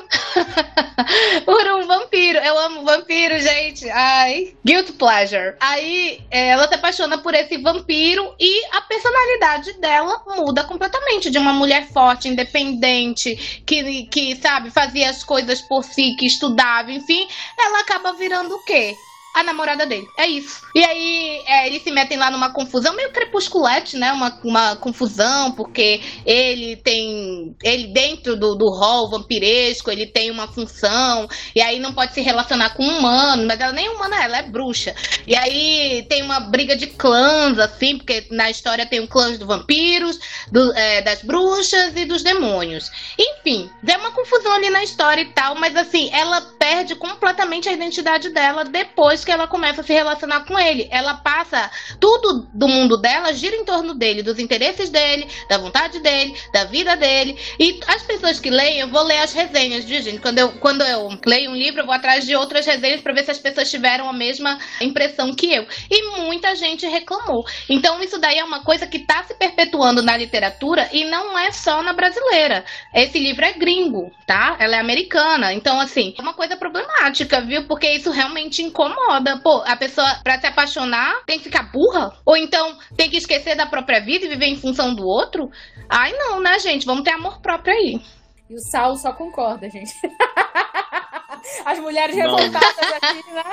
por 1.46 1.68
um 1.68 1.88
vampiro. 1.88 2.38
Eu 2.38 2.60
amo 2.60 2.84
vampiro, 2.84 3.40
gente. 3.40 3.90
Ai. 3.90 4.56
Guilt 4.64 4.92
pleasure. 4.92 5.56
Aí 5.60 6.24
é, 6.30 6.50
ela 6.50 6.68
se 6.68 6.76
apaixona 6.76 7.18
por 7.18 7.34
esse 7.34 7.58
vampiro 7.58 8.36
e 8.40 8.66
a 8.72 8.82
personalidade 8.82 9.74
dela 9.80 10.22
muda 10.28 10.64
completamente. 10.64 11.32
De 11.32 11.40
uma 11.40 11.54
mulher 11.54 11.88
forte, 11.88 12.28
independente, 12.28 13.64
que, 13.66 14.04
que 14.06 14.36
sabe, 14.36 14.70
fazia 14.70 15.10
as 15.10 15.24
coisas 15.24 15.60
por 15.62 15.84
si, 15.84 16.16
que 16.16 16.28
estudava, 16.28 16.92
enfim. 16.92 17.28
Ela 17.60 17.80
acaba 17.80 18.14
virando 18.14 18.56
o 18.56 18.64
quê? 18.64 18.96
A 19.36 19.44
namorada 19.44 19.86
dele. 19.86 20.07
É 20.18 20.26
isso. 20.26 20.62
E 20.74 20.82
aí 20.82 21.44
é, 21.45 21.68
eles 21.68 21.84
se 21.84 21.91
metem 21.91 22.18
lá 22.18 22.32
numa 22.32 22.53
confusão, 22.53 22.95
meio 22.95 23.12
crepusculete, 23.12 23.98
né? 23.98 24.14
Uma, 24.14 24.40
uma 24.45 24.76
confusão, 24.78 25.52
porque 25.52 25.99
ele 26.26 26.78
tem. 26.78 27.53
Ele, 27.62 27.88
dentro 27.88 28.38
do, 28.38 28.56
do 28.56 28.70
hall 28.70 29.10
vampiresco, 29.10 29.91
ele 29.91 30.06
tem 30.06 30.32
uma 30.32 30.48
função, 30.48 31.28
e 31.53 31.62
aí 31.62 31.80
não 31.80 31.94
pode 31.94 32.14
se 32.14 32.22
relacionar 32.22 32.76
com 32.76 32.84
um 32.84 32.99
humano, 32.99 33.45
mas 33.45 33.60
ela 33.60 33.74
nem 33.74 33.88
é 33.88 33.90
humana, 33.90 34.24
ela 34.24 34.38
é 34.38 34.44
bruxa. 34.44 34.95
E 35.28 35.36
aí 35.36 36.06
tem 36.07 36.24
uma 36.24 36.40
briga 36.40 36.78
de 36.78 36.88
clãs, 36.88 37.60
assim, 37.60 37.98
porque 37.98 38.28
na 38.32 38.49
história 38.49 38.86
tem 38.86 39.02
o 39.02 39.07
clã 39.07 39.32
dos 39.32 39.45
vampiros, 39.45 40.18
do, 40.49 40.72
é, 40.74 41.02
das 41.02 41.22
bruxas 41.22 41.94
e 41.98 42.06
dos 42.06 42.24
demônios. 42.24 42.90
Enfim, 43.20 43.70
deu 43.84 43.99
uma 43.99 44.12
confusão 44.12 44.53
ali 44.53 44.70
na 44.70 44.84
história 44.84 45.22
e 45.22 45.34
tal, 45.34 45.56
mas 45.56 45.76
assim, 45.76 46.10
ela 46.14 46.40
perde 46.57 46.95
completamente 46.95 47.68
a 47.68 47.74
identidade 47.74 48.30
dela 48.30 48.64
depois 48.64 49.24
que 49.26 49.31
ela 49.31 49.47
começa 49.47 49.81
a 49.81 49.84
se 49.84 49.91
relacionar 49.91 50.45
com 50.45 50.57
ele. 50.57 50.88
Ela 50.91 51.15
passa 51.15 51.69
tudo 51.99 52.47
do 52.53 52.68
mundo 52.68 52.97
dela 52.97 53.34
gira 53.34 53.56
em 53.56 53.65
torno 53.65 53.93
dele, 53.93 54.23
dos 54.23 54.39
interesses 54.39 54.89
dele, 54.89 55.27
da 55.49 55.57
vontade 55.57 55.99
dele, 55.99 56.34
da 56.53 56.64
vida 56.65 56.95
dele. 56.95 57.38
E 57.60 57.80
as 57.88 58.03
pessoas 58.03 58.39
que 58.39 58.49
leem, 58.49 58.80
eu 58.80 58.88
vou 58.88 59.03
ler 59.03 59.19
as 59.19 59.34
resenhas, 59.34 59.84
viu, 59.84 60.02
gente? 60.02 60.19
Quando 60.19 60.39
eu, 60.39 60.52
quando 60.60 60.84
eu 60.84 61.10
leio 61.26 61.52
um 61.52 61.56
livro, 61.56 61.81
eu 61.81 61.85
vou 61.85 61.93
atrás 61.93 62.26
de 62.26 62.35
outras 62.35 62.65
resenhas 62.65 63.02
para 63.02 63.14
ver 63.14 63.26
se 63.26 63.31
as 63.31 63.39
pessoas 63.39 63.69
tiveram 63.69 64.07
a 64.07 64.14
mesma 64.14 64.57
impressão 64.80 65.34
que 65.34 65.52
eu. 65.52 65.68
E 65.89 66.22
muita 66.22 66.56
gente 66.56 66.85
reclamou. 66.88 67.43
Então, 67.69 68.02
isso 68.02 68.19
daí 68.19 68.38
é 68.38 68.43
uma 68.43 68.64
coisa 68.64 68.85
que 68.85 68.97
está 68.97 69.23
se 69.23 69.34
perpetuando 69.34 70.02
na 70.02 70.15
literatura 70.15 70.88
e 70.91 71.06
não 71.06 71.38
é 71.38 71.52
só 71.52 71.81
na 71.81 71.93
brasileira. 71.93 72.64
Esse 72.93 73.19
livro 73.19 73.43
é 73.43 73.53
gringo, 73.53 74.11
tá? 74.26 74.56
Ela 74.60 74.77
é 74.77 74.80
americana. 74.80 75.53
Então, 75.53 75.80
assim, 75.80 76.14
é 76.18 76.22
uma 76.22 76.34
coisa 76.34 76.56
problemática, 76.56 77.41
viu? 77.41 77.65
Porque 77.68 77.89
isso 77.89 78.11
realmente 78.11 78.61
incomoda 78.61 79.15
foda. 79.16 79.40
Pô, 79.40 79.64
a 79.66 79.76
pessoa, 79.76 80.08
pra 80.24 80.40
se 80.40 80.48
apaixonar, 80.48 81.24
tem 81.26 81.38
que 81.38 81.46
ficar 81.46 81.72
burra? 81.72 82.12
Ou 82.26 82.36
então 82.36 82.78
tem 82.96 83.10
que 83.10 83.18
esquecer 83.18 83.56
da 83.56 83.66
própria 83.66 84.00
vida 84.00 84.26
e 84.26 84.30
viver 84.30 84.48
em 84.48 84.58
função 84.58 84.94
do 84.94 85.06
outro? 85.06 85.50
Ai, 85.90 86.12
não, 86.14 86.40
né, 86.40 86.60
gente? 86.60 86.86
Vamos 86.86 87.04
ter 87.04 87.12
amor 87.12 87.40
próprio 87.42 87.74
aí. 87.74 88.02
E 88.50 88.56
o 88.56 88.60
Saulo 88.60 88.98
só 88.98 89.12
concorda, 89.12 89.70
gente. 89.70 89.92
As 91.66 91.80
mulheres 91.80 92.16
revoltadas 92.16 92.78
aqui, 93.02 93.32
né? 93.32 93.44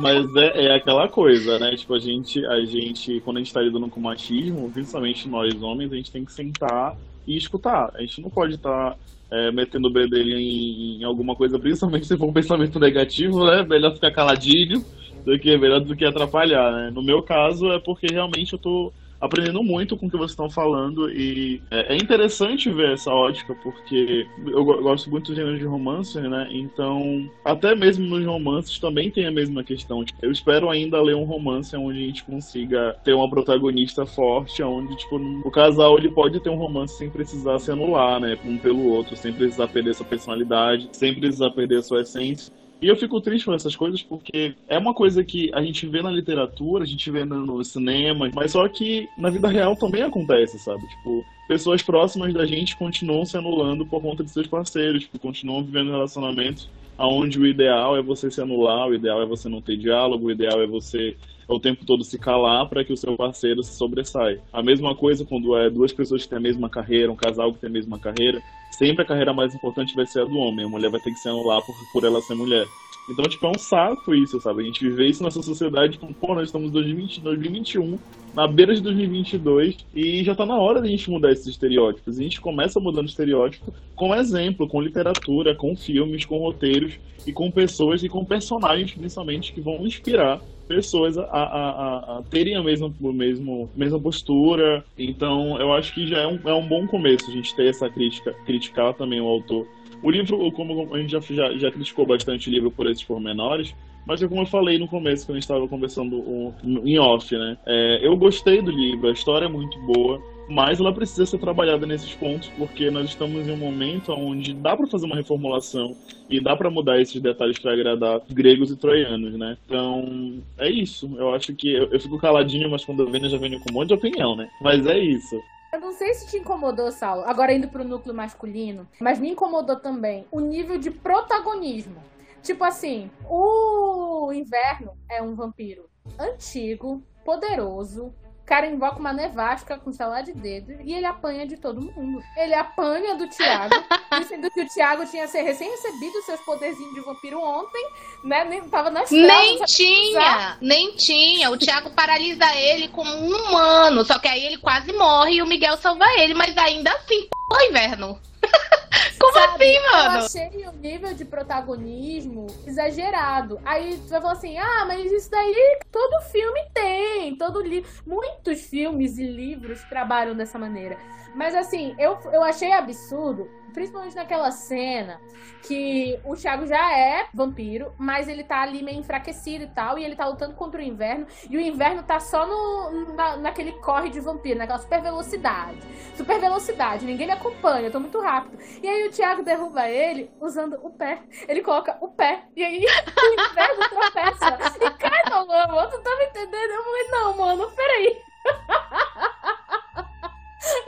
Mas 0.00 0.36
é, 0.36 0.66
é, 0.66 0.74
aquela 0.76 1.08
coisa, 1.08 1.58
né? 1.58 1.76
Tipo, 1.76 1.94
a 1.94 1.98
gente, 1.98 2.44
a 2.46 2.64
gente, 2.64 3.20
quando 3.20 3.36
a 3.38 3.40
gente 3.40 3.52
tá 3.52 3.60
lidando 3.60 3.88
com 3.88 4.00
machismo, 4.00 4.70
principalmente 4.70 5.28
nós 5.28 5.54
homens, 5.62 5.92
a 5.92 5.96
gente 5.96 6.10
tem 6.10 6.24
que 6.24 6.32
sentar 6.32 6.96
e 7.26 7.36
escutar. 7.36 7.90
A 7.94 8.00
gente 8.00 8.20
não 8.20 8.30
pode 8.30 8.54
estar 8.54 8.92
tá 8.92 8.96
é, 9.30 9.50
metendo 9.50 9.88
o 9.88 9.92
bedelho 9.92 10.38
em, 10.38 11.00
em, 11.00 11.04
alguma 11.04 11.34
coisa, 11.34 11.58
principalmente 11.58 12.06
se 12.08 12.16
for 12.16 12.28
um 12.28 12.32
pensamento 12.32 12.78
negativo, 12.78 13.44
né? 13.46 13.64
Melhor 13.64 13.94
ficar 13.94 14.10
caladinho 14.10 14.84
do 15.24 15.38
que 15.38 15.56
melhor 15.56 15.80
do 15.80 15.96
que 15.96 16.04
atrapalhar, 16.04 16.72
né? 16.72 16.90
No 16.92 17.02
meu 17.02 17.22
caso 17.22 17.70
é 17.72 17.78
porque 17.78 18.06
realmente 18.06 18.52
eu 18.52 18.58
tô 18.58 18.92
aprendendo 19.20 19.62
muito 19.62 19.96
com 19.96 20.06
o 20.06 20.10
que 20.10 20.16
vocês 20.16 20.32
estão 20.32 20.50
falando 20.50 21.10
e 21.10 21.62
é, 21.70 21.94
é 21.94 21.96
interessante 21.96 22.70
ver 22.70 22.92
essa 22.92 23.10
ótica 23.10 23.54
porque 23.62 24.26
eu 24.46 24.64
gosto 24.64 25.10
muito 25.10 25.32
do 25.32 25.36
gênero 25.36 25.58
de 25.58 25.64
romance, 25.64 26.18
né? 26.20 26.48
Então, 26.50 27.28
até 27.44 27.74
mesmo 27.74 28.06
nos 28.06 28.24
romances 28.24 28.78
também 28.78 29.10
tem 29.10 29.26
a 29.26 29.30
mesma 29.30 29.64
questão. 29.64 30.04
Eu 30.20 30.30
espero 30.30 30.70
ainda 30.70 31.00
ler 31.00 31.16
um 31.16 31.24
romance 31.24 31.76
onde 31.76 32.02
a 32.02 32.06
gente 32.06 32.24
consiga 32.24 32.96
ter 33.04 33.14
uma 33.14 33.28
protagonista 33.28 34.04
forte, 34.04 34.62
onde 34.62 34.96
tipo 34.96 35.16
o 35.16 35.50
casal 35.50 35.98
ele 35.98 36.10
pode 36.10 36.40
ter 36.40 36.50
um 36.50 36.56
romance 36.56 36.98
sem 36.98 37.10
precisar 37.10 37.58
se 37.58 37.70
anular, 37.70 38.20
né, 38.20 38.38
um 38.44 38.58
pelo 38.58 38.86
outro, 38.88 39.16
sem 39.16 39.32
precisar 39.32 39.68
perder 39.68 39.94
sua 39.94 40.06
personalidade, 40.06 40.88
sem 40.92 41.14
precisar 41.14 41.50
perder 41.50 41.82
sua 41.82 42.02
essência. 42.02 42.52
E 42.80 42.88
eu 42.88 42.96
fico 42.96 43.20
triste 43.20 43.46
com 43.46 43.54
essas 43.54 43.74
coisas 43.74 44.02
porque 44.02 44.54
é 44.68 44.76
uma 44.76 44.92
coisa 44.92 45.24
que 45.24 45.50
a 45.54 45.62
gente 45.62 45.86
vê 45.86 46.02
na 46.02 46.10
literatura, 46.10 46.84
a 46.84 46.86
gente 46.86 47.10
vê 47.10 47.24
no 47.24 47.64
cinema, 47.64 48.30
mas 48.34 48.52
só 48.52 48.68
que 48.68 49.08
na 49.16 49.30
vida 49.30 49.48
real 49.48 49.74
também 49.74 50.02
acontece, 50.02 50.58
sabe? 50.58 50.86
Tipo, 50.86 51.24
pessoas 51.48 51.82
próximas 51.82 52.34
da 52.34 52.44
gente 52.44 52.76
continuam 52.76 53.24
se 53.24 53.36
anulando 53.36 53.86
por 53.86 54.02
conta 54.02 54.22
de 54.22 54.30
seus 54.30 54.46
parceiros, 54.46 55.04
tipo, 55.04 55.18
continuam 55.18 55.64
vivendo 55.64 55.90
relacionamentos 55.90 56.68
onde 56.98 57.38
o 57.38 57.46
ideal 57.46 57.96
é 57.96 58.02
você 58.02 58.30
se 58.30 58.40
anular, 58.40 58.88
o 58.88 58.94
ideal 58.94 59.22
é 59.22 59.26
você 59.26 59.48
não 59.48 59.60
ter 59.60 59.76
diálogo, 59.76 60.26
o 60.26 60.30
ideal 60.30 60.60
é 60.60 60.66
você 60.66 61.16
o 61.48 61.60
tempo 61.60 61.84
todo 61.84 62.04
se 62.04 62.18
calar 62.18 62.68
para 62.68 62.84
que 62.84 62.92
o 62.92 62.96
seu 62.96 63.16
parceiro 63.16 63.62
se 63.62 63.74
sobressaia. 63.74 64.40
A 64.52 64.62
mesma 64.62 64.94
coisa 64.94 65.24
quando 65.24 65.56
é 65.56 65.70
duas 65.70 65.92
pessoas 65.92 66.22
que 66.22 66.28
têm 66.28 66.38
a 66.38 66.40
mesma 66.40 66.68
carreira, 66.68 67.12
um 67.12 67.16
casal 67.16 67.52
que 67.52 67.60
tem 67.60 67.70
a 67.70 67.72
mesma 67.72 67.98
carreira, 67.98 68.42
sempre 68.72 69.02
a 69.02 69.06
carreira 69.06 69.32
mais 69.32 69.54
importante 69.54 69.94
vai 69.94 70.06
ser 70.06 70.22
a 70.22 70.24
do 70.24 70.36
homem. 70.36 70.64
A 70.64 70.68
mulher 70.68 70.90
vai 70.90 71.00
ter 71.00 71.10
que 71.10 71.18
se 71.18 71.28
anular 71.28 71.62
por, 71.64 71.74
por 71.92 72.04
ela 72.04 72.20
ser 72.20 72.34
mulher. 72.34 72.66
Então, 73.08 73.24
tipo, 73.26 73.46
é 73.46 73.50
um 73.50 73.58
saco 73.58 74.12
isso, 74.12 74.40
sabe? 74.40 74.62
A 74.62 74.64
gente 74.64 74.88
vê 74.90 75.06
isso 75.06 75.22
nessa 75.22 75.40
sociedade, 75.40 75.92
tipo, 75.92 76.12
pô, 76.14 76.34
nós 76.34 76.48
estamos 76.48 76.70
em 76.70 76.72
2020, 76.72 77.20
2021, 77.20 77.98
na 78.34 78.48
beira 78.48 78.74
de 78.74 78.80
2022, 78.80 79.76
e 79.94 80.24
já 80.24 80.34
tá 80.34 80.44
na 80.44 80.56
hora 80.56 80.80
da 80.80 80.88
gente 80.88 81.08
mudar 81.08 81.30
esses 81.30 81.46
estereótipos. 81.46 82.18
A 82.18 82.22
gente 82.22 82.40
começa 82.40 82.80
mudando 82.80 83.06
estereótipo 83.06 83.72
com 83.94 84.12
exemplo, 84.12 84.66
com 84.66 84.82
literatura, 84.82 85.54
com 85.54 85.76
filmes, 85.76 86.24
com 86.24 86.38
roteiros, 86.38 86.98
e 87.24 87.32
com 87.32 87.50
pessoas 87.50 88.02
e 88.02 88.08
com 88.08 88.24
personagens, 88.24 88.92
principalmente, 88.92 89.52
que 89.52 89.60
vão 89.60 89.86
inspirar 89.86 90.40
pessoas 90.66 91.16
a, 91.16 91.24
a, 91.24 92.18
a, 92.18 92.22
terem 92.30 92.56
a 92.56 92.62
mesma, 92.62 92.92
mesmo, 93.00 93.70
mesma 93.74 94.00
postura. 94.00 94.84
Então, 94.98 95.58
eu 95.60 95.72
acho 95.72 95.94
que 95.94 96.06
já 96.06 96.18
é 96.18 96.26
um, 96.26 96.38
é 96.44 96.54
um 96.54 96.66
bom 96.66 96.86
começo 96.86 97.30
a 97.30 97.32
gente 97.32 97.54
ter 97.54 97.68
essa 97.68 97.88
crítica, 97.88 98.34
criticar 98.44 98.94
também 98.94 99.20
o 99.20 99.26
autor. 99.26 99.66
O 100.02 100.10
livro, 100.10 100.50
como 100.52 100.94
a 100.94 100.98
gente 100.98 101.10
já, 101.10 101.20
já, 101.20 101.56
já 101.56 101.70
criticou 101.70 102.06
bastante 102.06 102.48
o 102.48 102.52
livro 102.52 102.70
por 102.70 102.88
esses 102.88 103.02
pormenores, 103.02 103.74
mas 104.06 104.22
é 104.22 104.28
como 104.28 104.42
eu 104.42 104.46
falei 104.46 104.78
no 104.78 104.86
começo, 104.86 105.26
quando 105.26 105.36
a 105.36 105.40
gente 105.40 105.44
estava 105.44 105.66
conversando 105.66 106.54
em 106.84 106.98
off, 106.98 107.34
né? 107.36 107.56
É, 107.66 108.06
eu 108.06 108.16
gostei 108.16 108.62
do 108.62 108.70
livro, 108.70 109.08
a 109.08 109.12
história 109.12 109.46
é 109.46 109.48
muito 109.48 109.78
boa 109.80 110.22
mas 110.48 110.80
ela 110.80 110.92
precisa 110.92 111.26
ser 111.26 111.38
trabalhada 111.38 111.86
nesses 111.86 112.14
pontos 112.14 112.48
porque 112.56 112.90
nós 112.90 113.08
estamos 113.08 113.46
em 113.46 113.52
um 113.52 113.56
momento 113.56 114.12
onde 114.12 114.54
dá 114.54 114.76
para 114.76 114.86
fazer 114.86 115.06
uma 115.06 115.16
reformulação 115.16 115.96
e 116.28 116.40
dá 116.40 116.56
para 116.56 116.70
mudar 116.70 117.00
esses 117.00 117.20
detalhes 117.20 117.58
para 117.58 117.72
agradar 117.72 118.20
gregos 118.30 118.70
e 118.70 118.76
troianos, 118.76 119.34
né? 119.38 119.56
Então, 119.66 120.42
é 120.58 120.68
isso. 120.68 121.14
Eu 121.18 121.34
acho 121.34 121.54
que 121.54 121.72
eu, 121.72 121.90
eu 121.90 122.00
fico 122.00 122.18
caladinho, 122.18 122.70
mas 122.70 122.84
quando 122.84 123.02
eu 123.02 123.10
venho, 123.10 123.26
eu 123.26 123.30
já 123.30 123.38
venho 123.38 123.60
com 123.60 123.70
um 123.70 123.74
monte 123.74 123.88
de 123.88 123.94
opinião, 123.94 124.36
né? 124.36 124.48
Mas 124.60 124.86
é 124.86 124.98
isso. 124.98 125.40
Eu 125.72 125.80
não 125.80 125.92
sei 125.92 126.14
se 126.14 126.28
te 126.28 126.38
incomodou, 126.38 126.90
Saulo, 126.90 127.24
agora 127.26 127.52
indo 127.52 127.68
pro 127.68 127.84
núcleo 127.84 128.14
masculino, 128.14 128.88
mas 129.00 129.18
me 129.18 129.30
incomodou 129.30 129.76
também 129.76 130.24
o 130.30 130.40
nível 130.40 130.78
de 130.78 130.90
protagonismo. 130.90 131.96
Tipo 132.42 132.64
assim, 132.64 133.10
o 133.28 134.32
inverno 134.32 134.92
é 135.10 135.20
um 135.20 135.34
vampiro 135.34 135.88
antigo, 136.18 137.02
poderoso, 137.24 138.14
cara 138.46 138.66
invoca 138.66 139.00
uma 139.00 139.12
nevástica 139.12 139.76
com 139.76 139.90
estalar 139.90 140.22
de 140.22 140.32
dedo 140.32 140.72
e 140.82 140.94
ele 140.94 141.04
apanha 141.04 141.44
de 141.46 141.56
todo 141.56 141.80
mundo. 141.80 142.22
Ele 142.36 142.54
apanha 142.54 143.16
do 143.16 143.28
Thiago, 143.28 143.74
dizendo 144.20 144.48
que 144.50 144.62
o 144.62 144.68
Thiago 144.68 145.04
tinha 145.06 145.26
ser 145.26 145.42
recém-recebido 145.42 146.22
seus 146.22 146.40
poderzinhos 146.42 146.94
de 146.94 147.00
vampiro 147.00 147.40
ontem, 147.40 147.90
né? 148.22 148.44
Nem 148.44 148.62
tava 148.68 148.88
nas 148.88 149.10
Nem 149.10 149.64
tinha, 149.64 150.56
nem 150.60 150.94
tinha. 150.94 151.50
O 151.50 151.58
Thiago 151.58 151.90
paralisa 151.90 152.46
ele 152.54 152.88
como 152.88 153.10
um 153.10 153.36
humano, 153.36 154.04
só 154.04 154.18
que 154.18 154.28
aí 154.28 154.46
ele 154.46 154.58
quase 154.58 154.92
morre 154.92 155.34
e 155.34 155.42
o 155.42 155.46
Miguel 155.46 155.76
salva 155.76 156.06
ele, 156.18 156.32
mas 156.32 156.56
ainda 156.56 156.92
assim, 156.92 157.28
pô, 157.48 157.60
inverno. 157.62 158.18
Como 159.18 159.32
Sabe, 159.32 159.76
assim, 159.76 159.90
mano? 159.90 160.18
Eu 160.18 160.24
achei 160.26 160.66
o 160.66 160.72
nível 160.72 161.14
de 161.14 161.24
protagonismo 161.24 162.46
exagerado. 162.66 163.58
Aí 163.64 163.96
tu 163.98 164.08
vai 164.08 164.20
falar 164.20 164.32
assim: 164.34 164.58
ah, 164.58 164.84
mas 164.86 165.10
isso 165.10 165.30
daí 165.30 165.78
todo 165.90 166.22
filme 166.24 166.60
tem, 166.74 167.36
todo 167.36 167.62
livro. 167.62 167.90
Muitos 168.06 168.60
filmes 168.62 169.18
e 169.18 169.24
livros 169.24 169.82
trabalham 169.84 170.34
dessa 170.34 170.58
maneira. 170.58 170.98
Mas 171.34 171.54
assim, 171.54 171.94
eu, 171.98 172.18
eu 172.32 172.42
achei 172.42 172.72
absurdo, 172.72 173.48
principalmente 173.76 174.16
naquela 174.16 174.50
cena 174.50 175.20
que 175.62 176.18
o 176.24 176.34
Thiago 176.34 176.66
já 176.66 176.96
é 176.96 177.28
vampiro, 177.34 177.92
mas 177.98 178.26
ele 178.26 178.42
tá 178.42 178.62
ali 178.62 178.82
meio 178.82 179.00
enfraquecido 179.00 179.64
e 179.64 179.66
tal, 179.66 179.98
e 179.98 180.04
ele 180.04 180.16
tá 180.16 180.26
lutando 180.26 180.54
contra 180.54 180.80
o 180.80 180.82
inverno, 180.82 181.26
e 181.50 181.58
o 181.58 181.60
inverno 181.60 182.02
tá 182.02 182.18
só 182.18 182.46
no, 182.46 183.12
na, 183.12 183.36
naquele 183.36 183.72
corre 183.72 184.08
de 184.08 184.18
vampiro, 184.18 184.58
naquela 184.58 184.78
super 184.78 185.02
velocidade. 185.02 185.78
Super 186.14 186.40
velocidade, 186.40 187.04
ninguém 187.04 187.26
me 187.26 187.34
acompanha, 187.34 187.88
eu 187.88 187.92
tô 187.92 188.00
muito 188.00 188.18
rápido. 188.18 188.56
E 188.82 188.88
aí 188.88 189.06
o 189.06 189.10
Thiago 189.10 189.42
derruba 189.42 189.86
ele 189.90 190.30
usando 190.40 190.78
o 190.82 190.88
pé. 190.88 191.22
Ele 191.46 191.60
coloca 191.60 191.98
o 192.00 192.08
pé, 192.08 192.44
e 192.56 192.64
aí 192.64 192.78
o 192.80 193.50
inverno 193.50 193.88
tropeça 193.90 194.58
e 194.80 194.90
cai 194.92 195.22
na 195.28 195.42
lama. 195.42 195.86
Tu 195.88 196.00
tá 196.00 196.16
me 196.16 196.24
entendendo? 196.24 196.70
Eu 196.70 196.82
falei, 196.82 197.08
não, 197.08 197.36
mano, 197.36 197.70
peraí. 197.72 198.16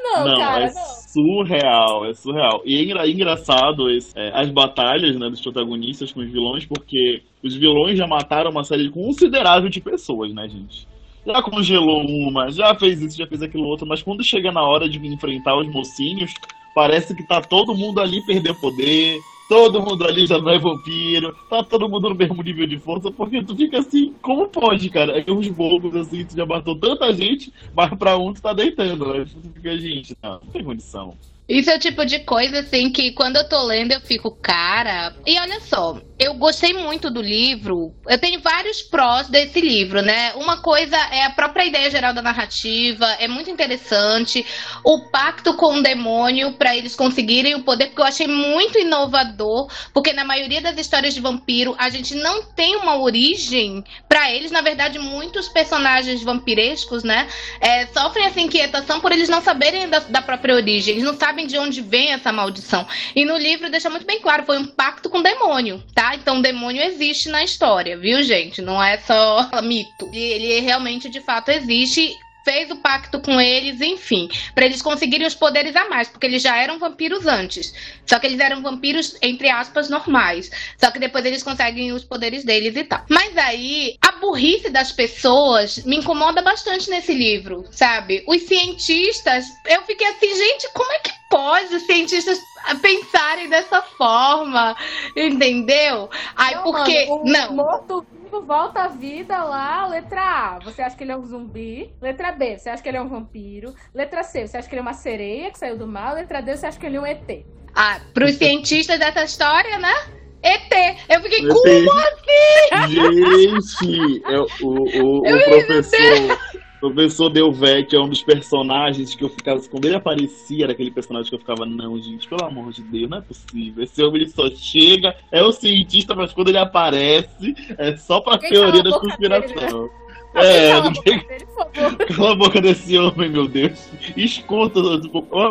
Não, 0.03 0.25
Não, 0.29 0.39
cara, 0.39 0.65
é 0.65 0.73
não. 0.75 0.83
surreal, 0.83 2.07
é 2.07 2.15
surreal. 2.15 2.63
E 2.65 2.77
é 2.77 2.83
engra- 2.83 3.09
engraçado 3.09 3.91
esse- 3.91 4.13
é, 4.19 4.31
as 4.35 4.49
batalhas 4.51 5.17
né, 5.19 5.29
dos 5.29 5.41
protagonistas 5.41 6.11
com 6.13 6.21
os 6.21 6.31
vilões, 6.31 6.65
porque 6.67 7.23
os 7.43 7.55
vilões 7.55 7.97
já 7.99 8.07
mataram 8.07 8.51
uma 8.51 8.65
série 8.65 8.89
considerável 8.91 9.69
de 9.69 9.81
pessoas, 9.81 10.33
né, 10.35 10.49
gente? 10.49 10.89
Já 11.27 11.43
congelou 11.43 12.01
uma, 12.07 12.51
já 12.51 12.75
fez 12.75 13.03
isso, 13.03 13.19
já 13.19 13.27
fez 13.27 13.43
aquilo 13.43 13.65
outro, 13.67 13.87
mas 13.87 14.03
quando 14.03 14.25
chega 14.25 14.51
na 14.51 14.63
hora 14.63 14.89
de 14.89 14.99
enfrentar 15.07 15.57
os 15.59 15.69
mocinhos, 15.69 16.33
parece 16.75 17.15
que 17.15 17.23
tá 17.27 17.41
todo 17.43 17.75
mundo 17.75 18.01
ali 18.01 18.25
perdendo 18.25 18.55
poder, 18.61 19.19
todo 19.49 19.83
mundo 19.83 20.05
ali 20.07 20.27
já 20.27 20.39
não 20.39 20.51
é 20.51 20.59
vampiro, 20.59 21.35
tá 21.49 21.65
todo 21.65 21.89
mundo 21.89 22.11
no 22.11 22.15
mesmo 22.15 22.43
nível 22.43 22.67
de 22.67 22.79
força, 22.79 23.11
porque 23.11 23.43
tu 23.43 23.57
fica 23.57 23.79
assim, 23.79 24.15
como 24.21 24.49
pode, 24.49 24.91
cara? 24.91 25.19
É 25.19 25.31
uns 25.31 25.49
bobos 25.49 25.97
assim, 25.97 26.25
tu 26.27 26.37
já 26.37 26.45
matou 26.45 26.79
tanta 26.79 27.13
gente, 27.13 27.53
mas 27.75 27.93
pra 27.99 28.17
um 28.19 28.33
tu 28.33 28.43
tá 28.43 28.53
deitando, 28.53 29.13
né? 29.13 29.25
Tu 29.25 29.53
fica, 29.55 29.79
gente, 29.79 30.15
não, 30.23 30.33
não 30.33 30.53
tem 30.53 30.63
condição. 30.63 31.17
Isso 31.49 31.71
é 31.71 31.77
o 31.77 31.79
tipo 31.79 32.05
de 32.05 32.19
coisa, 32.21 32.61
assim, 32.61 32.91
que 32.91 33.13
quando 33.13 33.37
eu 33.37 33.49
tô 33.49 33.63
lendo 33.63 33.93
eu 33.93 34.01
fico, 34.01 34.31
cara. 34.31 35.15
E 35.27 35.39
olha 35.39 35.61
só, 35.61 35.99
eu 36.19 36.35
gostei 36.35 36.73
muito 36.73 37.11
do 37.11 37.23
livro. 37.23 37.95
Eu 38.07 38.19
tenho 38.19 38.41
vários 38.41 38.83
prós 38.83 39.29
desse 39.29 39.61
livro, 39.61 40.03
né? 40.03 40.33
Uma 40.35 40.61
coisa 40.61 40.97
é 40.97 41.25
a 41.25 41.31
própria 41.31 41.65
ideia 41.65 41.91
geral 41.91 42.13
da 42.13 42.21
narrativa, 42.21 43.07
é 43.19 43.27
muito 43.29 43.49
interessante. 43.49 44.45
O 44.85 45.11
pacto 45.11 45.55
com 45.55 45.77
o 45.77 45.83
demônio 45.83 46.53
para 46.53 46.77
eles 46.77 46.95
conseguirem 46.95 47.55
o 47.55 47.63
poder, 47.63 47.87
porque 47.87 48.03
eu 48.03 48.07
achei 48.07 48.27
muito 48.27 48.79
inovador. 48.79 49.71
Porque 49.95 50.13
na 50.13 50.25
maioria 50.25 50.61
das 50.61 50.77
histórias 50.77 51.15
de 51.15 51.21
vampiro, 51.21 51.75
a 51.79 51.89
gente 51.89 52.15
não 52.15 52.43
tem 52.43 52.77
uma 52.77 52.99
origem 52.99 53.83
para 54.09 54.31
eles. 54.31 54.51
Na 54.51 54.61
verdade, 54.61 54.99
muitos 54.99 55.49
personagens 55.49 56.23
vampirescos, 56.23 57.03
né? 57.03 57.27
é, 57.61 57.87
sofrem 57.87 58.27
essa 58.27 58.41
inquietação 58.41 59.01
por 59.01 59.13
eles 59.13 59.29
não 59.29 59.43
saberem 59.43 59.89
da, 59.89 59.99
da 60.01 60.23
própria 60.23 60.55
origem, 60.55 60.95
eles 60.95 61.05
não 61.05 61.15
sabem 61.17 61.38
de 61.47 61.59
onde 61.59 61.81
vem 61.81 62.13
essa 62.13 62.33
maldição. 62.33 62.87
E 63.15 63.25
no 63.25 63.37
livro 63.37 63.71
deixa 63.71 63.91
muito 63.91 64.07
bem 64.07 64.21
claro, 64.21 64.45
foi 64.45 64.59
um 64.59 64.67
pacto 64.67 65.09
com 65.11 65.19
o 65.19 65.23
demônio, 65.23 65.83
tá? 65.95 66.15
Então 66.15 66.39
o 66.39 66.43
demônio 66.43 66.83
existe 66.83 67.29
na 67.29 67.43
história, 67.43 67.97
viu, 67.97 68.23
gente? 68.23 68.63
Não 68.63 68.83
é 68.83 68.99
só 68.99 69.49
mito. 69.63 70.11
Ele 70.13 70.61
realmente, 70.61 71.09
de 71.09 71.21
fato, 71.21 71.51
existe. 71.51 72.17
Fez 72.45 72.71
o 72.71 72.77
pacto 72.77 73.21
com 73.21 73.41
eles, 73.41 73.81
enfim, 73.81 74.29
pra 74.55 74.65
eles 74.65 74.81
conseguirem 74.81 75.27
os 75.27 75.35
poderes 75.35 75.77
a 75.77 75.89
mais, 75.89 76.09
porque 76.09 76.27
eles 76.27 76.43
já 76.43 76.57
eram 76.57 76.79
vampiros 76.79 77.27
antes. 77.27 77.75
Só 78.07 78.19
que 78.19 78.27
eles 78.27 78.41
eram 78.41 78.63
vampiros, 78.63 79.17
entre 79.21 79.51
aspas, 79.51 79.91
normais. 79.91 80.51
Só 80.79 80.91
que 80.91 80.99
depois 80.99 81.25
eles 81.25 81.43
conseguem 81.43 81.93
os 81.93 82.05
poderes 82.05 82.45
deles 82.45 82.75
e 82.75 82.85
tal. 82.85 83.05
Mas 83.09 83.37
aí, 83.37 83.97
a 84.01 84.13
burrice 84.13 84.71
das 84.71 84.93
pessoas 84.93 85.85
me 85.85 85.97
incomoda 85.97 86.41
bastante 86.43 86.89
nesse 86.89 87.13
livro, 87.13 87.65
sabe? 87.71 88.25
Os 88.27 88.43
cientistas, 88.43 89.45
eu 89.67 89.83
fiquei 89.83 90.07
assim, 90.07 90.35
gente, 90.35 90.69
como 90.73 90.91
é 90.93 90.99
que 91.01 91.13
pode 91.31 91.75
os 91.75 91.83
cientistas 91.83 92.39
pensarem 92.81 93.49
dessa 93.49 93.83
forma? 93.83 94.77
Entendeu? 95.17 96.09
Aí, 96.37 96.55
Não, 96.55 96.63
porque. 96.63 97.07
mano, 97.07 97.23
o 97.23 97.25
Não. 97.25 98.18
Morto-vivo 98.29 98.43
volta 98.43 98.83
à 98.83 98.89
vida 98.89 99.43
lá, 99.43 99.87
letra 99.87 100.21
A. 100.21 100.59
Você 100.61 100.83
acha 100.83 100.97
que 100.97 101.03
ele 101.03 101.13
é 101.13 101.17
um 101.17 101.25
zumbi? 101.25 101.91
Letra 102.01 102.33
B, 102.33 102.59
você 102.59 102.69
acha 102.69 102.83
que 102.83 102.89
ele 102.89 102.99
é 102.99 103.01
um 103.01 103.09
vampiro? 103.09 103.75
Letra 103.95 104.23
C, 104.23 104.47
você 104.47 104.59
acha 104.59 104.69
que 104.69 104.75
ele 104.75 104.81
é 104.81 104.83
uma 104.83 104.93
sereia 104.93 105.51
que 105.51 105.59
saiu 105.59 105.77
do 105.77 105.87
mal? 105.87 106.15
Letra 106.15 106.41
D, 106.41 106.57
você 106.57 106.67
acha 106.67 106.79
que 106.79 106.87
ele 106.87 106.97
é 106.97 107.01
um 107.01 107.07
ET? 107.07 107.45
Ah, 107.75 108.01
pros 108.13 108.37
cientistas 108.37 108.99
dessa 108.99 109.25
história, 109.25 109.79
né? 109.79 109.95
ET. 110.43 110.99
Eu 111.09 111.21
fiquei, 111.23 111.41
ET. 111.41 111.49
como 111.49 111.91
assim? 111.93 112.89
Gente, 112.89 114.23
é, 114.25 114.39
o, 114.39 114.47
o, 114.63 115.21
o 115.21 115.27
Eu 115.27 115.37
ia 115.37 115.45
professor, 115.45 116.39
professor 116.81 117.29
Delvecchi 117.29 117.97
é 117.97 118.01
um 118.01 118.09
dos 118.09 118.23
personagens 118.23 119.15
que 119.15 119.25
eu 119.25 119.29
ficava, 119.29 119.61
quando 119.69 119.85
ele 119.85 119.97
aparecia, 119.97 120.65
era 120.65 120.73
aquele 120.73 120.91
personagem 120.91 121.29
que 121.29 121.35
eu 121.35 121.41
ficava, 121.41 121.67
não, 121.67 122.01
gente, 122.01 122.29
pelo 122.29 122.45
amor 122.45 122.73
de 122.73 122.83
Deus, 122.83 123.11
não 123.11 123.19
é 123.19 123.21
possível. 123.21 123.85
Esse 123.85 124.03
homem 124.03 124.23
ele 124.23 124.31
só 124.31 124.49
chega, 124.51 125.15
é 125.31 125.43
o 125.43 125.53
cientista, 125.53 126.15
mas 126.15 126.33
quando 126.33 126.49
ele 126.49 126.59
aparece, 126.59 127.55
é 127.77 127.97
só 127.97 128.21
pra 128.21 128.35
Ninguém 128.35 128.51
teoria 128.51 128.83
da 128.83 128.91
dele, 128.91 129.01
conspiração. 129.01 129.91
É, 130.35 130.71
cala 130.71 130.79
a 130.79 130.91
boca 130.91 131.01
dele, 131.03 131.47
por 131.47 131.75
favor. 131.75 131.97
Cala 132.17 132.33
a 132.33 132.35
boca 132.35 132.61
desse 132.61 132.99
homem, 132.99 133.31
meu 133.31 133.49
Deus. 133.49 133.91
Escuta. 134.17 134.81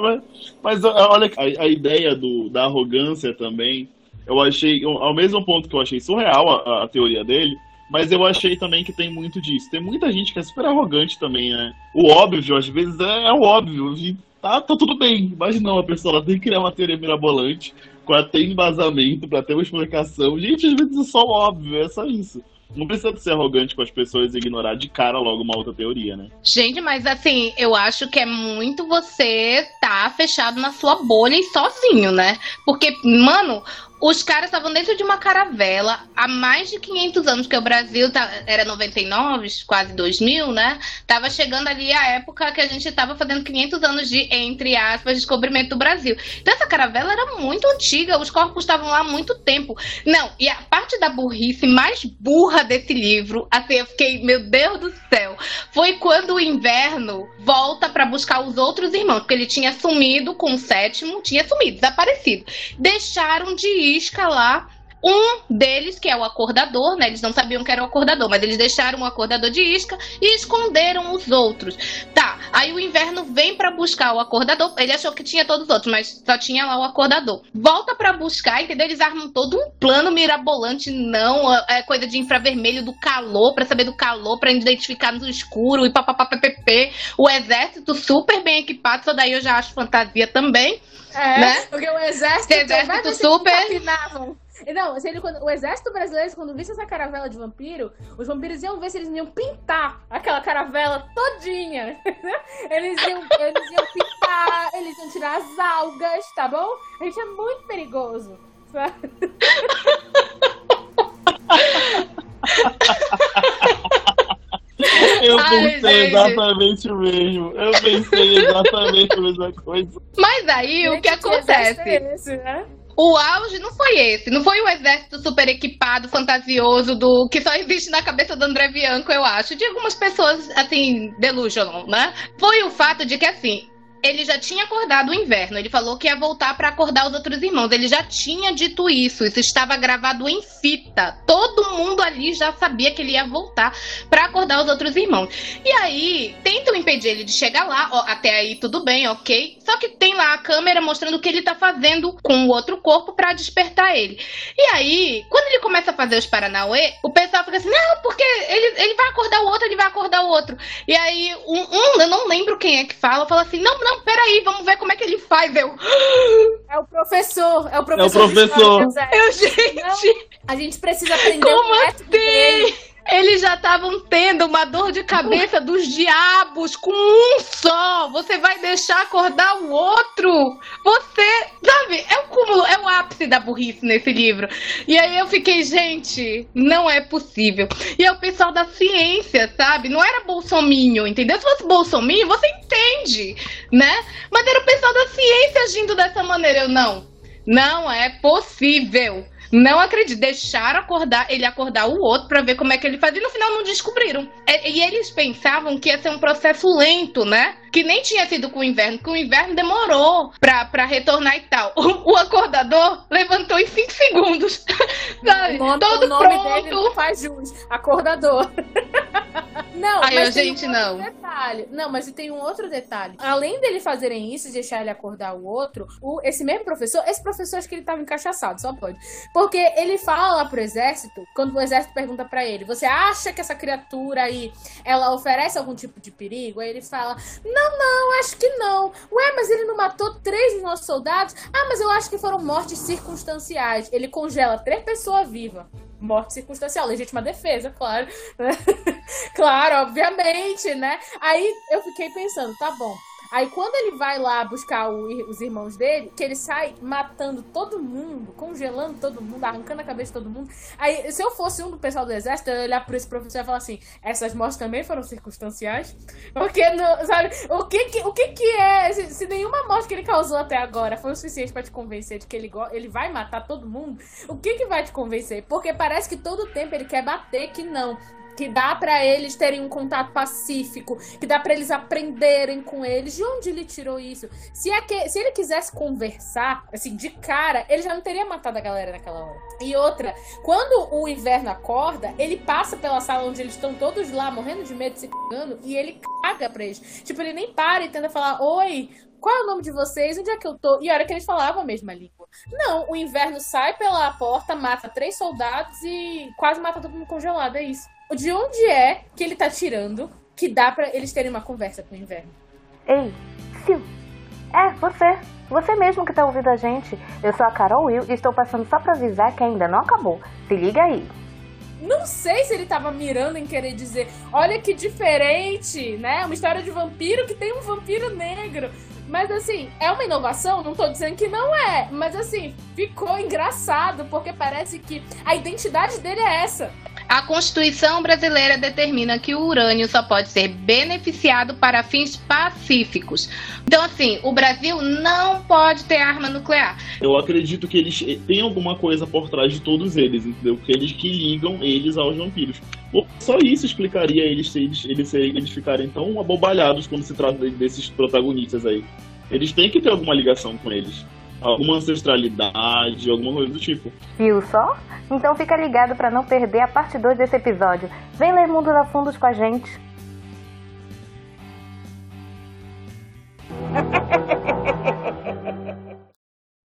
Mas, 0.02 0.22
mas 0.62 0.84
olha, 0.84 1.32
a, 1.36 1.64
a 1.64 1.68
ideia 1.68 2.16
do, 2.16 2.50
da 2.50 2.66
arrogância 2.66 3.34
também, 3.34 3.90
eu 4.26 4.40
achei, 4.40 4.84
ao 4.84 5.14
mesmo 5.14 5.44
ponto 5.44 5.68
que 5.68 5.76
eu 5.76 5.82
achei 5.82 6.00
surreal 6.00 6.50
a, 6.50 6.84
a 6.84 6.88
teoria 6.88 7.24
dele, 7.24 7.58
mas 7.90 8.12
eu 8.12 8.26
achei 8.26 8.56
também 8.56 8.84
que 8.84 8.92
tem 8.92 9.10
muito 9.10 9.42
disso. 9.42 9.70
Tem 9.70 9.82
muita 9.82 10.12
gente 10.12 10.34
que 10.34 10.40
é 10.40 10.44
super 10.44 10.66
arrogante 10.66 11.18
também, 11.18 11.52
né? 11.52 11.74
O 11.94 12.10
óbvio, 12.10 12.56
às 12.56 12.68
vezes, 12.68 13.00
é, 13.00 13.28
é 13.28 13.34
o 13.34 13.42
óbvio. 13.42 13.96
Tá, 14.42 14.62
tá 14.62 14.76
tudo 14.76 14.98
bem. 14.98 15.34
Mas 15.38 15.60
não, 15.62 15.80
a 15.80 15.84
pessoa 15.84 16.16
ela 16.16 16.26
tem 16.26 16.36
que 16.36 16.42
criar 16.42 16.60
uma 16.60 16.72
teoria 16.72 16.98
mirabolante 16.98 17.74
pra 18.06 18.24
ter 18.24 18.44
embasamento, 18.44 19.28
pra 19.28 19.44
ter 19.44 19.54
uma 19.54 19.64
explicação. 19.64 20.40
Gente, 20.40 20.68
às 20.68 20.74
vezes 20.74 20.98
é 20.98 21.04
só 21.04 21.24
o 21.24 21.32
óbvio, 21.32 21.82
é 21.82 21.90
só 21.90 22.06
isso. 22.06 22.42
Não 22.76 22.86
precisa 22.86 23.16
ser 23.16 23.32
arrogante 23.32 23.76
com 23.76 23.82
as 23.82 23.90
pessoas 23.90 24.34
e 24.34 24.38
ignorar 24.38 24.76
de 24.76 24.90
cara 24.90 25.18
logo 25.18 25.42
uma 25.42 25.56
outra 25.56 25.74
teoria, 25.74 26.18
né? 26.18 26.28
Gente, 26.44 26.82
mas 26.82 27.06
assim, 27.06 27.54
eu 27.58 27.74
acho 27.74 28.10
que 28.10 28.20
é 28.20 28.26
muito 28.26 28.88
você 28.88 29.66
tá 29.80 30.14
fechado 30.16 30.60
na 30.60 30.72
sua 30.72 30.96
bolha 30.96 31.36
e 31.38 31.44
sozinho, 31.44 32.12
né? 32.12 32.38
Porque, 32.66 32.94
mano, 33.04 33.64
os 34.00 34.22
caras 34.22 34.46
estavam 34.46 34.72
dentro 34.72 34.96
de 34.96 35.04
uma 35.04 35.18
caravela 35.18 36.00
há 36.16 36.28
mais 36.28 36.70
de 36.70 36.80
500 36.80 37.28
anos, 37.28 37.48
que 37.48 37.58
o 37.58 37.62
Brasil 37.62 38.12
tá, 38.12 38.30
era 38.46 38.64
99, 38.64 39.48
quase 39.66 39.94
2000, 39.94 40.52
né? 40.52 40.80
Tava 41.06 41.30
chegando 41.30 41.68
ali 41.68 41.92
a 41.92 42.08
época 42.10 42.52
que 42.52 42.62
a 42.62 42.68
gente 42.68 42.92
tava 42.92 43.16
fazendo 43.16 43.44
500 43.44 43.84
anos 43.84 44.10
de, 44.10 44.28
entre 44.32 44.76
aspas, 44.76 45.16
descobrimento 45.16 45.70
do 45.70 45.78
Brasil. 45.78 46.16
Então 46.40 46.54
essa 46.54 46.68
caravela 46.68 47.12
era 47.12 47.38
muito 47.38 47.68
antiga, 47.70 48.20
os 48.20 48.30
corpos 48.30 48.64
estavam 48.64 48.88
lá 48.88 49.00
há 49.00 49.04
muito 49.04 49.36
tempo. 49.36 49.76
Não, 50.06 50.32
e 50.40 50.48
a 50.48 50.56
parte 50.56 51.00
da 51.00 51.10
burrice 51.10 51.66
mais 51.66 52.04
burra 52.04 52.64
desse 52.64 52.94
livro, 52.94 53.48
assim, 53.50 53.76
eu 53.76 53.86
fiquei, 53.88 54.24
meu 54.24 54.44
Deus 54.44 54.80
do 54.80 54.94
céu, 55.10 55.36
foi 55.72 55.94
quando 55.94 56.36
o 56.36 56.40
inverno 56.40 57.28
volta 57.40 57.90
pra 57.90 58.06
buscar 58.06 58.42
os 58.42 58.58
outros 58.58 58.94
irmãos, 58.94 59.20
porque 59.20 59.34
ele 59.34 59.46
tinha 59.46 59.74
sumido 59.74 60.36
com 60.36 60.54
o 60.54 60.58
sétimo, 60.58 61.22
tinha 61.22 61.48
sumido, 61.48 61.80
desaparecido. 61.80 62.46
Deixaram 62.78 63.56
de 63.56 63.87
isca 63.96 64.28
lá 64.28 64.68
um 65.04 65.42
deles, 65.50 66.00
que 66.00 66.10
é 66.10 66.16
o 66.16 66.24
acordador, 66.24 66.96
né? 66.98 67.08
Eles 67.08 67.22
não 67.22 67.32
sabiam 67.32 67.64
que 67.64 67.72
era 67.72 67.82
o 67.82 67.86
acordador, 67.86 68.28
mas 68.30 68.42
eles 68.42 68.58
deixaram 68.58 69.02
o 69.02 69.06
acordador 69.06 69.50
de 69.50 69.62
isca 69.62 69.98
e 70.22 70.36
esconderam 70.36 71.14
os 71.14 71.30
outros. 71.30 71.78
Tá, 72.14 72.40
aí 72.52 72.74
o 72.74 72.80
inverno 72.80 73.24
vem 73.26 73.56
pra 73.56 73.72
buscar 73.72 74.14
o 74.14 74.20
acordador. 74.20 74.74
Ele 74.78 74.92
achou 74.92 75.12
que 75.12 75.24
tinha 75.24 75.46
todos 75.46 75.64
os 75.64 75.70
outros, 75.70 75.92
mas 75.92 76.22
só 76.26 76.38
tinha 76.38 76.66
lá 76.66 76.80
o 76.80 76.84
acordador. 76.84 77.42
Volta 77.54 77.96
pra 77.96 78.14
buscar, 78.14 78.64
entendeu? 78.64 78.88
Eles 78.88 79.00
armam 79.00 79.30
todo 79.30 79.58
um 79.58 79.70
plano 79.80 80.12
mirabolante, 80.12 80.92
não, 80.92 81.54
é 81.68 81.84
coisa 81.84 82.08
de 82.08 82.18
infravermelho 82.18 82.84
do 82.84 82.94
calor, 83.00 83.54
pra 83.54 83.66
saber 83.66 83.84
do 83.84 83.96
calor, 83.96 84.40
pra 84.40 84.52
identificar 84.52 85.12
no 85.12 85.28
escuro 85.28 85.86
e 85.86 85.92
papapá, 85.92 86.28
O 87.18 87.30
exército 87.30 87.94
super 87.96 88.44
bem 88.44 88.60
equipado, 88.60 89.06
só 89.06 89.14
daí 89.14 89.34
eu 89.34 89.42
já 89.42 89.58
acho 89.58 89.74
fantasia 89.74 90.28
também. 90.28 90.82
É, 91.14 91.40
Né? 91.40 91.62
porque 91.70 91.90
o 91.90 91.98
exército, 92.00 92.54
Exército 92.54 92.84
invés 92.98 93.04
de 93.04 93.16
super- 93.16 93.82
Não, 94.74 95.00
se 95.00 95.08
ele, 95.08 95.22
quando, 95.22 95.44
o 95.44 95.50
exército 95.50 95.92
brasileiro, 95.92 96.36
quando 96.36 96.56
visse 96.56 96.72
essa 96.72 96.86
caravela 96.86 97.30
de 97.30 97.38
vampiro, 97.38 97.92
os 98.18 98.28
vampiros 98.28 98.64
iam 98.64 98.80
ver 98.80 98.90
se 98.90 98.98
eles 98.98 99.10
iam 99.10 99.28
pintar 99.28 100.02
aquela 100.10 100.42
caravela 100.42 101.08
todinha. 101.14 102.00
Eles 102.70 103.02
iam, 103.08 103.22
eles 103.40 103.72
iam 103.72 103.86
pintar, 103.94 104.70
eles 104.74 104.98
iam 104.98 105.10
tirar 105.12 105.38
as 105.38 105.60
algas, 105.60 106.32
tá 106.36 106.48
bom? 106.48 106.68
A 107.00 107.04
gente 107.04 107.20
é 107.20 107.26
muito 107.26 107.68
perigoso. 107.68 108.38
Sabe? 108.72 108.94
Eu 115.22 115.40
Ai, 115.40 115.50
pensei 115.50 115.80
gente. 115.80 116.16
exatamente 116.16 116.92
o 116.92 116.96
mesmo. 116.98 117.52
Eu 117.52 117.72
pensei 117.82 118.38
exatamente 118.38 119.14
a 119.14 119.22
mesma 119.22 119.52
coisa. 119.54 120.02
Mas 120.18 120.48
aí 120.48 120.90
o 120.90 121.02
que 121.02 121.10
acontece? 121.10 121.82
é 121.82 122.14
esse, 122.14 122.38
né? 122.38 122.66
O 123.00 123.16
auge 123.16 123.60
não 123.60 123.72
foi 123.72 123.96
esse, 124.00 124.32
não 124.32 124.44
foi 124.44 124.60
o 124.60 124.68
exército 124.68 125.20
super 125.20 125.48
equipado, 125.48 126.10
fantasioso, 126.10 126.96
do 126.96 127.28
que 127.30 127.40
só 127.42 127.54
existe 127.54 127.92
na 127.92 128.02
cabeça 128.02 128.36
do 128.36 128.44
André 128.44 128.70
Bianco, 128.70 129.12
eu 129.12 129.24
acho, 129.24 129.56
de 129.56 129.64
algumas 129.66 129.94
pessoas, 129.94 130.50
assim, 130.58 131.14
delusional, 131.20 131.86
né? 131.88 132.12
Foi 132.40 132.64
o 132.64 132.72
fato 132.72 133.06
de 133.06 133.20
que, 133.20 133.26
assim, 133.26 133.70
ele 134.04 134.26
já 134.26 134.38
tinha 134.40 134.64
acordado 134.64 135.10
o 135.10 135.14
inverno, 135.14 135.58
ele 135.58 135.70
falou 135.70 135.98
que 135.98 136.08
ia 136.08 136.16
voltar 136.16 136.56
pra 136.56 136.70
acordar 136.70 137.08
os 137.08 137.14
outros 137.14 137.42
irmãos, 137.42 137.72
ele 137.72 137.88
já 137.88 138.04
tinha 138.04 138.54
dito 138.54 138.90
isso, 138.90 139.26
isso 139.26 139.40
estava 139.40 139.76
gravado 139.76 140.28
em 140.28 140.42
fita, 140.42 141.18
todo 141.26 141.72
mundo 141.72 142.02
ali 142.02 142.34
já 142.34 142.54
sabia 142.54 142.92
que 142.92 143.02
ele 143.02 143.14
ia 143.14 143.26
voltar 143.26 143.74
pra 144.10 144.26
acordar 144.26 144.64
os 144.64 144.70
outros 144.70 144.96
irmãos. 144.96 145.30
E 145.64 145.72
aí, 145.72 146.36
tentam 146.44 146.76
impedir 146.76 147.10
ele 147.10 147.24
de 147.24 147.32
chegar 147.32 147.68
lá, 147.68 147.90
ó, 147.92 148.04
até 148.08 148.40
aí 148.40 148.56
tudo 148.56 148.84
bem, 148.84 149.08
ok, 149.08 149.58
só 149.66 149.78
que 149.78 149.90
tem 149.90 150.14
lá 150.14 150.34
a 150.34 150.38
câmera 150.38 150.82
mostrando 150.82 151.16
o 151.16 151.20
que 151.20 151.30
ele 151.30 151.42
tá 151.42 151.56
fazendo 151.56 152.14
com 152.22 152.46
o 152.46 152.50
outro 152.50 152.78
corpo 152.78 153.14
pra 153.14 153.34
despertar 153.34 153.98
ele. 153.98 154.20
E 154.58 154.76
aí, 154.76 155.26
quando 155.30 155.48
ele 155.48 155.60
começa 155.60 155.92
a 155.92 155.94
fazer 155.94 156.18
os 156.18 156.26
Paranauê, 156.26 156.94
o 157.04 157.12
pessoal 157.12 157.44
fica 157.44 157.58
assim, 157.58 157.70
não, 157.70 158.02
porque 158.02 158.24
ele, 158.24 158.82
ele 158.82 158.96
vai 158.96 159.10
acordar 159.10 159.42
o 159.42 159.48
outro, 159.48 159.66
ele 159.66 159.76
vai 159.76 159.88
acordar 159.88 160.24
o 160.24 160.30
outro. 160.30 160.58
E 160.88 160.96
aí, 160.96 161.36
um, 161.48 161.60
um, 161.60 162.02
eu 162.02 162.08
não 162.08 162.28
lembro 162.28 162.58
quem 162.58 162.80
é 162.80 162.86
que 162.86 162.96
fala, 162.96 163.28
fala 163.28 163.42
assim, 163.42 163.60
não, 163.60 163.80
não, 163.88 164.02
peraí, 164.02 164.42
vamos 164.44 164.66
ver 164.66 164.78
como 164.78 164.92
é 164.92 164.96
que 164.96 165.04
ele 165.04 165.18
faz. 165.18 165.56
Eu, 165.56 165.76
É 166.70 166.78
o 166.78 166.86
professor, 166.86 167.70
é 167.72 167.80
o 167.80 167.86
professor. 167.86 168.22
É 168.22 168.26
o 168.26 168.34
professor. 168.34 168.82
eu 169.14 169.32
gente, 169.32 170.28
A 170.48 170.56
gente 170.56 170.78
precisa 170.78 171.16
aprender 171.16 171.46
como 171.46 171.74
o 171.74 171.86
método 171.86 172.10
dele. 172.10 172.87
Eles 173.10 173.42
já 173.42 173.56
estavam 173.56 174.00
tendo 174.02 174.46
uma 174.46 174.66
dor 174.66 174.92
de 174.92 175.04
cabeça 175.04 175.62
dos 175.62 175.88
diabos 175.88 176.76
com 176.76 176.92
um 176.92 177.40
só. 177.40 178.10
Você 178.10 178.38
vai 178.38 178.60
deixar 178.60 179.02
acordar 179.02 179.62
o 179.62 179.70
outro? 179.70 180.60
Você, 180.84 181.48
sabe, 181.64 182.06
é 182.10 182.20
o 182.20 182.28
cúmulo, 182.28 182.66
é 182.66 182.78
o 182.80 182.88
ápice 182.88 183.26
da 183.28 183.40
burrice 183.40 183.86
nesse 183.86 184.12
livro. 184.12 184.50
E 184.88 184.98
aí 184.98 185.18
eu 185.18 185.28
fiquei, 185.28 185.64
gente, 185.64 186.48
não 186.54 186.90
é 186.90 187.00
possível. 187.00 187.68
E 187.98 188.06
é 188.06 188.12
o 188.12 188.20
pessoal 188.20 188.52
da 188.52 188.66
ciência, 188.66 189.54
sabe? 189.56 189.88
Não 189.88 190.04
era 190.04 190.26
bolsominho, 190.26 191.08
entendeu? 191.08 191.38
Se 191.38 191.44
fosse 191.44 191.64
bolsominho, 191.64 192.28
você 192.28 192.48
entende, 192.48 193.36
né? 193.72 194.04
Mas 194.30 194.46
era 194.46 194.60
o 194.60 194.66
pessoal 194.66 194.94
da 194.94 195.08
ciência 195.08 195.64
agindo 195.64 195.96
dessa 195.96 196.24
maneira. 196.24 196.60
Eu 196.60 196.70
não. 196.70 197.08
Não 197.46 197.90
é 197.90 198.10
possível. 198.22 199.26
Não 199.52 199.80
acredito. 199.80 200.20
Deixaram 200.20 200.80
acordar, 200.80 201.28
ele 201.30 201.46
acordar 201.46 201.88
o 201.88 202.00
outro 202.00 202.28
pra 202.28 202.42
ver 202.42 202.56
como 202.56 202.74
é 202.74 202.78
que 202.78 202.86
ele 202.86 202.98
fazia. 202.98 203.20
E 203.20 203.24
no 203.24 203.30
final 203.30 203.52
não 203.52 203.64
descobriram. 203.64 204.28
E, 204.48 204.72
e 204.72 204.84
eles 204.84 205.10
pensavam 205.10 205.80
que 205.80 205.90
ia 205.90 206.02
ser 206.02 206.10
um 206.10 206.20
processo 206.20 206.68
lento, 206.76 207.26
né? 207.26 207.56
Que 207.72 207.84
nem 207.84 208.02
tinha 208.02 208.26
sido 208.28 208.50
com 208.50 208.60
o 208.60 208.64
inverno, 208.64 208.98
que 208.98 209.10
o 209.10 209.16
inverno 209.16 209.56
demorou 209.56 210.32
pra, 210.40 210.66
pra 210.66 210.86
retornar 210.86 211.38
e 211.38 211.42
tal. 211.42 211.74
O, 211.76 212.14
o 212.14 212.16
acordador 212.16 213.06
levantou 213.10 213.60
em 213.60 213.68
5 213.68 213.92
segundos. 213.92 214.66
Sabe? 215.26 215.58
Todo 215.58 216.04
o 216.04 216.08
nome 216.08 216.28
dele 216.30 216.70
pronto. 216.70 216.84
não 216.84 216.94
faz 216.94 217.22
jus. 217.22 217.54
Acordador. 217.70 218.52
Não, 219.76 220.02
Ai, 220.04 220.16
mas 220.16 220.34
gente, 220.34 220.66
um 220.66 220.70
outro 220.70 220.98
não. 220.98 220.98
detalhe. 220.98 221.68
Não, 221.72 221.90
mas 221.90 222.12
tem 222.12 222.32
um 222.32 222.40
outro 222.40 222.70
detalhe. 222.70 223.16
Além 223.20 223.60
dele 223.60 223.80
fazerem 223.80 224.34
isso 224.34 224.48
e 224.48 224.52
deixar 224.52 224.82
ele 224.82 224.90
acordar 224.90 225.34
o 225.36 225.46
outro, 225.46 225.88
o, 226.02 226.20
esse 226.24 226.44
mesmo 226.44 226.66
professor, 226.66 227.04
esse 227.08 227.22
professor 227.22 227.58
acho 227.58 227.70
que 227.70 227.76
ele 227.76 227.84
tava 227.84 228.02
encaixaçado, 228.02 228.60
só 228.60 228.74
pode. 228.74 228.98
Porque 229.34 229.58
ele 229.78 229.98
fala 229.98 230.38
lá 230.38 230.46
pro 230.46 230.60
exército, 230.60 231.28
quando 231.36 231.56
o 231.56 231.62
exército 231.62 231.94
pergunta 231.94 232.26
pra 232.26 232.46
ele, 232.46 232.66
você 232.66 232.86
acha 232.86 233.32
que 233.32 233.42
essa 233.42 233.56
criatura 233.56 234.24
aí, 234.24 234.52
ela 234.84 235.14
oferece 235.14 235.58
algum 235.58 235.76
tipo 235.76 236.00
de 236.00 236.12
perigo? 236.12 236.60
Aí 236.60 236.70
ele 236.70 236.82
fala, 236.82 237.16
não, 237.46 237.78
não, 237.78 238.20
acho 238.20 238.38
que 238.38 238.50
não. 238.58 238.92
Ué, 239.12 239.34
mas 239.36 239.50
ele 239.50 239.66
não 239.66 239.78
matou 239.78 240.16
três 240.16 240.54
dos 240.54 240.64
nossos 240.64 240.86
soldados? 240.86 241.36
Ah, 241.54 241.66
mas 241.70 241.80
eu 241.80 241.90
acho 241.92 242.10
que 242.10 242.18
foram 242.18 242.40
mortes 242.40 242.80
circunstanciais. 242.80 243.90
Ele 243.92 244.08
congela 244.08 244.58
três 244.58 244.84
pessoas 244.84 245.30
vivas. 245.30 245.66
Morte 246.00 246.34
circunstancial, 246.34 246.88
legítima 246.88 247.22
defesa, 247.22 247.72
claro. 247.72 248.08
claro, 249.36 249.88
obviamente, 249.90 250.76
né? 250.76 251.00
Aí 251.22 251.52
eu 251.72 251.82
fiquei 251.84 252.10
pensando, 252.12 252.56
tá 252.58 252.72
bom. 252.72 252.96
Aí 253.32 253.50
quando 253.50 253.76
ele 253.76 253.98
vai 253.98 254.20
lá 254.20 254.44
buscar 254.44 254.90
o 254.90 255.08
os 255.28 255.42
irmãos 255.42 255.76
dele, 255.76 256.12
que 256.16 256.24
ele 256.24 256.36
sai 256.36 256.76
matando 256.82 257.42
todo 257.42 257.80
mundo, 257.80 258.32
congelando 258.34 259.00
todo 259.00 259.22
mundo, 259.22 259.44
arrancando 259.44 259.82
a 259.82 259.86
cabeça 259.86 260.14
de 260.14 260.20
todo 260.20 260.30
mundo. 260.30 260.50
Aí, 260.78 261.12
se 261.12 261.22
eu 261.22 261.32
fosse 261.32 261.64
um 261.64 261.72
do 261.72 261.78
pessoal 261.78 262.06
do 262.06 262.14
exército, 262.14 262.50
eu 262.50 262.58
ia 262.58 262.64
olhar 262.64 262.86
pra 262.86 262.98
esse 262.98 263.08
professor 263.08 263.42
e 263.42 263.44
falar 263.44 263.58
assim: 263.58 263.80
essas 264.02 264.34
mortes 264.34 264.58
também 264.58 264.84
foram 264.84 265.04
circunstanciais? 265.04 265.96
Porque, 266.34 266.70
não, 266.72 267.06
sabe, 267.06 267.30
o 267.50 267.66
que 267.66 267.86
que, 267.86 268.00
o 268.02 268.14
que, 268.14 268.30
que 268.30 268.46
é? 268.56 268.92
Se, 268.94 269.14
se 269.14 269.28
nenhuma 269.28 269.68
morte 269.68 269.88
que 269.88 269.94
ele 269.94 270.04
causou 270.04 270.38
até 270.38 270.58
agora 270.58 270.98
foi 270.98 271.12
o 271.12 271.16
suficiente 271.16 271.54
pra 271.54 271.64
te 271.64 271.72
convencer 271.72 272.20
de 272.20 272.28
que 272.28 272.36
ele, 272.36 272.52
ele 272.72 272.88
vai 272.88 273.12
matar 273.12 273.46
todo 273.46 273.68
mundo, 273.68 274.02
o 274.28 274.36
que 274.36 274.56
que 274.56 274.66
vai 274.66 274.84
te 274.84 274.92
convencer? 274.92 275.44
Porque 275.44 275.74
parece 275.74 276.10
que 276.10 276.18
todo 276.18 276.48
tempo 276.48 276.76
ele 276.76 276.86
quer 276.86 277.04
bater 277.04 277.52
que 277.52 277.64
não. 277.64 277.98
Que 278.38 278.48
dá 278.48 278.76
pra 278.76 279.04
eles 279.04 279.36
terem 279.36 279.60
um 279.62 279.68
contato 279.68 280.12
pacífico, 280.14 280.96
que 281.20 281.26
dá 281.26 281.40
pra 281.40 281.54
eles 281.54 281.72
aprenderem 281.72 282.62
com 282.62 282.86
eles. 282.86 283.16
De 283.16 283.24
onde 283.24 283.50
ele 283.50 283.66
tirou 283.66 284.00
isso? 284.00 284.30
Se, 284.54 284.70
é 284.72 284.80
que- 284.82 285.10
se 285.10 285.18
ele 285.20 285.32
quisesse 285.32 285.72
conversar, 285.72 286.64
assim, 286.72 286.96
de 286.96 287.10
cara, 287.10 287.66
ele 287.68 287.82
já 287.82 287.94
não 287.94 288.02
teria 288.02 288.26
matado 288.26 288.58
a 288.58 288.62
galera 288.62 288.92
naquela 288.92 289.26
hora. 289.26 289.40
E 289.60 289.76
outra, 289.76 290.14
quando 290.44 290.94
o 290.94 291.08
inverno 291.08 291.50
acorda, 291.50 292.14
ele 292.20 292.38
passa 292.38 292.78
pela 292.78 293.02
sala 293.02 293.24
onde 293.28 293.42
eles 293.42 293.56
estão 293.56 293.74
todos 293.74 294.12
lá, 294.12 294.30
morrendo 294.30 294.64
de 294.64 294.76
medo, 294.76 294.98
se 294.98 295.08
cagando, 295.08 295.60
e 295.64 295.76
ele 295.76 296.00
caga 296.22 296.50
pra 296.50 296.64
eles. 296.64 297.02
Tipo, 297.04 297.22
ele 297.22 297.34
nem 297.34 297.52
para 297.54 297.86
e 297.86 297.90
tenta 297.90 298.08
falar: 298.10 298.40
Oi, 298.42 298.92
qual 299.20 299.36
é 299.36 299.44
o 299.44 299.48
nome 299.48 299.64
de 299.64 299.72
vocês? 299.72 300.16
Onde 300.18 300.30
é 300.30 300.38
que 300.38 300.46
eu 300.48 300.58
tô? 300.60 300.80
E 300.80 300.90
a 300.90 300.94
hora 300.94 301.06
que 301.06 301.14
eles 301.14 301.26
falavam 301.26 301.64
a 301.64 301.66
mesma 301.66 301.92
língua. 301.94 302.28
Não, 302.52 302.88
o 302.90 302.96
inverno 302.96 303.40
sai 303.40 303.76
pela 303.78 304.12
porta, 304.14 304.56
mata 304.56 304.88
três 304.88 305.18
soldados 305.18 305.82
e 305.84 306.30
quase 306.38 306.60
mata 306.62 306.80
todo 306.80 306.92
mundo 306.92 307.08
congelado. 307.08 307.56
É 307.56 307.64
isso. 307.64 307.88
De 308.16 308.32
onde 308.32 308.66
é 308.66 309.02
que 309.16 309.24
ele 309.24 309.36
tá 309.36 309.50
tirando 309.50 310.10
que 310.36 310.48
dá 310.48 310.72
pra 310.72 310.96
eles 310.96 311.12
terem 311.12 311.30
uma 311.30 311.42
conversa 311.42 311.84
com 311.84 311.94
o 311.94 311.98
inverno? 311.98 312.32
Ei, 312.88 313.14
Sil. 313.68 313.84
É, 314.54 314.72
você. 314.76 315.18
Você 315.50 315.76
mesmo 315.76 316.06
que 316.06 316.14
tá 316.14 316.26
ouvindo 316.26 316.50
a 316.50 316.56
gente. 316.56 316.98
Eu 317.22 317.34
sou 317.34 317.46
a 317.46 317.52
Carol 317.52 317.86
Will 317.86 318.06
e 318.08 318.14
estou 318.14 318.34
passando 318.34 318.68
só 318.70 318.80
pra 318.80 318.94
avisar 318.94 319.36
que 319.36 319.44
ainda 319.44 319.68
não 319.68 319.80
acabou. 319.80 320.22
Se 320.48 320.56
liga 320.56 320.84
aí. 320.84 321.08
Não 321.82 322.06
sei 322.06 322.44
se 322.46 322.54
ele 322.54 322.66
tava 322.66 322.92
mirando 322.92 323.38
em 323.38 323.46
querer 323.46 323.74
dizer, 323.74 324.08
olha 324.34 324.60
que 324.60 324.74
diferente, 324.74 325.96
né? 325.98 326.26
Uma 326.26 326.34
história 326.34 326.64
de 326.64 326.72
vampiro 326.72 327.28
que 327.28 327.36
tem 327.36 327.54
um 327.54 327.62
vampiro 327.62 328.16
negro. 328.16 328.72
Mas 329.08 329.30
assim, 329.32 329.70
é 329.80 329.92
uma 329.92 330.04
inovação? 330.04 330.64
Não 330.64 330.74
tô 330.74 330.90
dizendo 330.90 331.16
que 331.16 331.28
não 331.28 331.56
é. 331.56 331.88
Mas 331.92 332.16
assim, 332.16 332.56
ficou 332.76 333.18
engraçado, 333.20 334.06
porque 334.06 334.34
parece 334.34 334.80
que 334.80 335.04
a 335.24 335.36
identidade 335.36 336.00
dele 336.00 336.20
é 336.20 336.44
essa. 336.44 336.72
A 337.10 337.22
Constituição 337.22 338.02
brasileira 338.04 338.58
determina 338.58 339.18
que 339.18 339.34
o 339.34 339.40
urânio 339.40 339.88
só 339.88 340.04
pode 340.04 340.28
ser 340.28 340.50
beneficiado 340.50 341.54
para 341.54 341.82
fins 341.82 342.18
pacíficos. 342.18 343.30
Então, 343.66 343.82
assim, 343.82 344.20
o 344.24 344.34
Brasil 344.34 344.82
não 344.82 345.42
pode 345.44 345.86
ter 345.86 345.98
arma 345.98 346.30
nuclear. 346.30 346.78
Eu 347.00 347.18
acredito 347.18 347.66
que 347.66 347.78
eles 347.78 347.98
têm 348.28 348.42
alguma 348.42 348.76
coisa 348.76 349.08
por 349.08 349.30
trás 349.30 349.54
de 349.54 349.62
todos 349.62 349.96
eles, 349.96 350.26
entendeu? 350.26 350.58
Que 350.58 350.74
eles 350.74 350.92
que 350.92 351.08
ligam 351.10 351.60
eles 351.64 351.98
aos 351.98 352.18
vampiros. 352.18 352.58
Só 353.20 353.38
isso 353.38 353.66
explicaria 353.66 354.24
eles 354.24 354.54
eles, 354.56 354.84
eles, 354.86 355.14
eles 355.14 355.50
ficarem 355.50 355.88
tão 355.88 356.20
abobalhados 356.20 356.88
quando 356.88 357.04
se 357.04 357.14
trata 357.14 357.38
de- 357.40 357.56
desses 357.56 357.90
protagonistas 357.90 358.66
aí. 358.66 358.84
Eles 359.32 359.52
têm 359.54 359.70
que 359.70 359.80
ter 359.80 359.90
alguma 359.90 360.14
ligação 360.14 360.58
com 360.58 360.72
eles 360.72 361.06
alguma 361.42 361.78
ancestralidade, 361.78 363.10
alguma 363.10 363.34
coisa 363.34 363.54
do 363.54 363.60
tipo. 363.60 363.92
Viu 364.18 364.42
só? 364.44 364.78
Então 365.10 365.36
fica 365.36 365.56
ligado 365.56 365.96
para 365.96 366.12
não 366.12 366.24
perder 366.24 366.62
a 366.62 366.68
parte 366.68 366.98
2 366.98 367.18
desse 367.18 367.36
episódio. 367.36 367.90
Vem 368.14 368.34
ler 368.34 368.48
Mundos 368.48 368.74
a 368.74 368.86
Fundos 368.86 369.18
com 369.18 369.26
a 369.26 369.34
gente. 369.34 369.80